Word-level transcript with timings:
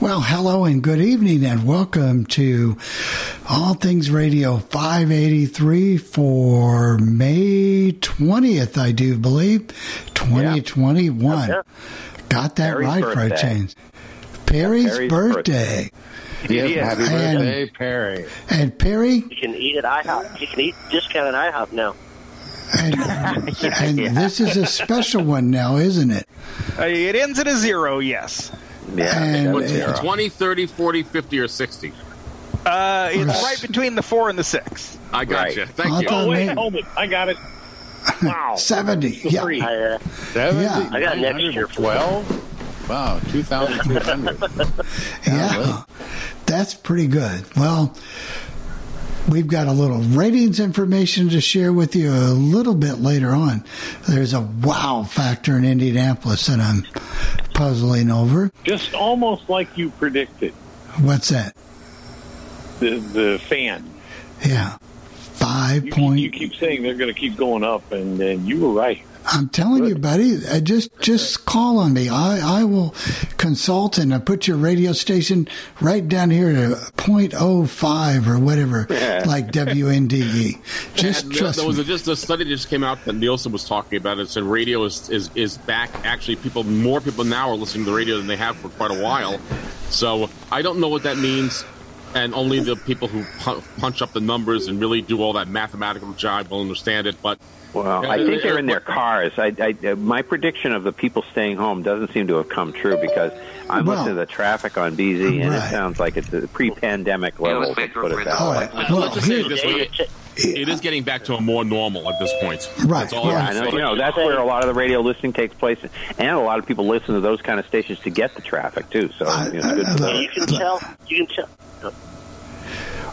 Well, 0.00 0.22
hello 0.22 0.64
and 0.64 0.82
good 0.82 1.00
evening, 1.00 1.44
and 1.44 1.66
welcome 1.66 2.24
to 2.26 2.76
All 3.48 3.74
Things 3.74 4.10
Radio 4.10 4.56
583 4.56 5.98
for 5.98 6.96
May 6.98 7.92
20th, 7.92 8.78
I 8.78 8.92
do 8.92 9.18
believe, 9.18 9.68
2021. 10.14 11.48
Yeah. 11.48 11.62
Got 12.30 12.56
that 12.56 12.72
Perry's 12.72 12.86
right 12.88 13.02
for 13.04 13.20
a 13.20 13.36
change. 13.36 13.74
Perry's, 14.46 14.88
Perry's 14.90 15.10
birthday. 15.10 15.90
Yes, 16.48 16.88
happy 16.98 17.02
And- 17.14 17.38
birthday, 17.38 17.66
Perry. 17.68 18.26
And 18.48 18.78
Perry, 18.78 19.14
You 19.16 19.36
can 19.38 19.54
eat 19.54 19.76
at 19.76 19.84
IHOP. 19.84 20.40
You 20.40 20.46
can 20.46 20.60
eat 20.60 20.74
discount 20.90 21.34
at 21.34 21.52
IHOP 21.52 21.72
now. 21.72 21.94
and, 22.78 22.94
and 24.08 24.16
this 24.16 24.40
is 24.40 24.56
a 24.56 24.64
special 24.64 25.22
one 25.24 25.50
now, 25.50 25.76
isn't 25.76 26.10
it? 26.10 26.26
Uh, 26.78 26.84
it 26.84 27.16
ends 27.16 27.38
at 27.38 27.46
a 27.46 27.56
zero, 27.56 27.98
yes. 27.98 28.50
Yeah, 28.94 29.22
And- 29.22 29.54
that's 29.54 29.70
zero. 29.72 29.94
20, 29.96 30.28
30, 30.28 30.66
40, 30.66 31.02
50, 31.02 31.38
or 31.38 31.48
60. 31.48 31.92
Uh, 32.66 33.08
it's 33.12 33.24
Right. 33.26 33.42
right 33.42 33.60
between 33.62 33.94
the 33.94 34.02
four 34.02 34.28
and 34.28 34.38
the 34.38 34.44
six. 34.44 34.98
I 35.12 35.24
got 35.24 35.44
Right. 35.44 35.56
you. 35.56 35.66
Thank 35.66 35.92
I 35.92 36.00
you. 36.00 36.06
Oh, 36.10 36.28
wait, 36.28 36.48
hold 36.50 36.74
it. 36.74 36.84
I 36.96 37.06
got 37.06 37.28
it. 37.28 37.36
Wow. 38.22 38.54
70. 38.56 39.20
Yeah. 39.24 39.42
Three. 39.42 39.60
I, 39.60 39.74
uh, 39.94 39.98
Yeah. 40.34 40.88
I 40.92 41.00
got 41.00 41.18
next 41.18 41.42
year 41.42 41.66
12? 41.66 42.88
Wow, 42.88 43.20
2,200. 43.30 44.38
Yeah, 45.26 45.82
that's 46.46 46.74
pretty 46.74 47.06
good. 47.06 47.44
Well, 47.56 47.94
we've 49.28 49.48
got 49.48 49.66
a 49.66 49.72
little 49.72 49.98
ratings 49.98 50.60
information 50.60 51.28
to 51.30 51.40
share 51.40 51.72
with 51.72 51.94
you 51.94 52.10
a 52.10 52.32
little 52.32 52.74
bit 52.74 52.94
later 53.00 53.30
on. 53.30 53.64
There's 54.08 54.34
a 54.34 54.40
wow 54.40 55.04
factor 55.08 55.56
in 55.56 55.64
Indianapolis 55.64 56.46
that 56.46 56.60
I'm 56.60 56.84
puzzling 57.54 58.10
over. 58.10 58.50
Just 58.64 58.94
almost 58.94 59.48
like 59.48 59.76
you 59.76 59.90
predicted. 59.90 60.52
What's 61.00 61.28
that? 61.28 61.54
The 62.80 62.96
the 62.98 63.38
fan. 63.38 63.84
Yeah, 64.44 64.78
five 65.12 65.84
You, 65.86 65.92
point. 65.92 66.18
you 66.20 66.30
keep 66.30 66.54
saying 66.54 66.82
they're 66.82 66.94
going 66.94 67.12
to 67.12 67.18
keep 67.20 67.36
going 67.36 67.62
up, 67.62 67.92
and, 67.92 68.20
and 68.20 68.48
you 68.48 68.60
were 68.60 68.72
right. 68.72 69.02
I'm 69.26 69.48
telling 69.50 69.84
you, 69.84 69.94
buddy. 69.96 70.44
uh, 70.46 70.60
Just 70.60 70.90
just 71.00 71.44
call 71.46 71.78
on 71.78 71.92
me. 71.92 72.08
I 72.08 72.60
I 72.60 72.64
will 72.64 72.94
consult 73.36 73.98
and 73.98 74.12
I 74.14 74.18
put 74.18 74.46
your 74.48 74.56
radio 74.56 74.92
station 74.92 75.46
right 75.80 76.06
down 76.08 76.30
here 76.30 76.52
to 76.52 76.74
.05 76.96 78.26
or 78.26 78.38
whatever, 78.38 78.86
Yeah. 78.90 79.24
like 79.26 79.52
WNDE. 79.52 80.58
Just 80.94 81.24
And 81.24 81.32
there, 81.32 81.38
trust 81.38 81.58
there 81.58 81.66
was 81.66 81.76
me. 81.76 81.82
a, 81.82 81.86
just 81.86 82.08
a 82.08 82.16
study 82.16 82.44
that 82.44 82.50
just 82.50 82.68
came 82.68 82.82
out 82.82 83.04
that 83.04 83.14
Nielsen 83.14 83.52
was 83.52 83.64
talking 83.66 83.96
about. 83.98 84.18
It 84.18 84.28
said 84.28 84.42
radio 84.42 84.84
is, 84.84 85.08
is, 85.10 85.30
is 85.34 85.58
back. 85.58 85.90
Actually, 86.04 86.36
people 86.36 86.64
more 86.64 87.00
people 87.00 87.24
now 87.24 87.50
are 87.50 87.56
listening 87.56 87.84
to 87.84 87.90
the 87.90 87.96
radio 87.96 88.16
than 88.18 88.26
they 88.26 88.36
have 88.36 88.56
for 88.56 88.68
quite 88.70 88.90
a 88.90 89.02
while. 89.02 89.38
So 89.90 90.30
I 90.50 90.62
don't 90.62 90.80
know 90.80 90.88
what 90.88 91.02
that 91.04 91.18
means, 91.18 91.64
and 92.14 92.34
only 92.34 92.60
the 92.60 92.76
people 92.76 93.08
who 93.08 93.24
punch 93.78 94.02
up 94.02 94.12
the 94.12 94.20
numbers 94.20 94.66
and 94.66 94.80
really 94.80 95.02
do 95.02 95.22
all 95.22 95.34
that 95.34 95.48
mathematical 95.48 96.08
jive 96.14 96.48
will 96.50 96.60
understand 96.62 97.06
it. 97.06 97.16
But 97.22 97.38
Well, 97.72 98.10
I 98.10 98.18
think 98.24 98.42
they're 98.42 98.58
in 98.58 98.66
their 98.66 98.80
cars. 98.80 99.32
I, 99.38 99.54
I, 99.60 99.86
uh, 99.88 99.94
my 99.96 100.22
prediction 100.22 100.72
of 100.72 100.82
the 100.82 100.92
people 100.92 101.24
staying 101.30 101.56
home 101.56 101.82
doesn't 101.82 102.12
seem 102.12 102.26
to 102.28 102.36
have 102.36 102.48
come 102.48 102.72
true 102.72 102.96
because 103.00 103.32
I'm 103.68 103.84
Well- 103.86 103.96
listening 103.98 104.14
to 104.16 104.20
the 104.20 104.26
traffic 104.26 104.76
on 104.76 104.96
BZ, 104.96 105.40
and 105.42 105.50
Right. 105.50 105.58
it 105.64 105.70
sounds 105.70 106.00
like 106.00 106.16
it's 106.16 106.32
a 106.32 106.48
pre-pandemic 106.48 107.38
level. 107.38 107.74
to 107.74 107.88
put 107.88 108.12
it 108.12 108.24
that 108.24 108.40
way. 108.40 108.46
right. 108.56 108.74
Let's 108.74 108.90
Well, 108.90 109.14
just 109.14 109.26
say 109.26 109.40
here, 109.42 109.48
this 109.48 109.64
way: 109.64 109.88
it 110.36 110.68
is 110.68 110.80
getting 110.80 111.02
back 111.02 111.24
to 111.24 111.34
a 111.34 111.40
more 111.40 111.64
normal 111.64 112.08
at 112.10 112.18
this 112.18 112.32
point. 112.40 112.68
Right. 112.86 113.00
That's 113.02 113.12
all 113.12 113.26
Well, 113.26 113.36
I 113.36 113.50
I 113.50 113.52
know, 113.52 113.68
you 113.70 113.78
know, 113.78 113.96
that's 113.96 114.16
where 114.16 114.38
a 114.38 114.44
lot 114.44 114.62
of 114.62 114.68
the 114.68 114.74
radio 114.74 115.00
listening 115.00 115.32
takes 115.32 115.54
place, 115.54 115.78
and 116.18 116.30
a 116.30 116.40
lot 116.40 116.58
of 116.58 116.66
people 116.66 116.86
listen 116.88 117.14
to 117.14 117.20
those 117.20 117.40
kind 117.42 117.60
of 117.60 117.66
stations 117.66 117.98
to 118.00 118.10
get 118.10 118.34
the 118.34 118.42
traffic 118.42 118.90
too. 118.90 119.10
So, 119.18 119.26
you 119.52 119.60
know, 119.60 119.68
it's 119.70 119.74
good 119.74 119.86
for 119.86 119.92
I- 120.06 120.12
them. 120.12 120.22
You 120.22 120.28
can 120.30 120.46
tell. 120.46 120.80
You 121.06 121.26
can 121.26 121.36
tell. 121.36 121.92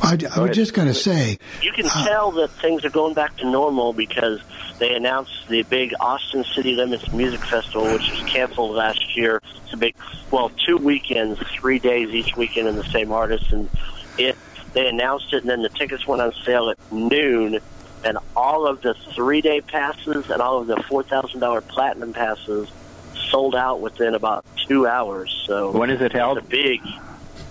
I, 0.07 0.17
I 0.35 0.39
was 0.41 0.55
just 0.55 0.73
going 0.73 0.87
to 0.87 0.93
say, 0.93 1.37
You 1.61 1.71
can 1.71 1.85
Uh, 1.85 2.05
tell 2.05 2.31
that 2.31 2.49
things 2.51 2.85
are 2.85 2.89
going 2.89 3.13
back 3.13 3.35
to 3.37 3.45
normal 3.49 3.93
because 3.93 4.39
they 4.79 4.93
announced 4.93 5.47
the 5.49 5.63
big 5.63 5.93
Austin 5.99 6.43
City 6.55 6.75
Limits 6.75 7.11
Music 7.11 7.39
Festival, 7.41 7.91
which 7.91 8.09
was 8.11 8.19
canceled 8.27 8.75
last 8.75 9.15
year. 9.17 9.41
It's 9.65 9.73
a 9.73 9.77
big, 9.77 9.95
well, 10.31 10.49
two 10.65 10.77
weekends, 10.77 11.39
three 11.59 11.79
days 11.79 12.09
each 12.09 12.35
weekend, 12.37 12.67
and 12.67 12.77
the 12.77 12.83
same 12.85 13.11
artist. 13.11 13.51
And 13.51 13.69
it, 14.17 14.37
they 14.73 14.87
announced 14.87 15.33
it, 15.33 15.41
and 15.41 15.49
then 15.49 15.61
the 15.61 15.69
tickets 15.69 16.07
went 16.07 16.21
on 16.21 16.33
sale 16.45 16.69
at 16.69 16.77
noon. 16.91 17.59
And 18.05 18.17
all 18.35 18.67
of 18.67 18.81
the 18.81 18.93
three-day 19.15 19.61
passes 19.61 20.29
and 20.29 20.41
all 20.41 20.59
of 20.59 20.67
the 20.67 20.77
four 20.83 21.01
thousand 21.03 21.39
dollar 21.39 21.61
platinum 21.61 22.13
passes 22.13 22.69
sold 23.31 23.55
out 23.55 23.81
within 23.81 24.13
about 24.13 24.45
two 24.67 24.87
hours. 24.87 25.43
So 25.47 25.71
When 25.71 25.89
is 25.89 25.99
it 26.01 26.13
held? 26.13 26.37
It's 26.37 26.45
a 26.45 26.49
big, 26.49 26.81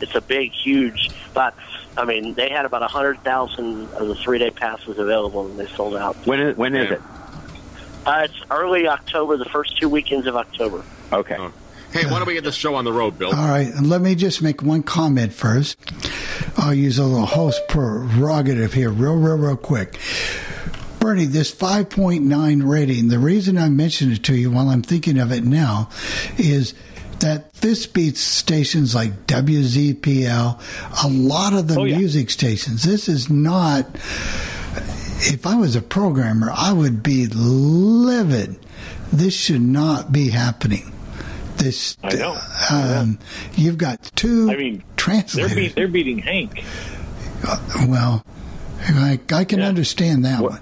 it's 0.00 0.15
a 0.15 0.21
big, 0.21 0.53
huge. 0.53 1.11
But 1.34 1.55
I 1.97 2.05
mean, 2.05 2.34
they 2.34 2.51
had 2.51 2.65
about 2.65 2.83
a 2.83 2.89
hundred 2.89 3.23
thousand 3.23 3.89
of 3.95 4.09
the 4.09 4.15
three-day 4.15 4.51
passes 4.51 4.99
available, 4.99 5.47
and 5.47 5.59
they 5.59 5.67
sold 5.67 5.97
out. 5.97 6.15
When 6.27 6.41
is, 6.41 6.57
when 6.57 6.75
is 6.75 6.91
it? 6.91 7.01
Uh, 8.05 8.23
it's 8.25 8.41
early 8.51 8.87
October, 8.87 9.37
the 9.37 9.47
first 9.47 9.79
two 9.79 9.89
weekends 9.89 10.27
of 10.27 10.37
October. 10.37 10.84
Okay. 11.12 11.37
Oh. 11.39 11.53
Hey, 11.93 12.05
why 12.05 12.19
don't 12.19 12.27
we 12.27 12.34
get 12.34 12.45
this 12.45 12.55
show 12.55 12.75
on 12.75 12.84
the 12.84 12.93
road, 12.93 13.19
Bill? 13.19 13.34
all 13.34 13.49
right, 13.49 13.73
let 13.81 14.03
me 14.03 14.15
just 14.15 14.43
make 14.43 14.61
one 14.62 14.83
comment 14.83 15.33
first. 15.33 15.79
I'll 16.59 16.75
use 16.75 16.99
a 16.99 17.05
little 17.05 17.27
host 17.27 17.62
prerogative 17.69 18.73
here, 18.75 18.91
real, 18.91 19.17
real, 19.17 19.39
real 19.39 19.57
quick. 19.57 19.99
Bernie, 21.01 21.25
this 21.25 21.55
5.9 21.55 22.69
rating, 22.69 23.09
the 23.09 23.19
reason 23.19 23.57
I 23.57 23.69
mentioned 23.69 24.13
it 24.13 24.25
to 24.25 24.34
you 24.34 24.51
while 24.51 24.69
I'm 24.69 24.83
thinking 24.83 25.19
of 25.19 25.33
it 25.33 25.45
now 25.45 25.89
is 26.37 26.75
that 27.21 27.53
this 27.54 27.87
beats 27.87 28.21
stations 28.21 28.94
like 28.94 29.27
WZPL, 29.27 30.60
a 31.04 31.09
lot 31.09 31.53
of 31.54 31.69
the 31.69 31.78
Oh, 31.81 31.84
yeah. 31.84 31.97
music 31.99 32.31
stations. 32.31 32.82
This 32.84 33.09
is 33.09 33.31
not, 33.31 33.87
if 35.21 35.47
I 35.47 35.54
was 35.56 35.77
a 35.77 35.81
programmer, 35.82 36.50
I 36.54 36.72
would 36.72 37.03
be 37.03 37.27
livid. 37.27 38.56
This 39.12 39.34
should 39.34 39.62
not 39.62 40.12
be 40.12 40.28
happening. 40.31 40.93
This, 41.56 41.97
I 42.04 42.15
know. 42.15 42.37
um, 42.71 43.19
you've 43.54 43.78
got 43.78 44.03
two 44.15 44.50
I 44.50 44.56
mean, 44.56 44.77
They're, 44.78 44.84
translators. 44.97 45.54
be- 45.54 45.69
they're 45.69 45.88
beating 45.88 46.19
Hank. 46.19 46.62
well, 47.88 48.25
I, 48.89 49.19
I 49.33 49.45
can 49.45 49.60
Yeah. 49.60 49.69
understand 49.69 50.24
that 50.27 50.42
What- 50.42 50.53
one. 50.53 50.60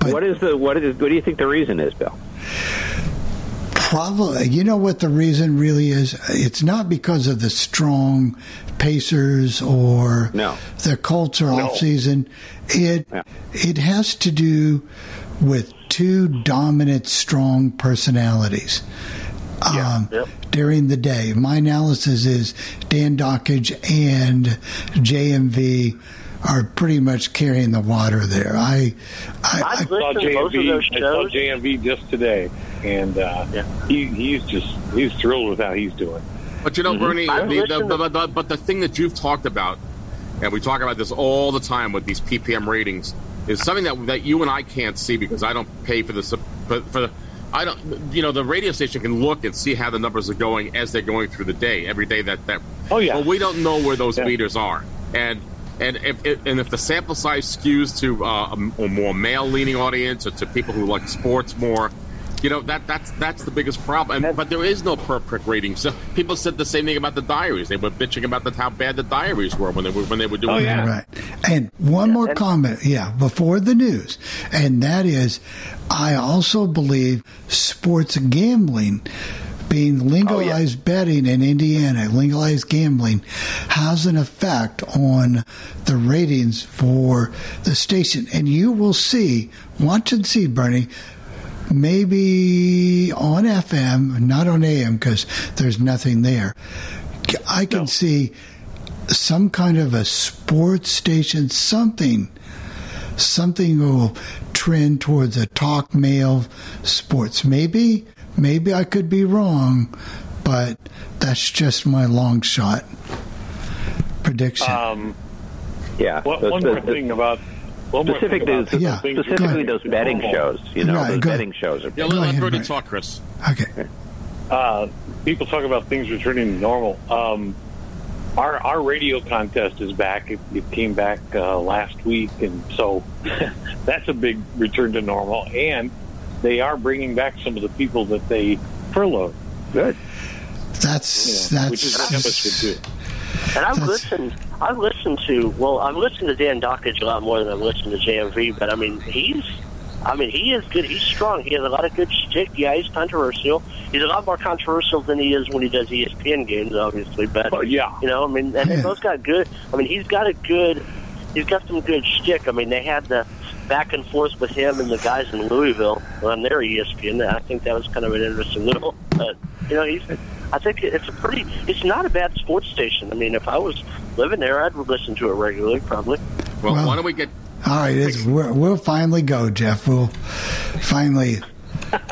But 0.00 0.12
what 0.12 0.22
is 0.24 0.38
the 0.40 0.54
what 0.56 0.76
is 0.76 0.96
what 1.00 1.08
do 1.08 1.14
you 1.14 1.22
think 1.22 1.38
the 1.38 1.46
reason 1.46 1.80
is, 1.80 1.94
Bill? 1.94 2.12
Probably, 3.94 4.48
you 4.48 4.64
know 4.64 4.76
what 4.76 4.98
the 4.98 5.08
reason 5.08 5.56
really 5.58 5.90
is? 5.90 6.18
It's 6.30 6.62
not 6.64 6.88
because 6.88 7.26
of 7.28 7.40
the 7.40 7.48
strong 7.50 8.36
Pacers 8.78 9.62
or 9.62 10.30
No. 10.34 10.56
the 10.82 10.96
Colts 10.96 11.40
are 11.40 11.50
off 11.52 11.76
season. 11.76 12.26
It 12.70 13.06
Yeah. 13.12 13.22
it 13.52 13.78
has 13.78 14.16
to 14.16 14.32
do 14.32 14.82
with 15.40 15.72
two 15.88 16.26
dominant, 16.42 17.06
strong 17.06 17.70
personalities. 17.70 18.82
Um, 19.62 20.08
Yep. 20.12 20.28
During 20.50 20.88
the 20.88 20.96
day, 20.96 21.32
my 21.34 21.56
analysis 21.56 22.26
is 22.26 22.52
Dan 22.88 23.16
Dakich 23.16 23.70
and 23.90 24.58
JMV 24.94 25.96
are 26.46 26.64
pretty 26.64 26.98
much 27.00 27.32
carrying 27.32 27.70
the 27.70 27.80
water 27.80 28.26
there. 28.26 28.54
I, 28.56 28.94
I, 29.44 29.62
I've 29.64 29.80
I 29.80 29.84
saw 29.84 30.10
listened 30.10 30.20
to 30.20 30.38
of 30.44 30.52
JMV. 30.52 30.66
those 30.68 30.90
I 30.92 30.98
saw. 30.98 31.28
JMV 31.28 31.82
just 31.84 32.10
today, 32.10 32.50
and 32.84 33.18
uh, 33.18 33.46
Yeah. 33.52 33.86
he, 33.88 34.06
he's 34.06 34.44
just 34.44 34.66
he's 34.94 35.12
thrilled 35.14 35.50
with 35.50 35.58
how 35.60 35.72
he's 35.72 35.92
doing. 35.94 36.22
But 36.62 36.76
you 36.76 36.82
know, 36.82 36.96
Bernie, 36.98 37.28
I've 37.28 37.48
the, 37.48 37.56
the, 37.56 37.62
listened 37.66 37.90
to- 37.90 37.98
but, 37.98 38.12
but, 38.12 38.34
but 38.34 38.48
the 38.48 38.56
thing 38.56 38.80
that 38.80 38.98
you've 38.98 39.14
talked 39.14 39.46
about 39.46 39.78
and 40.42 40.52
we 40.52 40.60
talk 40.60 40.80
about 40.82 40.96
this 40.96 41.12
all 41.12 41.52
the 41.52 41.60
time 41.60 41.92
with 41.92 42.04
these 42.06 42.20
PPM 42.20 42.66
ratings, 42.66 43.14
is 43.46 43.62
something 43.62 43.84
that 43.84 44.06
that 44.06 44.22
you 44.24 44.42
and 44.42 44.50
I 44.50 44.62
can't 44.62 44.98
see 44.98 45.16
because 45.16 45.42
I 45.42 45.52
don't 45.52 45.68
pay 45.84 46.02
for 46.02 46.12
the 46.12 46.22
sub- 46.22 46.40
for, 46.68 46.80
for 46.80 47.00
the. 47.02 47.10
I 47.52 47.64
don't, 47.64 48.12
you 48.12 48.20
know, 48.20 48.32
the 48.32 48.44
radio 48.44 48.72
station 48.72 49.00
can 49.00 49.20
look 49.22 49.44
and 49.44 49.54
see 49.54 49.74
how 49.76 49.88
the 49.90 49.98
numbers 50.00 50.28
are 50.28 50.34
going 50.34 50.76
as 50.76 50.90
they're 50.90 51.02
going 51.02 51.28
through 51.28 51.44
the 51.44 51.52
day, 51.52 51.86
every 51.86 52.04
day 52.04 52.20
that 52.22 52.44
that. 52.46 52.60
Oh, 52.90 52.98
yeah. 52.98 53.14
But 53.14 53.26
we 53.26 53.38
don't 53.38 53.62
know 53.62 53.80
where 53.80 53.94
those 53.94 54.18
Yeah. 54.18 54.24
meters 54.24 54.56
are, 54.56 54.82
and 55.14 55.40
and 55.78 55.96
if 55.98 56.24
if- 56.26 56.44
and 56.46 56.58
if 56.58 56.70
the 56.70 56.78
sample 56.78 57.14
size 57.14 57.56
skews 57.56 57.96
to 58.00 58.24
uh, 58.24 58.56
a, 58.78 58.82
a 58.84 58.88
more 58.88 59.14
male 59.14 59.46
leaning 59.46 59.76
audience 59.76 60.26
or 60.26 60.32
to 60.32 60.46
people 60.46 60.74
who 60.74 60.84
like 60.86 61.06
sports 61.08 61.56
more, 61.56 61.92
you 62.44 62.50
know 62.50 62.60
that 62.60 62.86
that's 62.86 63.10
that's 63.12 63.42
the 63.44 63.50
biggest 63.50 63.82
problem. 63.86 64.22
And, 64.22 64.36
but 64.36 64.50
there 64.50 64.62
is 64.62 64.84
no 64.84 64.96
per 64.96 65.18
prick 65.18 65.46
rating. 65.46 65.76
So 65.76 65.92
people 66.14 66.36
said 66.36 66.58
the 66.58 66.66
same 66.66 66.84
thing 66.84 66.98
about 66.98 67.14
the 67.14 67.22
diaries. 67.22 67.68
They 67.68 67.78
were 67.78 67.90
bitching 67.90 68.24
about 68.24 68.44
the, 68.44 68.50
how 68.50 68.68
bad 68.68 68.96
the 68.96 69.02
diaries 69.02 69.56
were 69.56 69.70
when 69.70 69.84
they 69.84 69.90
were 69.90 70.02
when 70.02 70.18
they 70.18 70.26
were 70.26 70.36
doing 70.36 70.56
Oh, 70.56 70.62
that. 70.62 70.86
yeah. 70.86 70.86
Right. 70.86 71.04
And 71.48 71.70
one 71.78 72.10
more 72.10 72.28
and- 72.28 72.36
comment, 72.36 72.84
yeah, 72.84 73.12
before 73.12 73.60
the 73.60 73.74
news, 73.74 74.18
and 74.52 74.82
that 74.82 75.06
is 75.06 75.40
I 75.90 76.16
also 76.16 76.66
believe 76.66 77.24
sports 77.48 78.18
gambling 78.18 79.00
being 79.70 80.02
oh, 80.02 80.04
legalized 80.04 80.84
betting 80.84 81.26
in 81.26 81.42
Indiana, 81.42 82.08
legalized 82.10 82.68
gambling, 82.68 83.20
has 83.70 84.06
an 84.06 84.16
effect 84.16 84.82
on 84.96 85.44
the 85.86 85.96
ratings 85.96 86.62
for 86.62 87.32
the 87.64 87.74
station. 87.74 88.26
And 88.32 88.48
you 88.48 88.70
will 88.70 88.92
see, 88.92 89.50
watch 89.80 90.12
and 90.12 90.24
see, 90.26 90.46
Bernie, 90.46 90.88
maybe 91.80 93.12
on 93.12 93.44
FM, 93.44 94.20
not 94.20 94.46
on 94.46 94.64
AM, 94.64 94.94
because 94.96 95.26
there's 95.56 95.78
nothing 95.78 96.22
there. 96.22 96.54
I 97.48 97.66
can 97.66 97.86
see 97.86 98.32
some 99.08 99.50
kind 99.50 99.76
of 99.78 99.92
a 99.94 100.04
sports 100.04 100.90
station, 100.90 101.48
something, 101.48 102.30
something 103.16 103.78
will 103.78 104.16
trend 104.52 105.00
towards 105.00 105.36
a 105.36 105.46
talk 105.46 105.94
male 105.94 106.44
sports. 106.82 107.44
Maybe, 107.44 108.06
maybe 108.36 108.72
I 108.72 108.84
could 108.84 109.08
be 109.10 109.24
wrong, 109.24 109.94
but 110.44 110.78
that's 111.20 111.50
just 111.50 111.86
my 111.86 112.06
long 112.06 112.40
shot 112.40 112.84
prediction. 114.22 114.70
Um, 114.72 115.14
Yeah. 115.98 116.22
one, 116.22 116.40
Those- 116.40 116.50
one 116.52 116.62
more 116.62 116.74
those- 116.74 116.84
thing 116.84 117.10
about 117.10 117.38
one 117.38 117.46
more 117.46 117.46
thing 117.46 117.53
Specific 118.02 118.42
about 118.42 118.70
those, 118.70 118.80
Yeah, 118.80 118.98
specifically 118.98 119.62
those 119.64 119.82
betting 119.82 120.20
shows. 120.20 120.60
You 120.74 120.84
know, 120.84 120.94
Right, 120.94 121.08
those 121.08 121.18
go 121.20 121.28
ahead. 121.30 121.38
betting 121.38 121.52
shows 121.52 121.84
are. 121.84 121.88
Yeah, 121.90 122.08
Go 122.08 122.16
let, 122.16 122.34
let 122.40 122.52
ahead, 122.54 122.64
talk, 122.64 122.86
Chris. 122.86 123.20
okay. 123.50 123.86
uh, 124.50 124.88
people 125.24 125.46
talk 125.46 125.64
about 125.64 125.86
things 125.86 126.10
returning 126.10 126.46
to 126.54 126.60
normal. 126.60 126.98
Um, 127.10 127.54
our 128.36 128.56
our 128.56 128.82
radio 128.82 129.20
contest 129.20 129.80
is 129.80 129.92
back. 129.92 130.30
It, 130.30 130.40
it 130.52 130.68
came 130.72 130.94
back 130.94 131.20
uh, 131.34 131.58
last 131.60 132.04
week, 132.04 132.30
and 132.40 132.64
so 132.72 133.04
that's 133.84 134.08
a 134.08 134.14
big 134.14 134.38
return 134.56 134.92
to 134.94 135.00
normal. 135.02 135.46
And 135.54 135.90
they 136.42 136.60
are 136.60 136.76
bringing 136.76 137.14
back 137.14 137.38
some 137.44 137.56
of 137.56 137.62
the 137.62 137.68
people 137.68 138.06
that 138.06 138.28
they 138.28 138.56
furloughed, 138.92 139.34
Good. 139.72 139.96
That's 140.80 141.50
you 141.52 141.56
know, 141.56 141.62
that's 141.62 141.70
which 141.70 141.84
is 141.84 141.96
what 141.98 142.10
Emmis 142.10 142.44
would 142.44 142.74
do. 142.74 142.80
And 143.56 143.64
I've 143.64 143.76
That's- 143.76 143.88
listened. 143.88 144.34
I've 144.60 144.78
listened 144.78 145.20
to. 145.26 145.48
Well, 145.58 145.78
I've 145.80 145.96
listened 145.96 146.28
to 146.28 146.34
Dan 146.36 146.60
Dakich 146.60 147.00
a 147.02 147.04
lot 147.04 147.22
more 147.22 147.38
than 147.42 147.52
I've 147.52 147.60
listened 147.60 147.92
to 147.92 147.98
JMV. 147.98 148.58
But 148.58 148.72
I 148.72 148.76
mean, 148.76 149.00
he's. 149.00 149.44
I 150.04 150.16
mean, 150.16 150.28
he 150.30 150.52
is 150.52 150.62
good. 150.66 150.84
He's 150.84 151.00
strong. 151.00 151.42
He 151.42 151.54
has 151.54 151.62
a 151.64 151.68
lot 151.68 151.84
of 151.86 151.94
good 151.96 152.12
shtick. 152.12 152.50
Yeah, 152.56 152.74
he's 152.74 152.88
controversial. 152.88 153.60
He's 153.90 154.02
a 154.02 154.06
lot 154.06 154.26
more 154.26 154.36
controversial 154.36 155.00
than 155.00 155.18
he 155.18 155.32
is 155.32 155.48
when 155.48 155.62
he 155.62 155.70
does 155.70 155.88
ESPN 155.88 156.46
games, 156.46 156.74
obviously. 156.74 157.26
But 157.26 157.52
Oh, 157.54 157.62
yeah. 157.62 157.90
you 158.02 158.08
know, 158.08 158.22
I 158.22 158.26
mean, 158.26 158.54
and 158.54 158.68
they 158.70 158.76
Yeah. 158.76 158.82
both 158.82 159.00
got 159.00 159.22
good. 159.22 159.48
I 159.72 159.76
mean, 159.76 159.86
he's 159.86 160.06
got 160.06 160.26
a 160.26 160.34
good. 160.34 160.84
He's 161.32 161.46
got 161.46 161.66
some 161.66 161.80
good 161.80 162.04
shtick. 162.04 162.46
I 162.48 162.52
mean, 162.52 162.68
they 162.68 162.82
had 162.82 163.06
the 163.06 163.26
back 163.66 163.94
and 163.94 164.04
forth 164.06 164.38
with 164.40 164.50
him 164.50 164.78
and 164.78 164.90
the 164.90 164.98
guys 164.98 165.26
in 165.32 165.48
Louisville 165.48 166.02
on 166.22 166.42
their 166.42 166.58
ESPN. 166.60 167.26
I 167.26 167.38
think 167.40 167.62
that 167.64 167.74
was 167.74 167.88
kind 167.88 168.04
of 168.04 168.12
an 168.12 168.22
interesting 168.22 168.66
little. 168.66 168.94
But 169.16 169.36
you 169.70 169.76
know, 169.76 169.84
he's. 169.84 170.02
I 170.52 170.58
think 170.58 170.82
it's 170.82 171.08
a 171.08 171.12
pretty. 171.12 171.44
It's 171.66 171.84
not 171.84 172.06
a 172.06 172.10
bad 172.10 172.34
sports 172.34 172.68
station. 172.68 173.10
I 173.12 173.14
mean, 173.16 173.34
if 173.34 173.48
I 173.48 173.58
was 173.58 173.82
living 174.16 174.40
there, 174.40 174.62
I'd 174.62 174.74
listen 174.74 175.14
to 175.16 175.30
it 175.30 175.34
regularly, 175.34 175.80
probably. 175.80 176.18
Well, 176.62 176.74
Well- 176.74 176.86
why 176.86 176.96
don't 176.96 177.04
we 177.04 177.12
get 177.12 177.28
all 177.66 177.76
right. 177.76 177.96
It's, 177.96 178.22
we're, 178.22 178.52
we'll 178.52 178.76
finally 178.76 179.22
go, 179.22 179.48
Jeff. 179.48 179.88
We'll 179.88 180.08
finally, 180.08 181.38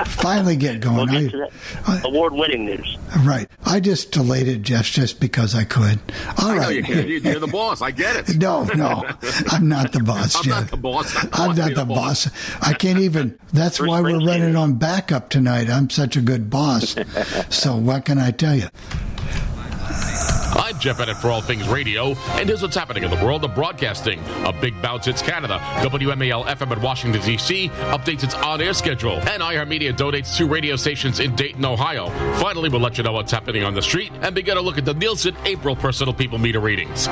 finally 0.06 0.56
get 0.56 0.80
going. 0.80 0.96
We'll 0.96 1.06
get 1.06 1.30
to 1.32 1.48
I- 1.86 2.00
award-winning 2.04 2.64
news. 2.66 2.98
Right. 3.24 3.48
I 3.64 3.80
just 3.80 4.12
delayed 4.12 4.48
it, 4.48 4.62
Jeff, 4.62 4.86
just 4.86 5.20
because 5.20 5.54
I 5.54 5.64
could. 5.64 5.98
All 6.38 6.50
I 6.50 6.54
know 6.54 6.60
right. 6.62 6.76
you 6.76 6.82
can. 6.82 7.08
You- 7.08 7.18
You're 7.18 7.40
the 7.40 7.46
boss. 7.46 7.82
I 7.82 7.90
get 7.90 8.28
it. 8.28 8.36
No, 8.36 8.64
no, 8.64 9.04
I'm 9.50 9.68
not 9.68 9.92
the 9.92 10.00
boss, 10.02 10.36
I'm 10.36 10.42
Jeff. 10.44 10.60
not 10.62 10.70
the 10.70 10.76
boss. 10.76 11.16
I 11.16 11.28
I'm 11.46 11.56
not 11.56 11.68
be 11.68 11.74
the 11.74 11.84
boss. 11.84 12.28
I 12.60 12.72
can't 12.74 12.98
even. 13.00 13.38
That's 13.52 13.78
Bruce 13.78 13.88
why 13.88 14.00
we're 14.00 14.10
Springsteen. 14.18 14.26
running 14.26 14.56
on 14.56 14.74
backup 14.74 15.28
tonight. 15.30 15.68
I'm 15.68 15.90
such 15.90 16.16
a 16.16 16.20
good 16.20 16.48
boss. 16.50 16.96
so 17.50 17.76
what 17.76 18.04
can 18.06 18.18
I 18.18 18.30
tell 18.30 18.54
you? 18.54 18.68
Jeff 20.82 20.98
Bennett 20.98 21.16
for 21.16 21.30
All 21.30 21.40
Things 21.40 21.68
Radio, 21.68 22.08
and 22.30 22.48
here's 22.48 22.60
what's 22.60 22.74
happening 22.74 23.04
in 23.04 23.10
the 23.10 23.24
world 23.24 23.44
of 23.44 23.54
broadcasting. 23.54 24.18
A 24.44 24.52
big 24.52 24.82
bounce 24.82 25.06
hits 25.06 25.22
Canada. 25.22 25.58
WMAL 25.76 26.44
FM 26.44 26.72
in 26.72 26.82
Washington, 26.82 27.22
D.C. 27.22 27.68
updates 27.68 28.24
its 28.24 28.34
on 28.34 28.60
air 28.60 28.74
schedule, 28.74 29.12
and 29.12 29.40
iHeartMedia 29.40 29.92
donates 29.92 30.36
two 30.36 30.48
radio 30.48 30.74
stations 30.74 31.20
in 31.20 31.36
Dayton, 31.36 31.64
Ohio. 31.64 32.08
Finally, 32.40 32.68
we'll 32.68 32.80
let 32.80 32.98
you 32.98 33.04
know 33.04 33.12
what's 33.12 33.30
happening 33.30 33.62
on 33.62 33.74
the 33.74 33.82
street 33.82 34.10
and 34.22 34.34
begin 34.34 34.56
a 34.56 34.60
look 34.60 34.76
at 34.76 34.84
the 34.84 34.94
Nielsen 34.94 35.36
April 35.44 35.76
Personal 35.76 36.12
People 36.14 36.38
Meter 36.38 36.58
readings. 36.58 37.06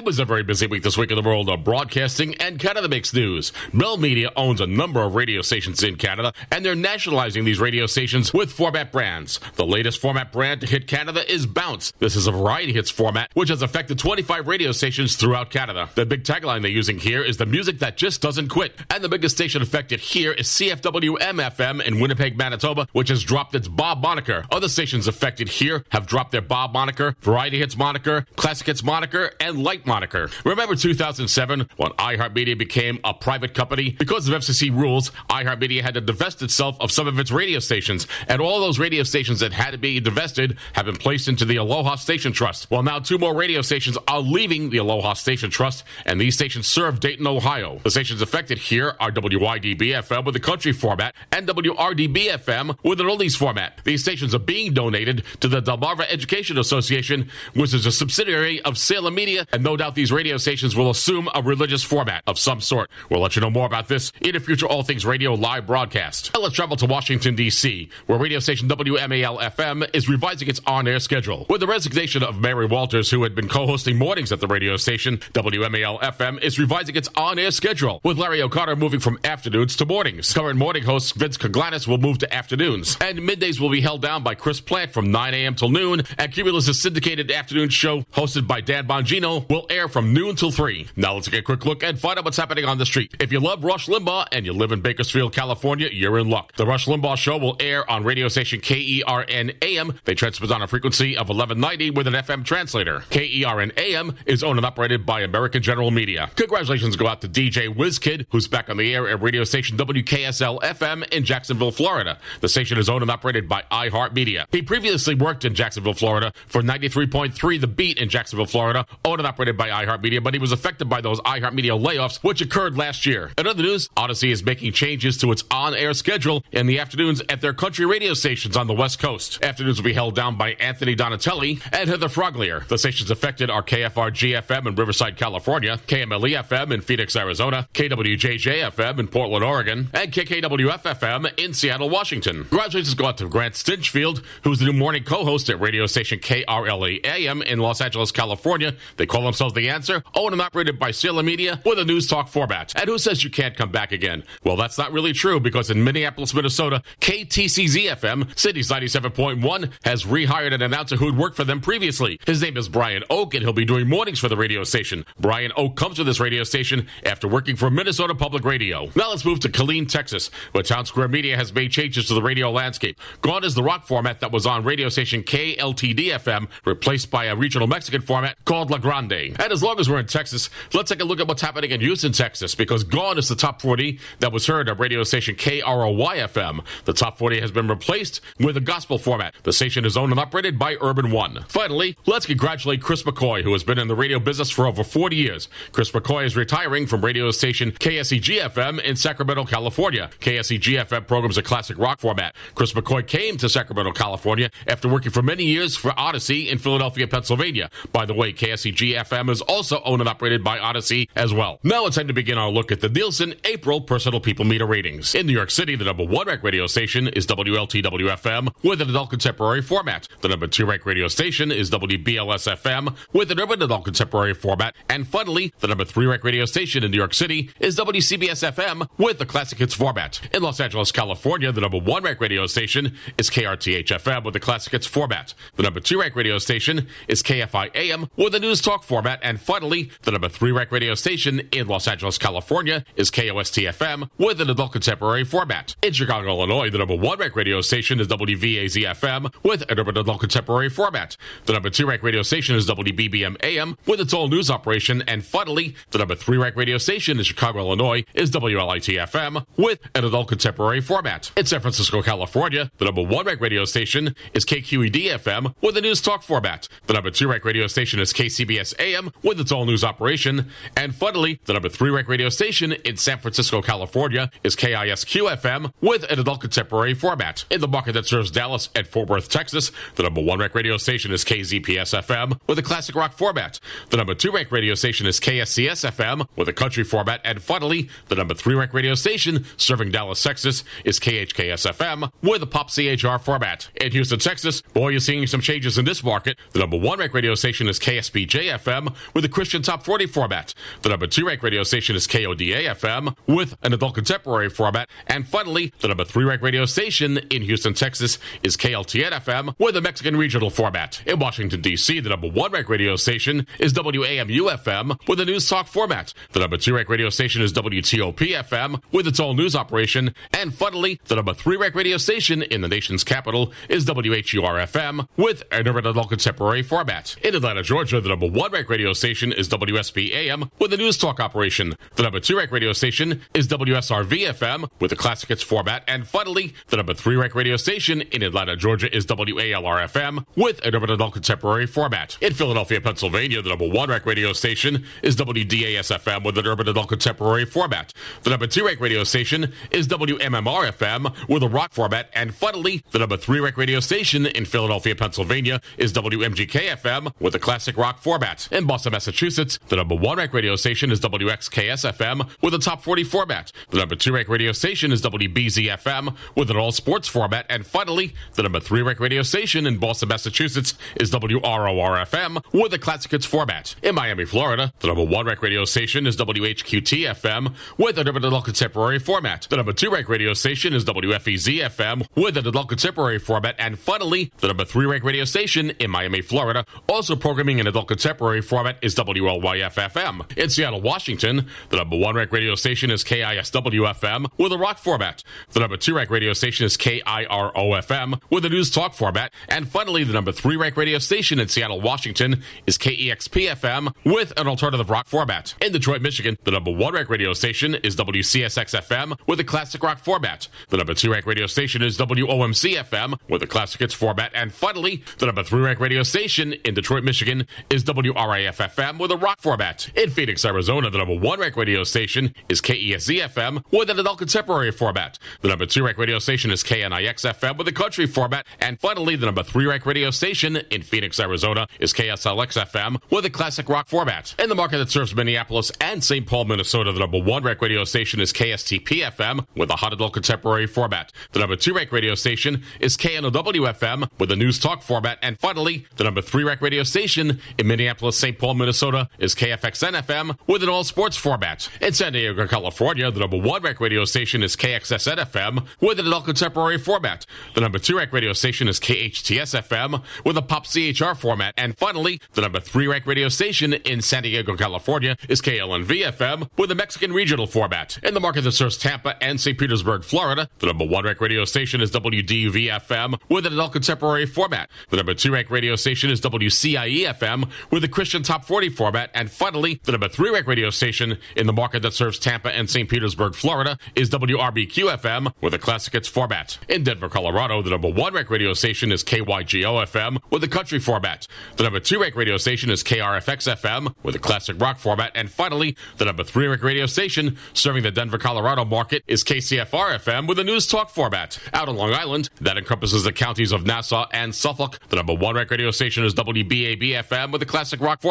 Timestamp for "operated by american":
104.66-105.62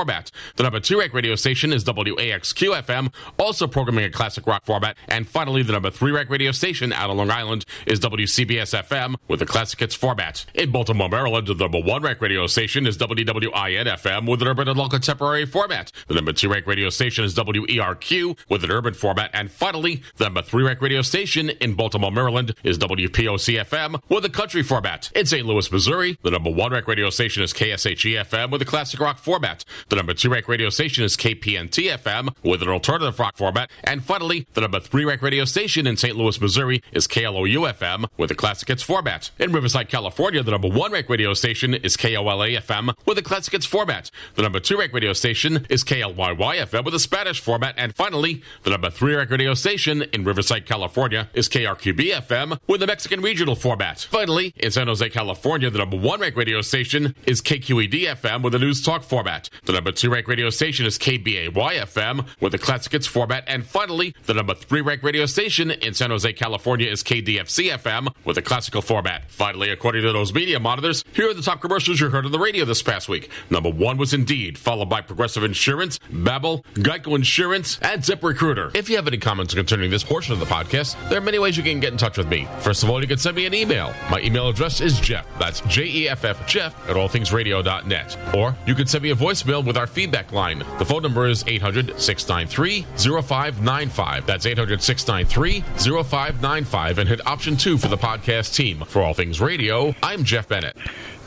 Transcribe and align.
The 0.55 0.63
number 0.63 0.79
two 0.79 0.99
rec 0.99 1.13
radio 1.13 1.35
station 1.35 1.73
is 1.73 1.83
WAXQ 1.83 2.81
FM, 2.83 3.13
also 3.37 3.67
programming 3.67 4.05
a 4.05 4.09
classic 4.09 4.47
rock 4.47 4.65
format. 4.65 4.97
And 5.07 5.27
finally, 5.27 5.63
the 5.63 5.73
number 5.73 5.89
three 5.89 6.11
rec 6.11 6.29
radio 6.29 6.51
station 6.51 6.93
out 6.93 7.09
on 7.09 7.17
Long 7.17 7.31
Island 7.31 7.65
is 7.85 7.99
WCBS 7.99 8.81
FM 8.83 9.15
with 9.27 9.41
a 9.41 9.45
classic 9.45 9.79
hits 9.79 9.95
format. 9.95 10.45
In 10.53 10.71
Baltimore, 10.71 11.09
Maryland, 11.09 11.47
the 11.47 11.55
number 11.55 11.81
one 11.81 12.01
rec 12.01 12.21
radio 12.21 12.47
station 12.47 12.87
is 12.87 12.97
WWIN 12.97 13.85
FM 13.85 14.29
with 14.29 14.41
an 14.41 14.47
urban 14.47 14.67
and 14.67 14.77
local 14.77 14.91
contemporary 14.91 15.45
format. 15.45 15.91
The 16.07 16.15
number 16.15 16.33
two 16.33 16.49
rec 16.49 16.65
radio 16.65 16.89
station 16.89 17.25
is 17.25 17.35
WERQ 17.35 18.37
with 18.49 18.63
an 18.63 18.71
urban 18.71 18.93
format. 18.93 19.31
And 19.33 19.51
finally, 19.51 20.01
the 20.17 20.25
number 20.25 20.41
three 20.41 20.63
rec 20.63 20.81
radio 20.81 21.01
station 21.01 21.49
in 21.49 21.73
Baltimore, 21.73 22.11
Maryland 22.11 22.53
is 22.63 22.77
WPOC 22.77 23.63
FM 23.65 24.01
with 24.09 24.25
a 24.25 24.29
country 24.29 24.63
format. 24.63 25.11
In 25.15 25.25
St. 25.25 25.45
Louis, 25.45 25.71
Missouri, 25.71 26.17
the 26.23 26.31
number 26.31 26.51
one 26.51 26.71
rec 26.71 26.87
radio 26.87 27.09
station 27.09 27.43
is 27.43 27.53
KSHE 27.53 28.25
FM 28.25 28.51
with 28.51 28.61
a 28.61 28.65
classic 28.65 28.99
rock 28.99 29.19
format. 29.19 29.65
The 29.89 29.95
number 29.95 30.13
two 30.13 30.29
rec 30.29 30.47
radio 30.47 30.69
station 30.69 31.03
is 31.03 31.17
KPNT 31.17 31.89
FM 31.97 32.29
with 32.43 32.61
an 32.61 32.69
alternative 32.69 33.17
rock 33.17 33.35
format. 33.35 33.71
And 33.83 34.03
finally, 34.03 34.45
the 34.53 34.61
number 34.61 34.79
three 34.79 35.03
rec 35.03 35.23
radio 35.23 35.45
station 35.45 35.87
in 35.87 35.97
St. 35.97 36.15
Louis, 36.15 36.39
Missouri 36.39 36.83
is 36.91 37.07
KLOU 37.07 37.73
FM 37.73 38.05
with 38.15 38.29
a 38.29 38.35
classic 38.35 38.67
hits 38.67 38.83
format. 38.83 39.31
In 39.39 39.51
Riverside, 39.51 39.89
California, 39.89 40.43
the 40.43 40.51
number 40.51 40.69
one 40.69 40.91
rec 40.91 41.09
radio 41.09 41.33
station 41.33 41.73
is 41.73 41.97
KOLA 41.97 42.49
FM 42.49 42.93
with 43.07 43.17
a 43.17 43.23
classic 43.23 43.53
hits 43.53 43.65
format. 43.65 44.11
The 44.35 44.43
number 44.43 44.59
two 44.59 44.77
rec 44.77 44.93
radio 44.93 45.11
station 45.11 45.65
is 45.69 45.83
KLYY 45.83 46.35
FM 46.37 46.85
with 46.85 46.93
a 46.93 46.99
Spanish 46.99 47.41
format. 47.41 47.73
And 47.75 47.95
finally, 47.95 48.43
the 48.61 48.69
number 48.69 48.91
three 48.91 49.15
rec 49.15 49.31
radio 49.31 49.55
station 49.55 50.03
in 50.13 50.23
Riverside, 50.23 50.67
California 50.67 51.29
is 51.33 51.49
KRQB 51.49 52.27
FM 52.27 52.59
with 52.67 52.83
a 52.83 52.87
Mexican 52.87 53.21
regional 53.21 53.55
format. 53.55 54.01
Finally, 54.11 54.53
in 54.57 54.69
San 54.69 54.85
Jose, 54.85 55.09
California, 55.09 55.71
the 55.71 55.79
number 55.79 55.97
one 55.97 56.19
rec 56.19 56.35
radio 56.35 56.61
station 56.61 57.15
is 57.25 57.41
KQED 57.41 58.05
FM 58.05 58.43
with 58.43 58.53
a 58.53 58.59
news 58.59 58.83
talk 58.83 59.01
format. 59.01 59.49
The 59.63 59.78
number 59.79 59.93
two 59.93 60.09
rec 60.09 60.27
radio 60.27 60.49
station 60.49 60.85
is 60.85 60.97
KBAY 60.97 61.53
FM 61.53 62.27
with 62.41 62.53
a 62.53 62.57
classic 62.57 62.91
hits 62.91 63.07
format. 63.07 63.45
And 63.47 63.65
finally, 63.65 64.13
the 64.25 64.33
number 64.33 64.53
three 64.53 64.81
rec 64.81 65.01
radio 65.03 65.25
station 65.25 65.71
in 65.71 65.93
San 65.93 66.09
Jose, 66.09 66.33
California 66.33 66.89
is 66.89 67.01
KDFC 67.01 67.71
FM 67.71 68.13
with 68.25 68.37
a 68.37 68.41
classical 68.41 68.81
format. 68.81 69.31
Finally, 69.31 69.69
according 69.69 70.01
to 70.01 70.11
those 70.11 70.33
media 70.33 70.59
monitors, 70.59 71.05
here 71.13 71.29
are 71.29 71.33
the 71.33 71.41
top 71.41 71.61
commercials 71.61 72.01
you 72.01 72.09
heard 72.09 72.25
on 72.25 72.33
the 72.33 72.39
radio 72.39 72.65
this 72.65 72.81
past 72.81 73.07
week. 73.07 73.29
Number 73.49 73.69
one 73.69 73.97
was 73.97 74.13
Indeed, 74.13 74.57
followed 74.57 74.89
by 74.89 74.99
Progressive 74.99 75.45
Insurance, 75.45 75.97
Babbel, 76.11 76.65
Geico 76.73 77.15
Insurance, 77.15 77.79
and 77.81 78.01
ZipRecruiter. 78.01 78.75
If 78.75 78.89
you 78.89 78.97
have 78.97 79.07
any 79.07 79.17
comments 79.17 79.53
concerning 79.53 79.91
this 79.91 80.03
portion 80.03 80.33
of 80.33 80.41
the 80.41 80.45
podcast, 80.45 80.97
there 81.07 81.19
are 81.19 81.21
many 81.21 81.39
ways 81.39 81.55
you 81.55 81.63
can 81.63 81.79
get 81.79 81.93
in 81.93 81.97
touch 81.97 82.17
with 82.17 82.27
me. 82.27 82.49
First 82.59 82.83
of 82.83 82.89
all, 82.89 83.01
you 83.01 83.07
can 83.07 83.17
send 83.17 83.37
me 83.37 83.45
an 83.45 83.53
email. 83.53 83.93
My 84.11 84.19
email 84.19 84.49
address 84.49 84.81
is 84.81 84.99
Jeff. 84.99 85.25
That's 85.39 85.61
J 85.61 85.85
E 85.85 86.09
F 86.09 86.25
F 86.25 86.45
Jeff 86.45 86.75
at 86.89 86.97
allthingsradio.net. 86.97 88.35
Or 88.35 88.53
you 88.67 88.75
can 88.75 88.87
send 88.87 89.03
me 89.03 89.11
a 89.11 89.15
voicemail 89.15 89.63
with 89.69 89.77
our 89.77 89.85
feedback 89.85 90.31
line. 90.31 90.63
The 90.79 90.85
phone 90.85 91.03
number 91.03 91.27
is 91.27 91.43
800 91.45 92.01
693 92.01 92.87
0595. 93.21 94.25
That's 94.25 94.47
800 94.47 94.81
693 94.81 95.61
0595. 96.03 96.97
And 96.97 97.07
hit 97.07 97.25
option 97.27 97.55
two 97.55 97.77
for 97.77 97.87
the 97.87 97.95
podcast 97.95 98.55
team. 98.55 98.83
For 98.87 99.03
All 99.03 99.13
Things 99.13 99.39
Radio, 99.39 99.93
I'm 100.01 100.23
Jeff 100.23 100.47
Bennett. 100.47 100.75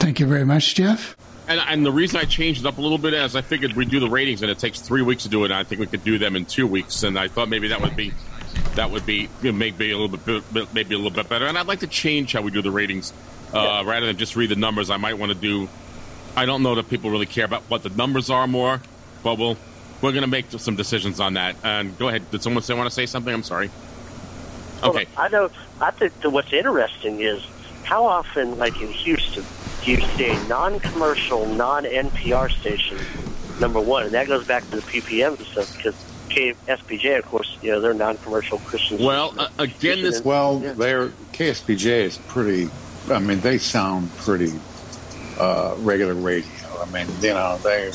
Thank 0.00 0.18
you 0.18 0.26
very 0.26 0.44
much, 0.44 0.74
Jeff. 0.74 1.16
And, 1.46 1.60
and 1.68 1.86
the 1.86 1.92
reason 1.92 2.18
I 2.18 2.24
changed 2.24 2.64
it 2.64 2.66
up 2.66 2.78
a 2.78 2.80
little 2.80 2.98
bit 2.98 3.14
is 3.14 3.36
I 3.36 3.42
figured 3.42 3.74
we'd 3.74 3.90
do 3.90 4.00
the 4.00 4.10
ratings, 4.10 4.42
and 4.42 4.50
it 4.50 4.58
takes 4.58 4.80
three 4.80 5.02
weeks 5.02 5.22
to 5.22 5.28
do 5.28 5.42
it. 5.42 5.52
And 5.52 5.54
I 5.54 5.62
think 5.62 5.80
we 5.80 5.86
could 5.86 6.02
do 6.02 6.18
them 6.18 6.34
in 6.34 6.44
two 6.44 6.66
weeks, 6.66 7.04
and 7.04 7.16
I 7.16 7.28
thought 7.28 7.48
maybe 7.48 7.68
that 7.68 7.80
would 7.80 7.94
be 7.94 8.12
that 8.74 8.90
would 8.90 9.06
be 9.06 9.28
you 9.42 9.52
know, 9.52 9.58
maybe 9.58 9.92
a 9.92 9.98
little 9.98 10.16
bit 10.16 10.74
maybe 10.74 10.96
a 10.96 10.98
little 10.98 11.12
bit 11.12 11.28
better. 11.28 11.46
And 11.46 11.56
I'd 11.56 11.68
like 11.68 11.80
to 11.80 11.86
change 11.86 12.32
how 12.32 12.42
we 12.42 12.50
do 12.50 12.60
the 12.60 12.72
ratings 12.72 13.12
uh, 13.52 13.84
rather 13.86 14.06
than 14.06 14.16
just 14.16 14.34
read 14.34 14.50
the 14.50 14.56
numbers. 14.56 14.90
I 14.90 14.96
might 14.96 15.14
want 15.14 15.30
to 15.30 15.38
do. 15.38 15.68
I 16.36 16.46
don't 16.46 16.62
know 16.62 16.74
that 16.76 16.88
people 16.88 17.10
really 17.10 17.26
care 17.26 17.44
about 17.44 17.62
what 17.64 17.82
the 17.82 17.90
numbers 17.90 18.30
are 18.30 18.46
more, 18.46 18.80
but 19.22 19.38
we'll 19.38 19.56
we're 20.00 20.10
going 20.12 20.22
to 20.22 20.28
make 20.28 20.46
some 20.50 20.74
decisions 20.74 21.20
on 21.20 21.34
that. 21.34 21.54
And 21.62 21.96
go 21.96 22.08
ahead. 22.08 22.28
Did 22.30 22.42
someone 22.42 22.62
say 22.64 22.74
want 22.74 22.88
to 22.88 22.94
say 22.94 23.06
something? 23.06 23.32
I'm 23.32 23.44
sorry. 23.44 23.70
Okay. 24.82 25.06
Well, 25.16 25.24
I 25.24 25.28
know. 25.28 25.50
I 25.80 25.90
think 25.92 26.20
that 26.20 26.30
what's 26.30 26.52
interesting 26.52 27.20
is 27.20 27.42
how 27.84 28.04
often, 28.04 28.58
like 28.58 28.80
in 28.80 28.88
Houston, 28.88 29.44
do 29.84 29.92
you 29.92 30.00
see 30.16 30.26
a 30.26 30.44
non-commercial, 30.48 31.46
non-NPR 31.46 32.50
station 32.50 32.98
number 33.60 33.80
one, 33.80 34.04
and 34.04 34.12
that 34.12 34.26
goes 34.26 34.46
back 34.46 34.68
to 34.70 34.76
the 34.76 34.82
PPM 34.82 35.38
and 35.38 35.46
stuff 35.46 35.76
because 35.76 35.94
KSBJ, 36.30 37.18
of 37.18 37.26
course, 37.26 37.56
you 37.62 37.70
know 37.70 37.80
they're 37.80 37.94
non-commercial 37.94 38.58
Christian. 38.60 38.98
Well, 38.98 39.34
uh, 39.38 39.48
again, 39.58 40.02
this 40.02 40.24
Well, 40.24 40.60
Yeah. 40.64 40.72
their 40.72 41.08
KSBJ 41.32 42.04
is 42.04 42.18
pretty. 42.18 42.70
I 43.10 43.18
mean, 43.20 43.40
they 43.40 43.58
sound 43.58 44.14
pretty 44.18 44.52
uh, 45.38 45.74
regular 45.78 46.14
radio. 46.14 46.50
I 46.80 46.90
mean, 46.90 47.06
you 47.20 47.30
know, 47.30 47.58
they 47.58 47.92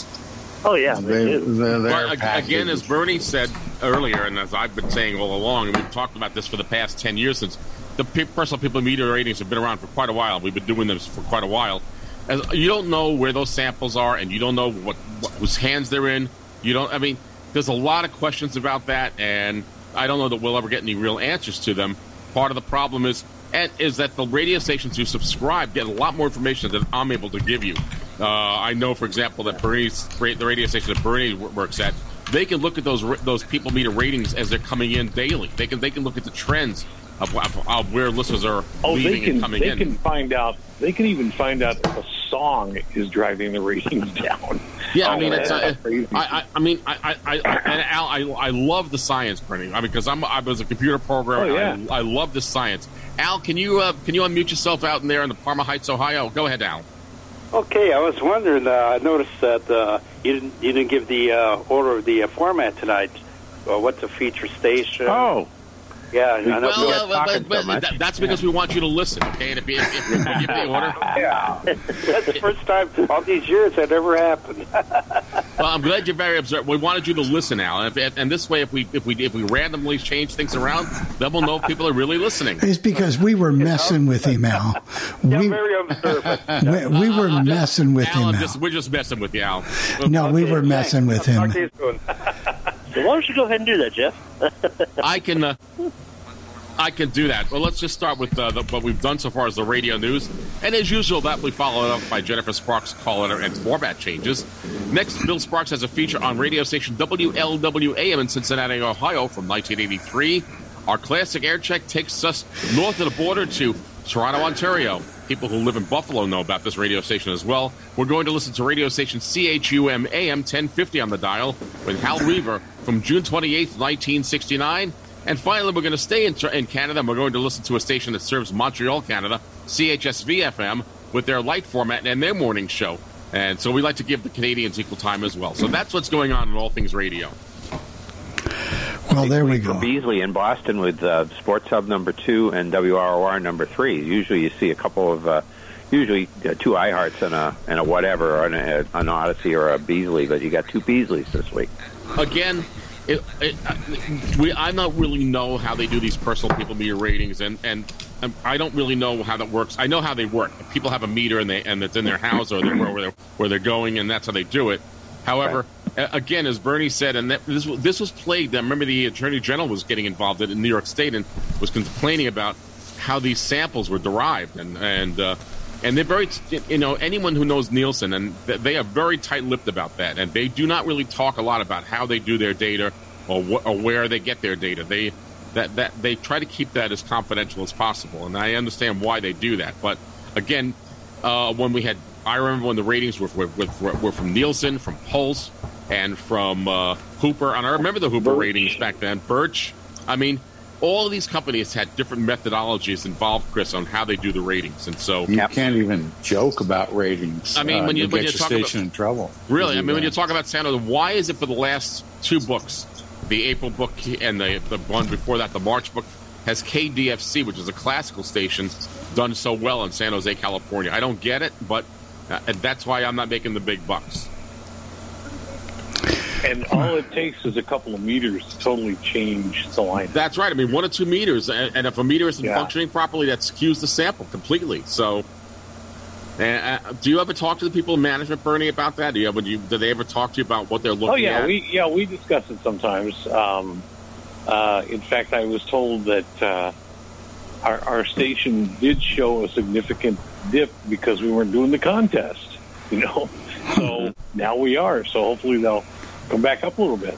oh 0.66 0.76
yeah, 0.76 0.96
they 0.96 1.02
they 1.02 1.26
do. 1.26 1.40
they're, 1.40 1.80
they're 1.80 1.92
Well, 1.92 2.12
again, 2.12 2.70
as. 2.70 2.84
Bernie 2.84 3.20
said 3.20 3.50
earlier, 3.82 4.24
and 4.24 4.38
as 4.40 4.54
I've 4.54 4.76
been 4.76 4.90
saying 4.90 5.20
all 5.20 5.36
along, 5.36 5.68
and 5.68 5.78
we've 5.78 5.92
talked 5.92 6.16
about 6.16 6.34
this 6.34 6.48
for 6.48 6.58
the 6.58 6.64
past 6.64 7.00
10 7.00 7.18
years 7.18 7.40
since 7.40 7.58
the 7.98 8.04
pe- 8.04 8.26
personal 8.26 8.62
people 8.62 8.82
media 8.82 9.10
ratings 9.12 9.40
have 9.40 9.50
been 9.50 9.58
around 9.58 9.80
for 9.80 9.88
quite 9.88 10.10
a 10.10 10.14
while. 10.14 10.40
We've 10.40 10.54
been 10.54 10.66
doing 10.66 10.88
this 10.88 11.08
for 11.08 11.22
quite 11.22 11.44
a 11.44 11.48
while. 11.48 11.82
As, 12.28 12.42
you 12.54 12.68
don't 12.68 12.90
know 12.90 13.14
where 13.14 13.34
those 13.34 13.50
samples 13.50 13.96
are, 13.96 14.16
and 14.16 14.32
you 14.32 14.40
don't 14.40 14.56
know 14.56 14.72
what, 14.72 14.96
what 14.96 15.32
whose 15.34 15.58
hands 15.58 15.90
they're 15.90 16.08
in. 16.08 16.30
You 16.62 16.74
don't, 16.74 16.94
I 16.94 16.98
mean, 16.98 17.18
there's 17.54 17.68
a 17.68 17.74
lot 17.74 18.06
of 18.06 18.12
questions 18.14 18.56
about 18.58 18.88
that, 18.88 19.14
and 19.18 19.64
I 19.96 20.08
don't 20.08 20.20
know 20.20 20.30
that 20.30 20.42
we'll 20.42 20.58
ever 20.58 20.70
get 20.70 20.84
any 20.84 20.96
real 20.96 21.20
answers 21.20 21.60
to 21.62 21.74
them. 21.74 21.96
Part 22.34 22.52
of 22.52 22.56
the 22.56 22.62
problem 22.62 23.06
is 23.06 23.24
and 23.58 23.72
is 23.80 23.98
that 23.98 24.16
the 24.16 24.26
radio 24.28 24.60
stations 24.60 24.96
who 24.98 25.06
subscribe 25.06 25.74
get 25.74 25.88
a 25.88 25.92
lot 25.92 26.16
more 26.16 26.28
information 26.28 26.72
than 26.72 26.86
I'm 26.94 27.12
able 27.12 27.30
to 27.32 27.40
give 27.40 27.64
you. 27.64 27.76
Uh, 28.20 28.26
I 28.28 28.74
know, 28.74 28.94
for 28.94 29.06
example, 29.06 29.44
that 29.46 29.62
Bernie's 29.62 30.08
the 30.20 30.36
radio 30.46 30.68
station 30.68 30.94
that 30.94 31.04
Bernie 31.04 31.34
works 31.34 31.80
at, 31.80 31.94
they 32.32 32.46
can 32.46 32.58
look 32.62 32.78
at 32.78 32.84
those 32.84 33.02
those 33.22 33.44
people 33.44 33.72
meter 33.72 33.90
ratings 33.90 34.34
as 34.34 34.50
they're 34.50 34.60
coming 34.60 34.92
in 34.92 35.10
daily. 35.10 35.50
They 35.56 35.68
can 35.68 35.80
they 35.80 35.90
can 35.92 36.04
look 36.04 36.18
at 36.18 36.24
the 36.24 36.32
trends 36.32 36.86
of, 37.20 37.36
of, 37.36 37.68
of 37.68 37.94
where 37.94 38.12
listeners 38.12 38.46
are 38.46 38.64
Oh, 38.84 38.94
leaving 38.94 39.12
they 39.14 39.20
can 39.22 39.32
and 39.34 39.42
coming 39.42 39.62
they 39.62 39.70
in. 39.70 39.78
can 39.80 39.94
find 39.96 40.34
out. 40.34 40.56
They 40.80 40.92
can 40.92 41.08
even 41.08 41.32
find 41.32 41.64
out 41.64 41.78
if 41.78 41.98
a 41.98 42.06
song 42.30 42.78
is 42.94 43.10
driving 43.10 43.54
the 43.54 43.62
ratings 43.62 44.12
down. 44.22 44.60
Yeah, 44.94 45.10
I 45.10 45.16
Oh, 45.16 45.20
mean, 45.20 45.34
it's, 45.34 45.50
uh, 45.50 45.74
crazy. 45.82 46.08
I, 46.14 46.20
I, 46.40 46.44
I 46.56 46.60
mean, 46.60 46.80
I, 46.86 47.16
I, 47.26 47.40
I, 47.44 47.58
and 47.66 47.82
Al, 47.90 48.08
I, 48.08 48.48
I 48.48 48.50
love 48.52 48.92
the 48.92 48.98
science, 49.00 49.40
Bernie. 49.40 49.72
I 49.74 49.82
mean, 49.82 49.90
because 49.92 50.08
I'm, 50.08 50.24
I 50.24 50.40
was 50.42 50.60
a 50.62 50.66
computer 50.66 51.00
programmer. 51.00 51.46
Oh, 51.52 51.56
yeah. 51.56 51.78
I, 51.90 51.98
I 51.98 52.02
love 52.02 52.34
the 52.34 52.42
science. 52.42 52.88
Al, 53.20 53.40
can 53.40 53.58
you, 53.58 53.80
uh, 53.80 53.94
can 54.06 54.16
you 54.16 54.22
unmute 54.22 54.50
yourself 54.50 54.84
out 54.84 55.02
in 55.02 55.08
there 55.08 55.24
in 55.24 55.30
the 55.30 55.36
Parma 55.36 55.64
Heights, 55.64 55.90
Ohio? 55.90 56.30
Go 56.30 56.46
ahead, 56.46 56.62
Al. 56.62 56.84
Okay, 57.54 57.94
I 57.94 58.00
was 58.00 58.22
wondering. 58.22 58.68
Uh, 58.68 58.72
I 58.72 58.98
noticed 58.98 59.40
that 59.42 59.70
uh, 59.72 60.00
you 60.24 60.34
didn't 60.34 60.54
you 60.62 60.74
didn't 60.74 60.90
give 60.90 61.08
the 61.08 61.32
uh, 61.32 61.56
order 61.70 61.98
of 61.98 62.06
the 62.06 62.24
uh, 62.24 62.28
format 62.28 62.78
tonight. 62.78 63.12
Uh, 63.68 63.80
what's 63.80 64.04
a 64.04 64.08
feature 64.08 64.48
station? 64.48 65.08
Oh, 65.08 65.48
yeah. 66.14 66.34
I 66.34 66.42
know 66.42 66.62
Well, 66.62 66.88
we're 66.88 66.94
uh, 67.16 67.26
talking 67.26 67.44
but, 67.44 67.50
but 67.50 67.62
so 67.62 67.68
much. 67.68 67.82
that, 67.84 68.00
that's 68.00 68.20
because 68.20 68.42
we 68.44 68.50
want 68.50 68.74
you 68.74 68.82
to 68.82 68.88
listen, 68.88 69.24
okay? 69.24 69.52
And 69.52 69.60
if, 69.60 69.68
you- 69.68 69.78
if, 69.80 69.96
if 69.96 70.10
we 70.10 70.18
give 70.24 70.42
you 70.42 70.48
the 70.48 70.66
order, 70.68 70.94
yeah. 71.18 71.60
That's 71.64 72.26
the 72.26 72.38
first 72.40 72.62
time 72.66 72.90
all 73.10 73.22
these 73.22 73.48
years 73.48 73.76
that 73.76 73.92
ever 73.92 74.18
happened. 74.18 74.66
well, 74.74 75.68
I'm 75.68 75.82
glad 75.82 76.08
you're 76.08 76.16
very 76.16 76.38
observant. 76.38 76.68
We 76.68 76.78
wanted 76.78 77.08
you 77.08 77.14
to 77.16 77.22
listen, 77.22 77.60
Al, 77.60 77.82
and, 77.82 77.98
if, 77.98 78.18
and 78.18 78.32
this 78.32 78.50
way, 78.50 78.62
if 78.62 78.72
we 78.74 78.88
if 78.94 79.06
we 79.06 79.16
if 79.24 79.34
we 79.34 79.44
randomly 79.44 79.98
change 79.98 80.34
things 80.36 80.56
around, 80.56 80.88
then 81.20 81.32
we'll 81.32 81.42
know 81.42 81.58
if 81.58 81.64
people 81.64 81.88
are 81.88 81.94
really 81.94 82.18
listening. 82.18 82.60
It's 82.62 82.78
because 82.78 83.18
we 83.18 83.36
were 83.36 83.52
messing 83.52 84.06
with 84.06 84.26
him, 84.26 84.46
Al. 84.46 84.76
yeah, 85.24 85.40
We, 85.40 85.48
very 85.48 85.80
observant. 85.80 86.92
we, 86.92 87.00
we 87.00 87.10
were 87.18 87.44
messing 87.44 87.94
with 87.94 88.08
Al, 88.10 88.30
him, 88.30 88.36
Al. 88.36 88.42
just, 88.42 88.58
we're 88.58 88.70
just 88.70 88.92
messing 88.92 89.20
with 89.20 89.34
you, 89.36 89.42
Al. 89.42 89.64
No, 90.08 90.32
we 90.32 90.44
were 90.44 90.62
messing 90.62 91.08
with 91.08 91.26
him. 91.26 91.52
Why 93.06 93.14
don't 93.14 93.30
you 93.30 93.36
go 93.36 93.46
ahead 93.46 93.62
and 93.62 93.66
do 93.66 93.78
that, 93.78 93.94
Jeff? 93.94 94.98
I 95.04 95.20
can. 95.20 95.44
Uh, 95.44 95.56
I 96.80 96.92
can 96.92 97.10
do 97.10 97.30
that. 97.30 97.50
Well, 97.50 97.62
let's 97.62 97.80
just 97.80 97.96
start 97.96 98.20
with 98.20 98.38
uh, 98.38 98.52
the, 98.52 98.62
what 98.64 98.84
we've 98.84 99.02
done 99.02 99.18
so 99.18 99.32
far 99.32 99.48
as 99.48 99.56
the 99.56 99.64
radio 99.64 99.98
news. 99.98 100.30
And 100.62 100.76
as 100.76 100.92
usual, 100.92 101.22
that 101.22 101.38
will 101.38 101.46
be 101.46 101.52
followed 101.52 101.90
up 101.90 102.08
by 102.08 102.22
Jennifer 102.22 102.54
Sparks' 102.54 102.94
call 102.94 103.22
letter 103.22 103.42
and 103.42 103.56
format 103.58 103.98
changes. 103.98 104.46
Next, 104.92 105.26
Bill 105.26 105.40
Sparks 105.40 105.72
has 105.72 105.82
a 105.82 105.88
feature 105.88 106.22
on 106.22 106.38
radio 106.38 106.64
station 106.64 106.96
WLWAM 106.96 108.20
in 108.20 108.28
Cincinnati, 108.28 108.80
Ohio 108.80 109.28
from 109.28 109.48
1983. 109.48 110.44
Our 110.88 111.00
classic 111.00 111.44
air 111.44 111.58
check 111.58 111.88
takes 111.88 112.24
us 112.24 112.46
north 112.76 113.00
of 113.00 113.10
the 113.10 113.24
border 113.24 113.48
to 113.48 113.76
Toronto, 114.06 114.42
Ontario. 114.42 115.02
People 115.28 115.50
who 115.50 115.58
live 115.58 115.76
in 115.76 115.84
Buffalo 115.84 116.26
know 116.26 116.40
about 116.40 116.64
this 116.64 116.78
radio 116.78 117.02
station 117.02 117.34
as 117.34 117.44
well. 117.44 117.74
We're 117.98 118.06
going 118.06 118.28
to 118.28 118.32
listen 118.32 118.54
to 118.54 118.64
radio 118.64 118.88
station 118.88 119.20
CHUM 119.20 120.08
AM 120.14 120.40
1050 120.40 121.02
on 121.02 121.10
the 121.10 121.18
dial 121.18 121.56
with 121.86 122.02
Hal 122.02 122.20
Reaver 122.20 122.60
from 122.84 123.02
June 123.02 123.24
28th, 123.24 123.78
1969. 123.78 124.94
And 125.26 125.38
finally, 125.38 125.74
we're 125.74 125.82
going 125.82 125.92
to 125.92 125.98
stay 125.98 126.26
in, 126.26 126.36
in 126.54 126.66
Canada 126.66 127.02
and 127.02 127.10
we're 127.10 127.16
going 127.16 127.34
to 127.34 127.40
listen 127.40 127.62
to 127.66 127.76
a 127.76 127.80
station 127.82 128.14
that 128.14 128.22
serves 128.22 128.54
Montreal, 128.54 129.02
Canada, 129.02 129.42
CHSV 129.66 130.50
FM, 130.50 130.86
with 131.12 131.26
their 131.26 131.42
light 131.42 131.66
format 131.66 132.08
and 132.08 132.24
their 132.24 132.34
morning 132.34 132.68
show. 132.68 132.98
And 133.34 133.60
so 133.60 133.72
we 133.72 133.82
like 133.82 133.98
to 133.98 134.04
give 134.04 134.24
the 134.24 134.30
Canadians 134.30 134.80
equal 134.80 134.96
time 134.96 135.26
as 135.26 135.36
well. 135.36 135.54
So 135.56 135.68
that's 135.68 135.94
what's 135.94 136.08
going 136.08 136.32
on 136.32 136.48
in 136.48 136.56
All 136.56 136.70
Things 136.70 136.96
Radio. 136.96 137.30
Well, 139.12 139.28
there 139.28 139.46
we 139.46 139.60
for 139.60 139.74
go. 139.74 139.80
Beasley 139.80 140.22
in 140.22 140.32
Boston 140.34 140.80
with 140.80 141.02
uh, 141.04 141.28
Sports 141.40 141.68
Hub 141.70 141.88
number 141.88 142.12
two 142.12 142.50
and 142.52 142.72
WROR 142.72 143.42
number 143.42 143.66
three. 143.66 144.04
Usually, 144.04 144.42
you 144.42 144.50
see 144.60 144.72
a 144.72 144.76
couple 144.76 145.12
of, 145.12 145.28
uh, 145.28 145.42
usually 145.92 146.28
uh, 146.46 146.54
two 146.56 146.72
iHearts 146.72 147.22
and 147.22 147.34
a 147.34 147.56
and 147.68 147.80
a 147.80 147.84
whatever, 147.84 148.38
or 148.38 148.46
an, 148.46 148.54
uh, 148.54 148.84
an 148.94 149.06
Audacy 149.08 149.58
or 149.58 149.70
a 149.74 149.80
Beasley, 149.80 150.28
but 150.28 150.42
you 150.42 150.50
got 150.50 150.68
two 150.68 150.82
Beasleys 150.82 151.32
this 151.32 151.52
week. 151.52 151.70
again, 152.18 152.66
it, 153.08 153.24
it, 153.40 153.56
uh, 153.66 153.76
we 154.38 154.52
I 154.52 154.72
don't 154.72 154.96
really 154.98 155.24
know 155.24 155.58
how 155.58 155.76
they 155.76 155.88
do 155.88 156.00
these 156.00 156.18
personal 156.18 156.56
people 156.58 156.76
meter 156.76 156.96
ratings, 156.96 157.40
and 157.42 157.58
and 157.64 157.92
um, 158.22 158.34
I 158.44 158.58
don't 158.58 158.74
really 158.74 158.96
know 158.96 159.24
how 159.24 159.38
that 159.38 159.50
works. 159.50 159.78
I 159.80 159.88
know 159.88 160.02
how 160.02 160.14
they 160.14 160.26
work. 160.26 160.52
People 160.74 160.90
have 160.90 161.04
a 161.04 161.08
meter, 161.08 161.40
and 161.40 161.50
they 161.50 161.64
and 161.64 161.84
it's 161.84 161.96
in 161.96 162.04
their 162.06 162.18
house 162.18 162.52
or 162.52 162.62
they're, 162.62 162.76
where 162.76 163.02
they're 163.02 163.14
where 163.38 163.48
they're 163.50 163.60
going, 163.60 163.98
and 164.00 164.10
that's 164.10 164.26
how 164.26 164.34
they 164.34 164.44
do 164.44 164.72
it. 164.72 164.82
However, 165.24 165.62
a- 165.62 165.66
again, 165.98 166.46
as 166.46 166.60
Bernie 166.60 166.90
said, 166.90 167.16
and 167.16 167.32
that, 167.32 167.46
this 167.46 167.66
was- 167.66 167.82
this 167.82 168.00
was 168.00 168.12
plagued. 168.12 168.54
I 168.56 168.60
remember 168.60 168.86
the 168.86 169.06
Attorney 169.08 169.40
General 169.40 169.68
was 169.68 169.84
getting 169.84 170.06
involved 170.06 170.42
in 170.42 170.62
New 170.62 170.68
York 170.70 170.86
State 170.86 171.16
and 171.16 171.26
was 171.60 171.70
complaining 171.70 172.28
about 172.28 172.56
how 173.00 173.20
these 173.20 173.40
samples 173.40 173.90
were 173.90 174.00
derived, 174.00 174.58
and 174.58 174.78
and 174.78 175.20
uh, 175.20 175.36
and 175.84 175.96
they're 175.96 176.04
very, 176.04 176.28
you 176.68 176.78
know, 176.80 176.96
anyone 176.96 177.36
who 177.36 177.46
knows 177.46 177.72
Nielsen, 177.72 178.14
and 178.14 178.34
they 178.48 178.78
are 178.78 178.84
very 178.84 179.18
tight-lipped 179.18 179.68
about 179.68 179.98
that, 179.98 180.18
and 180.18 180.34
they 180.34 180.48
do 180.48 180.66
not 180.66 180.86
really 180.88 181.04
talk 181.04 181.38
a 181.38 181.42
lot 181.44 181.62
about 181.62 181.84
how 181.84 182.06
they 182.08 182.18
do 182.20 182.38
their 182.40 182.54
data 182.54 182.92
or, 183.28 183.44
wh- 183.44 183.66
or 183.66 183.78
where 183.78 184.08
they 184.08 184.18
get 184.20 184.42
their 184.42 184.56
data. 184.56 184.84
They 184.84 185.12
that 185.54 185.76
that 185.76 185.94
they 186.02 186.16
try 186.16 186.40
to 186.40 186.46
keep 186.46 186.74
that 186.74 186.92
as 186.92 187.02
confidential 187.04 187.64
as 187.64 187.72
possible, 187.74 188.26
and 188.26 188.36
I 188.38 188.56
understand 188.56 189.02
why 189.02 189.20
they 189.20 189.34
do 189.34 189.58
that. 189.58 189.76
But 189.82 189.98
again, 190.36 190.74
uh, 191.24 191.54
when 191.54 191.74
we 191.74 191.84
had, 191.84 191.98
I 192.26 192.38
remember 192.38 192.68
when 192.68 192.76
the 192.76 192.84
ratings 192.84 193.20
were 193.20 193.30
were, 193.36 193.50
were, 193.80 193.94
were 193.94 194.12
from 194.12 194.34
Nielsen, 194.34 194.80
from 194.80 194.96
Pulse, 195.08 195.52
and 195.90 196.18
from 196.18 196.68
uh, 196.68 196.96
Hooper, 197.22 197.54
and 197.56 197.66
I 197.66 197.72
remember 197.72 198.00
the 198.00 198.10
Hooper 198.10 198.34
ratings 198.34 198.76
back 198.78 199.00
then. 199.00 199.20
Birch, 199.28 199.74
I 200.08 200.16
mean. 200.16 200.40
All 200.80 201.08
of 201.08 201.12
these 201.12 201.26
companies 201.26 201.74
had 201.74 201.96
different 201.96 202.28
methodologies 202.28 203.08
involved, 203.08 203.52
Chris, 203.52 203.74
on 203.74 203.88
how 203.88 204.06
they 204.06 204.16
do 204.16 204.32
the 204.32 204.42
ratings, 204.42 204.86
and 204.86 204.96
so 205.00 205.26
You 205.26 205.38
can't 205.48 205.76
even 205.76 206.12
joke 206.22 206.62
about 206.62 206.96
ratings. 206.96 207.58
I 207.58 207.64
mean, 207.64 207.82
Uh, 207.82 207.88
when 207.88 207.96
you- 207.96 208.04
you'll 208.04 208.12
when 208.12 208.22
get 208.22 208.34
you 208.34 208.38
your 208.38 208.38
talk 208.38 208.52
about- 208.52 208.68
station 208.68 208.82
in 208.82 208.92
trouble. 208.92 209.32
Really, 209.50 209.76
I 209.80 209.82
mean, 209.82 209.96
when 209.96 210.04
you 210.04 210.12
talk 210.12 210.30
about 210.30 210.46
Santa, 210.46 210.78
why 210.78 211.14
is 211.14 211.30
it 211.30 211.38
for 211.38 211.48
the 211.48 211.54
last 211.54 212.04
two 212.22 212.40
books, 212.40 212.86
the 213.28 213.46
April 213.46 213.72
book 213.72 213.92
and 214.22 214.40
the 214.40 214.62
the 214.70 214.78
one 214.78 215.08
before 215.08 215.40
that, 215.40 215.52
the 215.52 215.60
March 215.60 215.92
book, 215.96 216.06
has 216.46 216.62
KDFC, 216.62 217.42
which 217.42 217.58
is 217.58 217.68
a 217.68 217.74
classical 217.74 218.22
station, 218.22 218.70
done 219.16 219.34
so 219.34 219.54
well 219.54 219.84
in 219.84 219.92
San 219.92 220.14
Jose, 220.14 220.36
California? 220.36 220.92
I 220.94 221.00
don't 221.00 221.20
get 221.20 221.42
it, 221.42 221.54
but 221.68 221.86
uh, 222.30 222.38
that's 222.62 222.86
why 222.86 223.04
I'm 223.04 223.16
not 223.16 223.30
making 223.32 223.56
the 223.56 223.60
big 223.60 223.88
bucks. 223.88 224.28
And 226.46 226.66
all 226.66 226.96
it 226.98 227.12
takes 227.12 227.44
is 227.46 227.58
a 227.58 227.64
couple 227.64 227.94
of 227.96 228.02
meters 228.02 228.46
to 228.46 228.60
totally 228.60 228.96
change 228.98 229.68
the 229.70 229.82
line. 229.82 230.10
That's 230.14 230.38
right. 230.38 230.52
I 230.52 230.56
mean, 230.56 230.72
one 230.72 230.86
or 230.86 230.90
two 230.90 231.06
meters, 231.06 231.50
and, 231.50 231.88
if 231.88 231.98
a 231.98 232.04
meter 232.04 232.28
isn't 232.28 232.44
Yeah. 232.46 232.56
functioning 232.56 232.90
properly, 232.90 233.28
that 233.28 233.40
skews 233.40 233.82
the 233.82 233.88
sample 233.88 234.26
completely. 234.32 234.84
So. 234.86 235.24
And, 236.40 236.80
uh, 236.86 236.94
do 237.02 237.10
you 237.10 237.20
ever 237.20 237.34
talk 237.34 237.58
to 237.60 237.66
the 237.66 237.72
people 237.72 237.96
in 237.96 238.02
management, 238.02 238.44
Bernie, 238.44 238.68
about 238.68 238.98
that? 238.98 239.16
Do 239.16 239.20
you 239.20 239.28
ever? 239.28 239.42
Do, 239.42 239.50
you, 239.50 239.58
do 239.58 239.78
they 239.80 239.90
ever 239.90 240.04
talk 240.04 240.34
to 240.34 240.38
you 240.38 240.44
about 240.46 240.70
what 240.70 240.84
they're 240.84 240.94
looking 240.94 241.10
Oh 241.10 241.16
yeah, 241.16 241.40
at? 241.40 241.48
we 241.48 241.68
yeah 241.72 241.88
we 241.88 242.06
discuss 242.06 242.48
it 242.52 242.60
sometimes. 242.62 243.26
Um, 243.26 243.82
uh, 244.48 244.84
in 244.88 245.02
fact, 245.02 245.34
I 245.34 245.46
was 245.46 245.66
told 245.66 246.06
that 246.06 246.42
uh, 246.44 246.72
our, 247.64 247.80
our 247.86 248.06
station 248.06 248.70
did 248.80 249.02
show 249.02 249.46
a 249.46 249.50
significant 249.50 250.20
dip 250.52 250.72
because 250.88 251.22
we 251.24 251.32
weren't 251.32 251.52
doing 251.52 251.72
the 251.72 251.80
contest. 251.80 252.44
You 252.90 253.00
know, 253.02 253.30
so 253.76 254.14
now 254.34 254.56
we 254.56 254.78
are. 254.78 255.04
So 255.04 255.22
hopefully 255.22 255.58
they'll 255.58 255.84
come 256.30 256.42
back 256.42 256.64
up 256.64 256.78
a 256.78 256.82
little 256.82 256.98
bit. 256.98 257.18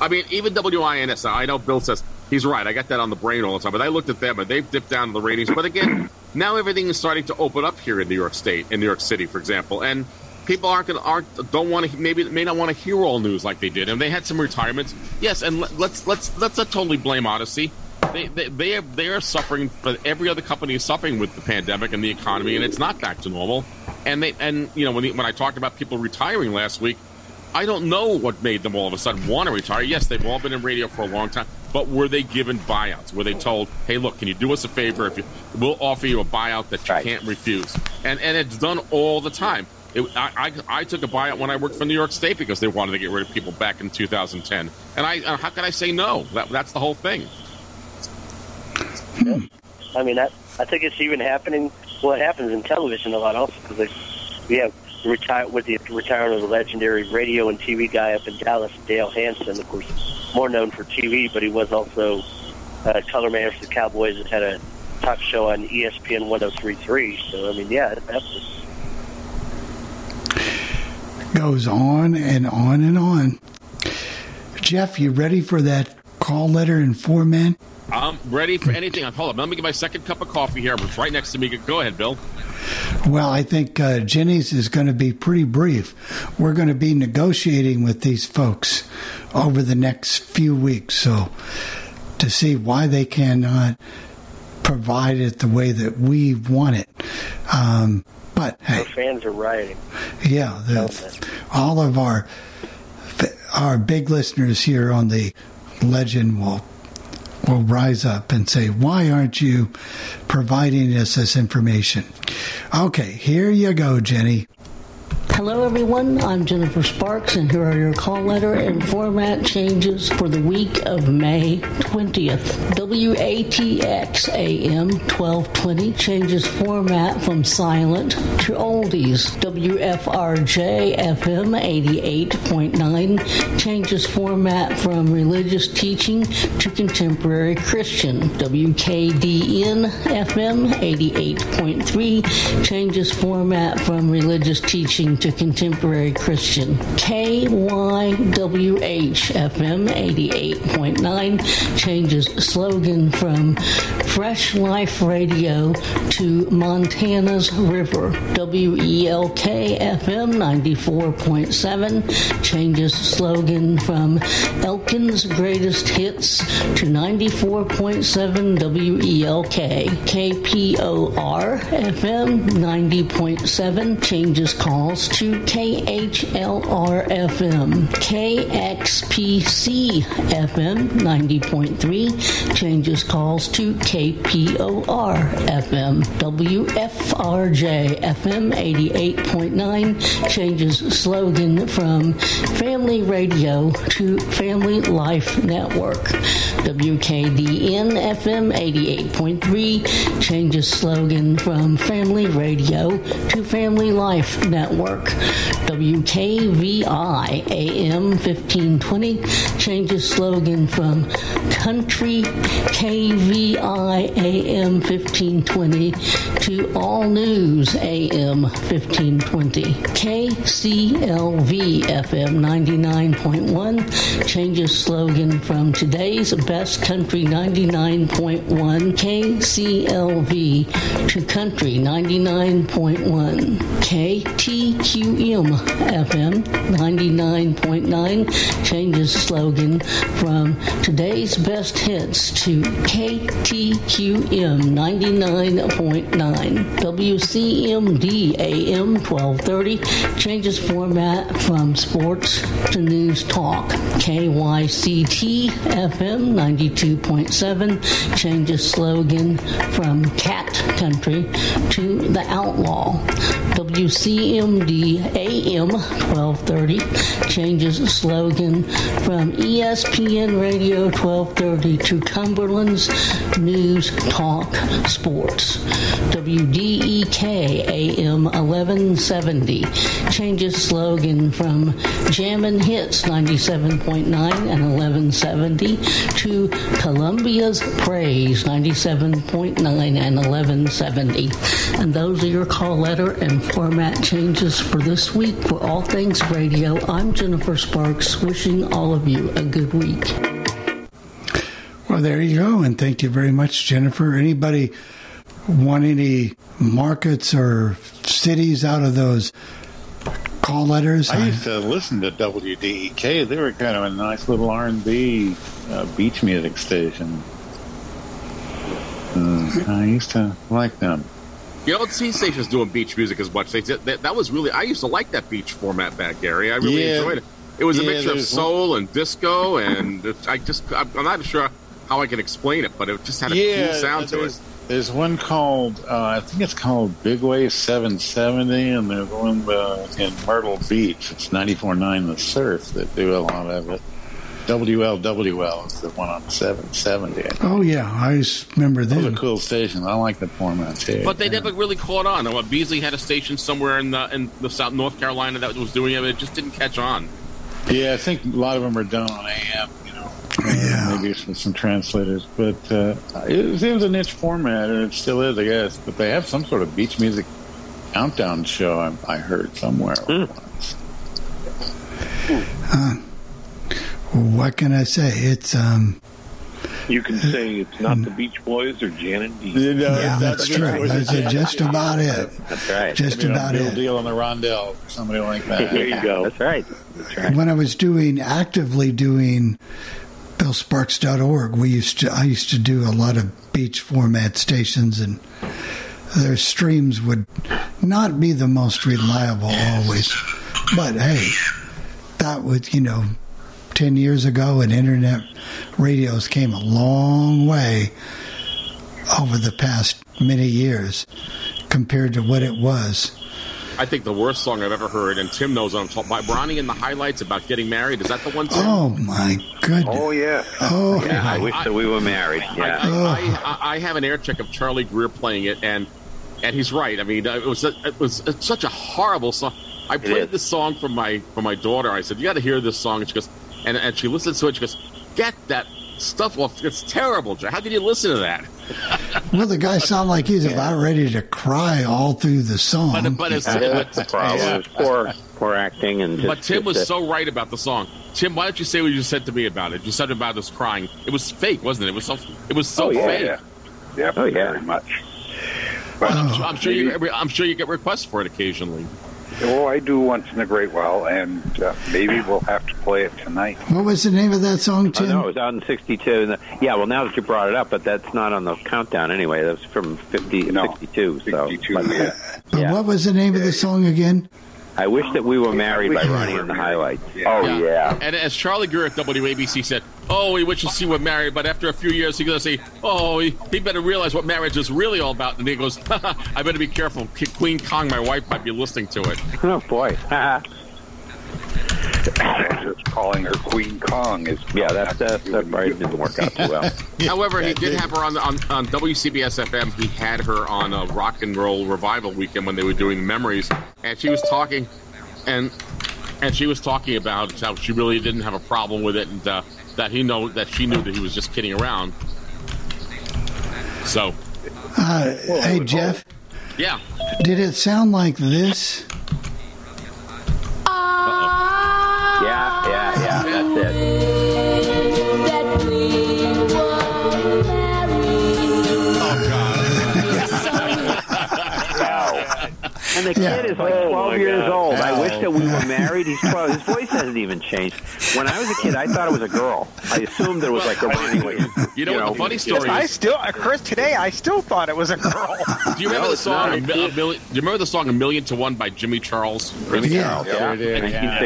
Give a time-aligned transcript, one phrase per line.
[0.00, 1.24] I mean, even WINS.
[1.24, 2.66] I know Bill says he's right.
[2.66, 3.72] I got that on the brain all the time.
[3.72, 5.50] But I looked at them, and they've dipped down the ratings.
[5.50, 8.80] But again, now everything is starting to open up here in New York State, in
[8.80, 10.04] New York City, for example, and
[10.46, 13.44] people aren't going aren't don't want to maybe may not want to hear all news
[13.44, 13.88] like they did.
[13.88, 15.42] And they had some retirements, yes.
[15.42, 17.70] And let, let's let's let's not totally blame Audacy.
[18.12, 21.40] They, they, they, are, they are suffering, but every other company is suffering with the
[21.40, 23.64] pandemic and the economy, and it's not back to normal.
[24.06, 26.98] And they and you know when when I talked about people retiring last week,
[27.54, 29.82] I don't know what made them all of a sudden want to retire.
[29.82, 33.14] Yes, they've all been in radio for a long time, but were they given buyouts?
[33.14, 35.06] Were they told, "Hey, look, can you do us a favor?
[35.06, 35.24] If you,
[35.56, 37.04] we'll offer you a buyout that you Right.
[37.04, 39.66] can't refuse," and and it's done all the time.
[39.94, 42.58] It, I, I, I took a buyout when I worked for New York State because
[42.58, 45.64] they wanted to get rid of people back in 2010, and I uh, how can
[45.64, 46.24] I say no?
[46.34, 47.28] That, that's the whole thing.
[49.96, 51.70] I mean, that, I think it's even happening.
[52.02, 53.88] Well, it happens in television a lot also because
[54.48, 54.72] we have
[55.08, 59.10] retire with the retirement of the legendary radio and TV guy up in Dallas, Dale
[59.10, 62.22] Hansen, of course, more known for TV, but he was also
[62.84, 64.60] uh, color man for the Cowboys and had a
[65.00, 67.30] talk show on ESPN 103.3.
[67.30, 68.54] So I mean, yeah, it happens.
[71.34, 73.38] goes on and on and on.
[74.60, 77.56] Jeff, you ready for that call letter and format?
[77.92, 79.04] I'm ready for anything.
[79.04, 79.36] Hold on.
[79.36, 80.74] Let me get my second cup of coffee here.
[80.78, 81.48] It's right next to me.
[81.56, 82.16] Go ahead, Bill.
[83.06, 85.94] Well, I think uh, Jenny's is going to be pretty brief.
[86.38, 88.88] We're going to be negotiating with these folks
[89.34, 91.28] over the next few weeks, so
[92.18, 93.78] to see why they cannot
[94.62, 96.88] provide it the way that we want it.
[97.52, 99.76] Um, but hey, Our fans are rioting.
[100.24, 102.26] yeah, the, all of our
[103.54, 105.32] our big listeners here on the
[105.82, 106.64] Legend will
[107.48, 109.70] will rise up and say, "Why aren't you
[110.28, 112.04] providing us this information?"
[112.74, 114.46] Okay, here you go, Jenny.
[115.36, 116.22] Hello, everyone.
[116.22, 120.86] I'm Jennifer Sparks, and here are your call letter and format changes for the week
[120.86, 122.76] of May 20th.
[122.76, 129.28] WATX AM 1220 changes format from silent to oldies.
[129.40, 138.20] WFRJ FM 88.9 changes format from religious teaching to contemporary Christian.
[138.38, 146.74] WKDN FM 88.3 changes format from religious teaching to contemporary Christian.
[146.96, 147.48] KYWH
[149.48, 153.56] FM 88.9 changes slogan from
[154.14, 158.10] Fresh Life Radio to Montana's River.
[158.10, 164.20] WELK FM 94.7 changes slogan from
[164.62, 166.38] Elkin's Greatest Hits
[166.78, 169.50] to 94.7 WELK.
[170.06, 177.88] KPOR FM 90.7 changes calls to KHLR FM.
[177.98, 183.74] KXPC FM 90.3 changes calls to
[184.12, 185.16] KPOR
[185.48, 186.04] FM.
[186.18, 192.12] WFRJ FM 88.9 changes slogan from
[192.58, 196.04] Family Radio to Family Life Network.
[196.64, 205.04] WKDN FM 88.3 changes slogan from Family Radio to Family Life Network.
[205.64, 209.22] WKVI AM 1520
[209.58, 211.08] changes slogan from
[211.50, 212.22] Country
[212.74, 215.92] KVI AM 1520
[216.40, 219.62] to All News AM 1520.
[219.62, 233.58] KCLV FM 99.1 changes slogan from today's Best Country 99.1 KCLV to Country 99.1.
[233.84, 235.46] KTQM
[236.06, 236.32] FM
[236.76, 239.80] 99.9 changes slogan
[240.18, 242.62] from today's best hits to
[243.84, 246.08] KTQM 99.9.
[246.78, 249.78] WCMD AM 1230
[250.18, 253.68] changes format from sports to news talk.
[254.00, 259.36] KYCT FM 92.7 changes slogan
[259.72, 261.28] from cat country
[261.70, 262.94] to the outlaw.
[263.54, 268.62] WCMD AM 1230 changes slogan
[269.04, 272.88] from ESPN Radio 1230 to Cumberland's
[273.38, 274.54] News Talk
[274.86, 275.56] Sports.
[276.14, 277.22] WDEK
[277.66, 279.64] AM 1170
[280.10, 281.76] changes slogan from
[282.08, 285.76] Jammin' Hits 97.9 and 1170
[286.18, 291.30] to Columbia's Praise 97.9 and 1170.
[291.80, 296.22] And those are your call letter and format changes for this week for All Things
[296.30, 296.78] Radio.
[296.86, 300.43] I'm Jennifer Sparks, wishing all of you a good week.
[301.94, 304.14] Well, there you go, and thank you very much, Jennifer.
[304.16, 304.72] Anybody
[305.48, 309.32] want any markets or cities out of those
[310.42, 311.08] call letters?
[311.10, 313.28] I used to listen to WDEK.
[313.28, 315.36] They were kind of a nice little R and B
[315.70, 317.22] uh, beach music station.
[319.14, 321.04] Uh, I used to like them.
[321.64, 323.52] You don't see stations doing beach music as much.
[323.52, 326.50] They, that, that was really I used to like that beach format back, Gary.
[326.50, 326.96] I really Yeah.
[327.02, 327.24] enjoyed it.
[327.56, 331.04] It was a Yeah, mixture of there's soul and disco, and I just I'm I'm
[331.04, 331.48] not sure
[331.88, 334.20] how I can explain it, but it just had a yeah, cool sound to it.
[334.20, 339.48] there's, there's one called uh, I think it's called Big Wave 770, and there's one
[339.48, 341.10] uh, in Myrtle Beach.
[341.12, 343.80] It's 94.9 The Surf that do a lot of it.
[344.46, 347.38] WLWL is the one on 770.
[347.46, 349.16] Oh yeah, I just remember Those are them.
[349.16, 349.86] cool stations.
[349.86, 351.02] I like the format too.
[351.04, 352.26] But they never really caught on.
[352.26, 355.54] And what Beasley had a station somewhere in the in the South North Carolina that
[355.54, 356.00] was doing it.
[356.00, 357.08] but It just didn't catch on.
[357.70, 359.70] Yeah, I think a lot of them are done on AM.
[360.40, 360.96] You know, Yeah.
[360.96, 362.94] maybe it's with some translators, but uh,
[363.28, 365.76] it, was, it was a niche format, and it still is, I guess.
[365.78, 367.24] But they have some sort of beach music
[367.92, 368.80] countdown show.
[368.80, 369.94] I, I heard somewhere.
[370.08, 370.76] Once.
[372.30, 372.94] Uh,
[374.12, 375.08] what can I say?
[375.10, 376.00] It's um,
[376.88, 379.56] You can say it's not the Beach Boys or Jan and Dean.
[379.58, 380.88] You know, yeah, that's true.
[380.88, 382.30] That's just about it.
[382.48, 382.94] That's right.
[382.94, 383.74] Just you know, about Bill it.
[383.74, 385.70] Deal on the Rondell, somebody like that.
[385.72, 386.24] There you go.
[386.24, 386.64] That's right.
[386.96, 387.34] That's right.
[387.36, 389.58] When I was doing actively doing
[390.44, 395.18] BillSparks.org, we used to I used to do a lot of beach format stations, and
[396.18, 397.24] their streams would
[397.80, 400.14] not be the most reliable always.
[400.76, 401.30] But hey,
[402.18, 403.04] that was you know,
[403.72, 405.22] ten years ago, and internet
[405.78, 407.92] radios came a long way
[409.18, 411.06] over the past many years
[411.70, 413.18] compared to what it was.
[413.78, 416.28] I think the worst song I've ever heard, and Tim knows what I'm talking about.
[416.28, 418.00] Ronnie and the Hi-Lites about getting married.
[418.00, 418.46] Is that the one?
[418.46, 418.66] Tim?
[418.66, 419.96] Oh my goodness!
[419.98, 420.44] Oh yeah.
[420.60, 422.44] Oh, Yeah, I wish that we were married.
[422.56, 422.78] Yeah.
[422.82, 423.40] I, oh.
[423.44, 425.86] I, I have an air check of Charlie Greer playing it, and
[426.42, 427.00] and he's right.
[427.00, 429.52] I mean, uh, it was a, it was it's such a horrible song.
[429.88, 431.90] I played this song for my for my daughter.
[431.90, 433.28] I said, "You got to hear this song." And she goes,
[433.66, 434.54] and and she listens to it.
[434.54, 434.76] She goes,
[435.16, 435.66] "Get that
[435.98, 436.64] stuff off!
[436.64, 437.48] It's terrible, Jay.
[437.48, 438.44] How did you listen to that?"
[439.32, 442.92] Well, the guy sounded like he's about ready to cry all through the song.
[442.92, 444.60] But but it's, That's the but, problem.
[444.60, 446.26] It's poor, poor acting and just.
[446.28, 447.88] but Tim was uh, so right about the song.
[448.14, 449.82] Tim, why don't you say what you said to me about it?
[449.84, 450.88] You said about us crying.
[451.06, 451.90] It was fake, wasn't it?
[451.90, 452.16] It was so
[452.48, 453.26] it was so oh, yeah, fake.
[453.26, 453.38] yeah.
[453.96, 454.32] Yeah, Oh, yeah.
[454.52, 455.02] very much.
[456.00, 456.44] I'm, Oh.
[456.44, 457.10] I'm sure you.
[457.12, 458.86] I'm sure you get requests for it occasionally.
[459.40, 463.02] Well, I do once in a great while, and uh, maybe we'll have to play
[463.04, 463.58] it tonight.
[463.70, 465.08] What was the name of that song, Oh, Tim?
[465.08, 466.10] no, it was out in 62.
[466.22, 468.54] And the- Yeah, well, now that you brought it up, but that's not on the
[468.56, 469.42] countdown anyway.
[469.42, 471.20] That's from 50, No, 62.
[471.30, 472.14] So, 62, but, yeah.
[472.50, 472.72] But yeah.
[472.72, 474.28] what was the name of the song again?
[474.76, 476.62] I wish that we were married by wish we Ronnie in the married.
[476.62, 477.02] Hi-Lites.
[477.26, 477.96] Oh, yeah.
[478.00, 481.46] And as Charlie Greer at WABC said, "Oh, we he wishes he were married, but
[481.46, 484.56] after a few years, he's going to say, oh, he, he better realize what marriage
[484.56, 487.06] is really all about." And he goes, "I better be careful.
[487.36, 489.96] Queen Kong, my wife, might be listening to it." Oh, boy.
[492.18, 496.48] yeah, Just calling her Queen Kong is that's, that's, that probably didn't work out too
[496.48, 496.70] well.
[497.00, 499.72] However, he did have her on, on on WCBS FM.
[499.74, 503.48] He had her on a rock and roll revival weekend when they were doing memories,
[503.82, 504.66] and she was talking,
[505.26, 505.50] and
[506.22, 509.26] and she was talking about how she really didn't have a problem with it, and
[509.28, 509.42] uh,
[509.76, 511.92] that he know that she knew that he was just kidding around.
[513.84, 514.14] So,
[514.76, 516.04] Uh, hey, Jeff,
[516.58, 516.80] yeah.
[517.22, 518.86] did it sound like this?
[522.34, 523.22] Yeah, yeah, yeah,
[523.54, 524.84] that's it.
[527.86, 529.64] Oh god.
[532.96, 533.36] And the Yeah.
[533.42, 534.52] kid is like Oh, 12 my years God.
[534.52, 534.74] old.
[534.76, 536.06] I wish that we were married.
[536.06, 536.50] He's 12.
[536.52, 537.74] His voice hasn't even changed.
[538.16, 539.66] When I was a kid, I thought it was a girl.
[539.90, 541.50] I assumed that it was like a Ronnie Williams.
[541.74, 542.92] You know what the funny story I is?
[542.92, 545.36] still, uh, Chris, today I still thought it was a girl.
[545.76, 546.50] Do you remember No, the song?
[546.52, 549.50] A, a Million, do you remember the song "A Million to One" by Jimmy Charles?
[549.70, 550.02] Jimmy Yeah.
[550.02, 550.50] Charles, Yeah, yeah.
[550.52, 551.18] we did, yeah.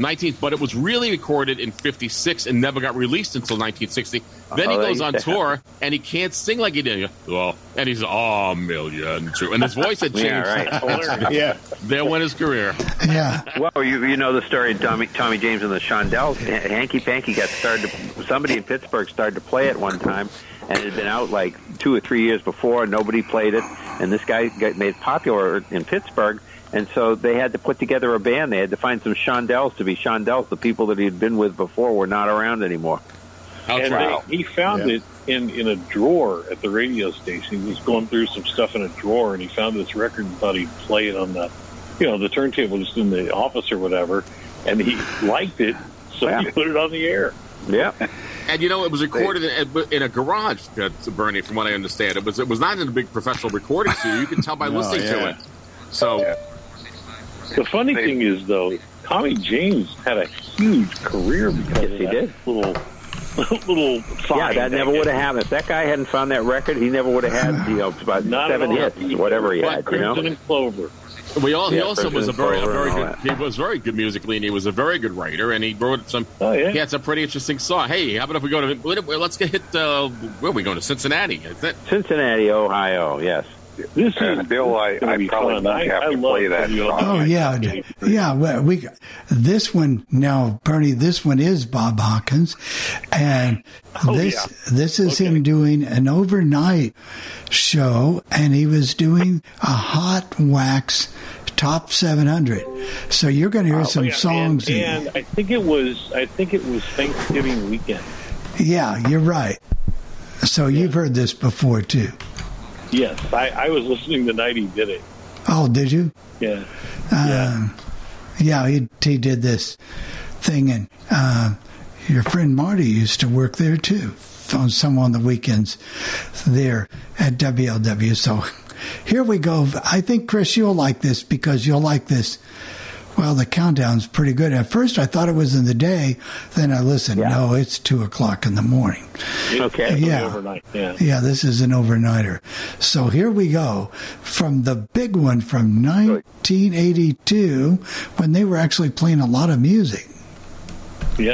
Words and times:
1960. 0.00 0.02
Now, 0.02 0.08
19, 0.10 0.36
but 0.40 0.52
it 0.52 0.60
was 0.60 0.74
really 0.74 1.10
recorded 1.10 1.60
in 1.60 1.70
56 1.70 2.46
and 2.46 2.60
never 2.60 2.80
got 2.80 2.94
released 2.96 3.36
until 3.36 3.56
1960. 3.56 4.22
Then 4.56 4.70
he 4.70 4.76
Oh, 4.76 4.80
goes 4.82 5.00
on 5.00 5.12
used 5.14 5.24
tour 5.26 5.62
and 5.80 5.92
he 5.94 5.98
can't 6.00 6.34
sing 6.34 6.58
like 6.58 6.74
he 6.74 6.82
did. 6.82 7.10
Well, 7.26 7.54
and 7.76 7.88
he's 7.88 8.02
a 8.02 8.54
million 8.56 9.32
two, 9.36 9.52
and 9.52 9.62
his 9.62 9.74
voice 9.74 10.00
had 10.00 10.14
changed. 10.14 10.30
Yeah, 10.30 11.16
right. 11.16 11.32
Yeah. 11.32 11.56
There 11.82 12.04
went 12.04 12.22
his 12.22 12.34
career. 12.34 12.74
Yeah. 13.06 13.42
Well, 13.58 13.84
you 13.84 14.04
you 14.04 14.16
know 14.16 14.32
the 14.32 14.42
story 14.42 14.72
of 14.72 14.80
Tommy 14.80 15.06
Tommy 15.06 15.38
James 15.38 15.62
and 15.62 15.70
the 15.70 15.78
Shondells. 15.80 16.36
Hanky 16.36 17.00
Panky 17.00 17.34
got 17.34 17.48
started. 17.48 17.90
To, 17.90 18.26
somebody 18.26 18.56
in 18.56 18.62
Pittsburgh 18.64 19.08
started 19.08 19.34
to 19.36 19.40
play 19.40 19.68
it 19.68 19.78
one 19.78 19.98
time, 19.98 20.28
and 20.68 20.78
it 20.78 20.84
had 20.84 20.94
been 20.96 21.06
out 21.06 21.30
like 21.30 21.56
two 21.78 21.94
or 21.94 22.00
three 22.00 22.22
years 22.22 22.42
before. 22.42 22.86
Nobody 22.86 23.22
played 23.22 23.54
it, 23.54 23.64
and 24.00 24.12
this 24.12 24.24
guy 24.24 24.48
got 24.48 24.76
made 24.76 24.94
popular 24.96 25.62
in 25.70 25.84
Pittsburgh. 25.84 26.40
And 26.72 26.86
so 26.94 27.14
they 27.16 27.34
had 27.34 27.52
to 27.52 27.58
put 27.58 27.78
together 27.78 28.14
a 28.14 28.20
band. 28.20 28.52
They 28.52 28.58
had 28.58 28.70
to 28.70 28.76
find 28.76 29.02
some 29.02 29.14
Shondells 29.14 29.76
to 29.78 29.84
be 29.84 29.96
Shondells. 29.96 30.48
The 30.48 30.56
people 30.56 30.86
that 30.86 30.98
he 30.98 31.04
had 31.04 31.18
been 31.18 31.36
with 31.36 31.56
before 31.56 31.92
were 31.96 32.06
not 32.06 32.28
around 32.28 32.62
anymore. 32.62 33.00
How 33.66 33.78
and 33.78 33.88
true. 33.88 34.18
they, 34.28 34.36
he 34.38 34.42
found 34.44 34.88
Yeah. 34.88 34.96
it 34.96 35.02
in, 35.26 35.50
in 35.50 35.66
a 35.68 35.76
drawer 35.76 36.44
at 36.50 36.60
the 36.62 36.70
radio 36.70 37.10
station. 37.10 37.62
He 37.62 37.68
was 37.68 37.78
going 37.80 38.06
through 38.06 38.26
some 38.26 38.44
stuff 38.46 38.74
in 38.76 38.82
a 38.82 38.88
drawer, 38.88 39.32
and 39.34 39.42
he 39.42 39.48
found 39.48 39.76
this 39.76 39.94
record 39.96 40.26
and 40.26 40.36
thought 40.38 40.54
he'd 40.56 40.70
play 40.80 41.08
it 41.08 41.16
on 41.16 41.32
the, 41.32 41.50
you 41.98 42.06
know, 42.06 42.18
the 42.18 42.28
turntable 42.28 42.78
just 42.78 42.96
in 42.96 43.10
the 43.10 43.32
office 43.34 43.70
or 43.72 43.78
whatever. 43.78 44.24
And 44.66 44.80
he 44.80 44.96
liked 45.26 45.60
it, 45.60 45.74
so 46.18 46.28
he 46.38 46.50
put 46.52 46.68
it 46.68 46.76
on 46.76 46.90
the 46.92 47.06
air. 47.06 47.34
Yeah. 47.68 47.92
And 48.48 48.62
you 48.62 48.68
know, 48.68 48.84
it 48.84 48.90
was 48.92 49.02
recorded 49.02 49.42
in, 49.44 49.92
in 49.92 50.02
a 50.02 50.08
garage, 50.08 50.60
uh, 50.78 50.88
Bernie, 51.10 51.40
from 51.40 51.56
what 51.56 51.66
I 51.66 51.72
understand. 51.72 52.16
It 52.16 52.24
was 52.24 52.38
it 52.38 52.48
was 52.48 52.58
not 52.60 52.78
in 52.78 52.88
a 52.88 52.90
big 52.90 53.12
professional 53.12 53.50
recording 53.50 53.92
studio. 53.94 54.20
You 54.20 54.26
can 54.26 54.40
tell 54.42 54.56
by 54.56 54.68
No, 54.70 54.78
listening 54.78 55.02
to 55.08 55.28
it. 55.30 55.36
So, 55.92 56.20
Yeah. 56.20 56.34
The 57.56 57.64
funny 57.64 57.94
thing 57.94 58.22
is, 58.22 58.46
though, 58.46 58.76
Tommy 59.04 59.34
James 59.34 59.94
had 60.04 60.18
a 60.18 60.26
huge 60.26 60.90
career 61.02 61.50
because 61.50 61.82
Yes, 61.82 61.84
of 61.92 61.98
he 61.98 62.04
that 62.06 62.12
did. 62.12 62.32
little 62.46 62.74
little. 63.66 64.02
Yeah, 64.36 64.52
that 64.54 64.72
never 64.72 64.90
would 64.90 65.06
have 65.06 65.16
happened. 65.16 65.42
If 65.44 65.50
that 65.50 65.66
guy 65.66 65.84
hadn't 65.84 66.06
found 66.06 66.30
that 66.30 66.42
record, 66.42 66.76
he 66.76 66.90
never 66.90 67.08
would 67.10 67.24
have 67.24 67.32
had, 67.32 67.68
you 67.68 67.76
know, 67.76 67.88
about 68.02 68.24
Not 68.24 68.50
seven 68.50 68.70
all. 68.70 68.76
hits, 68.76 69.14
whatever 69.14 69.52
he 69.52 69.62
But 69.62 69.84
had, 69.84 69.92
you 69.92 69.98
know? 69.98 70.14
And 70.14 70.46
Clover. 70.46 70.90
we 71.42 71.54
all 71.54 71.70
he 71.70 71.76
Yeah, 71.76 71.82
also 71.84 72.10
was 72.10 72.28
a 72.28 72.32
very 72.32 72.58
a 72.60 72.66
very 72.66 72.90
good 72.90 73.06
that. 73.08 73.18
he 73.20 73.30
was 73.30 73.56
very 73.56 73.78
good 73.78 73.94
musically, 73.94 74.36
and 74.36 74.44
he 74.44 74.50
was 74.50 74.66
a 74.66 74.72
very 74.72 74.98
good 74.98 75.12
writer, 75.12 75.52
and 75.52 75.62
he 75.64 75.74
wrote 75.74 76.08
some. 76.10 76.26
Oh 76.40 76.52
yeah. 76.52 76.70
He 76.70 76.78
had 76.78 76.90
some 76.90 77.02
pretty 77.02 77.22
interesting 77.22 77.58
song. 77.58 77.88
Hey, 77.88 78.16
how 78.16 78.24
about 78.24 78.36
if 78.36 78.42
we 78.42 78.50
go 78.50 78.60
to 78.74 79.18
let's 79.18 79.36
get 79.36 79.50
hit? 79.50 79.74
Uh, 79.74 80.08
where 80.08 80.50
are 80.50 80.52
we 80.54 80.62
going 80.62 80.76
to 80.76 80.82
Cincinnati? 80.82 81.36
Is 81.36 81.60
that, 81.60 81.76
Cincinnati, 81.88 82.50
Ohio, 82.50 83.18
yes. 83.18 83.46
This 83.94 84.16
And 84.18 84.40
is 84.42 84.46
Bill, 84.48 84.76
I, 84.76 84.98
gonna 84.98 85.12
I 85.12 85.26
probably 85.26 85.54
fun. 85.54 85.66
I- 85.66 85.84
have 85.86 86.02
I 86.02 86.06
to 86.06 86.16
love 86.16 86.20
play 86.20 86.46
that 86.48 86.68
song. 86.70 86.98
Oh 87.02 87.20
yeah, 87.24 87.58
yeah. 88.06 88.32
well, 88.34 88.62
We 88.62 88.86
this 89.30 89.74
one 89.74 90.06
now, 90.10 90.60
Bernie. 90.64 90.92
This 90.92 91.24
one 91.24 91.38
is 91.38 91.66
Bob 91.66 91.98
Hawkins, 92.00 92.56
and 93.12 93.62
Oh, 94.06 94.14
this 94.16 94.34
yeah. 94.34 94.76
this 94.76 94.98
is 95.00 95.14
Okay. 95.20 95.26
him 95.26 95.42
doing 95.42 95.82
an 95.84 96.06
overnight 96.08 96.94
show, 97.50 98.22
and 98.30 98.54
he 98.54 98.66
was 98.66 98.94
doing 98.94 99.42
a 99.62 99.66
hot 99.66 100.38
wax 100.38 101.12
top 101.56 101.90
seven 101.92 102.26
hundred. 102.26 102.64
So 103.10 103.28
you're 103.28 103.50
going 103.50 103.66
to 103.66 103.72
hear 103.74 103.84
some 103.84 104.04
Oh, 104.04 104.06
yeah, 104.06 104.14
songs. 104.14 104.68
and, 104.68 105.06
and 105.08 105.10
I 105.16 105.22
think 105.22 105.50
it 105.50 105.62
was 105.62 106.12
I 106.14 106.26
think 106.26 106.54
it 106.54 106.64
was 106.64 106.82
Thanksgiving 106.84 107.68
weekend. 107.70 108.02
yeah, 108.58 108.96
you're 109.08 109.20
right. 109.20 109.58
So 110.42 110.68
you've 110.68 110.94
heard 110.94 111.14
this 111.14 111.34
before 111.34 111.82
too. 111.82 112.08
Yes, 112.92 113.18
I, 113.32 113.50
I 113.50 113.68
was 113.68 113.84
listening 113.84 114.26
the 114.26 114.32
night 114.32 114.56
he 114.56 114.66
did 114.66 114.88
it. 114.88 115.00
Oh, 115.48 115.68
did 115.68 115.90
you? 115.92 116.12
Yeah, 116.40 116.64
Um, 117.12 117.74
yeah, 118.38 118.66
he, 118.68 118.88
he 119.02 119.18
did 119.18 119.42
this 119.42 119.76
thing, 120.40 120.70
and 120.70 120.88
uh, 121.10 121.54
your 122.08 122.22
friend 122.22 122.56
Marty 122.56 122.86
used 122.86 123.20
to 123.20 123.28
work 123.28 123.56
there 123.56 123.76
too 123.76 124.14
on 124.54 124.70
some 124.70 124.98
on 124.98 125.12
the 125.12 125.20
weekends 125.20 125.78
there 126.46 126.88
at 127.18 127.34
WLW. 127.34 128.16
So 128.16 128.42
here 129.04 129.22
we 129.22 129.38
go. 129.38 129.68
I 129.84 130.00
think 130.00 130.28
Chris, 130.28 130.56
you'll 130.56 130.74
like 130.74 131.00
this 131.00 131.22
because 131.22 131.66
you'll 131.66 131.80
like 131.80 132.06
this. 132.06 132.38
Well, 133.18 133.34
the 133.34 133.44
countdown's 133.46 134.06
pretty 134.06 134.32
good. 134.32 134.52
At 134.52 134.68
first, 134.68 134.98
I 134.98 135.06
thought 135.06 135.28
it 135.28 135.34
was 135.34 135.54
in 135.54 135.64
the 135.66 135.74
day. 135.74 136.16
Then 136.54 136.72
I 136.72 136.80
listened. 136.80 137.20
No, 137.20 137.54
it's 137.54 137.78
two 137.78 138.02
o'clock 138.02 138.46
in 138.46 138.54
the 138.54 138.62
morning. 138.62 139.04
Okay. 139.52 139.96
Yeah. 139.98 140.24
Overnight. 140.24 140.64
Yeah. 140.72 140.96
Yeah, 140.98 141.20
this 141.20 141.44
is 141.44 141.60
an 141.60 141.70
overnighter. 141.70 142.40
So 142.80 143.08
here 143.08 143.30
we 143.30 143.50
go 143.50 143.90
from 144.22 144.62
the 144.62 144.74
big 144.76 145.16
one 145.16 145.40
from 145.42 145.82
1982 145.82 147.74
when 148.16 148.32
they 148.32 148.44
were 148.44 148.56
actually 148.56 148.90
playing 148.90 149.20
a 149.20 149.26
lot 149.26 149.50
of 149.50 149.60
music. 149.60 150.08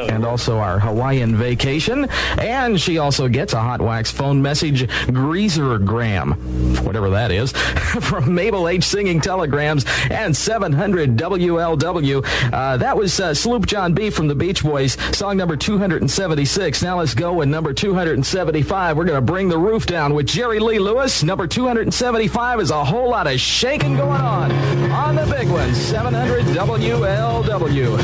And 0.08 0.24
also 0.24 0.58
our 0.58 0.78
Hawaiian 0.78 1.36
vacation. 1.36 2.08
And 2.38 2.80
she 2.80 2.98
also 2.98 3.28
gets 3.28 3.52
a 3.52 3.60
Hot 3.60 3.80
Wax 3.80 4.10
phone 4.10 4.42
message 4.42 4.88
greasergram, 5.06 6.36
whatever 6.84 7.10
that 7.10 7.30
is, 7.30 7.52
from 8.00 8.34
Mabel 8.34 8.68
H. 8.68 8.84
Singing 8.84 9.20
Telegrams 9.20 9.84
and 10.10 10.36
700 10.36 11.16
WLW. 11.16 12.52
Uh, 12.52 12.76
that 12.76 12.96
was 12.96 13.18
uh, 13.20 13.34
Sloop 13.34 13.66
John 13.66 13.94
B. 13.94 14.10
from 14.10 14.28
the 14.28 14.34
Beach 14.34 14.62
Boys, 14.62 14.96
song 15.16 15.36
number 15.36 15.56
276. 15.56 16.82
Now 16.82 16.98
let's 16.98 17.14
go 17.14 17.32
with 17.34 17.48
number 17.48 17.72
275. 17.72 18.96
We're 18.96 19.04
going 19.04 19.16
to 19.16 19.20
bring 19.20 19.48
the 19.48 19.58
roof 19.58 19.86
down 19.86 20.14
with 20.14 20.26
Jerry 20.26 20.58
Lee 20.58 20.78
Lewis. 20.78 21.22
Number 21.22 21.46
275 21.46 22.60
is 22.60 22.70
a 22.70 22.84
whole 22.84 23.10
lot 23.10 23.26
of 23.26 23.40
shaking 23.40 23.96
going 23.96 24.20
on 24.20 24.52
on 24.90 25.14
the 25.14 25.26
big 25.26 25.48
one, 25.48 25.74
700 25.74 26.44
WLW. 26.46 27.96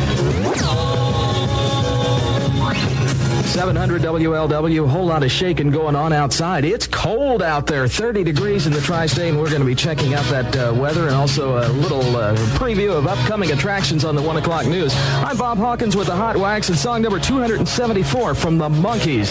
700 3.42 4.02
WLW, 4.02 4.88
whole 4.88 5.06
lot 5.06 5.22
of 5.22 5.30
shaking 5.30 5.70
going 5.70 5.94
on 5.96 6.12
outside. 6.12 6.64
It's 6.64 6.86
cold 6.86 7.42
out 7.42 7.66
there, 7.66 7.86
30 7.88 8.24
degrees 8.24 8.66
in 8.66 8.72
the 8.72 8.80
tri-state, 8.80 9.30
and 9.30 9.38
we're 9.38 9.50
going 9.50 9.60
to 9.60 9.66
be 9.66 9.74
checking 9.74 10.14
out 10.14 10.24
that 10.26 10.56
uh, 10.56 10.72
weather 10.74 11.06
and 11.06 11.14
also 11.14 11.58
a 11.58 11.68
little 11.68 12.16
uh, 12.16 12.34
preview 12.56 12.96
of 12.96 13.06
upcoming 13.06 13.52
attractions 13.52 14.04
on 14.04 14.14
the 14.16 14.22
1 14.22 14.36
o'clock 14.38 14.66
news. 14.66 14.94
I'm 14.96 15.36
Bob 15.36 15.58
Hawkins 15.58 15.96
with 15.96 16.06
the 16.06 16.16
Hot 16.16 16.36
Wax 16.36 16.68
and 16.68 16.78
song 16.78 17.02
number 17.02 17.18
274 17.18 18.34
from 18.34 18.58
the 18.58 18.68
Monkees. 18.68 19.30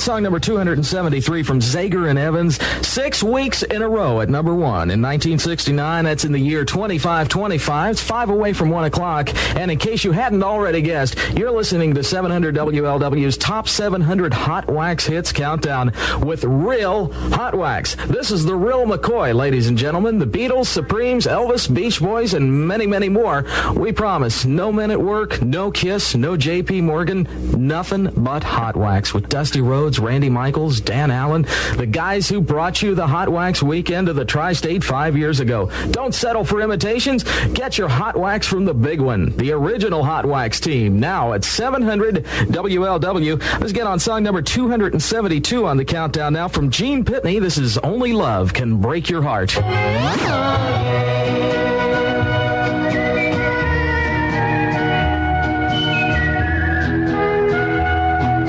Song 0.00 0.22
number 0.22 0.38
273 0.38 1.42
from 1.42 1.60
Zager 1.60 2.08
and 2.08 2.18
Evans. 2.18 2.60
Six 2.86 3.22
weeks 3.22 3.62
in 3.62 3.82
a 3.82 3.88
row 3.88 4.20
at 4.20 4.28
number 4.28 4.54
one. 4.54 4.90
In 4.90 5.02
1969, 5.02 6.04
that's 6.04 6.24
in 6.24 6.32
the 6.32 6.38
year 6.38 6.64
2525. 6.64 7.90
It's 7.92 8.00
five 8.00 8.30
away 8.30 8.52
from 8.52 8.70
one 8.70 8.84
o'clock. 8.84 9.30
And 9.56 9.70
in 9.70 9.78
case 9.78 10.04
you 10.04 10.12
hadn't 10.12 10.42
already 10.42 10.82
guessed, 10.82 11.16
you're 11.36 11.50
listening 11.50 11.94
to 11.94 12.02
700 12.02 12.54
WLW's 12.54 13.36
top 13.36 13.68
700 13.68 14.32
Hot 14.32 14.66
Wax 14.68 15.06
Hits 15.06 15.32
Countdown 15.32 15.92
with 16.20 16.44
real 16.44 17.12
Hot 17.32 17.54
Wax. 17.54 17.96
This 18.06 18.30
is 18.30 18.44
the 18.44 18.54
real 18.54 18.86
McCoy, 18.86 19.34
ladies 19.34 19.68
and 19.68 19.76
gentlemen. 19.76 20.18
The 20.18 20.26
Beatles, 20.26 20.66
Supremes, 20.66 21.26
Elvis, 21.26 21.72
Beach 21.72 22.00
Boys, 22.00 22.34
and 22.34 22.66
many, 22.66 22.86
many 22.86 23.08
more. 23.08 23.44
We 23.74 23.92
promise 23.92 24.44
no 24.44 24.72
Men 24.72 24.90
at 24.90 25.00
Work, 25.00 25.42
no 25.42 25.70
Kiss, 25.70 26.14
no 26.14 26.36
JP 26.36 26.82
Morgan, 26.82 27.28
nothing 27.56 28.10
but 28.16 28.42
Hot 28.44 28.76
Wax 28.76 29.12
with 29.12 29.28
Dusty 29.28 29.60
Rhodes, 29.86 30.00
Randy 30.00 30.28
Michaels, 30.28 30.80
Dan 30.80 31.12
Allen, 31.12 31.46
the 31.76 31.86
guys 31.86 32.28
who 32.28 32.40
brought 32.40 32.82
you 32.82 32.96
the 32.96 33.06
Hot 33.06 33.28
Wax 33.28 33.62
weekend 33.62 34.08
of 34.08 34.16
the 34.16 34.24
Tri 34.24 34.52
State 34.52 34.82
five 34.82 35.16
years 35.16 35.38
ago. 35.38 35.70
Don't 35.92 36.12
settle 36.12 36.44
for 36.44 36.60
imitations. 36.60 37.22
Get 37.52 37.78
your 37.78 37.86
Hot 37.86 38.16
Wax 38.16 38.48
from 38.48 38.64
the 38.64 38.74
big 38.74 39.00
one, 39.00 39.30
the 39.36 39.52
original 39.52 40.02
Hot 40.02 40.26
Wax 40.26 40.58
team. 40.58 40.98
Now 40.98 41.34
at 41.34 41.44
700 41.44 42.24
WLW. 42.24 43.60
Let's 43.60 43.72
get 43.72 43.86
on 43.86 44.00
song 44.00 44.24
number 44.24 44.42
272 44.42 45.64
on 45.64 45.76
the 45.76 45.84
countdown 45.84 46.32
now 46.32 46.48
from 46.48 46.68
Gene 46.68 47.04
Pitney. 47.04 47.40
This 47.40 47.56
is 47.56 47.78
Only 47.78 48.12
Love 48.12 48.52
Can 48.54 48.80
Break 48.80 49.08
Your 49.08 49.22
Heart. 49.22 49.56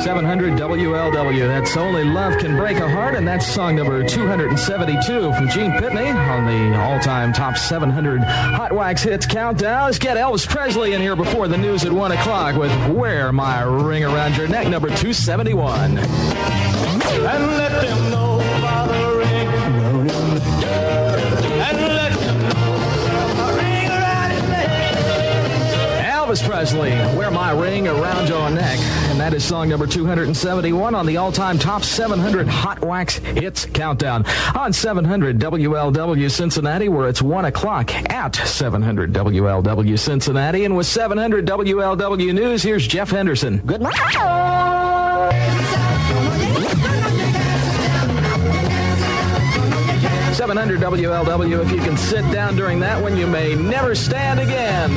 700 0.08 0.54
WLW. 0.54 1.48
That's 1.50 1.76
Only 1.76 2.06
Love 2.06 2.38
Can 2.40 2.56
Break 2.56 2.78
a 2.78 2.90
Heart, 2.90 3.16
and 3.16 3.28
that's 3.28 3.46
song 3.46 3.76
number 3.76 4.06
272 4.06 5.34
from 5.34 5.50
Gene 5.50 5.72
Pitney 5.72 6.16
on 6.16 6.46
the 6.46 6.80
all 6.80 6.98
time 7.02 7.34
top 7.34 7.58
700 7.58 8.24
Hot 8.24 8.72
Wax 8.72 9.04
Hits 9.04 9.26
Countdown. 9.26 9.88
Let's 9.88 10.00
get 10.00 10.16
Elvis 10.16 10.48
Presley 10.48 10.94
in 10.94 11.02
here 11.02 11.18
before 11.18 11.50
the 11.50 11.58
news 11.58 11.84
at 11.84 11.92
1 11.92 12.14
o'clock 12.14 12.56
with 12.56 12.72
Wear 12.90 13.34
My 13.34 13.64
Ring 13.64 14.06
Around 14.06 14.38
Your 14.38 14.48
Neck, 14.48 14.70
number 14.70 14.88
271. 14.88 15.98
And 15.98 16.08
let 17.58 17.82
them 17.82 18.10
know 18.10 18.37
Presley, 26.68 26.92
Wear 27.18 27.32
My 27.32 27.52
Ring 27.52 27.88
Around 27.88 28.28
Your 28.28 28.50
Neck. 28.50 28.78
And 29.10 29.18
that 29.22 29.34
is 29.34 29.46
song 29.46 29.70
number 29.70 29.88
271 29.88 30.96
on 30.96 31.06
the 31.06 31.16
all 31.16 31.32
time 31.32 31.58
top 31.58 31.82
700 31.82 32.46
Hot 32.46 32.82
Wax 32.82 33.20
Hits 33.20 33.66
Countdown. 33.68 34.26
On 34.54 34.74
700 34.74 35.40
WLW 35.40 36.30
Cincinnati, 36.30 36.90
where 36.90 37.08
it's 37.08 37.22
1 37.22 37.46
o'clock 37.46 37.94
at 38.12 38.36
700 38.36 39.14
WLW 39.14 39.98
Cincinnati. 39.98 40.66
And 40.66 40.76
with 40.76 40.88
700 40.88 41.46
WLW 41.46 42.34
News, 42.34 42.64
here's 42.64 42.86
Jeff 42.86 43.12
Henderson. 43.12 43.60
Good 43.60 43.82
night. 43.82 44.68
700 50.38 50.80
WLW. 50.80 51.66
If 51.66 51.72
you 51.72 51.80
can 51.80 51.98
sit 51.98 52.22
down 52.32 52.56
during 52.56 52.80
that 52.82 53.02
one, 53.02 53.18
you 53.18 53.26
may 53.26 53.56
never 53.56 53.96
stand 53.96 54.40
again. 54.40 54.92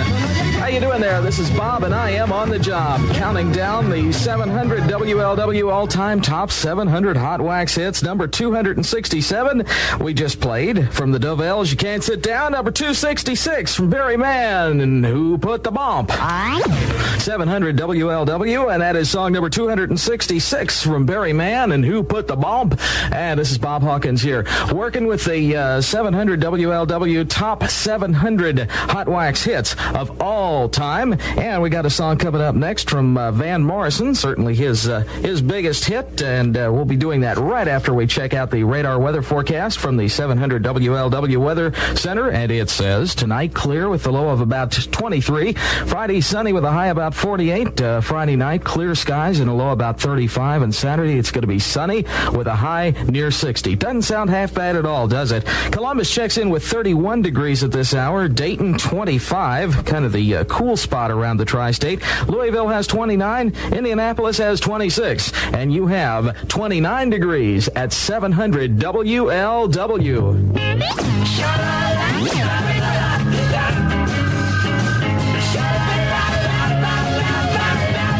You 0.70 0.78
doing 0.78 1.00
there? 1.00 1.20
This 1.20 1.40
is 1.40 1.50
Bob, 1.50 1.82
and 1.82 1.92
I 1.92 2.10
am 2.10 2.32
on 2.32 2.48
the 2.48 2.58
job, 2.58 3.00
counting 3.14 3.50
down 3.50 3.90
the 3.90 4.12
700 4.12 4.84
WLW 4.84 5.72
all-time 5.72 6.20
top 6.20 6.52
700 6.52 7.16
Hot 7.16 7.40
Wax 7.40 7.74
hits. 7.74 8.04
Number 8.04 8.28
267, 8.28 9.66
we 10.00 10.14
just 10.14 10.40
played 10.40 10.92
from 10.92 11.10
the 11.10 11.18
Dovells. 11.18 11.72
You 11.72 11.76
can't 11.76 12.04
sit 12.04 12.22
down. 12.22 12.52
Number 12.52 12.70
266 12.70 13.74
from 13.74 13.90
Barry 13.90 14.16
Mann, 14.16 14.80
and 14.80 15.04
who 15.04 15.38
put 15.38 15.64
the 15.64 15.72
bump? 15.72 16.12
700 16.12 17.76
WLW, 17.76 18.72
and 18.72 18.80
that 18.80 18.94
is 18.94 19.10
song 19.10 19.32
number 19.32 19.50
266 19.50 20.82
from 20.82 21.04
Barry 21.04 21.32
Mann, 21.32 21.72
and 21.72 21.84
who 21.84 22.04
put 22.04 22.28
the 22.28 22.36
bump? 22.36 22.80
And 23.12 23.40
this 23.40 23.50
is 23.50 23.58
Bob 23.58 23.82
Hawkins 23.82 24.22
here, 24.22 24.46
working 24.72 25.06
with 25.08 25.24
the 25.24 25.56
uh, 25.56 25.80
700 25.80 26.40
WLW 26.40 27.28
top 27.28 27.64
700 27.64 28.70
Hot 28.70 29.08
Wax 29.08 29.42
hits 29.42 29.74
of 29.94 30.22
all 30.22 30.59
time. 30.68 31.18
And 31.38 31.62
we 31.62 31.70
got 31.70 31.86
a 31.86 31.90
song 31.90 32.18
coming 32.18 32.40
up 32.40 32.54
next 32.54 32.90
from 32.90 33.16
uh, 33.16 33.32
Van 33.32 33.62
Morrison, 33.62 34.14
certainly 34.14 34.54
his 34.54 34.88
uh, 34.88 35.00
his 35.00 35.40
biggest 35.40 35.84
hit, 35.84 36.22
and 36.22 36.56
uh, 36.56 36.70
we'll 36.72 36.84
be 36.84 36.96
doing 36.96 37.20
that 37.22 37.38
right 37.38 37.68
after 37.68 37.94
we 37.94 38.06
check 38.06 38.34
out 38.34 38.50
the 38.50 38.64
radar 38.64 38.98
weather 38.98 39.22
forecast 39.22 39.78
from 39.78 39.96
the 39.96 40.08
700 40.08 40.62
WLW 40.62 41.36
Weather 41.38 41.72
Center. 41.96 42.30
And 42.30 42.50
it 42.50 42.70
says 42.70 43.14
tonight 43.14 43.54
clear 43.54 43.88
with 43.88 44.06
a 44.06 44.10
low 44.10 44.28
of 44.28 44.40
about 44.40 44.72
23, 44.72 45.52
Friday 45.52 46.20
sunny 46.20 46.52
with 46.52 46.64
a 46.64 46.70
high 46.70 46.88
about 46.88 47.14
48, 47.14 47.80
uh, 47.80 48.00
Friday 48.00 48.36
night 48.36 48.64
clear 48.64 48.94
skies 48.94 49.40
and 49.40 49.50
a 49.50 49.54
low 49.54 49.70
about 49.70 50.00
35, 50.00 50.62
and 50.62 50.74
Saturday 50.74 51.18
it's 51.18 51.30
going 51.30 51.42
to 51.42 51.48
be 51.48 51.58
sunny 51.58 52.04
with 52.32 52.46
a 52.46 52.56
high 52.56 52.90
near 53.08 53.30
60. 53.30 53.76
Doesn't 53.76 54.02
sound 54.02 54.30
half 54.30 54.54
bad 54.54 54.76
at 54.76 54.86
all, 54.86 55.08
does 55.08 55.32
it? 55.32 55.44
Columbus 55.70 56.12
checks 56.12 56.38
in 56.38 56.50
with 56.50 56.64
31 56.66 57.22
degrees 57.22 57.62
at 57.64 57.72
this 57.72 57.94
hour, 57.94 58.28
Dayton 58.28 58.78
25, 58.78 59.84
kind 59.84 60.04
of 60.04 60.12
the 60.12 60.34
uh, 60.40 60.44
cool 60.44 60.76
spot 60.76 61.10
around 61.10 61.36
the 61.36 61.44
tri-state. 61.44 62.02
Louisville 62.26 62.68
has 62.68 62.86
29, 62.86 63.54
Indianapolis 63.72 64.38
has 64.38 64.60
26, 64.60 65.32
and 65.54 65.72
you 65.72 65.86
have 65.86 66.48
29 66.48 67.10
degrees 67.10 67.68
at 67.76 67.92
700 67.92 68.78
WLW. 68.78 70.30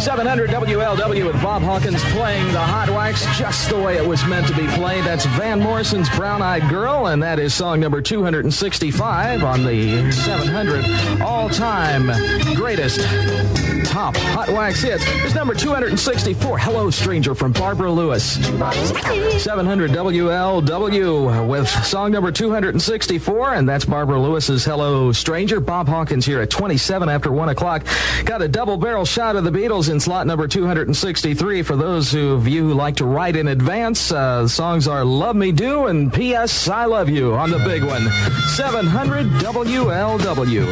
700 0.01 0.49
WLW 0.49 1.27
with 1.27 1.43
Bob 1.43 1.61
Hawkins 1.61 2.03
playing 2.05 2.47
the 2.53 2.59
Hot 2.59 2.89
Wax 2.89 3.27
just 3.37 3.69
the 3.69 3.79
way 3.79 3.99
it 3.99 4.07
was 4.07 4.25
meant 4.25 4.47
to 4.47 4.57
be 4.57 4.67
played. 4.69 5.05
That's 5.05 5.27
Van 5.27 5.61
Morrison's 5.61 6.09
Brown 6.17 6.41
Eyed 6.41 6.71
Girl, 6.71 7.09
and 7.09 7.23
that 7.23 7.39
is 7.39 7.53
song 7.53 7.81
number 7.81 8.01
265 8.01 9.45
on 9.45 9.63
the 9.63 10.11
700 10.11 11.21
all 11.21 11.51
time 11.51 12.07
greatest 12.55 13.01
top 13.91 14.17
Hot 14.17 14.49
Wax 14.51 14.81
hits. 14.81 15.03
Here's 15.03 15.35
number 15.35 15.53
264, 15.53 16.59
Hello 16.59 16.91
Stranger 16.91 17.35
from 17.35 17.53
Barbara 17.53 17.91
Lewis. 17.91 18.35
700 19.43 19.91
WLW 19.91 21.47
with 21.49 21.69
song 21.69 22.13
number 22.13 22.31
264, 22.31 23.55
and 23.55 23.69
that's 23.69 23.85
Barbara 23.85 24.19
Lewis's 24.19 24.65
Hello 24.65 25.11
Stranger. 25.13 25.61
Bob 25.61 25.89
Hawkins 25.89 26.25
here 26.25 26.41
at 26.41 26.51
27 26.51 27.09
after 27.09 27.33
1 27.33 27.49
o'clock. 27.49 27.85
Got 28.25 28.43
a 28.43 28.49
double 28.49 28.77
barrel 28.77 29.05
shot 29.05 29.35
of 29.35 29.43
the 29.43 29.51
Beatles 29.51 29.90
in 29.91 30.01
slot 30.01 30.27
number 30.27 30.49
263. 30.49 31.63
For 31.63 31.77
those 31.77 32.15
of 32.15 32.49
you 32.49 32.63
who 32.63 32.75
like 32.75 32.97
to 32.97 33.05
write 33.05 33.37
in 33.37 33.49
advance, 33.49 34.11
uh, 34.13 34.49
songs 34.49 34.89
are 34.89 35.05
Love 35.05 35.37
Me 35.37 35.53
Do 35.53 35.87
and 35.87 36.13
P.S. 36.13 36.69
I 36.69 36.87
Love 36.87 37.11
You 37.11 37.35
on 37.35 37.51
the 37.51 37.59
big 37.59 37.85
one. 37.85 38.09
700 38.49 39.27
WLW. 39.27 40.67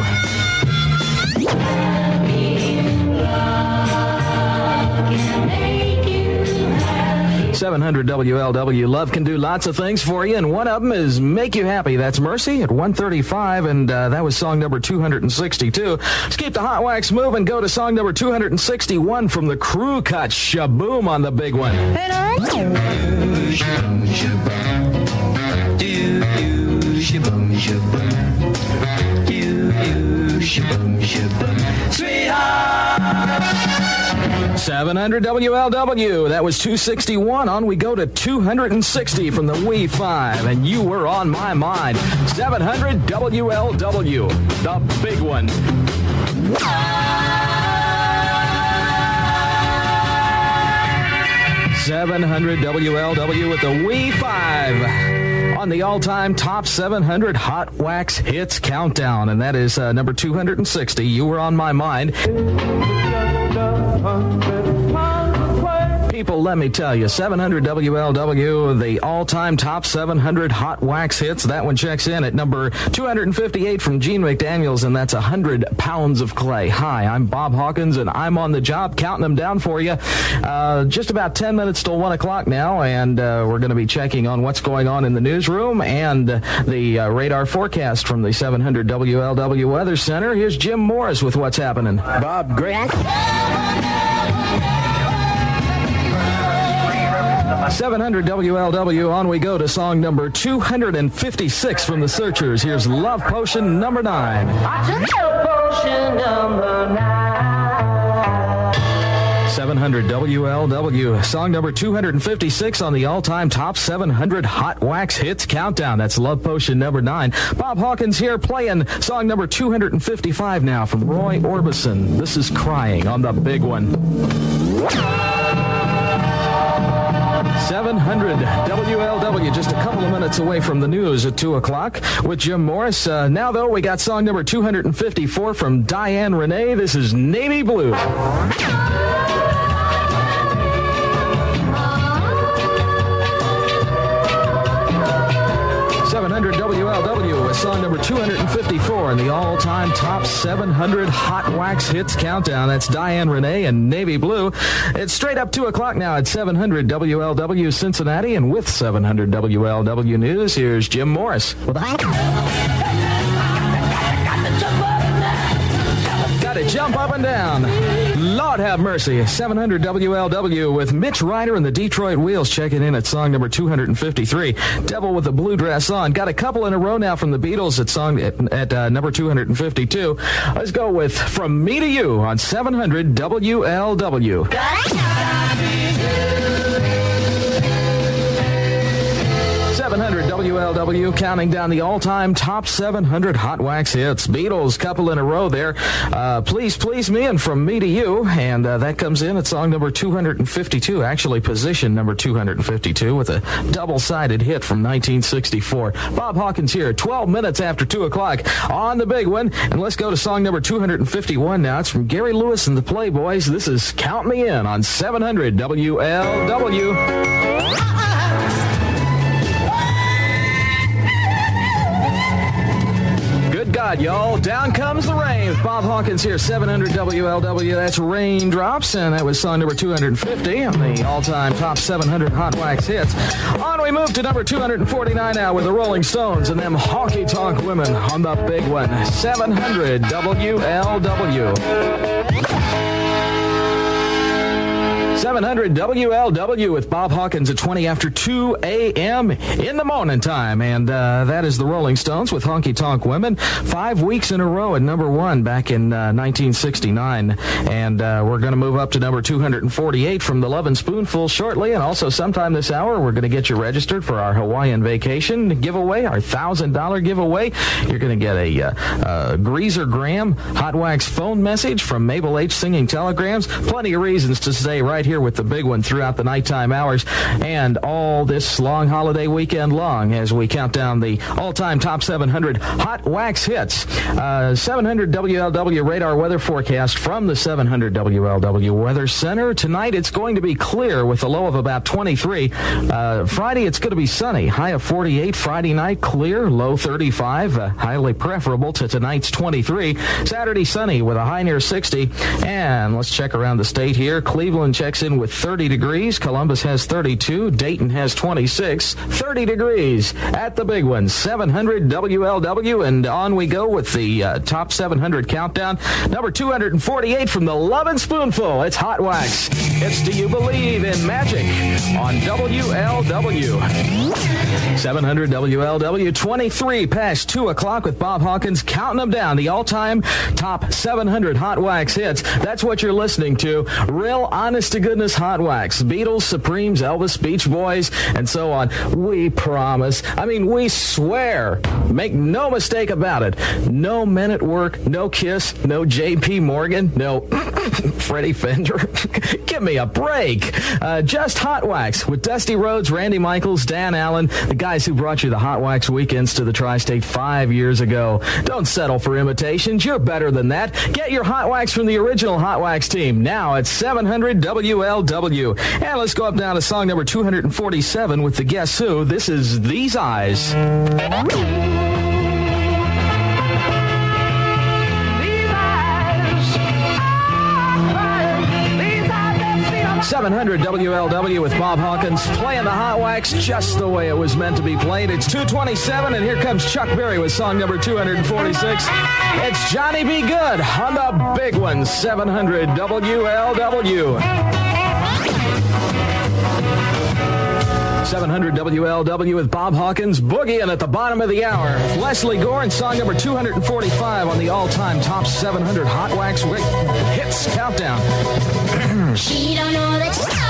700 7.59 8.07
WLW. 8.07 8.87
Love 8.87 9.11
can 9.11 9.25
do 9.25 9.37
lots 9.37 9.67
of 9.67 9.75
things 9.75 10.01
for 10.01 10.25
you, 10.25 10.37
and 10.37 10.49
one 10.49 10.69
of 10.69 10.81
them 10.81 10.93
is 10.93 11.19
make 11.19 11.55
you 11.55 11.65
happy. 11.65 11.97
That's 11.97 12.17
Mercy 12.17 12.63
at 12.63 12.71
135, 12.71 13.65
and 13.65 13.91
uh, 13.91 14.07
that 14.07 14.23
was 14.23 14.37
song 14.37 14.59
number 14.59 14.79
262. 14.79 15.97
Let's 15.97 16.37
keep 16.37 16.53
the 16.53 16.61
hot 16.61 16.83
wax 16.83 17.11
moving. 17.11 17.43
Go 17.43 17.59
to 17.59 17.67
song 17.67 17.95
number 17.95 18.13
261 18.13 19.27
from 19.27 19.47
the 19.47 19.57
crew 19.57 20.01
cut. 20.01 20.31
Sh-Boom 20.31 21.09
on 21.09 21.21
the 21.21 21.31
big 21.31 21.53
one. 21.53 21.75
Sweetheart. 31.91 33.98
700 34.59 35.23
WLW. 35.23 36.29
That 36.29 36.43
was 36.43 36.59
261. 36.59 37.47
On 37.47 37.65
we 37.65 37.75
go 37.77 37.95
to 37.95 38.05
260 38.05 39.31
from 39.31 39.47
the 39.47 39.53
We 39.65 39.87
Five. 39.87 40.45
And 40.45 40.67
you 40.67 40.83
were 40.83 41.07
on 41.07 41.29
my 41.29 41.53
mind. 41.53 41.97
700 42.29 42.97
WLW. 43.03 44.29
The 44.63 45.01
big 45.01 45.21
one. 45.21 45.47
Seven 51.85 52.21
hundred 52.21 52.59
WLW 52.59 53.49
with 53.49 53.61
the 53.61 53.83
We 53.87 54.11
Five 54.11 55.18
on 55.59 55.67
the 55.67 55.81
all-time 55.81 56.33
top 56.33 56.65
700 56.65 57.35
Hot 57.35 57.73
Wax 57.73 58.17
Hits 58.17 58.59
countdown, 58.59 59.27
and 59.27 59.41
that 59.41 59.57
is 59.57 59.77
uh, 59.77 59.91
number 59.91 60.13
260. 60.13 61.05
You 61.05 61.25
were 61.25 61.37
on 61.37 61.53
my 61.53 61.73
mind. 61.73 62.15
People, 66.19 66.41
let 66.41 66.57
me 66.57 66.67
tell 66.67 66.93
you, 66.93 67.07
700 67.07 67.63
WLW, 67.63 68.77
the 68.77 68.99
all-time 68.99 69.55
top 69.55 69.85
700 69.85 70.51
hot 70.51 70.81
wax 70.81 71.17
hits. 71.17 71.45
That 71.45 71.63
one 71.63 71.77
checks 71.77 72.07
in 72.07 72.25
at 72.25 72.33
number 72.33 72.71
258 72.71 73.81
from 73.81 74.01
Gene 74.01 74.21
McDaniels, 74.21 74.83
and 74.83 74.93
that's 74.93 75.13
100 75.13 75.77
pounds 75.77 76.19
of 76.19 76.35
clay. 76.35 76.67
Hi, 76.67 77.05
I'm 77.05 77.25
Bob 77.25 77.53
Hawkins, 77.53 77.95
and 77.95 78.09
I'm 78.09 78.37
on 78.37 78.51
the 78.51 78.59
job 78.59 78.97
counting 78.97 79.21
them 79.21 79.35
down 79.35 79.59
for 79.59 79.79
you. 79.79 79.91
Uh, 80.43 80.83
just 80.83 81.09
about 81.09 81.35
10 81.35 81.55
minutes 81.55 81.83
till 81.83 81.97
1 81.97 82.11
o'clock 82.11 82.47
now, 82.47 82.81
and 82.81 83.17
uh, 83.17 83.45
we're 83.47 83.59
going 83.59 83.69
to 83.69 83.75
be 83.75 83.85
checking 83.85 84.27
on 84.27 84.41
what's 84.41 84.59
going 84.59 84.89
on 84.89 85.05
in 85.05 85.13
the 85.13 85.21
newsroom 85.21 85.79
and 85.79 86.27
the 86.67 86.99
uh, 86.99 87.07
radar 87.07 87.45
forecast 87.45 88.05
from 88.05 88.23
the 88.23 88.33
700 88.33 88.89
WLW 88.89 89.71
Weather 89.71 89.95
Center. 89.95 90.35
Here's 90.35 90.57
Jim 90.57 90.81
Morris 90.81 91.23
with 91.23 91.37
what's 91.37 91.55
happening. 91.55 91.95
Bob, 91.95 92.57
great. 92.57 92.89
700 97.71 98.25
WLW. 98.25 99.11
On 99.11 99.27
we 99.27 99.39
go 99.39 99.57
to 99.57 99.67
song 99.67 100.01
number 100.01 100.29
256 100.29 101.85
from 101.85 101.99
the 101.99 102.07
Searchers. 102.07 102.61
Here's 102.61 102.87
Love 102.87 103.21
Potion 103.21 103.79
number 103.79 104.01
9. 104.01 104.47
Potion 104.47 106.17
number 106.17 106.89
9. 106.93 108.73
700 109.49 110.05
WLW. 110.05 111.23
Song 111.23 111.51
number 111.51 111.71
256 111.71 112.81
on 112.81 112.93
the 112.93 113.05
all 113.05 113.21
time 113.21 113.49
top 113.49 113.77
700 113.77 114.45
Hot 114.45 114.81
Wax 114.81 115.17
Hits 115.17 115.45
Countdown. 115.45 115.97
That's 115.97 116.17
Love 116.17 116.41
Potion 116.43 116.79
number 116.79 117.01
9. 117.01 117.33
Bob 117.57 117.77
Hawkins 117.77 118.17
here 118.17 118.37
playing 118.37 118.87
song 119.01 119.27
number 119.27 119.47
255 119.47 120.63
now 120.63 120.85
from 120.85 121.05
Roy 121.05 121.39
Orbison. 121.39 122.17
This 122.17 122.37
is 122.37 122.49
Crying 122.49 123.07
on 123.07 123.21
the 123.21 123.33
big 123.33 123.61
one. 123.61 123.89
700 127.69 128.37
WLW, 128.37 129.53
just 129.53 129.69
a 129.69 129.75
couple 129.75 130.03
of 130.03 130.11
minutes 130.11 130.39
away 130.39 130.59
from 130.59 130.79
the 130.79 130.87
news 130.87 131.27
at 131.27 131.37
2 131.37 131.53
o'clock 131.53 132.01
with 132.23 132.39
Jim 132.39 132.65
Morris. 132.65 133.05
Uh, 133.05 133.29
now, 133.29 133.51
though, 133.51 133.69
we 133.69 133.79
got 133.79 133.99
song 133.99 134.25
number 134.25 134.43
254 134.43 135.53
from 135.53 135.83
Diane 135.83 136.33
Renay. 136.33 136.75
This 136.75 136.95
is 136.95 137.13
Navy 137.13 137.61
Blue. 137.61 137.93
Song 147.59 147.81
number 147.81 147.97
254 148.01 149.11
in 149.11 149.17
the 149.17 149.27
all-time 149.29 149.91
top 149.91 150.25
700 150.25 151.09
hot 151.09 151.51
wax 151.57 151.89
hits 151.89 152.15
countdown. 152.15 152.69
That's 152.69 152.87
Diane 152.87 153.27
Renay 153.27 153.67
and 153.67 153.89
Navy 153.89 154.15
Blue. 154.15 154.53
It's 154.95 155.11
straight 155.11 155.37
up 155.37 155.51
2 155.51 155.65
o'clock 155.65 155.97
now 155.97 156.15
at 156.15 156.25
700 156.25 156.87
WLW 156.87 157.73
Cincinnati. 157.73 158.35
And 158.35 158.49
with 158.49 158.69
700 158.69 159.29
WLW 159.29 160.17
News, 160.17 160.55
here's 160.55 160.87
Jim 160.87 161.09
Morris. 161.09 161.53
Got 166.41 166.53
to 166.53 166.65
jump 166.65 166.95
up 166.95 167.11
and 167.11 167.23
down. 167.23 168.08
Lord 168.19 168.59
have 168.59 168.81
mercy. 168.81 169.25
700 169.25 169.81
WLW 169.81 170.75
with 170.75 170.91
Mitch 170.91 171.21
Ryder 171.21 171.55
and 171.55 171.65
the 171.65 171.71
Detroit 171.71 172.17
Wheels 172.17 172.49
checking 172.49 172.83
in 172.83 172.93
at 172.93 173.05
song 173.05 173.31
number 173.31 173.47
253. 173.47 174.55
Devil 174.85 175.13
with 175.13 175.25
a 175.27 175.31
blue 175.31 175.55
dress 175.55 175.89
on. 175.89 176.11
Got 176.11 176.27
a 176.27 176.33
couple 176.33 176.65
in 176.65 176.73
a 176.73 176.77
row 176.77 176.97
now 176.97 177.15
from 177.15 177.31
the 177.31 177.39
Beatles 177.39 177.79
at 177.79 177.87
song 177.87 178.19
at, 178.19 178.51
at 178.51 178.73
uh, 178.73 178.89
number 178.89 179.09
252. 179.11 180.17
Let's 180.53 180.71
go 180.71 180.91
with 180.91 181.17
From 181.17 181.63
Me 181.63 181.79
to 181.79 181.87
You 181.87 182.19
on 182.19 182.37
700 182.37 183.15
WLW. 183.15 184.49
700 189.89 190.25
WLW, 190.25 191.17
counting 191.17 191.49
down 191.49 191.71
the 191.71 191.81
all-time 191.81 192.35
top 192.35 192.67
700 192.67 193.35
hot 193.35 193.59
wax 193.59 193.93
hits. 193.93 194.27
Beatles, 194.27 194.77
couple 194.77 195.09
in 195.09 195.17
a 195.17 195.23
row 195.23 195.49
there. 195.49 195.73
Uh, 196.13 196.43
please, 196.43 196.77
please 196.77 197.09
me, 197.09 197.25
and 197.25 197.41
from 197.41 197.65
me 197.65 197.79
to 197.79 197.87
you, 197.87 198.23
and 198.27 198.67
uh, 198.67 198.77
that 198.77 198.99
comes 198.99 199.23
in 199.23 199.35
at 199.35 199.47
song 199.47 199.71
number 199.71 199.89
252. 199.89 201.01
Actually, 201.01 201.41
position 201.41 201.95
number 201.95 202.13
252 202.13 203.15
with 203.15 203.31
a 203.31 203.39
double-sided 203.71 204.43
hit 204.43 204.63
from 204.63 204.83
1964. 204.83 205.93
Bob 206.15 206.35
Hawkins 206.35 206.71
here, 206.71 206.93
12 206.93 207.27
minutes 207.27 207.59
after 207.59 207.83
2 207.83 208.03
o'clock 208.03 208.43
on 208.69 208.99
the 208.99 209.07
big 209.07 209.25
one, 209.25 209.51
and 209.71 209.81
let's 209.81 209.95
go 209.95 210.11
to 210.11 210.17
song 210.17 210.43
number 210.43 210.61
251 210.61 211.63
now. 211.63 211.79
It's 211.79 211.89
from 211.89 212.05
Gary 212.05 212.33
Lewis 212.33 212.67
and 212.67 212.77
the 212.77 212.83
Playboys. 212.83 213.47
This 213.47 213.67
is 213.67 213.91
"Count 213.93 214.27
Me 214.27 214.47
In" 214.47 214.67
on 214.67 214.83
700 214.83 215.57
WLW. 215.57 217.39
God, 223.79 224.01
y'all. 224.01 224.37
Down 224.37 224.73
comes 224.73 225.05
the 225.05 225.13
rain. 225.13 225.55
Bob 225.63 225.85
Hawkins 225.85 226.21
here, 226.21 226.37
700 226.37 226.89
WLW. 226.89 227.75
That's 227.75 227.97
Raindrops, 227.97 228.93
and 228.93 229.13
that 229.13 229.23
was 229.23 229.39
song 229.39 229.59
number 229.59 229.73
250 229.73 230.63
on 230.65 230.79
the 230.81 231.07
all-time 231.07 231.53
top 231.53 231.77
700 231.77 232.33
Hot 232.33 232.55
Wax 232.55 232.85
hits. 232.87 233.15
On 233.57 233.81
we 233.81 233.89
move 233.89 234.11
to 234.11 234.21
number 234.21 234.43
249 234.43 235.33
now 235.33 235.53
with 235.53 235.63
the 235.63 235.71
Rolling 235.71 236.03
Stones 236.03 236.49
and 236.49 236.59
them 236.59 236.75
honky 236.75 237.25
tonk 237.25 237.65
women 237.65 237.95
on 237.95 238.21
the 238.21 238.35
big 238.49 238.67
one. 238.67 238.89
700 239.05 240.01
WLW. 240.01 241.55
700 245.19 245.73
WLW 245.73 246.71
with 246.71 246.89
Bob 246.89 247.11
Hawkins 247.11 247.49
at 247.49 247.57
20 247.57 247.87
after 247.87 248.09
2 248.09 248.55
a.m. 248.63 249.31
in 249.31 249.75
the 249.75 249.83
morning 249.83 250.21
time. 250.21 250.61
And 250.61 250.89
uh, 250.89 251.25
that 251.25 251.43
is 251.43 251.57
the 251.57 251.65
Rolling 251.65 251.97
Stones 251.97 252.31
with 252.31 252.45
Honky 252.45 252.73
Tonk 252.73 253.03
Women. 253.03 253.35
Five 253.35 254.01
weeks 254.01 254.31
in 254.31 254.39
a 254.39 254.45
row 254.45 254.75
at 254.75 254.81
number 254.81 255.11
one 255.11 255.43
back 255.43 255.71
in 255.71 255.91
uh, 255.91 256.13
1969. 256.13 257.31
And 257.69 258.01
uh, 258.01 258.23
we're 258.25 258.39
going 258.39 258.53
to 258.53 258.57
move 258.57 258.77
up 258.77 258.91
to 258.91 258.99
number 258.99 259.21
248 259.21 260.23
from 260.23 260.39
the 260.39 260.49
Lovin' 260.49 260.73
Spoonful 260.73 261.27
shortly. 261.27 261.73
And 261.73 261.83
also, 261.83 262.07
sometime 262.09 262.53
this 262.53 262.71
hour, 262.71 262.97
we're 263.01 263.11
going 263.11 263.23
to 263.23 263.29
get 263.29 263.49
you 263.49 263.57
registered 263.57 264.05
for 264.05 264.19
our 264.19 264.33
Hawaiian 264.33 264.81
vacation 264.81 265.59
giveaway, 265.59 266.05
our 266.05 266.19
$1,000 266.19 267.03
giveaway. 267.03 267.51
You're 267.89 267.99
going 267.99 268.17
to 268.17 268.25
get 268.25 268.37
a 268.37 268.61
uh, 268.61 268.73
uh, 269.03 269.35
Greasergram 269.35 270.37
hot 270.37 270.75
wax 270.75 271.09
phone 271.09 271.43
message 271.43 271.83
from 271.83 272.05
Mabel 272.05 272.39
H. 272.39 272.53
Singing 272.53 272.87
Telegrams. 272.87 273.47
Plenty 273.47 273.91
of 273.91 274.01
reasons 274.01 274.39
to 274.39 274.53
stay 274.53 274.81
right 274.81 275.05
here 275.08 275.08
with 275.17 275.35
the 275.35 275.43
big 275.43 275.65
one 275.65 275.81
throughout 275.81 276.17
the 276.17 276.23
nighttime 276.23 276.71
hours 276.71 277.05
and 277.41 277.77
all 277.77 278.25
this 278.25 278.59
long 278.59 278.87
holiday 278.87 279.27
weekend 279.27 279.73
long 279.73 280.13
as 280.13 280.33
we 280.33 280.47
count 280.47 280.73
down 280.73 280.99
the 280.99 281.19
all-time 281.37 281.79
top 281.79 282.03
700 282.03 282.57
hot 282.57 283.05
wax 283.05 283.45
hits. 283.45 283.85
Uh, 284.09 284.55
700 284.55 285.11
WLW 285.11 285.87
radar 285.87 286.15
weather 286.15 286.39
forecast 286.39 286.97
from 286.97 287.27
the 287.27 287.35
700 287.35 287.93
WLW 287.93 288.71
Weather 288.71 289.07
Center. 289.07 289.53
Tonight 289.53 289.95
it's 289.95 290.11
going 290.11 290.35
to 290.35 290.41
be 290.41 290.55
clear 290.55 291.05
with 291.05 291.23
a 291.23 291.27
low 291.27 291.45
of 291.45 291.55
about 291.55 291.85
23. 291.85 292.51
Uh, 292.53 293.25
Friday 293.25 293.65
it's 293.65 293.79
going 293.79 293.91
to 293.91 293.95
be 293.95 294.05
sunny, 294.05 294.47
high 294.47 294.71
of 294.71 294.83
48. 294.83 295.35
Friday 295.35 295.73
night 295.73 296.01
clear, 296.01 296.49
low 296.49 296.75
35, 296.75 297.57
uh, 297.57 297.69
highly 297.69 298.13
preferable 298.13 298.73
to 298.73 298.87
tonight's 298.87 299.31
23. 299.31 299.95
Saturday 300.25 300.65
sunny 300.65 301.01
with 301.01 301.17
a 301.17 301.23
high 301.23 301.43
near 301.43 301.59
60. 301.59 302.11
And 302.45 302.95
let's 302.95 303.15
check 303.15 303.35
around 303.35 303.57
the 303.57 303.65
state 303.65 303.95
here. 303.95 304.21
Cleveland 304.21 304.75
checks 304.75 304.98
in 305.03 305.17
with 305.17 305.33
30 305.33 305.67
degrees. 305.67 306.19
Columbus 306.19 306.61
has 306.63 306.85
32. 306.85 307.51
Dayton 307.51 307.89
has 307.89 308.15
26. 308.15 308.93
30 308.93 309.45
degrees 309.45 310.13
at 310.15 310.55
the 310.55 310.65
big 310.65 310.83
one. 310.83 311.07
700 311.09 311.89
WLW. 311.89 312.87
And 312.87 313.05
on 313.05 313.35
we 313.35 313.47
go 313.47 313.67
with 313.67 313.91
the 313.93 314.23
uh, 314.23 314.39
top 314.39 314.71
700 314.71 315.27
countdown. 315.27 315.77
Number 316.09 316.31
248 316.31 317.29
from 317.29 317.45
the 317.45 317.55
Lovin' 317.55 317.97
Spoonful. 317.97 318.63
It's 318.63 318.75
Hot 318.75 318.99
Wax. 319.01 319.49
It's 319.81 320.03
Do 320.03 320.11
You 320.11 320.29
Believe 320.29 320.83
in 320.83 321.05
Magic 321.05 321.45
on 321.97 322.15
WLW. 322.21 323.59
700 324.77 325.29
WLW, 325.29 326.15
23 326.15 326.87
past 326.87 327.29
2 327.29 327.49
o'clock 327.49 327.85
with 327.85 327.99
Bob 327.99 328.21
Hawkins 328.21 328.63
counting 328.63 328.99
them 328.99 329.09
down. 329.09 329.35
The 329.35 329.49
all 329.49 329.63
time 329.63 330.01
top 330.35 330.71
700 330.71 331.35
Hot 331.37 331.59
Wax 331.59 331.95
hits. 331.95 332.21
That's 332.39 332.63
what 332.63 332.81
you're 332.81 332.93
listening 332.93 333.35
to. 333.37 333.65
Real 333.87 334.29
honest 334.31 334.71
to 334.73 334.79
goodness 334.89 335.13
Hot 335.13 335.39
Wax. 335.39 335.83
Beatles, 335.83 336.23
Supremes, 336.23 336.81
Elvis, 336.81 337.21
Beach 337.21 337.47
Boys, 337.47 337.91
and 338.15 338.27
so 338.27 338.51
on. 338.51 338.71
We 338.91 339.29
promise. 339.29 340.01
I 340.17 340.25
mean, 340.25 340.47
we 340.47 340.67
swear. 340.67 341.61
Make 341.91 342.13
no 342.13 342.49
mistake 342.49 342.89
about 342.89 343.21
it. 343.21 343.37
No 343.69 344.03
Men 344.03 344.31
at 344.31 344.41
Work, 344.41 344.79
no 344.87 345.07
Kiss, 345.07 345.63
no 345.63 345.85
J.P. 345.85 346.39
Morgan, 346.39 346.91
no 346.95 347.21
Freddie 347.99 348.33
Fender. 348.33 348.77
Give 349.45 349.61
me 349.61 349.77
a 349.77 349.85
break. 349.85 350.59
Uh, 350.81 351.03
just 351.03 351.37
Hot 351.37 351.67
Wax 351.67 352.07
with 352.07 352.23
Dusty 352.23 352.55
Rhodes, 352.55 352.89
Randy 352.89 353.19
Michaels, 353.19 353.67
Dan 353.67 353.93
Allen, 353.93 354.25
the 354.47 354.55
guys 354.55 354.87
who 354.87 354.95
brought 354.95 355.21
you 355.21 355.29
the 355.29 355.37
Hot 355.37 355.61
Wax 355.61 355.87
weekends 355.87 356.33
to 356.35 356.43
the 356.43 356.53
tri 356.53 356.77
state 356.79 357.03
five 357.03 357.53
years 357.53 357.79
ago. 357.79 358.23
Don't 358.45 358.65
settle 358.65 358.97
for 358.97 359.17
imitations. 359.17 359.85
You're 359.85 359.99
better 359.99 360.31
than 360.31 360.47
that. 360.47 360.73
Get 360.93 361.11
your 361.11 361.23
Hot 361.23 361.47
Wax 361.47 361.73
from 361.73 361.85
the 361.85 361.97
original 361.97 362.39
Hot 362.39 362.59
Wax 362.59 362.89
team 362.89 363.21
now 363.21 363.53
at 363.53 363.67
700 363.67 364.41
WLW. 364.79 365.59
And 365.81 365.99
let's 365.99 366.13
go 366.13 366.25
up 366.25 366.35
now 366.35 366.53
to 366.53 366.61
song 366.61 366.87
number 366.87 367.03
247 367.03 368.23
with 368.23 368.37
the 368.37 368.43
Guess 368.43 368.77
Who. 368.77 369.03
This 369.03 369.29
is 369.29 369.61
These 369.61 369.95
Eyes. 369.95 370.53
700 380.03 380.61
WLW 380.61 381.41
with 381.41 381.51
Bob 381.59 381.77
Hawkins 381.77 382.25
playing 382.37 382.63
the 382.63 382.71
Hot 382.71 382.99
Wax 382.99 383.31
just 383.33 383.77
the 383.77 383.87
way 383.87 384.09
it 384.09 384.17
was 384.17 384.35
meant 384.35 384.57
to 384.57 384.63
be 384.63 384.75
played. 384.75 385.11
It's 385.11 385.27
227, 385.27 386.15
and 386.15 386.23
here 386.23 386.41
comes 386.41 386.71
Chuck 386.71 386.87
Berry 386.97 387.19
with 387.19 387.31
song 387.31 387.59
number 387.59 387.77
246. 387.77 388.87
It's 388.89 389.71
Johnny 389.71 390.03
B. 390.03 390.21
Goode 390.21 390.61
on 390.61 390.95
the 390.95 391.35
big 391.37 391.55
one, 391.55 391.85
700 391.85 392.69
WLW. 392.69 394.68
700 398.09 398.55
WLW 398.55 399.35
with 399.35 399.51
Bob 399.51 399.75
Hawkins, 399.75 400.19
Boogie, 400.19 400.63
and 400.63 400.71
at 400.71 400.79
the 400.79 400.87
bottom 400.87 401.21
of 401.21 401.29
the 401.29 401.45
hour, 401.45 401.77
Lesley 401.99 402.37
Gore 402.37 402.67
song 402.71 402.97
number 402.97 403.13
245 403.13 404.27
on 404.27 404.39
the 404.39 404.49
all-time 404.49 404.99
top 404.99 405.27
700 405.27 405.85
Hot 405.85 406.17
Wax 406.17 406.41
Hits 406.41 407.55
Countdown. 407.55 407.99
she 409.15 409.53
don't 409.53 409.73
know 409.73 409.99
that 409.99 410.48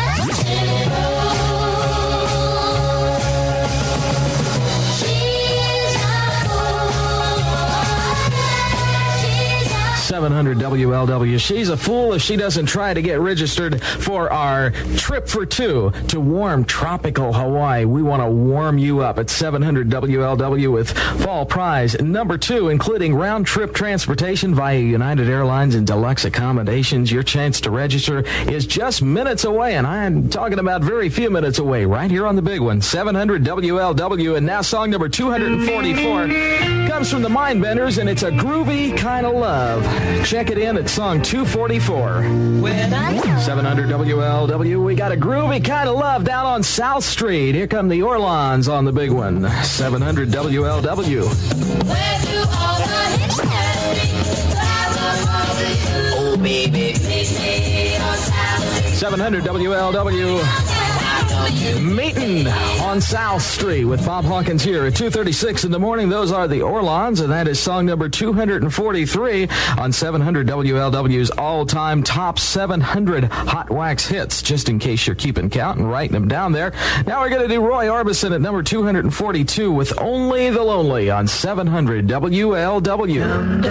700 10.19 10.57
WLW. 10.57 11.39
She's 11.39 11.69
a 11.69 11.77
fool 11.77 12.11
if 12.11 12.21
she 12.21 12.35
doesn't 12.35 12.65
try 12.65 12.93
to 12.93 13.01
get 13.01 13.21
registered 13.21 13.81
for 13.81 14.29
our 14.33 14.71
trip 14.97 15.29
for 15.29 15.45
two 15.45 15.93
to 16.09 16.19
warm 16.19 16.65
tropical 16.65 17.31
Hawaii. 17.31 17.85
We 17.85 18.03
want 18.03 18.21
to 18.21 18.29
warm 18.29 18.77
you 18.77 18.99
up 18.99 19.17
at 19.17 19.29
700 19.29 19.87
WLW 19.89 20.73
with 20.73 20.91
fall 21.23 21.45
prize 21.45 21.97
number 22.01 22.37
two, 22.37 22.67
including 22.67 23.15
round 23.15 23.45
trip 23.45 23.73
transportation 23.73 24.53
via 24.53 24.79
United 24.79 25.29
Airlines 25.29 25.73
and 25.75 25.87
deluxe 25.87 26.25
accommodations. 26.25 27.13
Your 27.13 27.23
chance 27.23 27.61
to 27.61 27.71
register 27.71 28.25
is 28.51 28.67
just 28.67 29.01
minutes 29.01 29.45
away, 29.45 29.75
and 29.75 29.87
I'm 29.87 30.29
talking 30.29 30.59
about 30.59 30.81
very 30.81 31.07
few 31.07 31.29
minutes 31.29 31.59
away, 31.59 31.85
right 31.85 32.11
here 32.11 32.27
on 32.27 32.35
the 32.35 32.41
big 32.41 32.59
one, 32.59 32.81
700 32.81 33.45
WLW. 33.45 34.35
And 34.35 34.45
now 34.45 34.63
song 34.63 34.89
number 34.89 35.07
244 35.07 36.89
comes 36.89 37.09
from 37.09 37.21
the 37.21 37.29
Mindbenders, 37.29 37.99
and 37.99 38.09
it's 38.09 38.23
a 38.23 38.31
groovy 38.31 38.97
kind 38.97 39.25
of 39.25 39.33
love. 39.35 39.85
Check 40.25 40.49
it 40.49 40.57
in 40.57 40.77
at 40.77 40.89
song 40.89 41.21
244. 41.21 42.23
700 43.39 43.89
WLW. 43.89 44.83
We 44.83 44.95
got 44.95 45.11
a 45.11 45.17
groovy 45.17 45.63
kind 45.63 45.87
of 45.89 45.97
love 45.97 46.23
down 46.23 46.45
on 46.45 46.63
South 46.63 47.03
Street. 47.03 47.55
Here 47.55 47.67
come 47.67 47.89
the 47.89 48.01
Orlons 48.03 48.67
on 48.67 48.85
the 48.85 48.91
big 48.91 49.11
one. 49.11 49.49
700 49.63 50.29
WLW. 50.29 51.23
Oh, 56.21 56.37
baby, 56.37 56.93
700 56.93 59.43
WLW. 59.43 60.78
Meeting 61.81 62.47
on 62.81 62.99
South 63.01 63.41
Street 63.41 63.85
with 63.85 64.05
Bob 64.05 64.25
Hawkins 64.25 64.61
here 64.63 64.85
at 64.85 64.93
2:36 64.93 65.63
in 65.63 65.71
the 65.71 65.79
morning. 65.79 66.09
Those 66.09 66.31
are 66.31 66.47
the 66.47 66.61
Orlons, 66.61 67.21
and 67.21 67.31
that 67.31 67.47
is 67.47 67.59
song 67.59 67.85
number 67.85 68.09
243 68.09 69.47
on 69.77 69.91
700 69.91 70.47
WLW's 70.47 71.29
all-time 71.31 72.03
top 72.03 72.39
700 72.39 73.25
hot 73.25 73.69
wax 73.69 74.05
hits. 74.05 74.41
Just 74.41 74.69
in 74.69 74.79
case 74.79 75.07
you're 75.07 75.15
keeping 75.15 75.49
count 75.49 75.79
and 75.79 75.89
writing 75.89 76.13
them 76.13 76.27
down 76.27 76.51
there. 76.51 76.73
Now 77.05 77.21
we're 77.21 77.29
going 77.29 77.47
to 77.47 77.53
do 77.53 77.61
Roy 77.61 77.87
Orbison 77.87 78.33
at 78.33 78.41
number 78.41 78.63
242 78.63 79.71
with 79.71 79.93
"Only 79.99 80.49
the 80.49 80.63
Lonely" 80.63 81.09
on 81.09 81.27
700 81.27 82.07
WLW. 82.07 83.61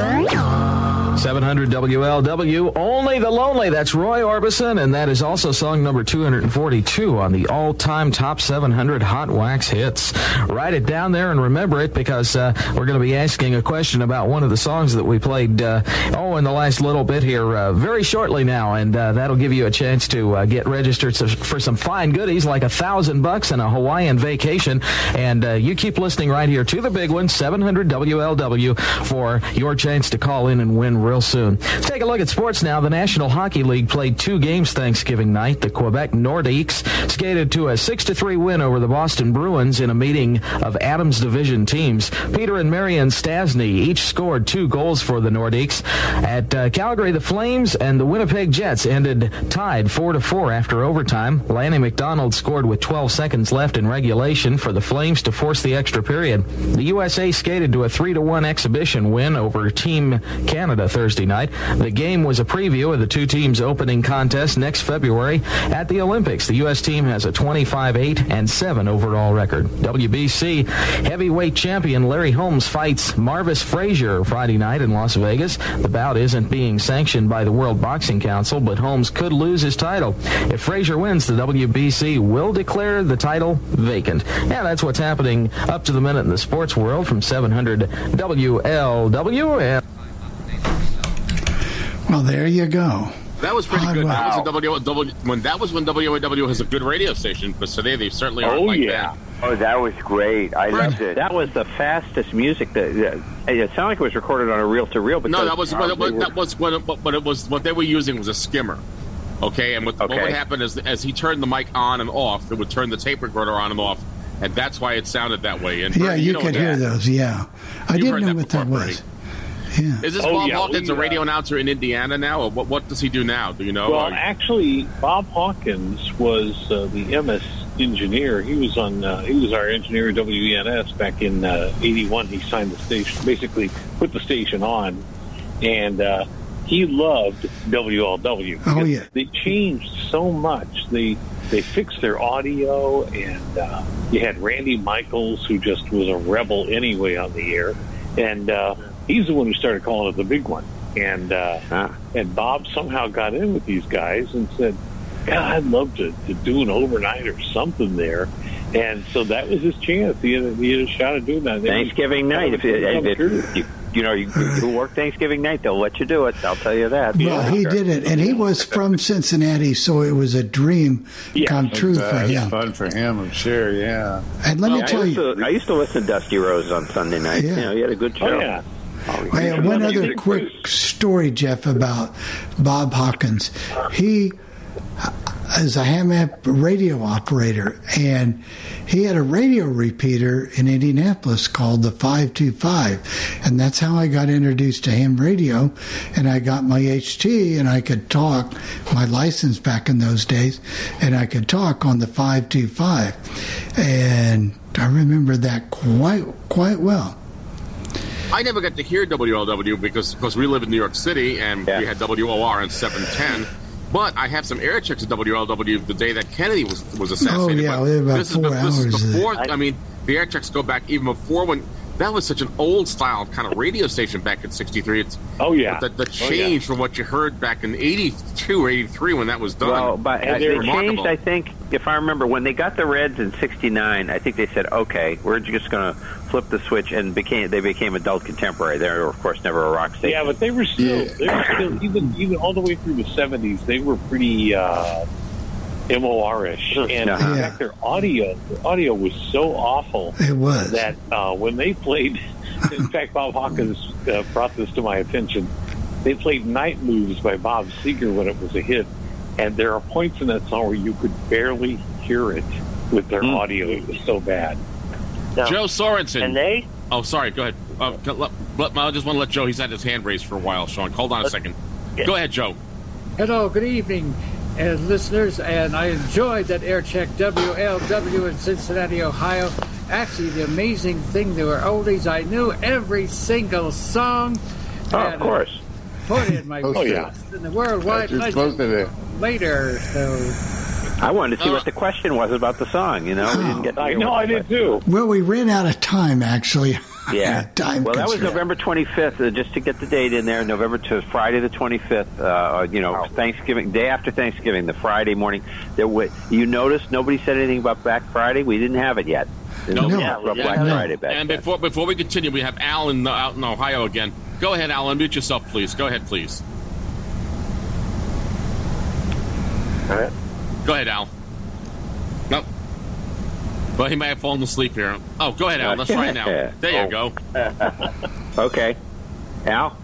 700 1.18 1.68
WLW, 1.70 2.76
Only 2.76 3.18
the 3.18 3.30
Lonely. 3.30 3.70
That's 3.70 3.92
Roy 3.92 4.20
Orbison, 4.20 4.80
and 4.80 4.94
that 4.94 5.08
is 5.08 5.20
also 5.20 5.50
song 5.50 5.82
number 5.82 6.04
242 6.04 7.18
on 7.18 7.32
the 7.32 7.48
all 7.48 7.74
time 7.74 8.12
top 8.12 8.40
700 8.40 9.02
Hot 9.02 9.28
Wax 9.28 9.68
hits. 9.68 10.12
Write 10.46 10.74
it 10.74 10.86
down 10.86 11.10
there 11.10 11.32
and 11.32 11.42
remember 11.42 11.80
it 11.80 11.92
because 11.92 12.36
uh, 12.36 12.52
we're 12.76 12.86
going 12.86 12.98
to 12.98 13.04
be 13.04 13.16
asking 13.16 13.56
a 13.56 13.62
question 13.62 14.02
about 14.02 14.28
one 14.28 14.44
of 14.44 14.50
the 14.50 14.56
songs 14.56 14.94
that 14.94 15.02
we 15.02 15.18
played, 15.18 15.60
uh, 15.60 15.82
oh, 16.14 16.36
in 16.36 16.44
the 16.44 16.52
last 16.52 16.80
little 16.80 17.02
bit 17.02 17.24
here, 17.24 17.56
uh, 17.56 17.72
very 17.72 18.04
shortly 18.04 18.44
now, 18.44 18.74
and 18.74 18.94
uh, 18.94 19.12
that'll 19.12 19.36
give 19.36 19.52
you 19.52 19.66
a 19.66 19.70
chance 19.72 20.06
to 20.08 20.36
uh, 20.36 20.44
get 20.44 20.68
registered 20.68 21.16
for 21.16 21.58
some 21.58 21.74
fine 21.74 22.12
goodies 22.12 22.46
like 22.46 22.62
a 22.62 22.68
thousand 22.68 23.22
bucks 23.22 23.50
and 23.50 23.60
a 23.60 23.68
Hawaiian 23.68 24.18
vacation. 24.18 24.80
And 25.16 25.44
uh, 25.44 25.52
you 25.54 25.74
keep 25.74 25.98
listening 25.98 26.30
right 26.30 26.48
here 26.48 26.62
to 26.62 26.80
the 26.80 26.90
big 26.90 27.10
one, 27.10 27.28
700 27.28 27.88
WLW, 27.88 28.78
for 29.04 29.42
your 29.54 29.74
chance 29.74 30.10
to 30.10 30.18
call 30.18 30.46
in 30.46 30.60
and 30.60 30.78
win 30.78 31.07
real 31.08 31.20
soon. 31.22 31.58
Let's 31.58 31.88
take 31.88 32.02
a 32.02 32.06
look 32.06 32.20
at 32.20 32.28
sports 32.28 32.62
now. 32.62 32.80
The 32.80 32.90
National 32.90 33.30
Hockey 33.30 33.62
League 33.62 33.88
played 33.88 34.18
two 34.18 34.38
games 34.38 34.72
Thanksgiving 34.72 35.32
night. 35.32 35.60
The 35.60 35.70
Quebec 35.70 36.12
Nordiques 36.12 36.86
skated 37.10 37.50
to 37.52 37.68
a 37.68 37.76
6 37.76 38.04
3 38.04 38.36
win 38.36 38.60
over 38.60 38.78
the 38.78 38.88
Boston 38.88 39.32
Bruins 39.32 39.80
in 39.80 39.88
a 39.88 39.94
meeting 39.94 40.42
of 40.62 40.76
Adams 40.76 41.20
Division 41.20 41.64
teams. 41.64 42.10
Peter 42.34 42.56
and 42.56 42.70
Marian 42.70 43.08
Stastny 43.08 43.68
each 43.68 44.02
scored 44.02 44.46
two 44.46 44.68
goals 44.68 45.00
for 45.02 45.20
the 45.20 45.30
Nordiques. 45.30 45.82
At 46.22 46.54
uh, 46.54 46.70
Calgary, 46.70 47.12
the 47.12 47.20
Flames 47.20 47.74
and 47.74 47.98
the 47.98 48.06
Winnipeg 48.06 48.52
Jets 48.52 48.84
ended 48.84 49.32
tied 49.48 49.90
4 49.90 50.12
to 50.12 50.20
4 50.20 50.52
after 50.52 50.84
overtime. 50.84 51.46
Lanny 51.48 51.78
McDonald 51.78 52.34
scored 52.34 52.66
with 52.66 52.80
12 52.80 53.10
seconds 53.10 53.50
left 53.50 53.78
in 53.78 53.86
regulation 53.86 54.58
for 54.58 54.72
the 54.72 54.80
Flames 54.80 55.22
to 55.22 55.32
force 55.32 55.62
the 55.62 55.74
extra 55.74 56.02
period. 56.02 56.44
The 56.74 56.84
USA 56.84 57.32
skated 57.32 57.72
to 57.72 57.84
a 57.84 57.88
3 57.88 58.14
to 58.14 58.20
1 58.20 58.44
exhibition 58.44 59.10
win 59.10 59.36
over 59.36 59.70
Team 59.70 60.20
Canada 60.46 60.87
Thursday 60.88 61.26
night. 61.26 61.50
The 61.76 61.90
game 61.90 62.24
was 62.24 62.40
a 62.40 62.44
preview 62.44 62.92
of 62.92 63.00
the 63.00 63.06
two 63.06 63.26
teams' 63.26 63.60
opening 63.60 64.02
contest 64.02 64.58
next 64.58 64.82
February 64.82 65.40
at 65.44 65.88
the 65.88 66.00
Olympics. 66.00 66.46
The 66.46 66.56
U.S. 66.56 66.82
team 66.82 67.04
has 67.04 67.24
a 67.24 67.32
25 67.32 67.96
8 67.96 68.30
and 68.30 68.48
7 68.48 68.88
overall 68.88 69.32
record. 69.32 69.66
WBC 69.66 70.66
heavyweight 71.06 71.54
champion 71.54 72.08
Larry 72.08 72.30
Holmes 72.30 72.66
fights 72.66 73.16
Marvis 73.16 73.62
Frazier 73.62 74.24
Friday 74.24 74.58
night 74.58 74.82
in 74.82 74.92
Las 74.92 75.14
Vegas. 75.14 75.56
The 75.56 75.88
bout 75.88 76.16
isn't 76.16 76.50
being 76.50 76.78
sanctioned 76.78 77.28
by 77.28 77.44
the 77.44 77.52
World 77.52 77.80
Boxing 77.80 78.20
Council, 78.20 78.60
but 78.60 78.78
Holmes 78.78 79.10
could 79.10 79.32
lose 79.32 79.62
his 79.62 79.76
title. 79.76 80.14
If 80.52 80.60
Frazier 80.60 80.98
wins, 80.98 81.26
the 81.26 81.34
WBC 81.34 82.18
will 82.18 82.52
declare 82.52 83.02
the 83.02 83.16
title 83.16 83.54
vacant. 83.62 84.24
Yeah, 84.46 84.62
that's 84.62 84.82
what's 84.82 84.98
happening 84.98 85.50
up 85.68 85.84
to 85.84 85.92
the 85.92 86.00
minute 86.00 86.20
in 86.20 86.30
the 86.30 86.38
sports 86.38 86.76
world 86.76 87.06
from 87.06 87.22
700 87.22 87.80
WLW. 87.80 89.97
And 92.08 92.16
Well, 92.16 92.24
there 92.24 92.46
you 92.46 92.66
go. 92.66 93.08
That 93.40 93.54
was 93.54 93.66
pretty 93.68 93.86
Oh, 93.86 93.94
good. 93.94 94.04
wow. 94.04 94.10
That 94.10 94.26
was 94.28 94.48
a 94.48 94.52
W, 94.52 94.80
W, 94.80 95.12
when 95.22 95.42
that 95.42 95.60
was 95.60 95.72
when 95.72 95.84
WAW 95.84 96.48
has 96.48 96.60
a 96.60 96.64
good 96.64 96.82
radio 96.82 97.12
station, 97.14 97.54
but 97.60 97.68
today 97.68 97.94
they 97.94 98.08
certainly 98.08 98.42
aren't 98.42 98.60
Oh, 98.62 98.64
like 98.64 98.80
yeah. 98.80 99.12
that. 99.12 99.16
Oh, 99.44 99.54
that 99.54 99.80
was 99.80 99.94
great. 100.00 100.54
I 100.56 100.70
loved 100.70 101.00
it. 101.00 101.14
That 101.14 101.32
was 101.32 101.48
the 101.52 101.64
fastest 101.64 102.32
music. 102.34 102.72
That, 102.72 102.94
that 102.94 103.54
it 103.54 103.70
sounded 103.76 103.90
like 103.90 104.00
it 104.00 104.02
was 104.02 104.14
recorded 104.16 104.50
on 104.52 104.58
a 104.58 104.66
reel 104.66 104.88
to 104.88 105.00
reel. 105.00 105.20
But 105.20 105.30
No, 105.30 105.44
that 105.44 105.56
was 105.56 105.72
what, 105.72 105.96
what, 105.96 106.18
that 106.18 106.34
was 106.34 106.58
what, 106.58 106.84
what, 106.88 106.98
what 107.04 107.14
it 107.14 107.22
was. 107.22 107.48
What 107.48 107.62
they 107.62 107.70
were 107.70 107.84
using 107.84 108.18
was 108.18 108.26
a 108.26 108.34
skimmer. 108.34 108.78
Okay, 109.40 109.74
and 109.76 109.86
what, 109.86 109.96
what 110.00 110.10
Okay. 110.10 110.20
would 110.20 110.32
happen 110.32 110.60
is 110.60 110.76
as 110.78 111.04
he 111.04 111.12
turned 111.12 111.40
the 111.40 111.46
mic 111.46 111.68
on 111.72 112.00
and 112.00 112.10
off, 112.10 112.50
it 112.50 112.56
would 112.58 112.70
turn 112.70 112.90
the 112.90 112.96
tape 112.96 113.22
recorder 113.22 113.52
on 113.52 113.70
and 113.70 113.78
off, 113.78 114.00
and 114.40 114.52
that's 114.56 114.80
why 114.80 114.94
it 114.94 115.06
sounded 115.06 115.42
that 115.42 115.60
way. 115.60 115.82
And 115.82 115.94
Yeah, 115.94 116.06
Bernie, 116.06 116.22
you 116.22 116.32
know 116.32 116.40
could 116.40 116.54
that. 116.56 116.60
hear 116.60 116.76
those. 116.76 117.08
Yeah, 117.08 117.44
I 117.88 117.92
You've 117.94 118.02
didn't 118.06 118.20
know 118.22 118.26
that 118.26 118.34
what 118.36 118.48
that 118.48 118.64
before, 118.68 118.86
was. 118.86 119.02
Yeah. 119.78 120.00
Is 120.02 120.14
this 120.14 120.24
Oh, 120.24 120.32
Bob 120.32 120.48
yeah, 120.48 120.56
Hawkins, 120.56 120.88
we, 120.88 120.94
a 120.94 120.98
radio 120.98 121.20
uh, 121.20 121.24
announcer 121.24 121.58
in 121.58 121.68
Indiana 121.68 122.16
now, 122.18 122.42
or 122.42 122.50
what, 122.50 122.66
what 122.66 122.88
does 122.88 123.00
he 123.00 123.08
do 123.08 123.24
now? 123.24 123.52
Do 123.52 123.64
you 123.64 123.72
know? 123.72 123.90
Well, 123.90 124.06
Or- 124.06 124.12
actually, 124.12 124.84
Bob 125.00 125.26
Hawkins 125.28 126.12
was 126.18 126.70
uh, 126.70 126.86
the 126.86 127.20
MS 127.22 127.42
engineer. 127.78 128.42
He 128.42 128.54
was 128.54 128.76
on. 128.76 129.04
Uh, 129.04 129.20
he 129.22 129.38
was 129.38 129.52
our 129.52 129.68
engineer 129.68 130.08
at 130.08 130.16
WENS 130.16 130.92
back 130.92 131.22
in 131.22 131.44
uh, 131.44 131.72
'81. 131.80 132.26
He 132.28 132.40
signed 132.40 132.72
the 132.72 132.78
station, 132.78 133.24
basically 133.24 133.70
put 133.98 134.12
the 134.12 134.20
station 134.20 134.62
on, 134.62 135.02
and 135.62 136.00
uh, 136.00 136.24
he 136.66 136.86
loved 136.86 137.42
WLW. 137.70 138.60
Oh, 138.66 138.84
yeah. 138.84 139.04
they 139.12 139.24
changed 139.26 139.88
so 140.10 140.30
much. 140.32 140.88
They 140.90 141.16
they 141.50 141.62
fixed 141.62 142.00
their 142.00 142.20
audio, 142.20 143.04
and 143.04 143.58
uh, 143.58 143.82
you 144.10 144.20
had 144.20 144.38
Randy 144.38 144.76
Michaels, 144.76 145.46
who 145.46 145.58
just 145.58 145.90
was 145.90 146.08
a 146.08 146.16
rebel 146.16 146.66
anyway 146.68 147.16
on 147.16 147.32
the 147.32 147.54
air, 147.54 147.74
and 148.18 148.50
uh, 148.50 148.74
he's 149.08 149.26
the 149.26 149.34
one 149.34 149.46
who 149.48 149.54
started 149.54 149.82
calling 149.82 150.10
it 150.12 150.16
the 150.16 150.24
big 150.24 150.46
one. 150.46 150.64
And 150.96 151.32
uh, 151.32 151.60
and 152.14 152.34
Bob 152.34 152.66
somehow 152.68 153.08
got 153.08 153.34
in 153.34 153.54
with 153.54 153.66
these 153.66 153.84
guys 153.86 154.32
and 154.34 154.48
said, 154.56 154.76
"God, 155.26 155.36
I'd 155.36 155.64
love 155.64 155.96
to, 155.96 156.12
to 156.26 156.34
do 156.34 156.62
an 156.62 156.70
overnight 156.70 157.26
or 157.26 157.40
something 157.40 157.96
there." 157.96 158.28
And 158.74 159.04
so 159.12 159.24
that 159.24 159.48
was 159.48 159.62
his 159.62 159.76
chance. 159.78 160.20
He 160.20 160.32
had, 160.34 160.44
a- 160.44 160.54
he 160.54 160.72
had 160.72 160.88
a 160.88 160.90
shot 160.90 161.16
at 161.16 161.24
doing 161.26 161.44
that. 161.44 161.62
They 161.62 161.68
Thanksgiving 161.68 162.28
night. 162.28 162.52
If, 162.52 162.64
it, 162.64 162.82
if 162.82 163.04
it, 163.18 163.56
you, 163.56 163.64
you 163.94 164.02
know 164.02 164.12
you, 164.12 164.30
you 164.60 164.68
work 164.76 164.92
Thanksgiving 164.92 165.40
night, 165.40 165.62
they'll 165.62 165.78
let 165.78 165.98
you 166.00 166.06
do 166.06 166.26
it. 166.26 166.34
I'll 166.44 166.56
tell 166.56 166.74
you 166.74 166.88
that. 166.88 167.16
Well, 167.16 167.42
he 167.54 167.64
did 167.64 167.88
it, 167.88 168.06
and 168.06 168.20
he 168.20 168.32
was 168.34 168.64
from 168.64 168.98
Cincinnati, 168.98 169.74
so 169.74 170.02
it 170.02 170.12
was 170.12 170.34
a 170.34 170.42
dream 170.42 171.06
come 171.46 171.70
true 171.70 171.94
for 171.94 172.18
him. 172.20 172.50
fun 172.50 172.72
for 172.72 172.86
him, 172.94 173.20
I'm 173.20 173.30
sure. 173.30 173.72
Yeah. 173.72 174.22
And 174.44 174.60
let 174.60 174.72
me 174.72 174.82
I 174.82 174.86
tell 174.86 175.04
used 175.06 175.18
you, 175.18 175.34
to, 175.36 175.44
I 175.44 175.48
used 175.48 175.66
to 175.66 175.74
listen 175.74 176.02
to 176.02 176.08
Dusty 176.08 176.36
Rhodes 176.38 176.70
on 176.70 176.86
Sunday 176.86 177.20
night. 177.20 177.44
Yeah. 177.44 177.50
You 177.50 177.62
know, 177.62 177.74
he 177.74 177.80
had 177.82 177.90
a 177.90 177.96
good 177.96 178.16
show. 178.18 178.26
Oh 178.28 178.40
yeah. 178.40 178.62
I 179.08 179.42
have 179.42 179.64
one 179.64 179.82
other 179.82 180.14
quick 180.14 180.66
story, 180.66 181.30
Jeff, 181.30 181.66
about 181.66 182.14
Bob 182.58 182.92
Hawkins. 182.92 183.50
He 183.92 184.32
is 185.58 185.76
a 185.76 185.84
ham 185.84 186.10
radio 186.44 187.02
operator, 187.02 187.80
and 187.98 188.42
he 188.86 189.04
had 189.04 189.16
a 189.16 189.22
radio 189.22 189.64
repeater 189.64 190.50
in 190.56 190.68
Indianapolis 190.68 191.48
called 191.48 191.82
the 191.82 191.90
525. 191.90 193.40
And 193.44 193.58
that's 193.58 193.78
how 193.78 193.96
I 193.96 194.08
got 194.08 194.28
introduced 194.28 194.84
to 194.84 194.90
ham 194.90 195.16
radio. 195.16 195.70
And 196.16 196.28
I 196.28 196.38
got 196.38 196.64
my 196.64 196.80
HT, 196.80 197.58
and 197.58 197.68
I 197.68 197.80
could 197.80 198.10
talk, 198.10 198.52
my 198.92 199.06
license 199.06 199.58
back 199.58 199.88
in 199.88 199.98
those 199.98 200.24
days, 200.24 200.60
and 201.00 201.16
I 201.16 201.24
could 201.26 201.48
talk 201.48 201.86
on 201.86 201.98
the 201.98 202.06
525. 202.06 203.78
And 203.78 204.54
I 204.76 204.86
remember 204.86 205.36
that 205.38 205.70
quite, 205.70 206.24
quite 206.50 206.80
well. 206.80 207.16
I 208.32 208.42
never 208.42 208.60
got 208.60 208.76
to 208.76 208.82
hear 208.82 209.06
WLW 209.06 209.80
because 209.80 210.14
because 210.14 210.36
we 210.36 210.46
live 210.46 210.62
in 210.62 210.70
New 210.70 210.76
York 210.76 210.94
City 210.94 211.40
and 211.40 211.66
we 211.66 211.86
had 211.86 211.98
WOR 211.98 212.60
on 212.60 212.70
710. 212.70 213.46
But 213.92 214.16
I 214.18 214.28
have 214.28 214.44
some 214.44 214.60
air 214.60 214.80
checks 214.80 215.02
at 215.02 215.08
WLW 215.08 215.86
the 215.86 215.94
day 215.94 216.12
that 216.12 216.30
Kennedy 216.32 216.64
was 216.64 216.84
was 216.98 217.10
assassinated. 217.10 217.64
Oh, 217.66 217.84
yeah, 217.84 217.92
we 217.94 217.98
about 217.98 218.18
this 218.18 218.30
is, 218.30 218.36
four 218.36 218.50
be- 218.50 218.56
this 218.56 218.78
is 218.78 219.12
before. 219.12 219.34
that. 219.36 219.50
I 219.50 219.56
mean, 219.56 219.76
the 220.04 220.18
air 220.18 220.26
checks 220.26 220.50
go 220.50 220.62
back 220.62 220.82
even 220.88 221.06
before 221.06 221.46
when 221.46 221.62
that 221.96 222.12
was 222.12 222.26
such 222.26 222.42
an 222.42 222.48
old 222.58 222.86
style 222.86 223.24
kind 223.26 223.50
of 223.50 223.56
radio 223.58 223.86
station 223.86 224.20
back 224.20 224.44
in 224.44 224.50
'63. 224.50 225.00
It's 225.00 225.18
oh 225.40 225.52
yeah, 225.54 225.80
the, 225.80 225.88
the 225.88 226.02
Oh, 226.04 226.06
yeah. 226.12 226.28
change 226.28 226.66
from 226.66 226.78
what 226.78 226.98
you 226.98 227.04
heard 227.04 227.40
back 227.40 227.64
in 227.64 227.74
'82 227.74 228.62
or 228.62 228.68
'83 228.68 229.14
when 229.14 229.26
that 229.28 229.40
was 229.40 229.54
done. 229.54 229.70
Well, 229.70 229.96
but 229.96 230.22
It's 230.22 230.38
they 230.38 230.58
changed. 230.70 231.06
I 231.06 231.16
think, 231.16 231.48
if 231.72 231.88
I 231.88 231.94
remember, 231.94 232.26
when 232.26 232.44
they 232.44 232.52
got 232.52 232.76
the 232.76 232.84
Reds 232.84 233.18
in 233.18 233.32
'69, 233.40 234.10
I 234.10 234.18
think 234.18 234.36
they 234.36 234.46
said, 234.48 234.66
"Okay, 234.70 235.18
we're 235.24 235.40
just 235.40 235.70
going 235.70 235.94
to 235.94 236.00
flip 236.30 236.48
the 236.48 236.58
switch," 236.60 236.92
and 236.92 237.14
became 237.14 237.48
they 237.50 237.60
became 237.60 237.94
adult 237.94 238.24
contemporary. 238.24 238.78
They 238.78 238.88
were, 238.90 239.08
of 239.08 239.18
course, 239.20 239.42
never 239.44 239.64
a 239.66 239.70
rock 239.70 239.94
station. 239.96 240.10
Yeah, 240.10 240.24
but 240.24 240.38
they 240.38 240.50
were 240.50 240.64
still 240.64 241.04
they 241.04 241.26
were 241.26 241.44
still 241.54 241.82
even 241.84 242.14
even 242.16 242.36
all 242.36 242.52
the 242.54 242.60
way 242.60 242.74
through 242.76 242.94
the 242.94 243.04
seventies. 243.04 243.60
They 243.64 243.78
were 243.78 243.96
pretty 243.96 244.54
uh, 244.54 245.04
MOR-ish, 245.90 246.76
and 246.76 246.90
in 246.90 247.08
Uh-huh. 247.08 247.36
fact, 247.36 247.58
their 247.58 247.72
audio 247.82 248.34
their 248.48 248.66
audio 248.66 248.94
was 248.94 249.14
so 249.14 249.54
awful. 249.56 250.14
It 250.20 250.36
was. 250.36 250.72
that 250.72 250.96
uh, 251.10 251.34
when 251.34 251.56
they 251.56 251.74
played. 251.74 252.20
In 252.72 252.88
fact, 252.88 253.12
Bob 253.12 253.34
Hawkins 253.34 253.78
uh, 254.08 254.24
brought 254.32 254.56
this 254.56 254.68
to 254.72 254.82
my 254.82 254.96
attention. 254.96 255.46
They 256.02 256.14
played 256.14 256.44
"Night 256.44 256.82
Moves" 256.82 257.20
by 257.20 257.36
Bob 257.36 257.68
Seger 257.68 258.12
when 258.12 258.26
it 258.26 258.36
was 258.40 258.56
a 258.56 258.60
hit, 258.60 258.84
and 259.38 259.56
there 259.56 259.74
are 259.74 259.80
points 259.80 260.20
in 260.20 260.26
that 260.26 260.42
song 260.48 260.66
where 260.66 260.74
you 260.74 260.92
could 260.94 261.12
barely 261.30 261.76
hear 262.02 262.32
it 262.32 262.42
with 262.90 263.06
their 263.08 263.22
audio. 263.22 263.68
It 263.68 263.86
was 263.86 264.00
so 264.00 264.18
bad. 264.20 264.58
Joe 265.46 265.64
Sorensen. 265.64 266.22
And 266.22 266.36
they 266.36 266.66
Oh, 266.90 267.02
sorry. 267.02 267.30
Go 267.30 267.42
ahead. 267.42 267.54
Uh, 267.80 267.96
let, 268.06 268.30
let, 268.56 268.76
I 268.76 268.90
just 268.90 269.04
want 269.06 269.16
to 269.16 269.20
let 269.20 269.28
Joe. 269.28 269.46
He's 269.46 269.58
had 269.58 269.70
his 269.70 269.82
hand 269.82 270.04
raised 270.04 270.24
for 270.26 270.36
a 270.36 270.38
while, 270.38 270.66
Sean. 270.66 270.90
Hold 270.92 271.12
on 271.12 271.24
a 271.26 271.30
second. 271.30 271.54
Go 271.96 272.14
ahead, 272.14 272.30
Joe. 272.30 272.54
Hello, 273.16 273.48
good 273.48 273.64
evening, 273.64 274.14
uh, 274.58 274.74
listeners, 274.74 275.40
and 275.40 275.74
I 275.76 275.86
enjoyed 275.86 276.46
that 276.46 276.62
air 276.62 276.82
check 276.82 277.08
WLW 277.10 278.30
in 278.30 278.38
Cincinnati, 278.38 279.02
Ohio. 279.02 279.50
Actually, 279.90 280.30
the 280.30 280.44
amazing 280.44 281.00
thing, 281.00 281.34
there 281.34 281.46
were 281.46 281.58
oldies. 281.58 282.06
I 282.06 282.22
knew 282.22 282.52
every 282.62 283.08
single 283.08 283.72
song. 283.72 284.38
Oh, 284.92 284.98
of 284.98 285.20
course. 285.20 285.60
Put 286.06 286.30
in 286.30 286.46
my 286.46 286.62
Oh, 286.64 286.82
yeah. 286.82 287.12
in 287.34 287.42
the 287.42 287.50
worldwide 287.50 288.08
That's 288.08 288.12
just 288.12 288.36
legend 288.36 288.52
supposed 288.52 288.88
to 288.88 289.20
later. 289.20 289.78
So 289.80 290.16
I 291.00 291.12
wanted 291.12 291.38
to 291.38 291.44
see 291.44 291.50
what 291.50 291.64
the 291.64 291.72
question 291.72 292.16
was 292.16 292.32
about 292.32 292.58
the 292.58 292.66
song. 292.66 293.06
You 293.06 293.14
know, 293.14 293.32
we 293.36 293.44
didn't 293.44 293.62
get. 293.62 293.74
To 293.76 293.80
I 293.82 293.90
hear 293.90 293.98
know, 293.98 294.10
what 294.10 294.18
I 294.18 294.26
did 294.26 294.48
too. 294.48 294.80
Well, 294.86 295.06
we 295.06 295.20
ran 295.20 295.48
out 295.48 295.66
of 295.66 295.80
time, 295.80 296.22
actually. 296.22 296.78
Yeah. 297.10 297.48
time 297.54 297.84
well, 297.84 297.94
that 297.94 298.06
was. 298.06 298.20
November 298.20 298.54
25th. 298.54 299.18
Uh, 299.18 299.30
just 299.30 299.54
to 299.54 299.60
get 299.60 299.80
the 299.80 299.86
date 299.86 300.12
in 300.12 300.26
there, 300.26 300.44
November 300.44 300.76
to 300.76 301.00
Friday 301.00 301.40
the 301.40 301.48
25th. 301.48 302.18
Uh, 302.20 302.64
you 302.70 302.82
know, 302.82 303.06
Thanksgiving 303.06 303.70
day 303.70 303.88
after 303.88 304.10
Thanksgiving, 304.10 304.66
the 304.66 304.74
Friday 304.74 305.14
morning. 305.14 305.42
There, 305.76 305.88
wa 305.88 306.08
you 306.28 306.44
noticed 306.44 306.90
nobody 306.92 307.16
said 307.16 307.38
anything 307.38 307.60
about 307.60 307.82
Black 307.82 308.02
Friday. 308.12 308.42
We 308.42 308.58
didn't 308.58 308.76
have 308.76 308.98
it 308.98 309.06
yet. 309.06 309.26
No, 309.68 309.88
Nobody 309.88 310.02
talked 310.02 310.22
about 310.22 310.36
Black 310.36 310.56
Friday 310.56 310.96
back 310.96 311.14
And 311.14 311.30
then. 311.30 311.38
before 311.38 311.58
before 311.58 311.86
we 311.86 311.94
continue, 311.94 312.30
we 312.30 312.42
have 312.42 312.58
Alan 312.60 313.06
out 313.06 313.36
in 313.36 313.42
Ohio 313.42 313.84
again. 313.84 314.12
Go 314.38 314.52
ahead, 314.52 314.70
Alan. 314.70 314.98
Unmute 314.98 315.14
yourself, 315.14 315.48
please. 315.50 315.74
Go 315.74 315.86
ahead, 315.86 316.06
please. 316.06 316.42
Go 320.68 320.74
ahead, 320.74 320.88
Al. 320.88 321.08
Nope. 322.28 322.44
Well, 323.78 323.88
he 323.88 323.96
may 323.96 324.08
have 324.08 324.18
fallen 324.18 324.42
asleep 324.42 324.74
here. 324.74 324.98
Oh, 325.18 325.32
go 325.32 325.48
ahead, 325.48 325.62
Al. 325.62 325.76
Let's 325.76 325.90
try 325.90 326.08
it 326.08 326.12
now. 326.12 326.52
There 326.60 326.84
you 326.84 326.90
go. 326.90 327.12
Okay, 328.38 328.76
Al. 329.46 329.76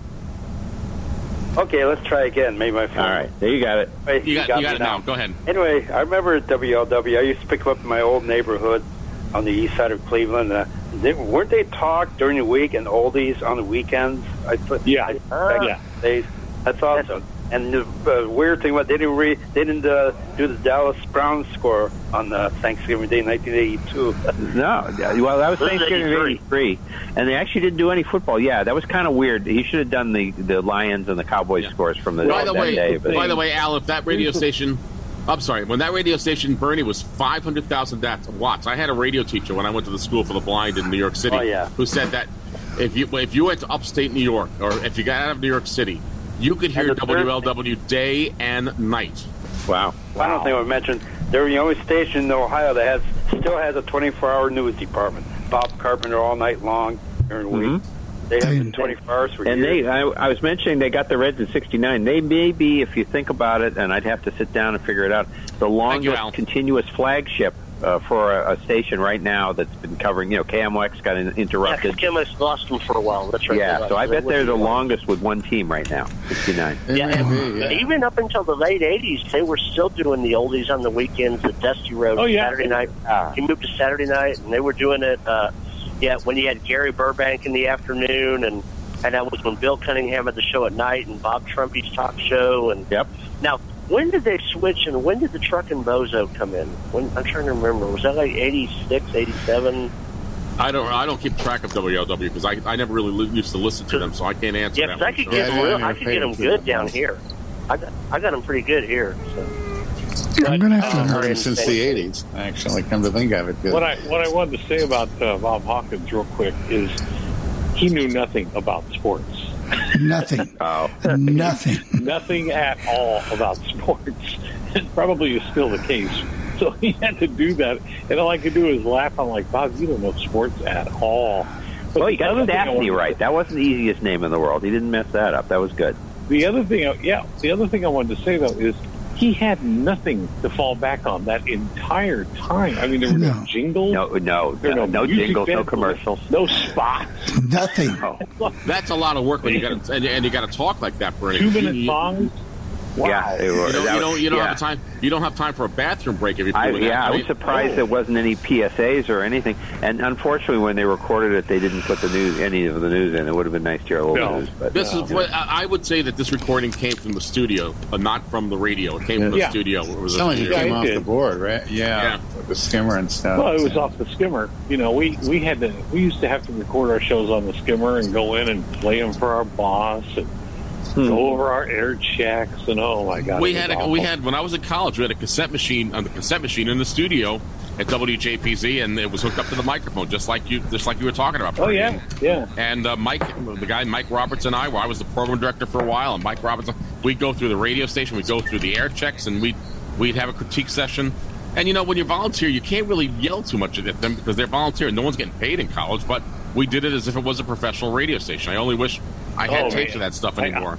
Okay, 1.56 1.86
let's 1.86 2.06
try 2.06 2.26
again. 2.26 2.58
Maybe 2.58 2.72
my 2.76 2.86
phone. 2.86 2.98
All 2.98 3.08
right, 3.10 3.30
there 3.40 3.48
you 3.48 3.60
got 3.64 3.78
it. 3.78 3.88
Wait, 4.06 4.24
You 4.26 4.34
got, 4.34 4.48
you 4.48 4.62
got 4.62 4.72
me 4.72 4.76
it 4.76 4.78
now. 4.78 4.98
Go 4.98 5.14
ahead. 5.14 5.32
Anyway, 5.48 5.88
I 5.90 6.00
remember 6.02 6.34
at 6.34 6.46
WLW. 6.48 7.18
I 7.18 7.22
used 7.22 7.40
to 7.40 7.46
pick 7.46 7.60
them 7.60 7.68
up 7.70 7.80
in 7.80 7.86
my 7.86 8.02
old 8.02 8.26
neighborhood 8.26 8.84
on 9.32 9.44
the 9.46 9.50
east 9.52 9.74
side 9.76 9.90
of 9.90 10.04
Cleveland. 10.04 10.52
Uh, 10.52 10.66
they, 10.96 11.14
weren't 11.14 11.48
they 11.50 11.64
talk 11.64 12.16
during 12.18 12.36
the 12.36 12.44
week 12.44 12.74
and 12.74 12.86
oldies 12.86 13.42
on 13.42 13.56
the 13.56 13.64
weekends? 13.64 14.24
I 14.46 14.56
thought. 14.58 14.86
Yeah. 14.86 15.06
I, 15.06 15.12
back 15.14 15.62
Yeah. 15.62 15.78
in 15.78 15.82
the 15.96 16.00
days. 16.02 16.24
That's 16.62 16.82
awesome. 16.82 17.24
And 17.52 17.72
the 17.72 17.82
uh, 18.06 18.28
weird 18.28 18.62
thing 18.62 18.72
about 18.72 18.88
they 18.88 18.96
didn't 18.96 19.16
re, 19.16 19.34
they 19.34 19.64
didn't 19.64 19.84
uh, 19.84 20.12
do 20.36 20.46
the 20.48 20.54
Dallas 20.54 20.96
Brown 21.06 21.44
score 21.52 21.92
on 22.12 22.32
uh, 22.32 22.48
Thanksgiving 22.48 23.08
Day, 23.08 23.22
1982. 23.22 24.14
No, 24.54 24.86
well, 25.22 25.38
that 25.38 25.50
was 25.50 25.58
This 25.58 25.68
Thanksgiving 25.68 26.12
of 26.12 26.26
'83, 26.26 26.78
and 27.16 27.28
they 27.28 27.34
actually 27.34 27.62
didn't 27.62 27.76
do 27.78 27.90
any 27.90 28.02
football. 28.02 28.38
Yeah, 28.40 28.62
that 28.64 28.74
was 28.74 28.84
kind 28.84 29.06
of 29.06 29.14
weird. 29.14 29.46
He 29.46 29.62
should 29.64 29.80
have 29.80 29.90
done 29.90 30.12
the 30.12 30.30
the 30.30 30.62
Lions 30.62 31.08
and 31.08 31.18
the 31.18 31.24
Cowboys 31.24 31.66
scores 31.68 31.96
from 31.96 32.16
the 32.16 32.24
By 32.24 32.44
the 32.44 32.52
that 32.52 32.60
way, 32.60 32.74
day. 32.74 32.96
But 32.96 33.14
by 33.14 33.26
the 33.26 33.36
way, 33.36 33.52
Al, 33.52 33.76
if 33.76 33.86
that 33.86 34.06
radio 34.06 34.30
station, 34.30 34.78
I'm 35.28 35.40
sorry, 35.40 35.64
when 35.64 35.80
that 35.80 35.92
radio 35.92 36.16
station, 36.16 36.54
Bernie, 36.54 36.82
was 36.82 37.02
500,000 37.02 38.00
dat- 38.00 38.28
watts. 38.34 38.66
I 38.66 38.76
had 38.76 38.90
a 38.90 38.94
radio 38.94 39.22
teacher 39.22 39.54
when 39.54 39.66
I 39.66 39.70
went 39.70 39.86
to 39.86 39.92
the 39.92 39.98
school 39.98 40.24
for 40.24 40.32
the 40.34 40.40
blind 40.40 40.78
in 40.78 40.90
New 40.90 40.98
York 40.98 41.16
City, 41.16 41.36
Oh, 41.36 41.42
yeah. 41.42 41.68
who 41.70 41.84
said 41.86 42.08
that 42.12 42.28
if 42.78 42.96
you 42.96 43.06
if 43.18 43.34
you 43.34 43.44
went 43.46 43.60
to 43.60 43.70
upstate 43.70 44.12
New 44.12 44.22
York 44.22 44.50
or 44.60 44.72
if 44.84 44.98
you 44.98 45.04
got 45.04 45.22
out 45.22 45.30
of 45.32 45.40
New 45.40 45.48
York 45.48 45.66
City, 45.66 46.00
you 46.40 46.54
could 46.56 46.70
hear 46.70 46.90
And 46.90 46.98
third- 46.98 47.26
WLW 47.26 47.76
day 47.88 48.34
and 48.38 48.78
night. 48.78 49.24
wow, 49.68 49.94
I 50.18 50.28
don't 50.28 50.42
think 50.44 50.56
I 50.56 50.62
mentioned 50.62 51.00
they're 51.30 51.46
the 51.48 51.58
only 51.58 51.80
station 51.82 52.24
in 52.24 52.32
Ohio 52.32 52.74
that 52.74 52.86
has 52.86 53.02
still 53.40 53.56
has 53.58 53.74
a 53.76 53.82
24-hour 53.82 54.50
news 54.50 54.74
department. 54.76 55.26
Bob 55.50 55.76
Carpenter 55.78 56.18
all 56.18 56.36
night 56.36 56.62
long 56.62 56.98
during 57.28 57.50
the 57.50 57.58
week. 57.74 57.82
They 58.28 58.36
have 58.36 58.48
been 58.58 58.72
24 58.72 59.14
hours 59.14 59.34
for 59.34 59.44
Mm-hmm. 59.44 59.52
and 59.52 59.62
they, 59.62 59.86
I, 59.86 60.00
I 60.00 60.28
was 60.28 60.40
mentioning 60.42 60.78
they 60.78 60.88
got 60.90 61.08
the 61.10 61.18
Reds 61.18 61.38
in 61.40 61.46
'69. 61.48 62.04
They 62.04 62.20
may 62.22 62.52
be, 62.52 62.80
if 62.80 62.96
you 62.96 63.04
think 63.04 63.28
about 63.30 63.60
it, 63.60 63.76
and 63.76 63.92
I'd 63.92 64.04
have 64.04 64.22
to 64.22 64.32
sit 64.36 64.52
down 64.52 64.74
and 64.74 64.82
figure 64.82 65.04
it 65.04 65.12
out, 65.12 65.28
the 65.58 65.68
longest 65.68 66.16
Al. 66.16 66.32
continuous 66.32 66.88
flagship 66.88 67.54
uh, 67.84 67.98
for 68.00 68.32
a, 68.32 68.52
a 68.54 68.60
station 68.62 68.98
right 69.00 69.20
now 69.20 69.52
that's 69.52 69.74
been 69.76 69.96
covering. 69.96 70.30
You 70.32 70.38
know, 70.38 70.44
KMOX 70.44 71.02
got 71.02 71.16
in, 71.16 71.26
Yeah, 71.26 71.32
interrupted. 71.36 71.96
Kimmis 71.96 72.38
lost 72.40 72.68
them 72.68 72.78
for 72.80 72.96
a 72.96 73.00
while. 73.00 73.30
That's 73.30 73.48
right. 73.48 73.58
Yeah, 73.58 73.86
so 73.88 73.96
I 73.96 74.06
bet 74.06 74.24
they're 74.26 74.44
the 74.44 74.56
longest 74.56 75.06
with 75.06 75.20
one 75.20 75.42
team 75.42 75.70
right 75.70 75.88
now, 75.90 76.06
'69. 76.28 76.78
Yeah, 76.88 77.08
and 77.08 77.72
even 77.72 78.02
up 78.02 78.18
until 78.18 78.42
the 78.44 78.56
late 78.56 78.80
'80s, 78.80 79.30
they 79.30 79.42
were 79.42 79.56
still 79.58 79.88
doing 79.90 80.22
the 80.22 80.32
oldies 80.32 80.70
on 80.70 80.82
the 80.82 80.90
weekends. 80.90 81.42
The 81.42 81.52
Dusty 81.52 81.94
Road 81.94 82.18
Oh, 82.18 82.24
yeah. 82.24 82.44
Saturday 82.48 82.68
night. 82.68 82.90
He 83.34 83.40
moved 83.42 83.62
to 83.62 83.68
Saturday 83.76 84.06
night, 84.06 84.38
and 84.38 84.52
they 84.52 84.60
were 84.60 84.72
doing 84.72 85.02
it. 85.02 85.20
Uh, 85.26 85.50
yeah, 86.00 86.16
when 86.24 86.36
you 86.36 86.48
had 86.48 86.64
Gary 86.64 86.90
Burbank 86.92 87.46
in 87.46 87.52
the 87.52 87.68
afternoon, 87.68 88.44
and 88.44 88.62
and 89.04 89.14
that 89.14 89.30
was 89.30 89.44
when 89.44 89.54
Bill 89.56 89.76
Cunningham 89.76 90.24
had 90.26 90.34
the 90.34 90.42
show 90.42 90.64
at 90.64 90.72
night, 90.72 91.06
and 91.06 91.20
Bob 91.20 91.46
Trumpy's 91.46 91.90
talk 91.94 92.18
show. 92.18 92.70
And 92.70 92.86
Yep. 92.90 93.06
now, 93.42 93.60
when 93.88 94.10
did 94.10 94.24
they 94.24 94.38
switch, 94.52 94.86
and 94.86 95.04
when 95.04 95.18
did 95.20 95.32
the 95.32 95.38
Truck 95.38 95.70
and 95.70 95.84
Bozo 95.84 96.32
come 96.34 96.54
in? 96.54 96.66
When 96.92 97.04
I'm 97.16 97.24
trying 97.24 97.46
to 97.46 97.52
remember, 97.52 97.86
was 97.86 98.02
that 98.02 98.16
like 98.16 98.32
'86, 98.32 99.14
'87? 99.14 99.90
I 100.58 100.70
don't 100.70 100.86
I 100.86 101.04
don't 101.06 101.20
keep 101.20 101.36
track 101.36 101.64
of 101.64 101.72
WLW 101.72 102.18
because 102.18 102.44
I, 102.44 102.58
I 102.64 102.76
never 102.76 102.92
really 102.94 103.10
li- 103.10 103.36
used 103.36 103.50
to 103.52 103.58
listen 103.58 103.86
to 103.88 103.98
them, 103.98 104.14
so 104.14 104.24
I 104.24 104.34
can't 104.34 104.56
answer 104.56 104.80
Yeah, 104.80 104.86
that. 104.88 104.98
'cause 104.98 105.02
I 105.02 105.06
one, 105.06 105.14
could 105.14 105.24
so- 105.24 105.30
get 105.32 105.46
them 105.48 105.64
real, 105.64 105.84
I 105.84 105.92
could 105.94 106.06
get 106.06 106.20
them 106.20 106.34
good 106.34 106.64
down 106.64 106.86
here. 106.88 107.18
I 107.68 107.76
got 107.76 107.92
I 108.12 108.20
got 108.20 108.30
them 108.32 108.42
pretty 108.42 108.62
good 108.62 108.84
here. 108.84 109.16
So. 109.34 109.46
I'm 110.46 110.60
going 110.60 110.70
to 110.72 110.78
have 110.80 110.92
to 110.92 110.98
I've 110.98 111.10
heard 111.10 111.24
him 111.24 111.34
since 111.36 111.64
the 111.66 111.80
'80s. 111.80 112.24
Actually, 112.36 112.82
come 112.84 113.02
to 113.02 113.10
think 113.10 113.32
of 113.32 113.48
it, 113.48 113.72
What 113.72 113.82
I 113.82 113.96
what 114.08 114.24
I 114.24 114.30
wanted 114.30 114.60
to 114.60 114.66
say 114.66 114.84
about 114.84 115.08
uh, 115.20 115.38
Bob 115.38 115.64
Hawkins 115.64 116.12
real 116.12 116.24
quick 116.36 116.54
is 116.68 116.88
he 117.74 117.88
knew 117.88 118.06
nothing 118.08 118.48
about 118.54 118.84
sports. 118.92 119.33
Nothing. 120.00 120.56
Oh, 120.60 120.90
Nothing. 121.16 121.78
nothing 122.04 122.50
at 122.50 122.78
all 122.86 123.22
about 123.32 123.56
sports. 123.56 124.36
It 124.74 124.92
probably 124.94 125.36
is 125.36 125.42
still 125.50 125.68
the 125.70 125.78
case. 125.78 126.10
So 126.58 126.70
he 126.72 126.92
had 126.92 127.18
to 127.18 127.26
do 127.26 127.54
that, 127.54 127.78
and 128.08 128.18
all 128.20 128.28
I 128.28 128.38
could 128.38 128.54
do 128.54 128.68
is 128.68 128.84
laugh. 128.84 129.18
I'm 129.18 129.28
like, 129.28 129.50
Bob, 129.50 129.76
you 129.76 129.86
don't 129.86 130.00
know 130.00 130.12
sports 130.12 130.60
at 130.62 130.90
all. 131.02 131.46
But 131.92 132.00
well, 132.00 132.10
you 132.10 132.16
got 132.16 132.30
other 132.30 132.46
thing 132.46 132.54
Daphne 132.54 132.90
right. 132.90 133.18
That 133.18 133.32
wasn't 133.32 133.56
the 133.56 133.62
easiest 133.62 134.02
name 134.02 134.24
in 134.24 134.30
the 134.30 134.38
world. 134.38 134.62
He 134.62 134.70
didn't 134.70 134.90
mess 134.90 135.06
that 135.12 135.34
up. 135.34 135.48
That 135.48 135.60
was 135.60 135.72
good. 135.72 135.96
The 136.28 136.46
other 136.46 136.64
thing, 136.64 136.92
yeah, 137.02 137.26
the 137.40 137.50
other 137.52 137.68
thing 137.68 137.84
I 137.84 137.88
wanted 137.88 138.16
to 138.16 138.22
say 138.24 138.36
though 138.36 138.46
is 138.46 138.74
he 139.16 139.32
had 139.32 139.62
nothing 139.62 140.28
to 140.42 140.50
fall 140.50 140.74
back 140.74 141.06
on 141.06 141.24
that 141.26 141.48
entire 141.48 142.24
time. 142.36 142.76
I 142.78 142.86
mean, 142.86 143.00
there 143.00 143.12
were 143.12 143.18
no, 143.18 143.32
No. 143.32 143.44
jingles, 143.44 143.92
No, 143.92 144.06
no, 144.08 144.50
no, 144.62 144.70
no, 144.74 144.86
no 144.86 145.06
jingles, 145.06 145.48
no 145.48 145.64
commercials. 145.64 146.18
no 146.30 146.46
spots, 146.46 147.10
Nothing. 147.42 147.96
That's 148.66 148.90
a 148.90 148.94
lot 148.94 149.16
of 149.16 149.24
work 149.24 149.42
when 149.42 149.54
you 149.54 149.60
got 149.60 149.88
and, 149.90 150.04
and 150.04 150.24
you 150.24 150.30
got 150.30 150.50
to 150.50 150.56
talk 150.56 150.80
like 150.82 150.98
that, 150.98 151.14
for 151.14 151.32
two 151.32 151.44
You- 151.46 151.50
minute 151.50 151.86
songs. 151.86 152.30
Wow. 152.96 153.08
Yeah, 153.08 153.36
they 153.36 153.50
were- 153.50 153.66
You 153.66 153.72
don't, 153.72 153.72
that 153.72 153.74
you 153.74 153.80
was- 153.80 154.00
don't, 154.00 154.20
you 154.20 154.30
don't 154.30 154.38
yeah. 154.38 154.48
have 154.48 154.58
time. 154.58 154.80
You 155.00 155.10
don't 155.10 155.22
have 155.22 155.34
time 155.34 155.52
for 155.54 155.64
a 155.64 155.68
bathroom 155.68 156.16
break 156.16 156.38
if 156.38 156.46
you're 156.46 156.56
I, 156.56 156.70
that. 156.70 156.80
yeah, 156.80 157.04
I 157.06 157.10
was 157.10 157.26
surprised 157.26 157.72
oh. 157.72 157.76
there 157.76 157.84
wasn't 157.86 158.16
any 158.16 158.36
PSAs 158.36 159.08
or 159.08 159.22
anything. 159.22 159.56
And 159.82 160.00
unfortunately, 160.00 160.58
when 160.58 160.76
they 160.76 160.84
recorded 160.84 161.32
it, 161.32 161.46
they 161.48 161.58
didn't 161.58 161.82
put 161.82 162.00
the 162.00 162.08
news, 162.08 162.38
any 162.40 162.66
of 162.66 162.80
the 162.80 162.88
news 162.88 163.14
in. 163.14 163.26
It 163.28 163.34
would 163.34 163.46
have 163.46 163.52
been 163.52 163.62
nice 163.64 163.80
to 163.82 163.86
hear 163.86 163.98
a 163.98 164.06
little 164.06 164.30
No. 164.30 164.38
news. 164.40 164.48
But 164.58 164.72
This 164.74 164.92
is 164.94 165.10
what 165.12 165.30
I 165.32 165.62
I 165.64 165.66
would 165.66 165.84
say 165.86 166.02
that 166.02 166.16
this 166.16 166.32
recording 166.32 166.70
came 166.72 166.92
from 166.94 167.12
the 167.12 167.20
studio, 167.20 167.74
but 167.90 168.00
not 168.00 168.28
from 168.30 168.48
the 168.48 168.56
radio. 168.56 168.96
It 168.98 169.06
came 169.06 169.20
from 169.20 169.30
the 169.32 169.38
Yeah. 169.38 169.50
studio. 169.50 169.82
It 169.84 169.98
was 169.98 170.14
a 170.14 170.18
Some 170.18 170.30
of 170.30 170.38
you 170.38 170.50
came 170.50 170.72
off 170.72 170.84
did. 170.84 170.96
the 170.96 171.00
board, 171.00 171.38
right? 171.40 171.62
Yeah, 171.70 172.02
Yeah. 172.02 172.18
with 172.36 172.48
the 172.48 172.54
skimmer 172.54 172.96
and 172.96 173.10
stuff. 173.10 173.38
Well, 173.38 173.54
it 173.54 173.62
was 173.62 173.76
off 173.76 173.96
the 173.98 174.06
skimmer. 174.06 174.50
You 174.68 174.76
know, 174.76 174.92
we 174.92 175.18
we 175.24 175.40
had 175.40 175.60
to. 175.60 175.72
We 175.92 176.00
used 176.00 176.20
to 176.20 176.28
have 176.28 176.46
to 176.46 176.52
record 176.52 176.90
our 176.90 177.00
shows 177.00 177.30
on 177.30 177.46
the 177.46 177.52
skimmer 177.54 177.98
and 177.98 178.12
go 178.12 178.34
in 178.36 178.48
and 178.48 178.70
play 178.74 179.00
them 179.00 179.12
for 179.12 179.34
our 179.34 179.44
boss 179.44 180.04
and 180.16 180.26
go 180.94 181.30
over 181.30 181.50
our 181.52 181.64
air 181.64 181.96
checks 181.96 182.68
and 182.68 182.78
oh 182.78 183.04
my 183.04 183.20
god, 183.20 183.40
we 183.40 183.54
had 183.54 183.70
a, 183.70 183.88
we 183.88 184.00
had 184.00 184.24
when 184.24 184.34
I 184.34 184.40
was 184.40 184.54
in 184.54 184.60
college, 184.60 184.98
we 184.98 185.02
had 185.02 185.10
a 185.10 185.14
cassette 185.16 185.50
machine 185.50 185.94
on 185.94 186.04
the 186.04 186.10
cassette 186.10 186.42
machine 186.42 186.68
in 186.68 186.78
the 186.78 186.84
studio 186.84 187.40
at 187.78 187.86
WJPZ, 187.88 188.84
and 188.84 188.98
it 188.98 189.10
was 189.10 189.22
hooked 189.22 189.38
up 189.38 189.46
to 189.46 189.54
the 189.56 189.62
microphone, 189.62 190.08
just 190.08 190.28
like 190.28 190.48
you 190.48 190.60
just 190.70 190.86
like 190.86 191.00
you 191.00 191.06
were 191.06 191.12
talking 191.12 191.40
about. 191.40 191.58
Oh 191.58 191.68
yeah, 191.68 192.00
yeah. 192.20 192.46
And 192.56 192.86
uh, 192.86 192.96
Mike, 192.96 193.26
the 193.58 193.66
guy 193.66 193.84
Mike 193.84 194.10
Roberts 194.10 194.44
and 194.44 194.54
I, 194.54 194.68
well, 194.68 194.82
I 194.82 194.86
was 194.86 194.98
the 194.98 195.04
program 195.06 195.40
director 195.40 195.66
for 195.66 195.82
a 195.82 195.84
while, 195.84 196.14
and 196.14 196.22
Mike 196.22 196.42
Roberts, 196.42 196.70
we'd 197.02 197.18
go 197.18 197.32
through 197.32 197.48
the 197.48 197.56
radio 197.56 197.86
station, 197.86 198.16
we'd 198.16 198.28
go 198.28 198.40
through 198.40 198.60
the 198.60 198.78
air 198.78 198.88
checks, 198.88 199.26
and 199.26 199.42
we'd 199.42 199.56
we'd 199.98 200.14
have 200.14 200.28
a 200.28 200.32
critique 200.32 200.68
session. 200.68 201.12
And 201.56 201.68
you 201.68 201.74
know, 201.74 201.82
when 201.82 201.96
you're 201.96 202.06
volunteer, 202.06 202.48
you 202.48 202.60
can't 202.60 202.86
really 202.86 203.06
yell 203.06 203.42
too 203.42 203.58
much 203.58 203.78
at 203.78 204.00
them 204.00 204.14
because 204.14 204.36
they're 204.36 204.46
volunteer. 204.46 204.90
No 204.90 205.02
one's 205.02 205.16
getting 205.16 205.34
paid 205.34 205.60
in 205.60 205.68
college, 205.68 206.06
but 206.06 206.22
we 206.54 206.66
did 206.66 206.84
it 206.84 206.92
as 206.92 207.08
if 207.08 207.16
it 207.16 207.24
was 207.24 207.40
a 207.40 207.44
professional 207.44 207.92
radio 207.92 208.18
station. 208.18 208.52
I 208.52 208.56
only 208.56 208.74
wish 208.76 209.00
I 209.36 209.46
had 209.48 209.64
Oh, 209.66 209.70
tapes 209.70 209.94
man. 209.94 209.96
of 209.96 210.00
that 210.00 210.14
stuff 210.14 210.38
anymore. 210.38 210.78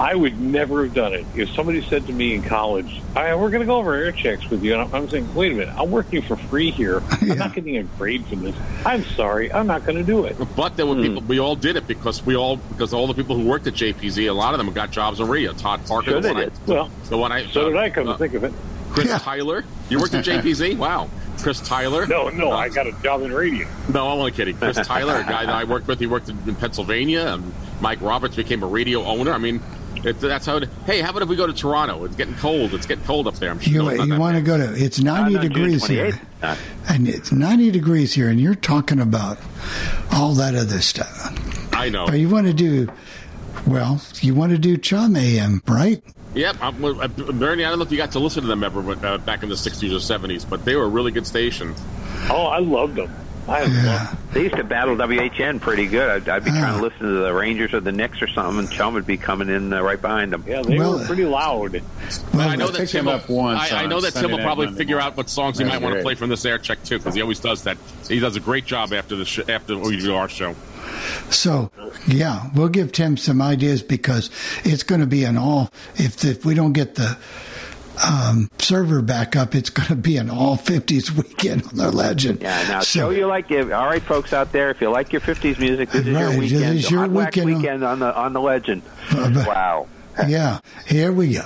I 0.00 0.14
would 0.14 0.40
never 0.40 0.84
have 0.84 0.94
done 0.94 1.12
it 1.12 1.26
if 1.34 1.50
somebody 1.56 1.82
said 1.82 2.06
to 2.06 2.12
me 2.12 2.32
in 2.32 2.42
college, 2.44 3.02
"All 3.16 3.22
right, 3.24 3.36
we're 3.36 3.50
going 3.50 3.62
to 3.62 3.66
go 3.66 3.78
over 3.78 3.94
air 3.94 4.12
checks 4.12 4.48
with 4.48 4.62
you," 4.62 4.74
and 4.74 4.82
I'm, 4.82 4.94
I'm 4.94 5.08
saying, 5.10 5.34
"Wait 5.34 5.50
a 5.50 5.56
minute, 5.56 5.74
I'm 5.76 5.90
working 5.90 6.22
for 6.22 6.36
free 6.36 6.70
here. 6.70 7.02
I'm 7.20 7.36
not 7.36 7.52
getting 7.52 7.76
a 7.78 7.82
grade 7.82 8.24
from 8.26 8.42
this. 8.44 8.54
I'm 8.86 9.02
sorry, 9.16 9.52
I'm 9.52 9.66
not 9.66 9.84
going 9.84 9.98
to 9.98 10.04
do 10.04 10.24
it." 10.24 10.36
But 10.54 10.76
there 10.76 10.86
were 10.86 10.94
people. 10.94 11.22
We 11.22 11.40
all 11.40 11.56
did 11.56 11.74
it 11.74 11.88
because 11.88 12.24
we 12.24 12.36
all 12.36 12.58
because 12.58 12.92
all 12.92 13.08
the 13.08 13.14
people 13.14 13.34
who 13.36 13.44
worked 13.48 13.66
at 13.66 13.74
JPZ, 13.74 14.28
a 14.28 14.32
lot 14.32 14.54
of 14.54 14.58
them 14.64 14.72
got 14.72 14.92
jobs 14.92 15.20
on 15.20 15.28
radio. 15.28 15.52
Todd 15.52 15.84
Parker, 15.84 16.12
Sure 16.12 16.20
the 16.20 16.28
they 16.28 16.32
one 16.32 16.42
I- 16.42 16.44
did. 16.44 16.52
Well, 16.68 16.90
the 17.08 17.18
one 17.18 17.32
I 17.32 17.46
so 17.46 17.62
uh, 17.62 17.68
did 17.70 17.76
I. 17.78 17.90
Come 17.90 18.08
uh, 18.08 18.12
to 18.12 18.18
think 18.18 18.34
of 18.34 18.44
it, 18.44 18.52
Chris 18.92 19.08
Yeah. 19.08 19.18
Tyler. 19.18 19.64
You 19.90 19.98
worked 19.98 20.14
at 20.14 20.24
JPZ? 20.24 20.76
Wow. 20.78 21.10
Chris 21.42 21.60
Tyler. 21.60 22.06
no, 22.06 22.28
no, 22.30 22.52
Uh, 22.52 22.56
I 22.56 22.68
got 22.68 22.86
a 22.86 22.92
job 23.02 23.22
in 23.22 23.32
radio. 23.32 23.66
No, 23.92 24.08
I'm 24.08 24.18
only 24.18 24.32
kidding. 24.32 24.56
Chris 24.56 24.76
Tyler, 24.86 25.16
a 25.16 25.22
guy 25.24 25.46
that 25.46 25.54
I 25.54 25.64
worked 25.64 25.86
with, 25.86 25.98
he 26.00 26.06
worked 26.06 26.28
in, 26.28 26.38
in 26.46 26.54
Pennsylvania. 26.56 27.26
And 27.26 27.52
Mike 27.80 28.00
Roberts 28.00 28.36
became 28.36 28.62
a 28.62 28.66
radio 28.66 29.04
owner. 29.04 29.32
I 29.32 29.38
mean, 29.38 29.60
it, 30.04 30.20
that's 30.20 30.46
how. 30.46 30.56
It, 30.58 30.68
hey, 30.86 31.00
how 31.00 31.10
about 31.10 31.22
if 31.22 31.28
we 31.28 31.36
go 31.36 31.46
to 31.46 31.52
Toronto? 31.52 32.04
It's 32.04 32.16
getting 32.16 32.34
cold. 32.36 32.74
It's 32.74 32.86
getting 32.86 33.04
cold 33.04 33.26
up 33.26 33.34
there. 33.36 33.50
I'm 33.50 33.58
sure 33.60 33.92
You, 33.94 34.04
you 34.04 34.18
want 34.18 34.36
to 34.36 34.42
go 34.42 34.56
to, 34.56 34.72
it's 34.76 35.00
90 35.00 35.32
Not 35.34 35.40
on 35.44 35.48
degrees 35.48 35.86
here. 35.86 36.20
Not- 36.42 36.58
And 36.88 37.08
it's 37.08 37.32
90 37.32 37.70
degrees 37.72 38.12
here, 38.12 38.28
and 38.28 38.40
you're 38.40 38.54
talking 38.54 39.00
about 39.00 39.38
all 40.12 40.34
that 40.34 40.54
other 40.54 40.80
stuff. 40.80 41.34
I 41.74 41.88
know. 41.88 42.06
But 42.06 42.18
you 42.20 42.28
want 42.28 42.46
to 42.46 42.52
do, 42.52 42.88
well, 43.66 44.00
you 44.20 44.34
want 44.34 44.52
to 44.52 44.58
do 44.58 44.76
Chum 44.76 45.16
AM, 45.16 45.62
right? 45.66 46.02
Yep, 46.34 46.56
I'm, 46.60 46.84
uh, 46.84 47.08
Bernie. 47.08 47.64
I 47.64 47.70
don't 47.70 47.78
know 47.78 47.84
if 47.84 47.90
you 47.90 47.96
got 47.96 48.12
to 48.12 48.18
listen 48.18 48.42
to 48.42 48.48
them 48.48 48.62
ever 48.62 48.82
but, 48.82 49.04
uh, 49.04 49.18
back 49.18 49.42
in 49.42 49.48
the 49.48 49.54
'60s 49.54 49.90
or 49.92 49.96
'70s, 50.18 50.48
but 50.48 50.64
they 50.64 50.76
were 50.76 50.84
a 50.84 50.88
really 50.88 51.10
good 51.10 51.26
station. 51.26 51.74
Oh, 52.30 52.46
I 52.46 52.58
loved 52.58 52.96
them. 52.96 53.10
I 53.48 53.62
loved 53.64 54.34
They 54.34 54.42
used 54.42 54.56
to 54.56 54.64
battle 54.64 54.94
WHN 54.94 55.58
pretty 55.58 55.86
good. 55.86 56.10
I'd, 56.10 56.28
I'd 56.28 56.44
be 56.44 56.50
trying 56.50 56.76
to 56.76 56.82
listen 56.82 56.98
to 57.00 57.06
the 57.22 57.32
Rangers 57.32 57.72
or 57.72 57.80
the 57.80 57.92
Knicks 57.92 58.20
or 58.20 58.28
something, 58.28 58.58
and 58.58 58.70
Chum 58.70 58.92
would 58.92 59.06
be 59.06 59.16
coming 59.16 59.48
in 59.48 59.72
uh, 59.72 59.80
right 59.80 60.00
behind 60.00 60.34
them. 60.34 60.44
Yeah, 60.46 60.60
they 60.60 60.78
Well, 60.78 60.98
were 60.98 61.06
pretty 61.06 61.24
loud. 61.24 61.72
But 62.32 62.40
I 62.46 62.56
know 62.56 62.68
that 62.68 62.86
Tim. 62.88 63.06
Will, 63.06 63.12
up 63.14 63.28
once 63.30 63.72
I, 63.72 63.84
I 63.84 63.86
know 63.86 64.02
that 64.02 64.12
Tim 64.12 64.30
will 64.30 64.38
probably 64.40 64.66
Monday 64.66 64.78
figure 64.78 64.96
morning. 64.96 65.12
out 65.12 65.16
what 65.16 65.30
songs 65.30 65.56
he 65.56 65.64
That's 65.64 65.76
might 65.80 65.82
want 65.82 65.96
to 65.96 66.02
play 66.02 66.14
from 66.14 66.28
this 66.28 66.44
air 66.44 66.58
check 66.58 66.84
too, 66.84 66.98
because 66.98 67.14
he 67.14 67.22
always 67.22 67.40
does 67.40 67.62
that. 67.62 67.78
He 68.06 68.20
does 68.20 68.36
a 68.36 68.40
great 68.40 68.66
job 68.66 68.92
after 68.92 69.16
the 69.16 69.24
sh- 69.24 69.40
after 69.48 69.78
we 69.78 69.96
do 69.96 70.14
our 70.14 70.28
show. 70.28 70.54
So, 71.30 71.70
yeah, 72.06 72.48
we'll 72.54 72.68
give 72.68 72.92
Tim 72.92 73.16
some 73.16 73.40
ideas 73.42 73.82
because 73.82 74.30
it's 74.64 74.82
going 74.82 75.00
to 75.00 75.06
be 75.06 75.24
an 75.24 75.36
all. 75.36 75.70
If, 75.96 76.24
if 76.24 76.44
we 76.44 76.54
don't 76.54 76.72
get 76.72 76.94
the 76.94 77.16
um, 78.06 78.48
server 78.58 79.02
back 79.02 79.34
up, 79.36 79.54
it's 79.54 79.70
going 79.70 79.88
to 79.88 79.96
be 79.96 80.16
an 80.18 80.30
all 80.30 80.56
50s 80.56 81.10
weekend 81.10 81.64
on 81.66 81.76
the 81.76 81.90
Legend. 81.90 82.40
Yeah, 82.40 82.62
now 82.68 82.80
So- 82.80 83.00
show 83.00 83.10
you 83.10 83.26
like 83.26 83.50
it. 83.50 83.72
All 83.72 83.86
right, 83.86 84.02
folks 84.02 84.32
out 84.32 84.52
there, 84.52 84.70
if 84.70 84.80
you 84.80 84.88
like 84.90 85.12
your 85.12 85.20
'50s 85.20 85.58
music, 85.58 85.90
this 85.90 86.06
is 86.06 86.14
Right, 86.14 86.20
your 86.20 86.30
this 86.30 86.52
weekend. 86.52 86.78
is 86.78 86.90
your 86.90 87.08
Wax 87.08 87.36
weekend 87.36 87.54
on- 87.54 87.60
weekend 87.62 87.84
on 87.84 87.98
the 87.98 88.14
on 88.16 88.32
the 88.32 88.40
Legend. 88.40 88.82
wow. 89.12 89.86
Yeah, 90.26 90.58
here 90.86 91.12
we 91.12 91.34
go. 91.34 91.42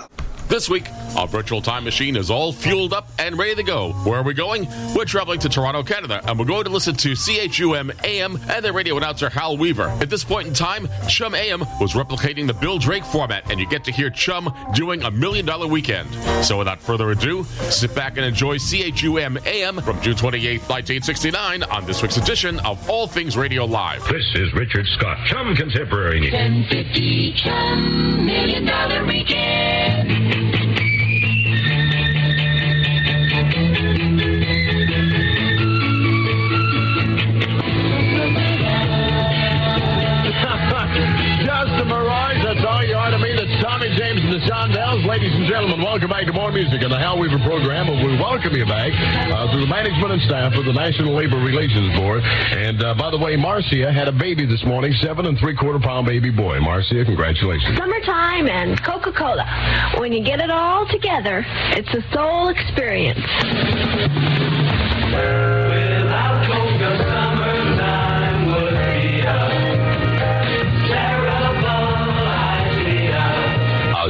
This 0.53 0.69
week, 0.69 0.87
our 1.17 1.27
virtual 1.27 1.63
time 1.63 1.83
machine 1.83 2.15
is 2.15 2.31
all 2.31 2.53
fueled 2.53 2.93
up 2.93 3.09
and 3.19 3.39
ready 3.39 3.55
to 3.55 3.63
go. 3.63 3.93
Where 4.05 4.19
are 4.19 4.23
we 4.23 4.35
going? 4.35 4.69
We're 4.95 5.07
traveling 5.07 5.41
to 5.41 5.49
Toronto, 5.49 5.83
Canada, 5.83 6.21
and 6.27 6.39
we're 6.39 6.45
going 6.45 6.65
to 6.65 6.71
listen 6.71 6.95
to 6.95 7.15
CHUM 7.15 7.91
AM 8.05 8.39
and 8.51 8.63
their 8.63 8.75
radio 8.75 8.99
announcer 8.99 9.31
Hal 9.31 9.57
Weaver. 9.57 9.89
At 9.89 10.11
this 10.11 10.25
point 10.25 10.49
in 10.49 10.53
time, 10.53 10.91
Chum 11.09 11.35
AM 11.35 11.61
was 11.81 11.95
replicating 11.95 12.47
the 12.47 12.53
Bill 12.53 12.77
Drake 12.77 13.03
format, 13.03 13.51
and 13.51 13.59
you 13.59 13.67
get 13.67 13.83
to 13.85 13.91
hear 13.91 14.11
Chum 14.11 14.55
doing 14.75 15.03
a 15.05 15.11
million 15.11 15.47
dollar 15.47 15.67
weekend. 15.67 16.13
So 16.45 16.59
without 16.59 16.83
further 16.83 17.11
ado, 17.13 17.45
sit 17.71 17.95
back 17.95 18.19
and 18.19 18.27
enjoy 18.27 18.59
CHUM 18.59 19.39
AM 19.47 19.81
from 19.81 20.03
June 20.03 20.17
28th, 20.17 20.69
1969 20.69 21.63
on 21.63 21.87
this 21.87 22.03
week's 22.03 22.19
edition 22.19 22.61
of 22.61 22.91
All 22.91 23.07
Things 23.07 23.39
Radio 23.39 23.65
Live. 23.65 24.07
This 24.07 24.35
is 24.35 24.53
Richard 24.53 24.85
Scott, 24.99 25.17
Chum 25.29 25.57
Contemporary. 25.57 26.31
1050 26.31 27.33
Chum 27.39 28.27
Million 28.27 28.67
Dollar 28.67 29.07
Weekend. 29.07 30.42
Tommy 43.63 43.95
James 43.95 44.19
and 44.19 44.35
the 44.35 44.43
Shondells. 44.43 45.07
Ladies 45.07 45.31
and 45.39 45.47
gentlemen, 45.47 45.79
welcome 45.87 46.11
back 46.11 46.27
to 46.27 46.33
more 46.33 46.51
music 46.51 46.83
on 46.83 46.91
the 46.91 46.99
Hal 46.99 47.15
Weaver 47.17 47.39
program. 47.47 47.87
And 47.87 48.03
we 48.03 48.19
welcome 48.19 48.51
you 48.59 48.67
back 48.67 48.91
uh, 48.91 49.53
through 49.53 49.61
the 49.63 49.71
management 49.71 50.19
and 50.19 50.23
staff 50.23 50.53
of 50.59 50.65
the 50.67 50.73
National 50.73 51.15
Labor 51.15 51.39
Relations 51.39 51.95
Board. 51.95 52.25
And 52.27 52.83
uh, 52.83 52.99
by 52.99 53.15
the 53.15 53.19
way, 53.19 53.37
Marcia 53.37 53.93
had 53.93 54.09
a 54.09 54.13
baby 54.13 54.47
this 54.47 54.65
morning, 54.67 54.91
seven 54.99 55.27
and 55.27 55.39
three 55.39 55.55
quarter 55.55 55.79
pound 55.79 56.11
baby 56.11 56.35
boy. 56.35 56.59
Marcia, 56.59 57.05
congratulations. 57.07 57.79
Summertime 57.79 58.51
and 58.51 58.83
Coca 58.83 59.13
Cola. 59.15 59.47
When 60.03 60.11
you 60.11 60.25
get 60.25 60.41
it 60.41 60.51
all 60.51 60.83
together, 60.91 61.47
it's 61.79 61.95
a 61.95 62.03
soul 62.11 62.49
experience. 62.51 63.23
Without 65.15 66.43
Coca, 66.51 66.99
summertime 66.99 67.42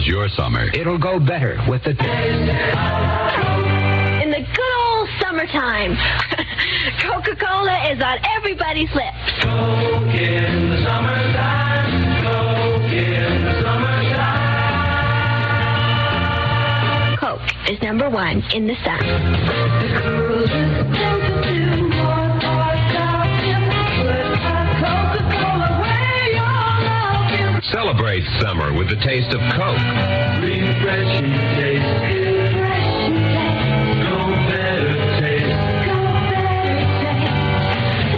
How's 0.02 0.08
your 0.08 0.28
summer? 0.30 0.68
It'll 0.74 0.98
go 0.98 1.20
better 1.20 1.56
with 1.68 1.84
the 1.84 1.90
In 1.90 1.96
the 4.32 4.44
good 4.52 4.72
old 4.84 5.08
summertime, 5.20 5.96
Coca 7.00 7.36
Cola 7.36 7.92
is 7.92 8.02
on 8.02 8.18
everybody's 8.36 8.92
lips. 8.96 9.44
Coke 9.44 10.12
in 10.12 10.70
the 10.70 10.82
summertime. 10.84 12.24
Coke 12.24 12.92
in 12.92 13.44
the 13.44 13.62
summertime. 13.62 14.66
Coke 17.18 17.70
is 17.70 17.80
number 17.80 18.10
one 18.10 18.42
in 18.52 18.66
the 18.66 18.74
sun. 18.82 20.21
With 28.82 28.98
the 28.98 29.04
taste 29.04 29.30
of 29.32 29.38
Coke. 29.54 29.78
Refreshing 30.42 31.30
taste. 31.54 31.86
Go 34.02 34.16
better 34.50 34.94
taste. 35.22 35.62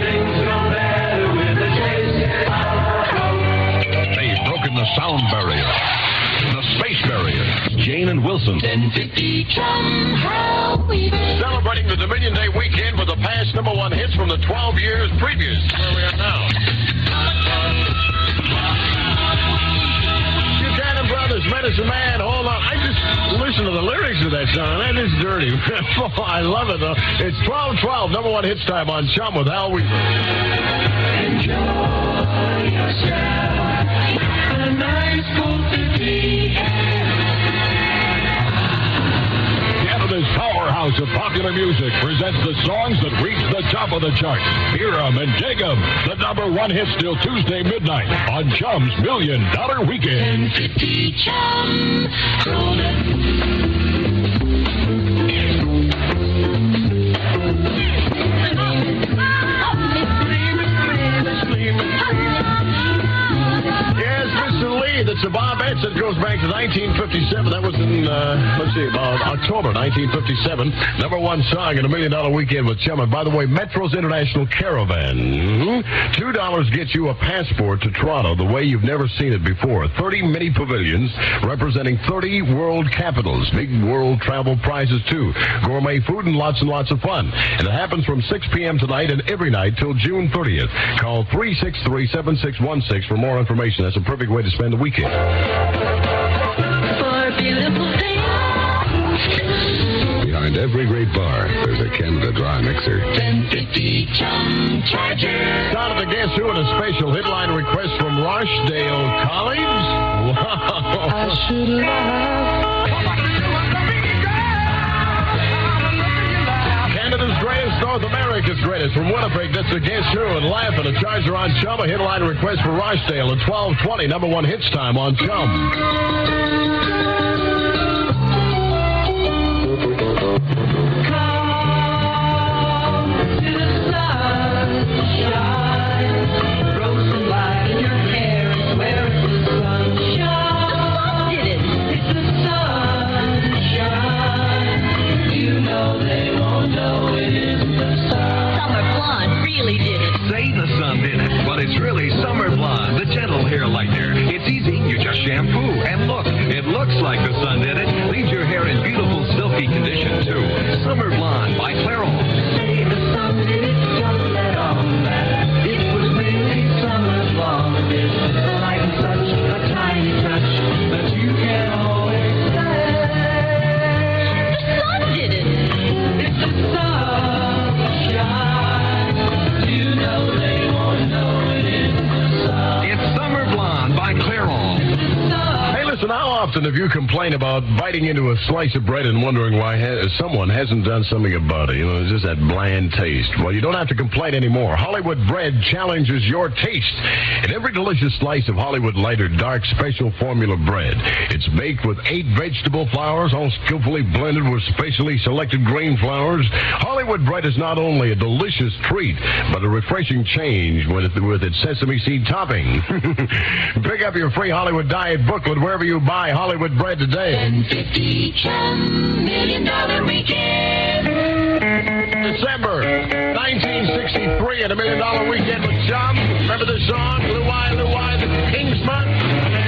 Things 0.01 0.37
go 0.41 0.57
better 0.73 1.27
with 1.37 1.55
the 1.61 1.69
taste 1.69 2.17
of 2.25 2.57
Coke. 3.13 3.45
They've 4.17 4.41
broken 4.49 4.73
the 4.73 4.87
sound 4.97 5.21
barrier, 5.29 5.69
the 6.49 6.63
space 6.79 7.01
barrier. 7.05 7.45
Jane 7.83 8.09
and 8.09 8.25
Wilson. 8.25 8.55
1050 8.55 9.45
Chum 9.53 10.15
Hal 10.17 10.87
Weaver. 10.89 11.37
Celebrating 11.39 11.87
the 11.87 11.97
Dominion 11.97 12.33
Day 12.33 12.49
weekend 12.57 12.97
with 12.97 13.09
the 13.09 13.17
past 13.17 13.53
number 13.53 13.71
one 13.71 13.91
hits 13.91 14.15
from 14.15 14.29
the 14.29 14.37
12 14.37 14.79
years 14.79 15.11
previous. 15.19 15.61
Where 15.77 15.93
we 15.93 16.01
are 16.01 16.17
now. 16.17 16.49
Medicine 21.49 21.87
Man, 21.87 22.19
hold 22.19 22.45
on. 22.47 22.61
I 22.61 22.75
just 22.81 22.99
listen 23.41 23.65
to 23.65 23.71
the 23.71 23.81
lyrics 23.81 24.23
of 24.25 24.31
that 24.31 24.47
song. 24.53 24.79
That 24.79 24.97
is 24.97 25.11
dirty. 25.21 25.51
I 26.21 26.41
love 26.41 26.69
it, 26.69 26.79
though. 26.79 26.95
It's 27.21 27.37
12-12, 27.47 28.11
number 28.11 28.29
one 28.29 28.43
hits 28.43 28.65
time 28.65 28.89
on 28.89 29.07
Chum 29.15 29.35
with 29.35 29.47
Hal 29.47 29.71
Weaver. 29.71 29.87
Enjoy 31.25 31.53
yourself. 32.73 33.55
A 34.57 34.73
nice 34.73 35.25
cold 35.37 35.61
city. 35.71 36.55
Canada's 36.55 37.04
of 40.85 41.07
popular 41.17 41.51
music 41.51 41.91
presents 41.99 42.37
the 42.45 42.53
songs 42.63 43.01
that 43.01 43.19
reach 43.23 43.41
the 43.49 43.63
top 43.71 43.91
of 43.91 44.01
the 44.01 44.11
charts. 44.21 44.45
Hear 44.77 44.93
'em 44.93 45.17
and 45.17 45.35
dig 45.39 45.59
'em. 45.59 45.81
The 46.07 46.13
number 46.15 46.45
one 46.51 46.69
hit 46.69 46.87
till 46.99 47.15
Tuesday 47.17 47.63
midnight 47.63 48.07
on 48.29 48.51
Chum's 48.51 48.95
Million 48.99 49.41
Dollar 49.51 49.83
Weekend. 49.83 50.51
1050 50.53 51.11
Chum. 51.13 52.07
Golden. 52.43 53.64
Mr. 65.15 65.23
Lee, 65.23 65.23
that's 65.23 65.23
the 65.23 65.29
Bobbettes. 65.29 65.83
It 65.85 65.99
goes 65.99 66.15
back 66.15 66.39
to 66.41 66.47
1957. 66.47 67.51
That 67.51 67.61
was 67.61 67.75
in, 67.75 68.07
uh, 68.07 68.57
let's 68.59 68.73
see, 68.75 68.87
about 68.87 69.21
October 69.21 69.71
1957. 69.73 70.73
Number 70.99 71.19
one 71.19 71.41
song 71.51 71.77
in 71.77 71.85
a 71.85 71.89
Million 71.89 72.11
Dollar 72.11 72.31
Weekend 72.31 72.67
with 72.67 72.79
Chum. 72.79 72.99
And 72.99 73.11
by 73.11 73.23
the 73.23 73.29
way, 73.29 73.45
Metro's 73.45 73.93
International 73.93 74.45
Caravan. 74.47 75.15
Mhm. 75.17 76.13
Two 76.15 76.31
dollars 76.31 76.69
gets 76.71 76.93
you 76.95 77.09
a 77.09 77.13
passport 77.15 77.81
to 77.81 77.91
Toronto 77.91 78.35
the 78.35 78.43
way 78.45 78.63
you've 78.63 78.83
never 78.83 79.07
seen 79.07 79.33
it 79.33 79.43
before. 79.43 79.87
30 79.99 80.21
mini 80.21 80.49
pavilions 80.51 81.11
representing 81.43 81.97
30 82.07 82.41
world 82.41 82.89
capitals. 82.91 83.49
Big 83.51 83.71
world 83.83 84.21
travel 84.21 84.57
prizes 84.57 85.01
too. 85.09 85.33
Gourmet 85.63 85.99
food 86.01 86.25
and 86.25 86.35
lots 86.35 86.59
and 86.61 86.69
lots 86.69 86.91
of 86.91 87.01
fun. 87.01 87.31
And 87.59 87.67
it 87.67 87.71
happens 87.71 88.05
from 88.05 88.21
6 88.21 88.47
p.m. 88.53 88.77
tonight 88.79 89.11
and 89.11 89.21
every 89.29 89.49
night 89.49 89.77
till 89.77 89.93
June 89.93 90.29
30th. 90.29 90.69
Call 90.99 91.25
363-7616 91.25 93.07
for 93.07 93.17
more 93.17 93.39
information. 93.39 93.83
That's 93.83 93.97
a 93.97 94.01
perfect 94.01 94.31
way 94.31 94.41
to 94.41 94.49
spend 94.51 94.73
the 94.73 94.77
weekend. 94.77 95.04
For 96.99 97.31
beautiful 97.37 97.89
things. 97.99 98.25
Behind 100.25 100.57
every 100.57 100.85
great 100.85 101.11
bar, 101.13 101.47
there's 101.47 101.79
a 101.79 101.89
Canada 101.97 102.31
Dry 102.31 102.61
mixer. 102.61 102.99
1050 102.99 104.05
Chum 104.13 104.83
Charger. 104.85 105.71
Down 105.73 105.91
at 105.91 105.99
the 105.99 106.05
Guess 106.11 106.35
Who 106.37 106.49
and 106.49 106.59
a 106.59 106.65
special 106.77 107.13
headline 107.13 107.51
request 107.51 107.95
from 107.99 108.21
Rochdale 108.21 109.27
College. 109.27 109.59
Wow. 111.85 112.74
North 117.81 118.03
America's 118.03 118.59
greatest. 118.61 118.93
From 118.93 119.11
Winnipeg, 119.11 119.53
that's 119.53 119.69
Guess 119.69 120.13
Who 120.13 120.25
and 120.37 120.45
Laughing. 120.45 120.85
A 120.85 120.99
Charger 121.01 121.35
on 121.35 121.49
Chum. 121.61 121.79
A 121.79 121.87
headline 121.87 122.23
request 122.23 122.61
for 122.63 122.71
Rochdale 122.71 123.31
at 123.31 123.39
1220. 123.47 124.07
Number 124.07 124.27
one 124.27 124.45
hits 124.45 124.69
time 124.71 124.97
on 124.97 125.15
Chum. 125.15 125.95
It's 153.77 154.47
easy, 154.47 154.77
you 154.87 154.97
just 154.97 155.19
shampoo. 155.27 155.83
And 155.83 156.07
look, 156.07 156.25
it 156.27 156.63
looks 156.63 156.95
like 157.01 157.19
the 157.27 157.35
sun 157.43 157.59
did 157.59 157.75
it. 157.77 157.87
Leaves 158.09 158.31
your 158.31 158.45
hair 158.45 158.67
in 158.67 158.81
beautiful 158.81 159.27
silky 159.35 159.67
condition, 159.67 160.14
have 186.63 186.75
you 186.75 186.87
complained 186.87 187.35
about 187.35 187.63
biting 187.77 188.05
into 188.05 188.31
a 188.31 188.37
slice 188.47 188.73
of 188.75 188.85
bread 188.85 189.05
and 189.05 189.21
wondering 189.21 189.59
why 189.59 189.75
ha- 189.75 190.07
someone 190.17 190.47
hasn't 190.47 190.85
done 190.85 191.03
something 191.03 191.35
about 191.35 191.69
it? 191.69 191.75
You 191.75 191.85
know, 191.85 192.01
it's 192.01 192.11
just 192.11 192.23
that 192.23 192.39
bland 192.47 192.95
taste. 192.95 193.27
Well, 193.43 193.51
you 193.51 193.59
don't 193.59 193.75
have 193.75 193.89
to 193.89 193.95
complain 193.95 194.33
anymore. 194.33 194.77
Hollywood 194.77 195.19
Bread 195.27 195.59
challenges 195.69 196.23
your 196.23 196.47
taste. 196.47 196.95
In 197.43 197.51
every 197.51 197.73
delicious 197.73 198.15
slice 198.23 198.47
of 198.47 198.55
Hollywood 198.55 198.95
Light 198.95 199.19
or 199.19 199.27
Dark 199.27 199.65
Special 199.75 200.13
Formula 200.17 200.55
bread, 200.55 200.95
it's 201.35 201.47
baked 201.59 201.85
with 201.85 201.99
eight 202.05 202.25
vegetable 202.39 202.87
flours, 202.95 203.33
all 203.33 203.51
skillfully 203.65 204.03
blended 204.03 204.47
with 204.47 204.63
specially 204.71 205.17
selected 205.27 205.65
grain 205.65 205.97
flours. 205.97 206.47
Hollywood 206.79 207.25
Bread 207.25 207.45
is 207.45 207.57
not 207.57 207.77
only 207.77 208.13
a 208.13 208.15
delicious 208.15 208.71
treat, 208.87 209.19
but 209.51 209.59
a 209.61 209.67
refreshing 209.67 210.23
change 210.23 210.87
with, 210.87 211.11
with 211.19 211.43
its 211.43 211.59
sesame 211.61 211.99
seed 211.99 212.23
topping. 212.29 212.79
Pick 213.83 214.07
up 214.07 214.15
your 214.15 214.31
free 214.31 214.51
Hollywood 214.51 214.87
Diet 214.87 215.19
booklet 215.27 215.59
wherever 215.59 215.83
you 215.83 215.99
buy 215.99 216.31
Hollywood 216.31 216.44
Bread 216.45 216.99
today. 216.99 217.33
1050 217.33 218.33
Chum 218.43 219.25
Million 219.25 219.65
Dollar 219.65 220.05
Weekend. 220.05 221.07
December 222.37 222.85
1963 223.33 224.63
and 224.63 224.71
a 224.71 224.75
million 224.75 224.99
dollar 224.99 225.27
weekend 225.27 225.63
with 225.65 225.89
Chum. 225.89 226.15
Remember 226.17 226.65
the 226.65 226.79
song, 226.87 227.23
Louie, 227.23 227.81
Louie, 227.81 228.17
the 228.21 228.29
Kingsmen? 228.53 229.64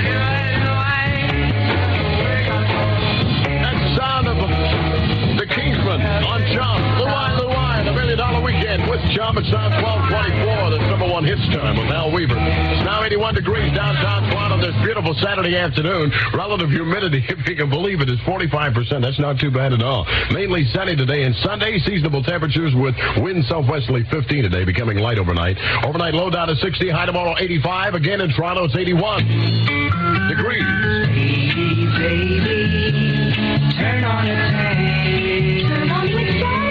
Weekend 8.47 8.87
with 8.87 9.03
Chum. 9.11 9.35
It's 9.35 9.51
now 9.51 9.67
1224. 9.67 10.71
That's 10.71 10.87
number 10.87 11.11
one 11.11 11.27
hits 11.27 11.43
time 11.51 11.75
with 11.75 11.91
Hal 11.91 12.15
Weaver. 12.15 12.39
It's 12.39 12.85
now 12.87 13.03
81 13.03 13.35
degrees 13.35 13.75
downtown 13.75 14.23
Toronto 14.31 14.55
this 14.63 14.71
beautiful 14.87 15.11
Saturday 15.19 15.59
afternoon. 15.59 16.15
Relative 16.31 16.71
humidity, 16.71 17.19
if 17.27 17.43
you 17.43 17.59
can 17.59 17.69
believe 17.69 17.99
it, 17.99 18.07
is 18.07 18.15
45%. 18.23 19.03
That's 19.03 19.19
not 19.19 19.35
too 19.37 19.51
bad 19.51 19.73
at 19.73 19.83
all. 19.83 20.07
Mainly 20.31 20.63
sunny 20.71 20.95
today 20.95 21.27
and 21.27 21.35
Sunday. 21.43 21.75
Seasonable 21.83 22.23
temperatures 22.23 22.71
with 22.71 22.95
wind 23.19 23.43
southwesterly 23.51 24.07
15 24.07 24.43
today, 24.47 24.63
becoming 24.63 24.95
light 24.95 25.19
overnight. 25.19 25.59
Overnight 25.83 26.13
low 26.15 26.29
down 26.29 26.47
to 26.47 26.55
60, 26.55 26.87
high 26.87 27.05
tomorrow 27.05 27.35
85. 27.37 27.95
Again 27.95 28.21
in 28.21 28.31
Toronto, 28.31 28.63
it's 28.63 28.79
81 28.79 29.27
degrees. 30.31 30.63
Turn 33.75 34.03
on 34.07 34.23
a 34.23 34.39
tank. 34.55 35.67
Turn 35.67 35.91
on 35.91 36.07
the 36.07 36.15
Baby, 36.15 36.66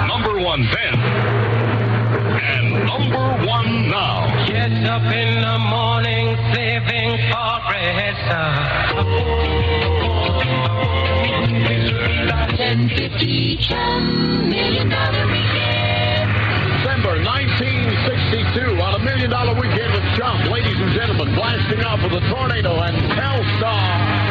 number 0.07 0.41
one 0.41 0.61
then. 0.73 0.95
And 2.41 2.85
number 2.87 3.45
one 3.45 3.87
now. 3.89 4.28
Get 4.69 4.85
up 4.85 5.01
in 5.01 5.41
the 5.41 5.57
morning, 5.57 6.37
saving 6.53 7.17
for 7.31 7.49
Ten 12.55 12.89
fifty 12.89 13.57
Chum 13.57 14.47
Million 14.47 14.89
Dollar 14.89 15.25
Weekend. 15.25 16.29
December 16.77 17.17
1962 17.23 18.79
on 18.79 18.93
a 18.93 18.99
million 18.99 19.31
dollar 19.31 19.59
weekend 19.59 19.91
with 19.91 20.05
Chum. 20.15 20.51
Ladies 20.51 20.79
and 20.79 20.93
gentlemen, 20.93 21.33
blasting 21.33 21.83
off 21.83 22.03
with 22.03 22.13
a 22.13 22.29
tornado 22.29 22.79
and 22.79 22.95
Telstar. 23.17 24.28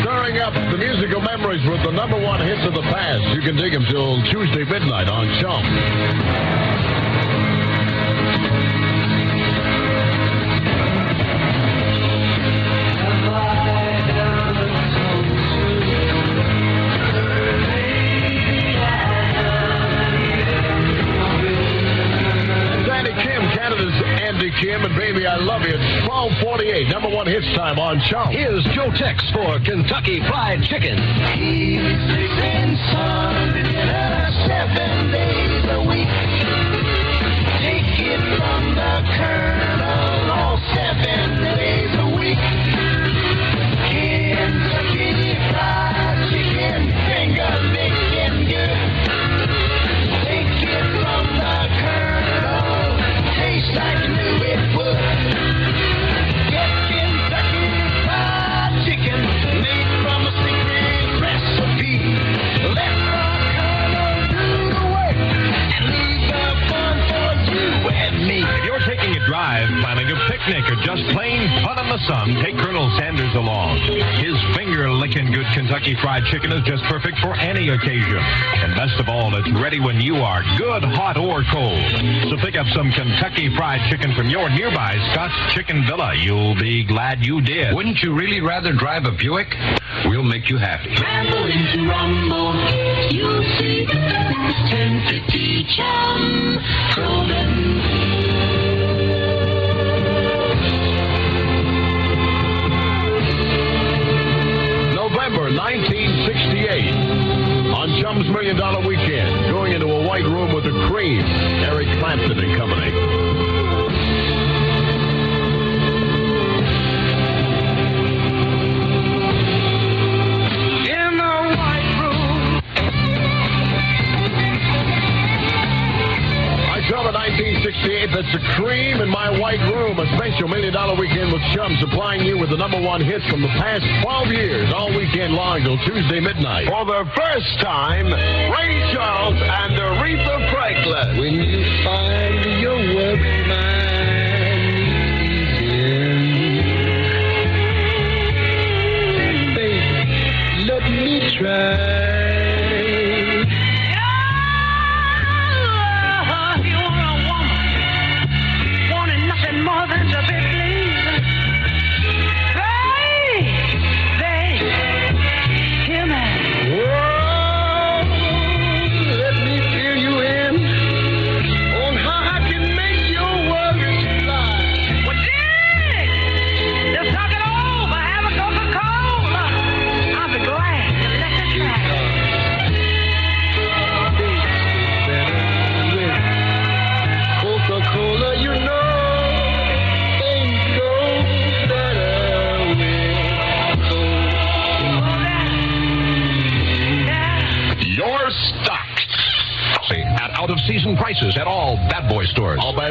Stirring 0.00 0.38
up 0.40 0.54
the 0.54 0.78
musical 0.78 1.20
memories 1.20 1.60
with 1.68 1.82
the 1.82 1.90
number 1.90 2.18
one 2.18 2.40
hits 2.40 2.64
of 2.66 2.72
the 2.72 2.82
past. 2.82 3.22
You 3.34 3.42
can 3.42 3.56
dig 3.56 3.72
them 3.72 3.84
till 3.90 4.22
Tuesday 4.24 4.64
midnight 4.64 5.08
on 5.08 5.28
Chum. 5.40 6.95
Andy 24.56 24.68
Kim, 24.68 24.84
and 24.84 24.94
Baby 24.96 25.26
I 25.26 25.36
Love 25.36 25.62
You. 25.62 25.74
It's 25.74 26.08
1248, 26.08 26.88
number 26.88 27.08
one 27.08 27.26
hits 27.26 27.46
time 27.56 27.78
on 27.78 28.00
Chum. 28.00 28.30
Here's 28.30 28.64
Joe 28.74 28.90
Tex 28.92 29.22
for 29.30 29.58
Kentucky 29.60 30.20
Fried 30.20 30.62
Chicken. 30.62 30.98
seven 34.46 35.10
days 35.12 35.64
a 35.70 35.80
week. 35.80 36.08
Take 37.60 38.00
it 38.00 38.20
from 38.38 38.74
the 38.74 39.02
colonel, 39.16 39.45
picnic, 70.28 70.64
or 70.70 70.76
just 70.84 71.02
plain 71.12 71.46
fun 71.64 71.78
in 71.78 71.88
the 71.88 72.00
sun, 72.06 72.34
take 72.42 72.56
Colonel 72.58 72.90
Sanders 72.98 73.34
along. 73.34 73.78
His 74.18 74.36
finger 74.56 74.90
licking 74.90 75.32
good 75.32 75.46
Kentucky 75.54 75.96
Fried 76.00 76.24
Chicken 76.26 76.52
is 76.52 76.62
just 76.64 76.82
perfect 76.84 77.18
for 77.18 77.34
any 77.34 77.68
occasion. 77.68 78.18
And 78.18 78.74
best 78.74 78.98
of 79.00 79.08
all, 79.08 79.34
it's 79.36 79.50
ready 79.52 79.80
when 79.80 80.00
you 80.00 80.16
are, 80.16 80.42
good, 80.56 80.84
hot, 80.84 81.16
or 81.16 81.44
cold. 81.52 81.82
So 82.30 82.36
pick 82.38 82.56
up 82.56 82.66
some 82.74 82.90
Kentucky 82.92 83.54
Fried 83.56 83.80
Chicken 83.90 84.14
from 84.14 84.28
your 84.28 84.48
nearby 84.50 84.96
Scott's 85.12 85.54
Chicken 85.54 85.84
Villa. 85.86 86.14
You'll 86.14 86.56
be 86.56 86.84
glad 86.84 87.24
you 87.24 87.40
did. 87.40 87.74
Wouldn't 87.74 88.02
you 88.02 88.14
really 88.14 88.40
rather 88.40 88.72
drive 88.72 89.04
a 89.04 89.12
Buick? 89.12 89.54
We'll 90.06 90.22
make 90.22 90.48
you 90.48 90.58
happy. 90.58 90.94
Ramble 91.00 91.46
into 91.46 91.88
Rumble, 91.88 92.54
you'll 93.10 93.44
see 93.58 93.86
that's 93.86 94.70
1050 94.70 95.66
Chum 95.76 96.58
November 96.96 98.05
1968. 105.56 107.72
On 107.72 108.00
Chum's 108.00 108.28
Million 108.28 108.56
Dollar 108.56 108.86
Weekend, 108.86 109.50
going 109.50 109.72
into 109.72 109.86
a 109.86 110.06
white 110.06 110.24
room 110.24 110.54
with 110.54 110.64
the 110.64 110.86
cream, 110.88 111.20
Eric 111.20 111.88
Clapton 111.98 112.38
and 112.38 112.56
company. 112.56 113.25
1968, 127.36 128.16
that's 128.16 128.32
the 128.32 128.40
cream 128.56 129.04
in 129.04 129.10
my 129.10 129.28
white 129.28 129.60
room, 129.68 129.98
a 129.98 130.06
special 130.16 130.48
Million 130.48 130.72
Dollar 130.72 130.98
Weekend 130.98 131.30
with 131.30 131.42
Chum, 131.52 131.76
supplying 131.80 132.24
you 132.24 132.38
with 132.38 132.48
the 132.48 132.56
number 132.56 132.80
one 132.80 133.04
hits 133.04 133.28
from 133.28 133.42
the 133.42 133.52
past 133.60 133.84
12 134.02 134.28
years, 134.28 134.72
all 134.72 134.88
weekend 134.88 135.34
long 135.34 135.60
till 135.60 135.76
Tuesday 135.84 136.18
midnight. 136.18 136.66
For 136.66 136.86
the 136.86 137.04
first 137.14 137.60
time, 137.60 138.06
Ray 138.06 138.80
Charles 138.94 139.36
and 139.36 139.76
Aretha 139.76 140.50
Franklin. 140.50 141.18
When 141.20 141.34
you 141.34 141.60
find 141.84 142.40
your 142.62 142.78
worry 142.96 143.44
mind 143.44 143.76
baby, 149.54 150.64
let 150.64 150.82
me 150.88 151.36
try. 151.36 151.85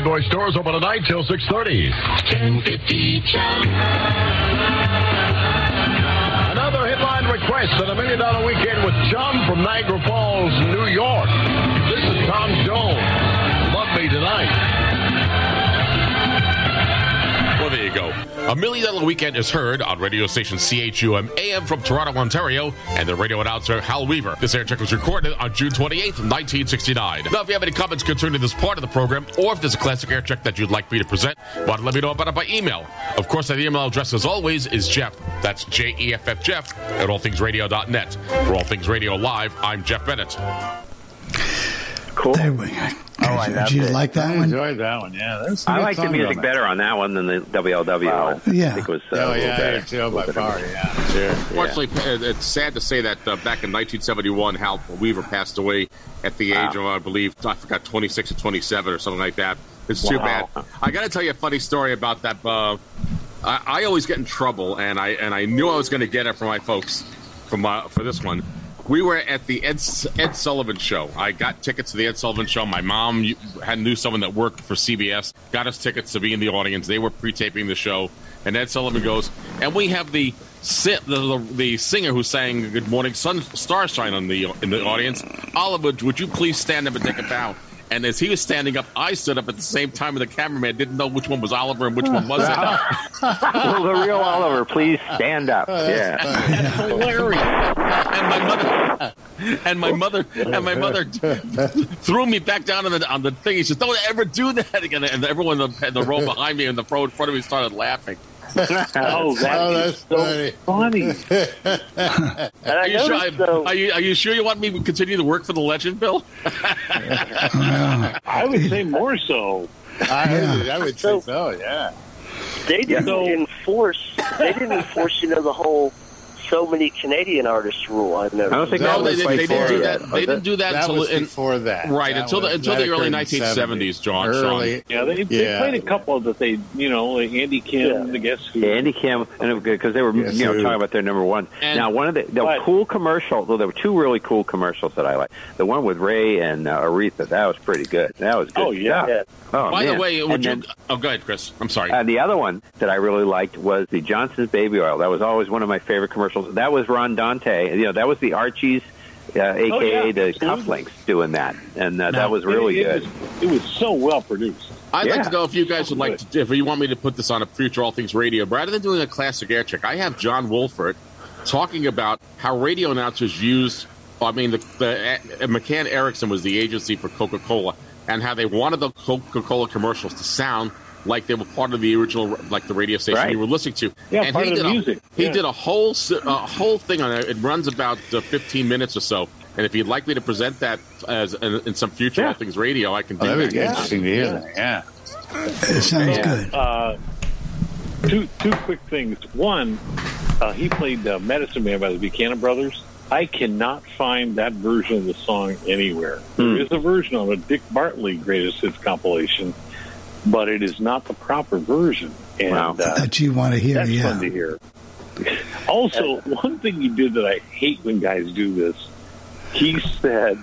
Stores. 0.05 0.23
Boy 0.23 0.29
stores 0.29 0.57
open 0.57 0.73
tonight 0.73 1.01
till 1.07 1.23
6.30. 1.23 1.89
1050 1.89 3.21
Another 6.51 6.87
headline 6.87 7.25
request 7.25 7.73
and 7.81 7.89
a 7.89 7.95
Million 7.95 8.19
Dollar 8.19 8.45
Weekend 8.45 8.85
with 8.85 8.93
Chum 9.11 9.47
from 9.47 9.63
Niagara 9.63 10.01
Falls, 10.05 10.53
New 10.67 10.85
York. 10.85 11.29
This 11.89 12.03
is 12.05 12.29
Tom 12.29 12.49
Jones. 12.65 13.01
Love 13.73 13.89
Me 13.97 14.07
Tonight. 14.09 14.74
Well, 17.95 18.11
there 18.11 18.19
you 18.19 18.45
go. 18.45 18.51
A 18.51 18.55
Million 18.55 18.85
Dollar 18.85 19.05
Weekend 19.05 19.37
is 19.37 19.49
heard 19.49 19.81
on 19.81 19.99
radio 19.99 20.27
station 20.27 20.57
CHUM 20.57 21.29
AM 21.37 21.65
from 21.65 21.81
Toronto, 21.81 22.17
Ontario, 22.19 22.73
and 22.89 23.07
the 23.07 23.15
radio 23.15 23.41
announcer 23.41 23.81
Hal 23.81 24.05
Weaver. 24.05 24.35
This 24.39 24.53
air 24.55 24.63
check 24.63 24.79
was 24.79 24.93
recorded 24.93 25.33
on 25.33 25.53
June 25.53 25.69
28th, 25.69 26.19
1969. 26.19 27.23
Now, 27.31 27.41
if 27.41 27.47
you 27.47 27.53
have 27.53 27.63
any 27.63 27.71
comments 27.71 28.03
concerning 28.03 28.41
this 28.41 28.53
part 28.53 28.77
of 28.77 28.81
the 28.81 28.87
program, 28.87 29.25
or 29.37 29.53
if 29.53 29.61
there's 29.61 29.75
a 29.75 29.79
classic 29.79 30.11
air 30.11 30.21
check 30.21 30.43
that 30.43 30.59
you'd 30.59 30.71
like 30.71 30.91
me 30.91 30.99
to 30.99 31.05
present, 31.05 31.37
want 31.67 31.79
to 31.79 31.85
let 31.85 31.95
me 31.95 32.01
know 32.01 32.11
about 32.11 32.27
it 32.27 32.35
by 32.35 32.45
email. 32.49 32.85
Of 33.17 33.27
course, 33.27 33.47
that 33.47 33.59
email 33.59 33.87
address, 33.87 34.13
as 34.13 34.25
always, 34.25 34.67
is 34.67 34.87
Jeff. 34.87 35.15
That's 35.41 35.63
J 35.65 35.95
E 35.99 36.13
F 36.13 36.27
F 36.27 36.43
Jeff 36.43 36.77
at 36.77 37.09
allthingsradio.net. 37.09 38.13
For 38.45 38.55
All 38.55 38.63
Things 38.63 38.87
Radio 38.87 39.15
Live, 39.15 39.55
I'm 39.61 39.83
Jeff 39.83 40.05
Bennett. 40.05 40.37
Cool. 42.25 42.33
There 42.33 42.51
we 42.53 42.65
go. 42.69 42.87
Oh, 43.21 43.25
I 43.37 43.45
Did 43.49 43.55
loved 43.55 43.71
you 43.71 43.83
it. 43.83 43.91
like 43.91 44.13
that 44.13 44.31
I 44.31 44.35
one? 44.35 44.43
enjoyed 44.45 44.77
that 44.79 44.99
one. 44.99 45.13
Yeah, 45.13 45.43
that's 45.47 45.61
some 45.61 45.75
I 45.75 45.77
good 45.77 45.83
like 45.83 45.97
the 45.97 46.09
music 46.09 46.37
on 46.37 46.41
better 46.41 46.65
on 46.65 46.77
that 46.77 46.97
one 46.97 47.13
than 47.13 47.27
the 47.27 47.39
WLW 47.41 48.23
one. 48.45 48.55
Yeah. 48.55 48.71
I 48.71 48.73
think 48.73 48.89
it 48.89 48.91
was 48.91 49.01
uh, 49.11 49.15
Oh 49.17 49.17
a 49.17 49.29
little 49.29 49.43
yeah, 49.43 49.57
better. 49.57 49.77
yeah, 49.77 49.83
too, 49.85 50.11
by 50.11 50.25
far. 50.25 50.59
Yeah, 50.59 51.07
sure. 51.11 51.33
Fortunately, 51.35 51.87
uh, 52.01 52.29
it's 52.31 52.43
sad 52.43 52.73
to 52.73 52.81
say 52.81 53.01
that 53.01 53.19
uh, 53.27 53.35
back 53.35 53.63
in 53.63 53.71
1971, 53.71 54.55
Hal 54.55 54.81
Weaver 54.99 55.21
passed 55.21 55.59
away 55.59 55.87
at 56.23 56.35
the 56.39 56.53
age 56.53 56.75
of, 56.75 56.83
I 56.83 56.97
believe, 56.97 57.35
I 57.45 57.53
forgot, 57.53 57.85
26 57.85 58.31
or 58.31 58.35
27 58.35 58.91
or 58.91 58.97
something 58.97 59.19
like 59.19 59.35
that. 59.35 59.59
It's 59.87 60.01
too 60.01 60.17
Wow. 60.17 60.49
bad. 60.55 60.65
I 60.81 60.89
got 60.89 61.03
to 61.03 61.09
tell 61.09 61.21
you 61.21 61.29
a 61.29 61.35
funny 61.35 61.59
story 61.59 61.93
about 61.93 62.23
that. 62.23 62.37
Uh, 62.43 62.77
I, 63.43 63.61
I 63.67 63.83
always 63.83 64.07
get 64.07 64.17
in 64.17 64.25
trouble, 64.25 64.77
and 64.79 64.97
I 64.99 65.09
and 65.09 65.31
I 65.31 65.45
knew 65.45 65.69
I 65.69 65.75
was 65.75 65.89
going 65.89 66.01
to 66.01 66.07
get 66.07 66.25
it 66.25 66.33
from 66.37 66.47
my 66.47 66.57
folks 66.57 67.03
from 67.45 67.61
my, 67.61 67.81
for 67.89 68.03
this 68.03 68.23
one. 68.23 68.43
We 68.87 69.01
were 69.01 69.17
at 69.17 69.47
the 69.47 69.63
Ed, 69.63 69.81
Ed 70.19 70.35
Sullivan 70.35 70.77
show. 70.77 71.09
I 71.17 71.31
got 71.31 71.63
tickets 71.63 71.91
to 71.91 71.97
the 71.97 72.05
Ed 72.05 72.17
Sullivan 72.17 72.45
show. 72.45 72.67
My 72.67 72.81
mom 72.81 73.23
had 73.63 73.79
knew 73.79 73.95
someone 73.95 74.21
that 74.21 74.35
worked 74.35 74.61
for 74.61 74.75
CBS, 74.75 75.33
got 75.51 75.65
us 75.65 75.79
tickets 75.79 76.11
to 76.11 76.19
be 76.19 76.33
in 76.33 76.39
the 76.39 76.49
audience. 76.49 76.85
They 76.85 76.99
were 76.99 77.09
pre-taping 77.09 77.65
the 77.65 77.73
show, 77.73 78.11
and 78.45 78.55
Ed 78.55 78.69
Sullivan 78.69 79.01
goes, 79.01 79.31
and 79.59 79.73
we 79.73 79.87
have 79.87 80.11
the 80.11 80.33
the, 80.61 80.99
the, 81.05 81.53
the 81.53 81.77
singer 81.77 82.11
who 82.11 82.21
sang 82.21 82.71
"Good 82.71 82.87
Morning 82.87 83.15
Sun 83.15 83.41
Starshine" 83.41 84.13
on 84.13 84.27
the 84.27 84.45
in 84.61 84.69
the 84.69 84.83
audience. 84.83 85.23
Oliver, 85.55 85.91
would 86.05 86.19
you 86.19 86.27
please 86.27 86.57
stand 86.57 86.87
up 86.87 86.95
and 86.95 87.03
take 87.03 87.17
a 87.17 87.23
bow? 87.23 87.55
And 87.95 88.05
as 88.05 88.19
he 88.19 88.27
was 88.27 88.41
standing 88.41 88.75
up, 88.75 88.85
I 88.93 89.13
stood 89.13 89.37
up 89.37 89.47
at 89.47 89.55
the 89.55 89.61
same 89.61 89.89
time, 89.89 90.17
and 90.17 90.21
the 90.21 90.27
cameraman 90.27 90.75
didn't 90.75 90.97
know 90.97 91.07
which 91.07 91.29
one 91.29 91.39
was 91.39 91.53
Oliver 91.53 91.87
and 91.87 91.95
which 91.95 92.09
one 92.09 92.27
wasn't. 92.27 92.57
well, 93.21 93.83
the 93.83 93.93
real 94.05 94.17
Oliver, 94.17 94.65
please 94.65 94.99
stand 95.15 95.49
up. 95.49 95.69
Yeah. 95.85 96.17
That's 96.17 96.75
hilarious. 96.75 97.41
And 97.41 97.79
my 97.79 98.39
mother, 98.47 99.15
and 99.65 99.79
my 99.79 99.91
mother, 99.93 100.25
and 100.35 100.65
my 100.65 100.75
mother 100.75 101.05
threw 101.05 102.25
me 102.25 102.39
back 102.39 102.65
down 102.65 102.85
on 102.85 102.91
the 102.91 103.09
on 103.11 103.21
the 103.21 103.31
thing. 103.31 103.57
He 103.57 103.63
says, 103.63 103.77
"Don't 103.77 103.97
ever 104.09 104.25
do 104.25 104.51
that 104.53 104.83
again." 104.83 105.03
And 105.03 105.23
everyone 105.23 105.61
in 105.61 105.71
the, 105.71 105.87
in 105.87 105.93
the 105.93 106.03
row 106.03 106.25
behind 106.25 106.57
me 106.57 106.65
and 106.65 106.77
the 106.77 106.83
row 106.83 107.03
in 107.03 107.11
front 107.11 107.29
of 107.29 107.35
me 107.35 107.41
started 107.41 107.71
laughing. 107.73 108.17
Oh, 108.95 109.35
that 109.41 109.51
Oh, 109.59 109.73
that's 109.73 110.05
so 110.07 110.51
funny. 110.65 111.03
Are 112.65 112.87
you, 112.87 112.99
sure, 112.99 113.65
are, 113.65 113.73
you, 113.75 113.91
are 113.91 114.01
you 114.01 114.15
sure 114.15 114.33
you 114.33 114.43
want 114.43 114.59
me 114.59 114.69
to 114.71 114.81
continue 114.81 115.17
to 115.17 115.23
work 115.23 115.45
for 115.45 115.53
the 115.53 115.59
legend, 115.61 115.99
Bill? 115.99 116.23
I 116.45 118.45
would 118.47 118.69
say 118.69 118.83
more 118.83 119.17
so. 119.17 119.69
I, 120.01 120.57
would, 120.57 120.69
I 120.69 120.79
would 120.79 120.99
say 120.99 121.19
so. 121.21 121.51
Yeah. 121.51 121.93
They 122.67 122.81
didn't 122.83 123.05
So- 123.05 123.25
enforce. 123.25 124.15
They 124.37 124.53
didn't 124.53 124.73
enforce, 124.73 125.21
you 125.21 125.29
know, 125.29 125.41
the 125.41 125.53
whole 125.53 125.93
so 126.49 126.65
many 126.67 126.89
Canadian 126.89 127.45
artists 127.47 127.89
rule. 127.89 128.15
I've 128.15 128.33
noticed. 128.33 128.53
I 128.53 128.57
don't 128.57 128.69
think 128.69 128.81
No, 128.81 128.87
that 128.87 129.03
they, 129.03 129.09
was 129.09 129.17
didn't- 129.17 129.37
they 129.37 129.47
didn't 129.47 129.67
do 129.67 129.79
that. 129.79 129.99
that. 130.01 130.11
They 130.11 130.19
didn't 130.21 130.43
do 130.43 130.55
that, 130.57 130.71
That 130.73 130.81
until 130.83 130.95
was 130.99 131.09
before 131.09 131.59
that. 131.59 131.89
Right 131.89 132.13
That 132.15 132.23
until 132.23 132.41
the 132.41 132.53
until 132.53 132.75
the 132.75 132.89
early 132.89 133.09
1970s, 133.09 134.01
John. 134.01 134.27
Early. 134.29 134.83
Yeah, 134.89 135.05
they, 135.05 135.23
they 135.23 135.43
Yeah. 135.43 135.59
played 135.59 135.75
a 135.75 135.81
couple 135.81 136.19
that 136.21 136.39
they, 136.39 136.59
you 136.75 136.89
know, 136.89 137.07
like 137.13 137.31
Andy 137.33 137.61
Kim, 137.61 138.13
I 138.13 138.17
guess. 138.17 138.45
Who, 138.47 138.59
Yeah, 138.59 138.73
Andy 138.73 138.93
Kim, 138.93 139.27
and 139.39 139.61
because 139.63 139.93
they 139.93 140.01
were, 140.01 140.15
Yes, 140.15 140.33
you 140.35 140.45
know, 140.45 140.53
sir. 140.53 140.61
talking 140.63 140.75
about 140.75 140.91
their 140.91 141.01
number 141.01 141.23
one. 141.23 141.47
And- 141.61 141.77
now, 141.79 141.89
one 141.91 142.07
of 142.07 142.13
the, 142.15 142.23
the 142.23 142.41
But- 142.41 142.61
cool 142.61 142.85
commercials. 142.85 143.47
Well, 143.47 143.57
there 143.57 143.67
were 143.67 143.73
two 143.73 143.97
really 143.97 144.19
cool 144.19 144.43
commercials 144.43 144.93
that 144.95 145.05
I 145.05 145.15
like. 145.15 145.31
The 145.57 145.65
one 145.65 145.83
with 145.83 145.97
Ray 145.97 146.39
and 146.39 146.67
uh, 146.67 146.81
Aretha. 146.81 147.27
That 147.29 147.45
was 147.47 147.57
pretty 147.57 147.83
good. 147.85 148.13
That 148.17 148.37
was 148.37 148.51
good. 148.51 148.61
Oh, 148.65 148.71
yeah. 148.71 149.05
stuff. 149.05 149.27
Oh, 149.53 149.71
By 149.71 149.85
man. 149.85 149.93
the 149.95 150.01
way, 150.01 150.21
would 150.21 150.31
And 150.31 150.43
you? 150.43 150.49
then- 150.51 150.63
oh, 150.89 150.97
go 150.97 151.07
ahead, 151.07 151.23
Chris. 151.23 151.51
I'm 151.61 151.69
sorry. 151.69 151.91
Uh, 151.91 152.03
the 152.03 152.19
other 152.19 152.35
one 152.35 152.61
that 152.79 152.89
I 152.89 152.95
really 152.95 153.23
liked 153.23 153.57
was 153.57 153.87
the 153.89 154.01
Johnson's 154.01 154.49
Baby 154.49 154.81
Oil. 154.81 154.97
That 154.97 155.09
was 155.09 155.21
always 155.21 155.49
one 155.49 155.63
of 155.63 155.69
my 155.69 155.79
favorite 155.79 156.11
commercials. 156.11 156.34
That 156.41 156.71
was 156.71 156.87
Ron 156.87 157.15
Dante. 157.15 157.77
You 157.77 157.85
know, 157.85 157.91
that 157.93 158.07
was 158.07 158.19
the 158.19 158.33
Archies, 158.33 158.81
uh, 159.35 159.39
aka 159.39 159.71
Oh, 159.71 159.79
yeah, 159.79 160.11
the 160.11 160.27
absolutely. 160.29 160.83
Cufflinks, 160.83 161.05
doing 161.05 161.31
that, 161.33 161.55
and 161.75 162.01
uh, 162.01 162.11
Now, 162.11 162.19
that 162.19 162.31
was 162.31 162.45
really 162.45 162.81
it, 162.81 162.83
good. 162.83 163.03
It 163.03 163.09
was, 163.09 163.43
it 163.43 163.49
was 163.51 163.63
so 163.63 163.93
well 163.93 164.21
produced. 164.21 164.71
I'd 164.93 165.09
like 165.09 165.23
to 165.23 165.29
know 165.29 165.43
if 165.43 165.53
you 165.53 165.65
guys 165.65 165.89
would 165.89 165.99
like 165.99 166.17
to, 166.17 166.39
if 166.39 166.49
you 166.49 166.63
want 166.63 166.79
me 166.79 166.87
to 166.87 166.95
put 166.95 167.17
this 167.17 167.29
on 167.29 167.41
a 167.41 167.45
future 167.45 167.83
All 167.83 167.91
Things 167.91 168.15
Radio, 168.15 168.45
rather 168.45 168.71
than 168.71 168.81
doing 168.81 169.01
a 169.01 169.07
classic 169.07 169.51
air 169.51 169.63
check, 169.63 169.83
I 169.83 169.97
have 169.97 170.17
John 170.17 170.47
Wolfert 170.47 170.95
talking 171.45 171.85
about 171.87 172.21
how 172.37 172.57
radio 172.57 172.91
announcers 172.91 173.41
used. 173.41 173.87
I 174.21 174.31
mean, 174.31 174.51
the, 174.51 174.57
the 174.79 175.15
uh, 175.41 175.47
McCann 175.47 175.85
Erickson 175.85 176.29
was 176.29 176.43
the 176.43 176.57
agency 176.57 176.95
for 176.95 177.09
Coca 177.09 177.39
Cola, 177.39 177.75
and 178.07 178.23
how 178.23 178.33
they 178.33 178.45
wanted 178.45 178.79
the 178.79 178.91
Coca 178.91 179.41
Cola 179.41 179.67
commercials 179.67 180.13
to 180.13 180.23
sound 180.23 180.71
like 181.05 181.27
they 181.27 181.35
were 181.35 181.45
part 181.45 181.73
of 181.73 181.81
the 181.81 181.95
original, 181.95 182.37
like 182.49 182.67
the 182.67 182.73
radio 182.73 182.97
station 182.97 183.19
Right. 183.21 183.31
you 183.31 183.39
were 183.39 183.45
listening 183.45 183.75
to. 183.75 183.91
Yeah, 184.11 184.23
and 184.23 184.33
part 184.33 184.45
he 184.45 184.51
of 184.51 184.57
the 184.57 184.63
did 184.63 184.69
a, 184.69 184.73
music. 184.73 184.99
He 185.15 185.23
Yeah. 185.25 185.31
did 185.31 185.45
a 185.45 185.51
whole 185.51 185.91
s- 185.91 186.11
a 186.11 186.19
whole 186.31 186.77
thing 186.77 187.01
on 187.01 187.11
it. 187.11 187.25
It 187.29 187.37
runs 187.37 187.67
about 187.67 187.97
uh, 188.13 188.21
15 188.21 188.67
minutes 188.67 188.97
or 188.97 189.01
so. 189.01 189.29
And 189.57 189.65
if 189.65 189.73
you'd 189.73 189.87
like 189.87 190.05
me 190.07 190.13
to 190.15 190.21
present 190.21 190.59
that 190.59 190.79
as 191.07 191.33
in, 191.35 191.61
in 191.65 191.75
some 191.75 191.89
future 191.89 192.21
Yeah. 192.21 192.27
All 192.29 192.33
Things 192.33 192.57
Radio, 192.57 192.93
I 192.93 193.03
can 193.03 193.17
do 193.17 193.25
Oh, 193.27 193.35
that'd 193.37 193.53
be 193.53 193.59
interesting 193.59 194.01
to 194.03 194.07
hear 194.13 194.31
that. 194.33 194.51
Yeah. 194.55 194.81
It 195.33 195.81
sounds 195.83 196.17
good. 196.17 196.53
Uh, 196.53 196.97
two 198.07 198.27
two 198.39 198.51
quick 198.51 198.79
things. 198.89 199.17
One, 199.33 199.79
uh, 200.41 200.51
he 200.53 200.69
played 200.69 201.07
uh, 201.07 201.19
Medicine 201.19 201.63
Man 201.63 201.79
by 201.79 201.91
the 201.93 201.97
Buchanan 201.99 202.39
Brothers. 202.39 202.83
I 203.11 203.27
cannot 203.27 203.83
find 203.85 204.35
that 204.37 204.53
version 204.53 204.97
of 204.97 205.05
the 205.05 205.13
song 205.13 205.55
anywhere. 205.67 206.19
There 206.37 206.57
is 206.57 206.71
a 206.71 206.79
version 206.79 207.15
on 207.15 207.31
a 207.31 207.35
Dick 207.35 207.61
Bartley 207.71 208.17
Greatest 208.17 208.61
Hits 208.61 208.77
compilation, 208.79 209.53
but 210.25 210.49
it 210.49 210.63
is 210.63 210.79
not 210.79 211.05
the 211.05 211.13
proper 211.13 211.57
version. 211.57 212.11
And 212.39 212.51
Wow. 212.51 212.71
uh, 212.71 212.95
That 212.99 213.19
you 213.19 213.33
want 213.33 213.53
to 213.53 213.59
hear, 213.59 213.75
that's 213.75 213.89
yeah. 213.89 214.03
fun 214.03 214.21
to 214.21 214.29
hear. 214.29 214.59
Also, 215.67 216.19
one 216.21 216.59
thing 216.59 216.81
you 216.81 216.93
did 216.95 217.13
that 217.13 217.25
I 217.25 217.39
hate 217.51 217.79
when 217.83 217.99
guys 217.99 218.31
do 218.31 218.53
this, 218.53 218.75
he 219.55 219.79
said, 219.79 220.37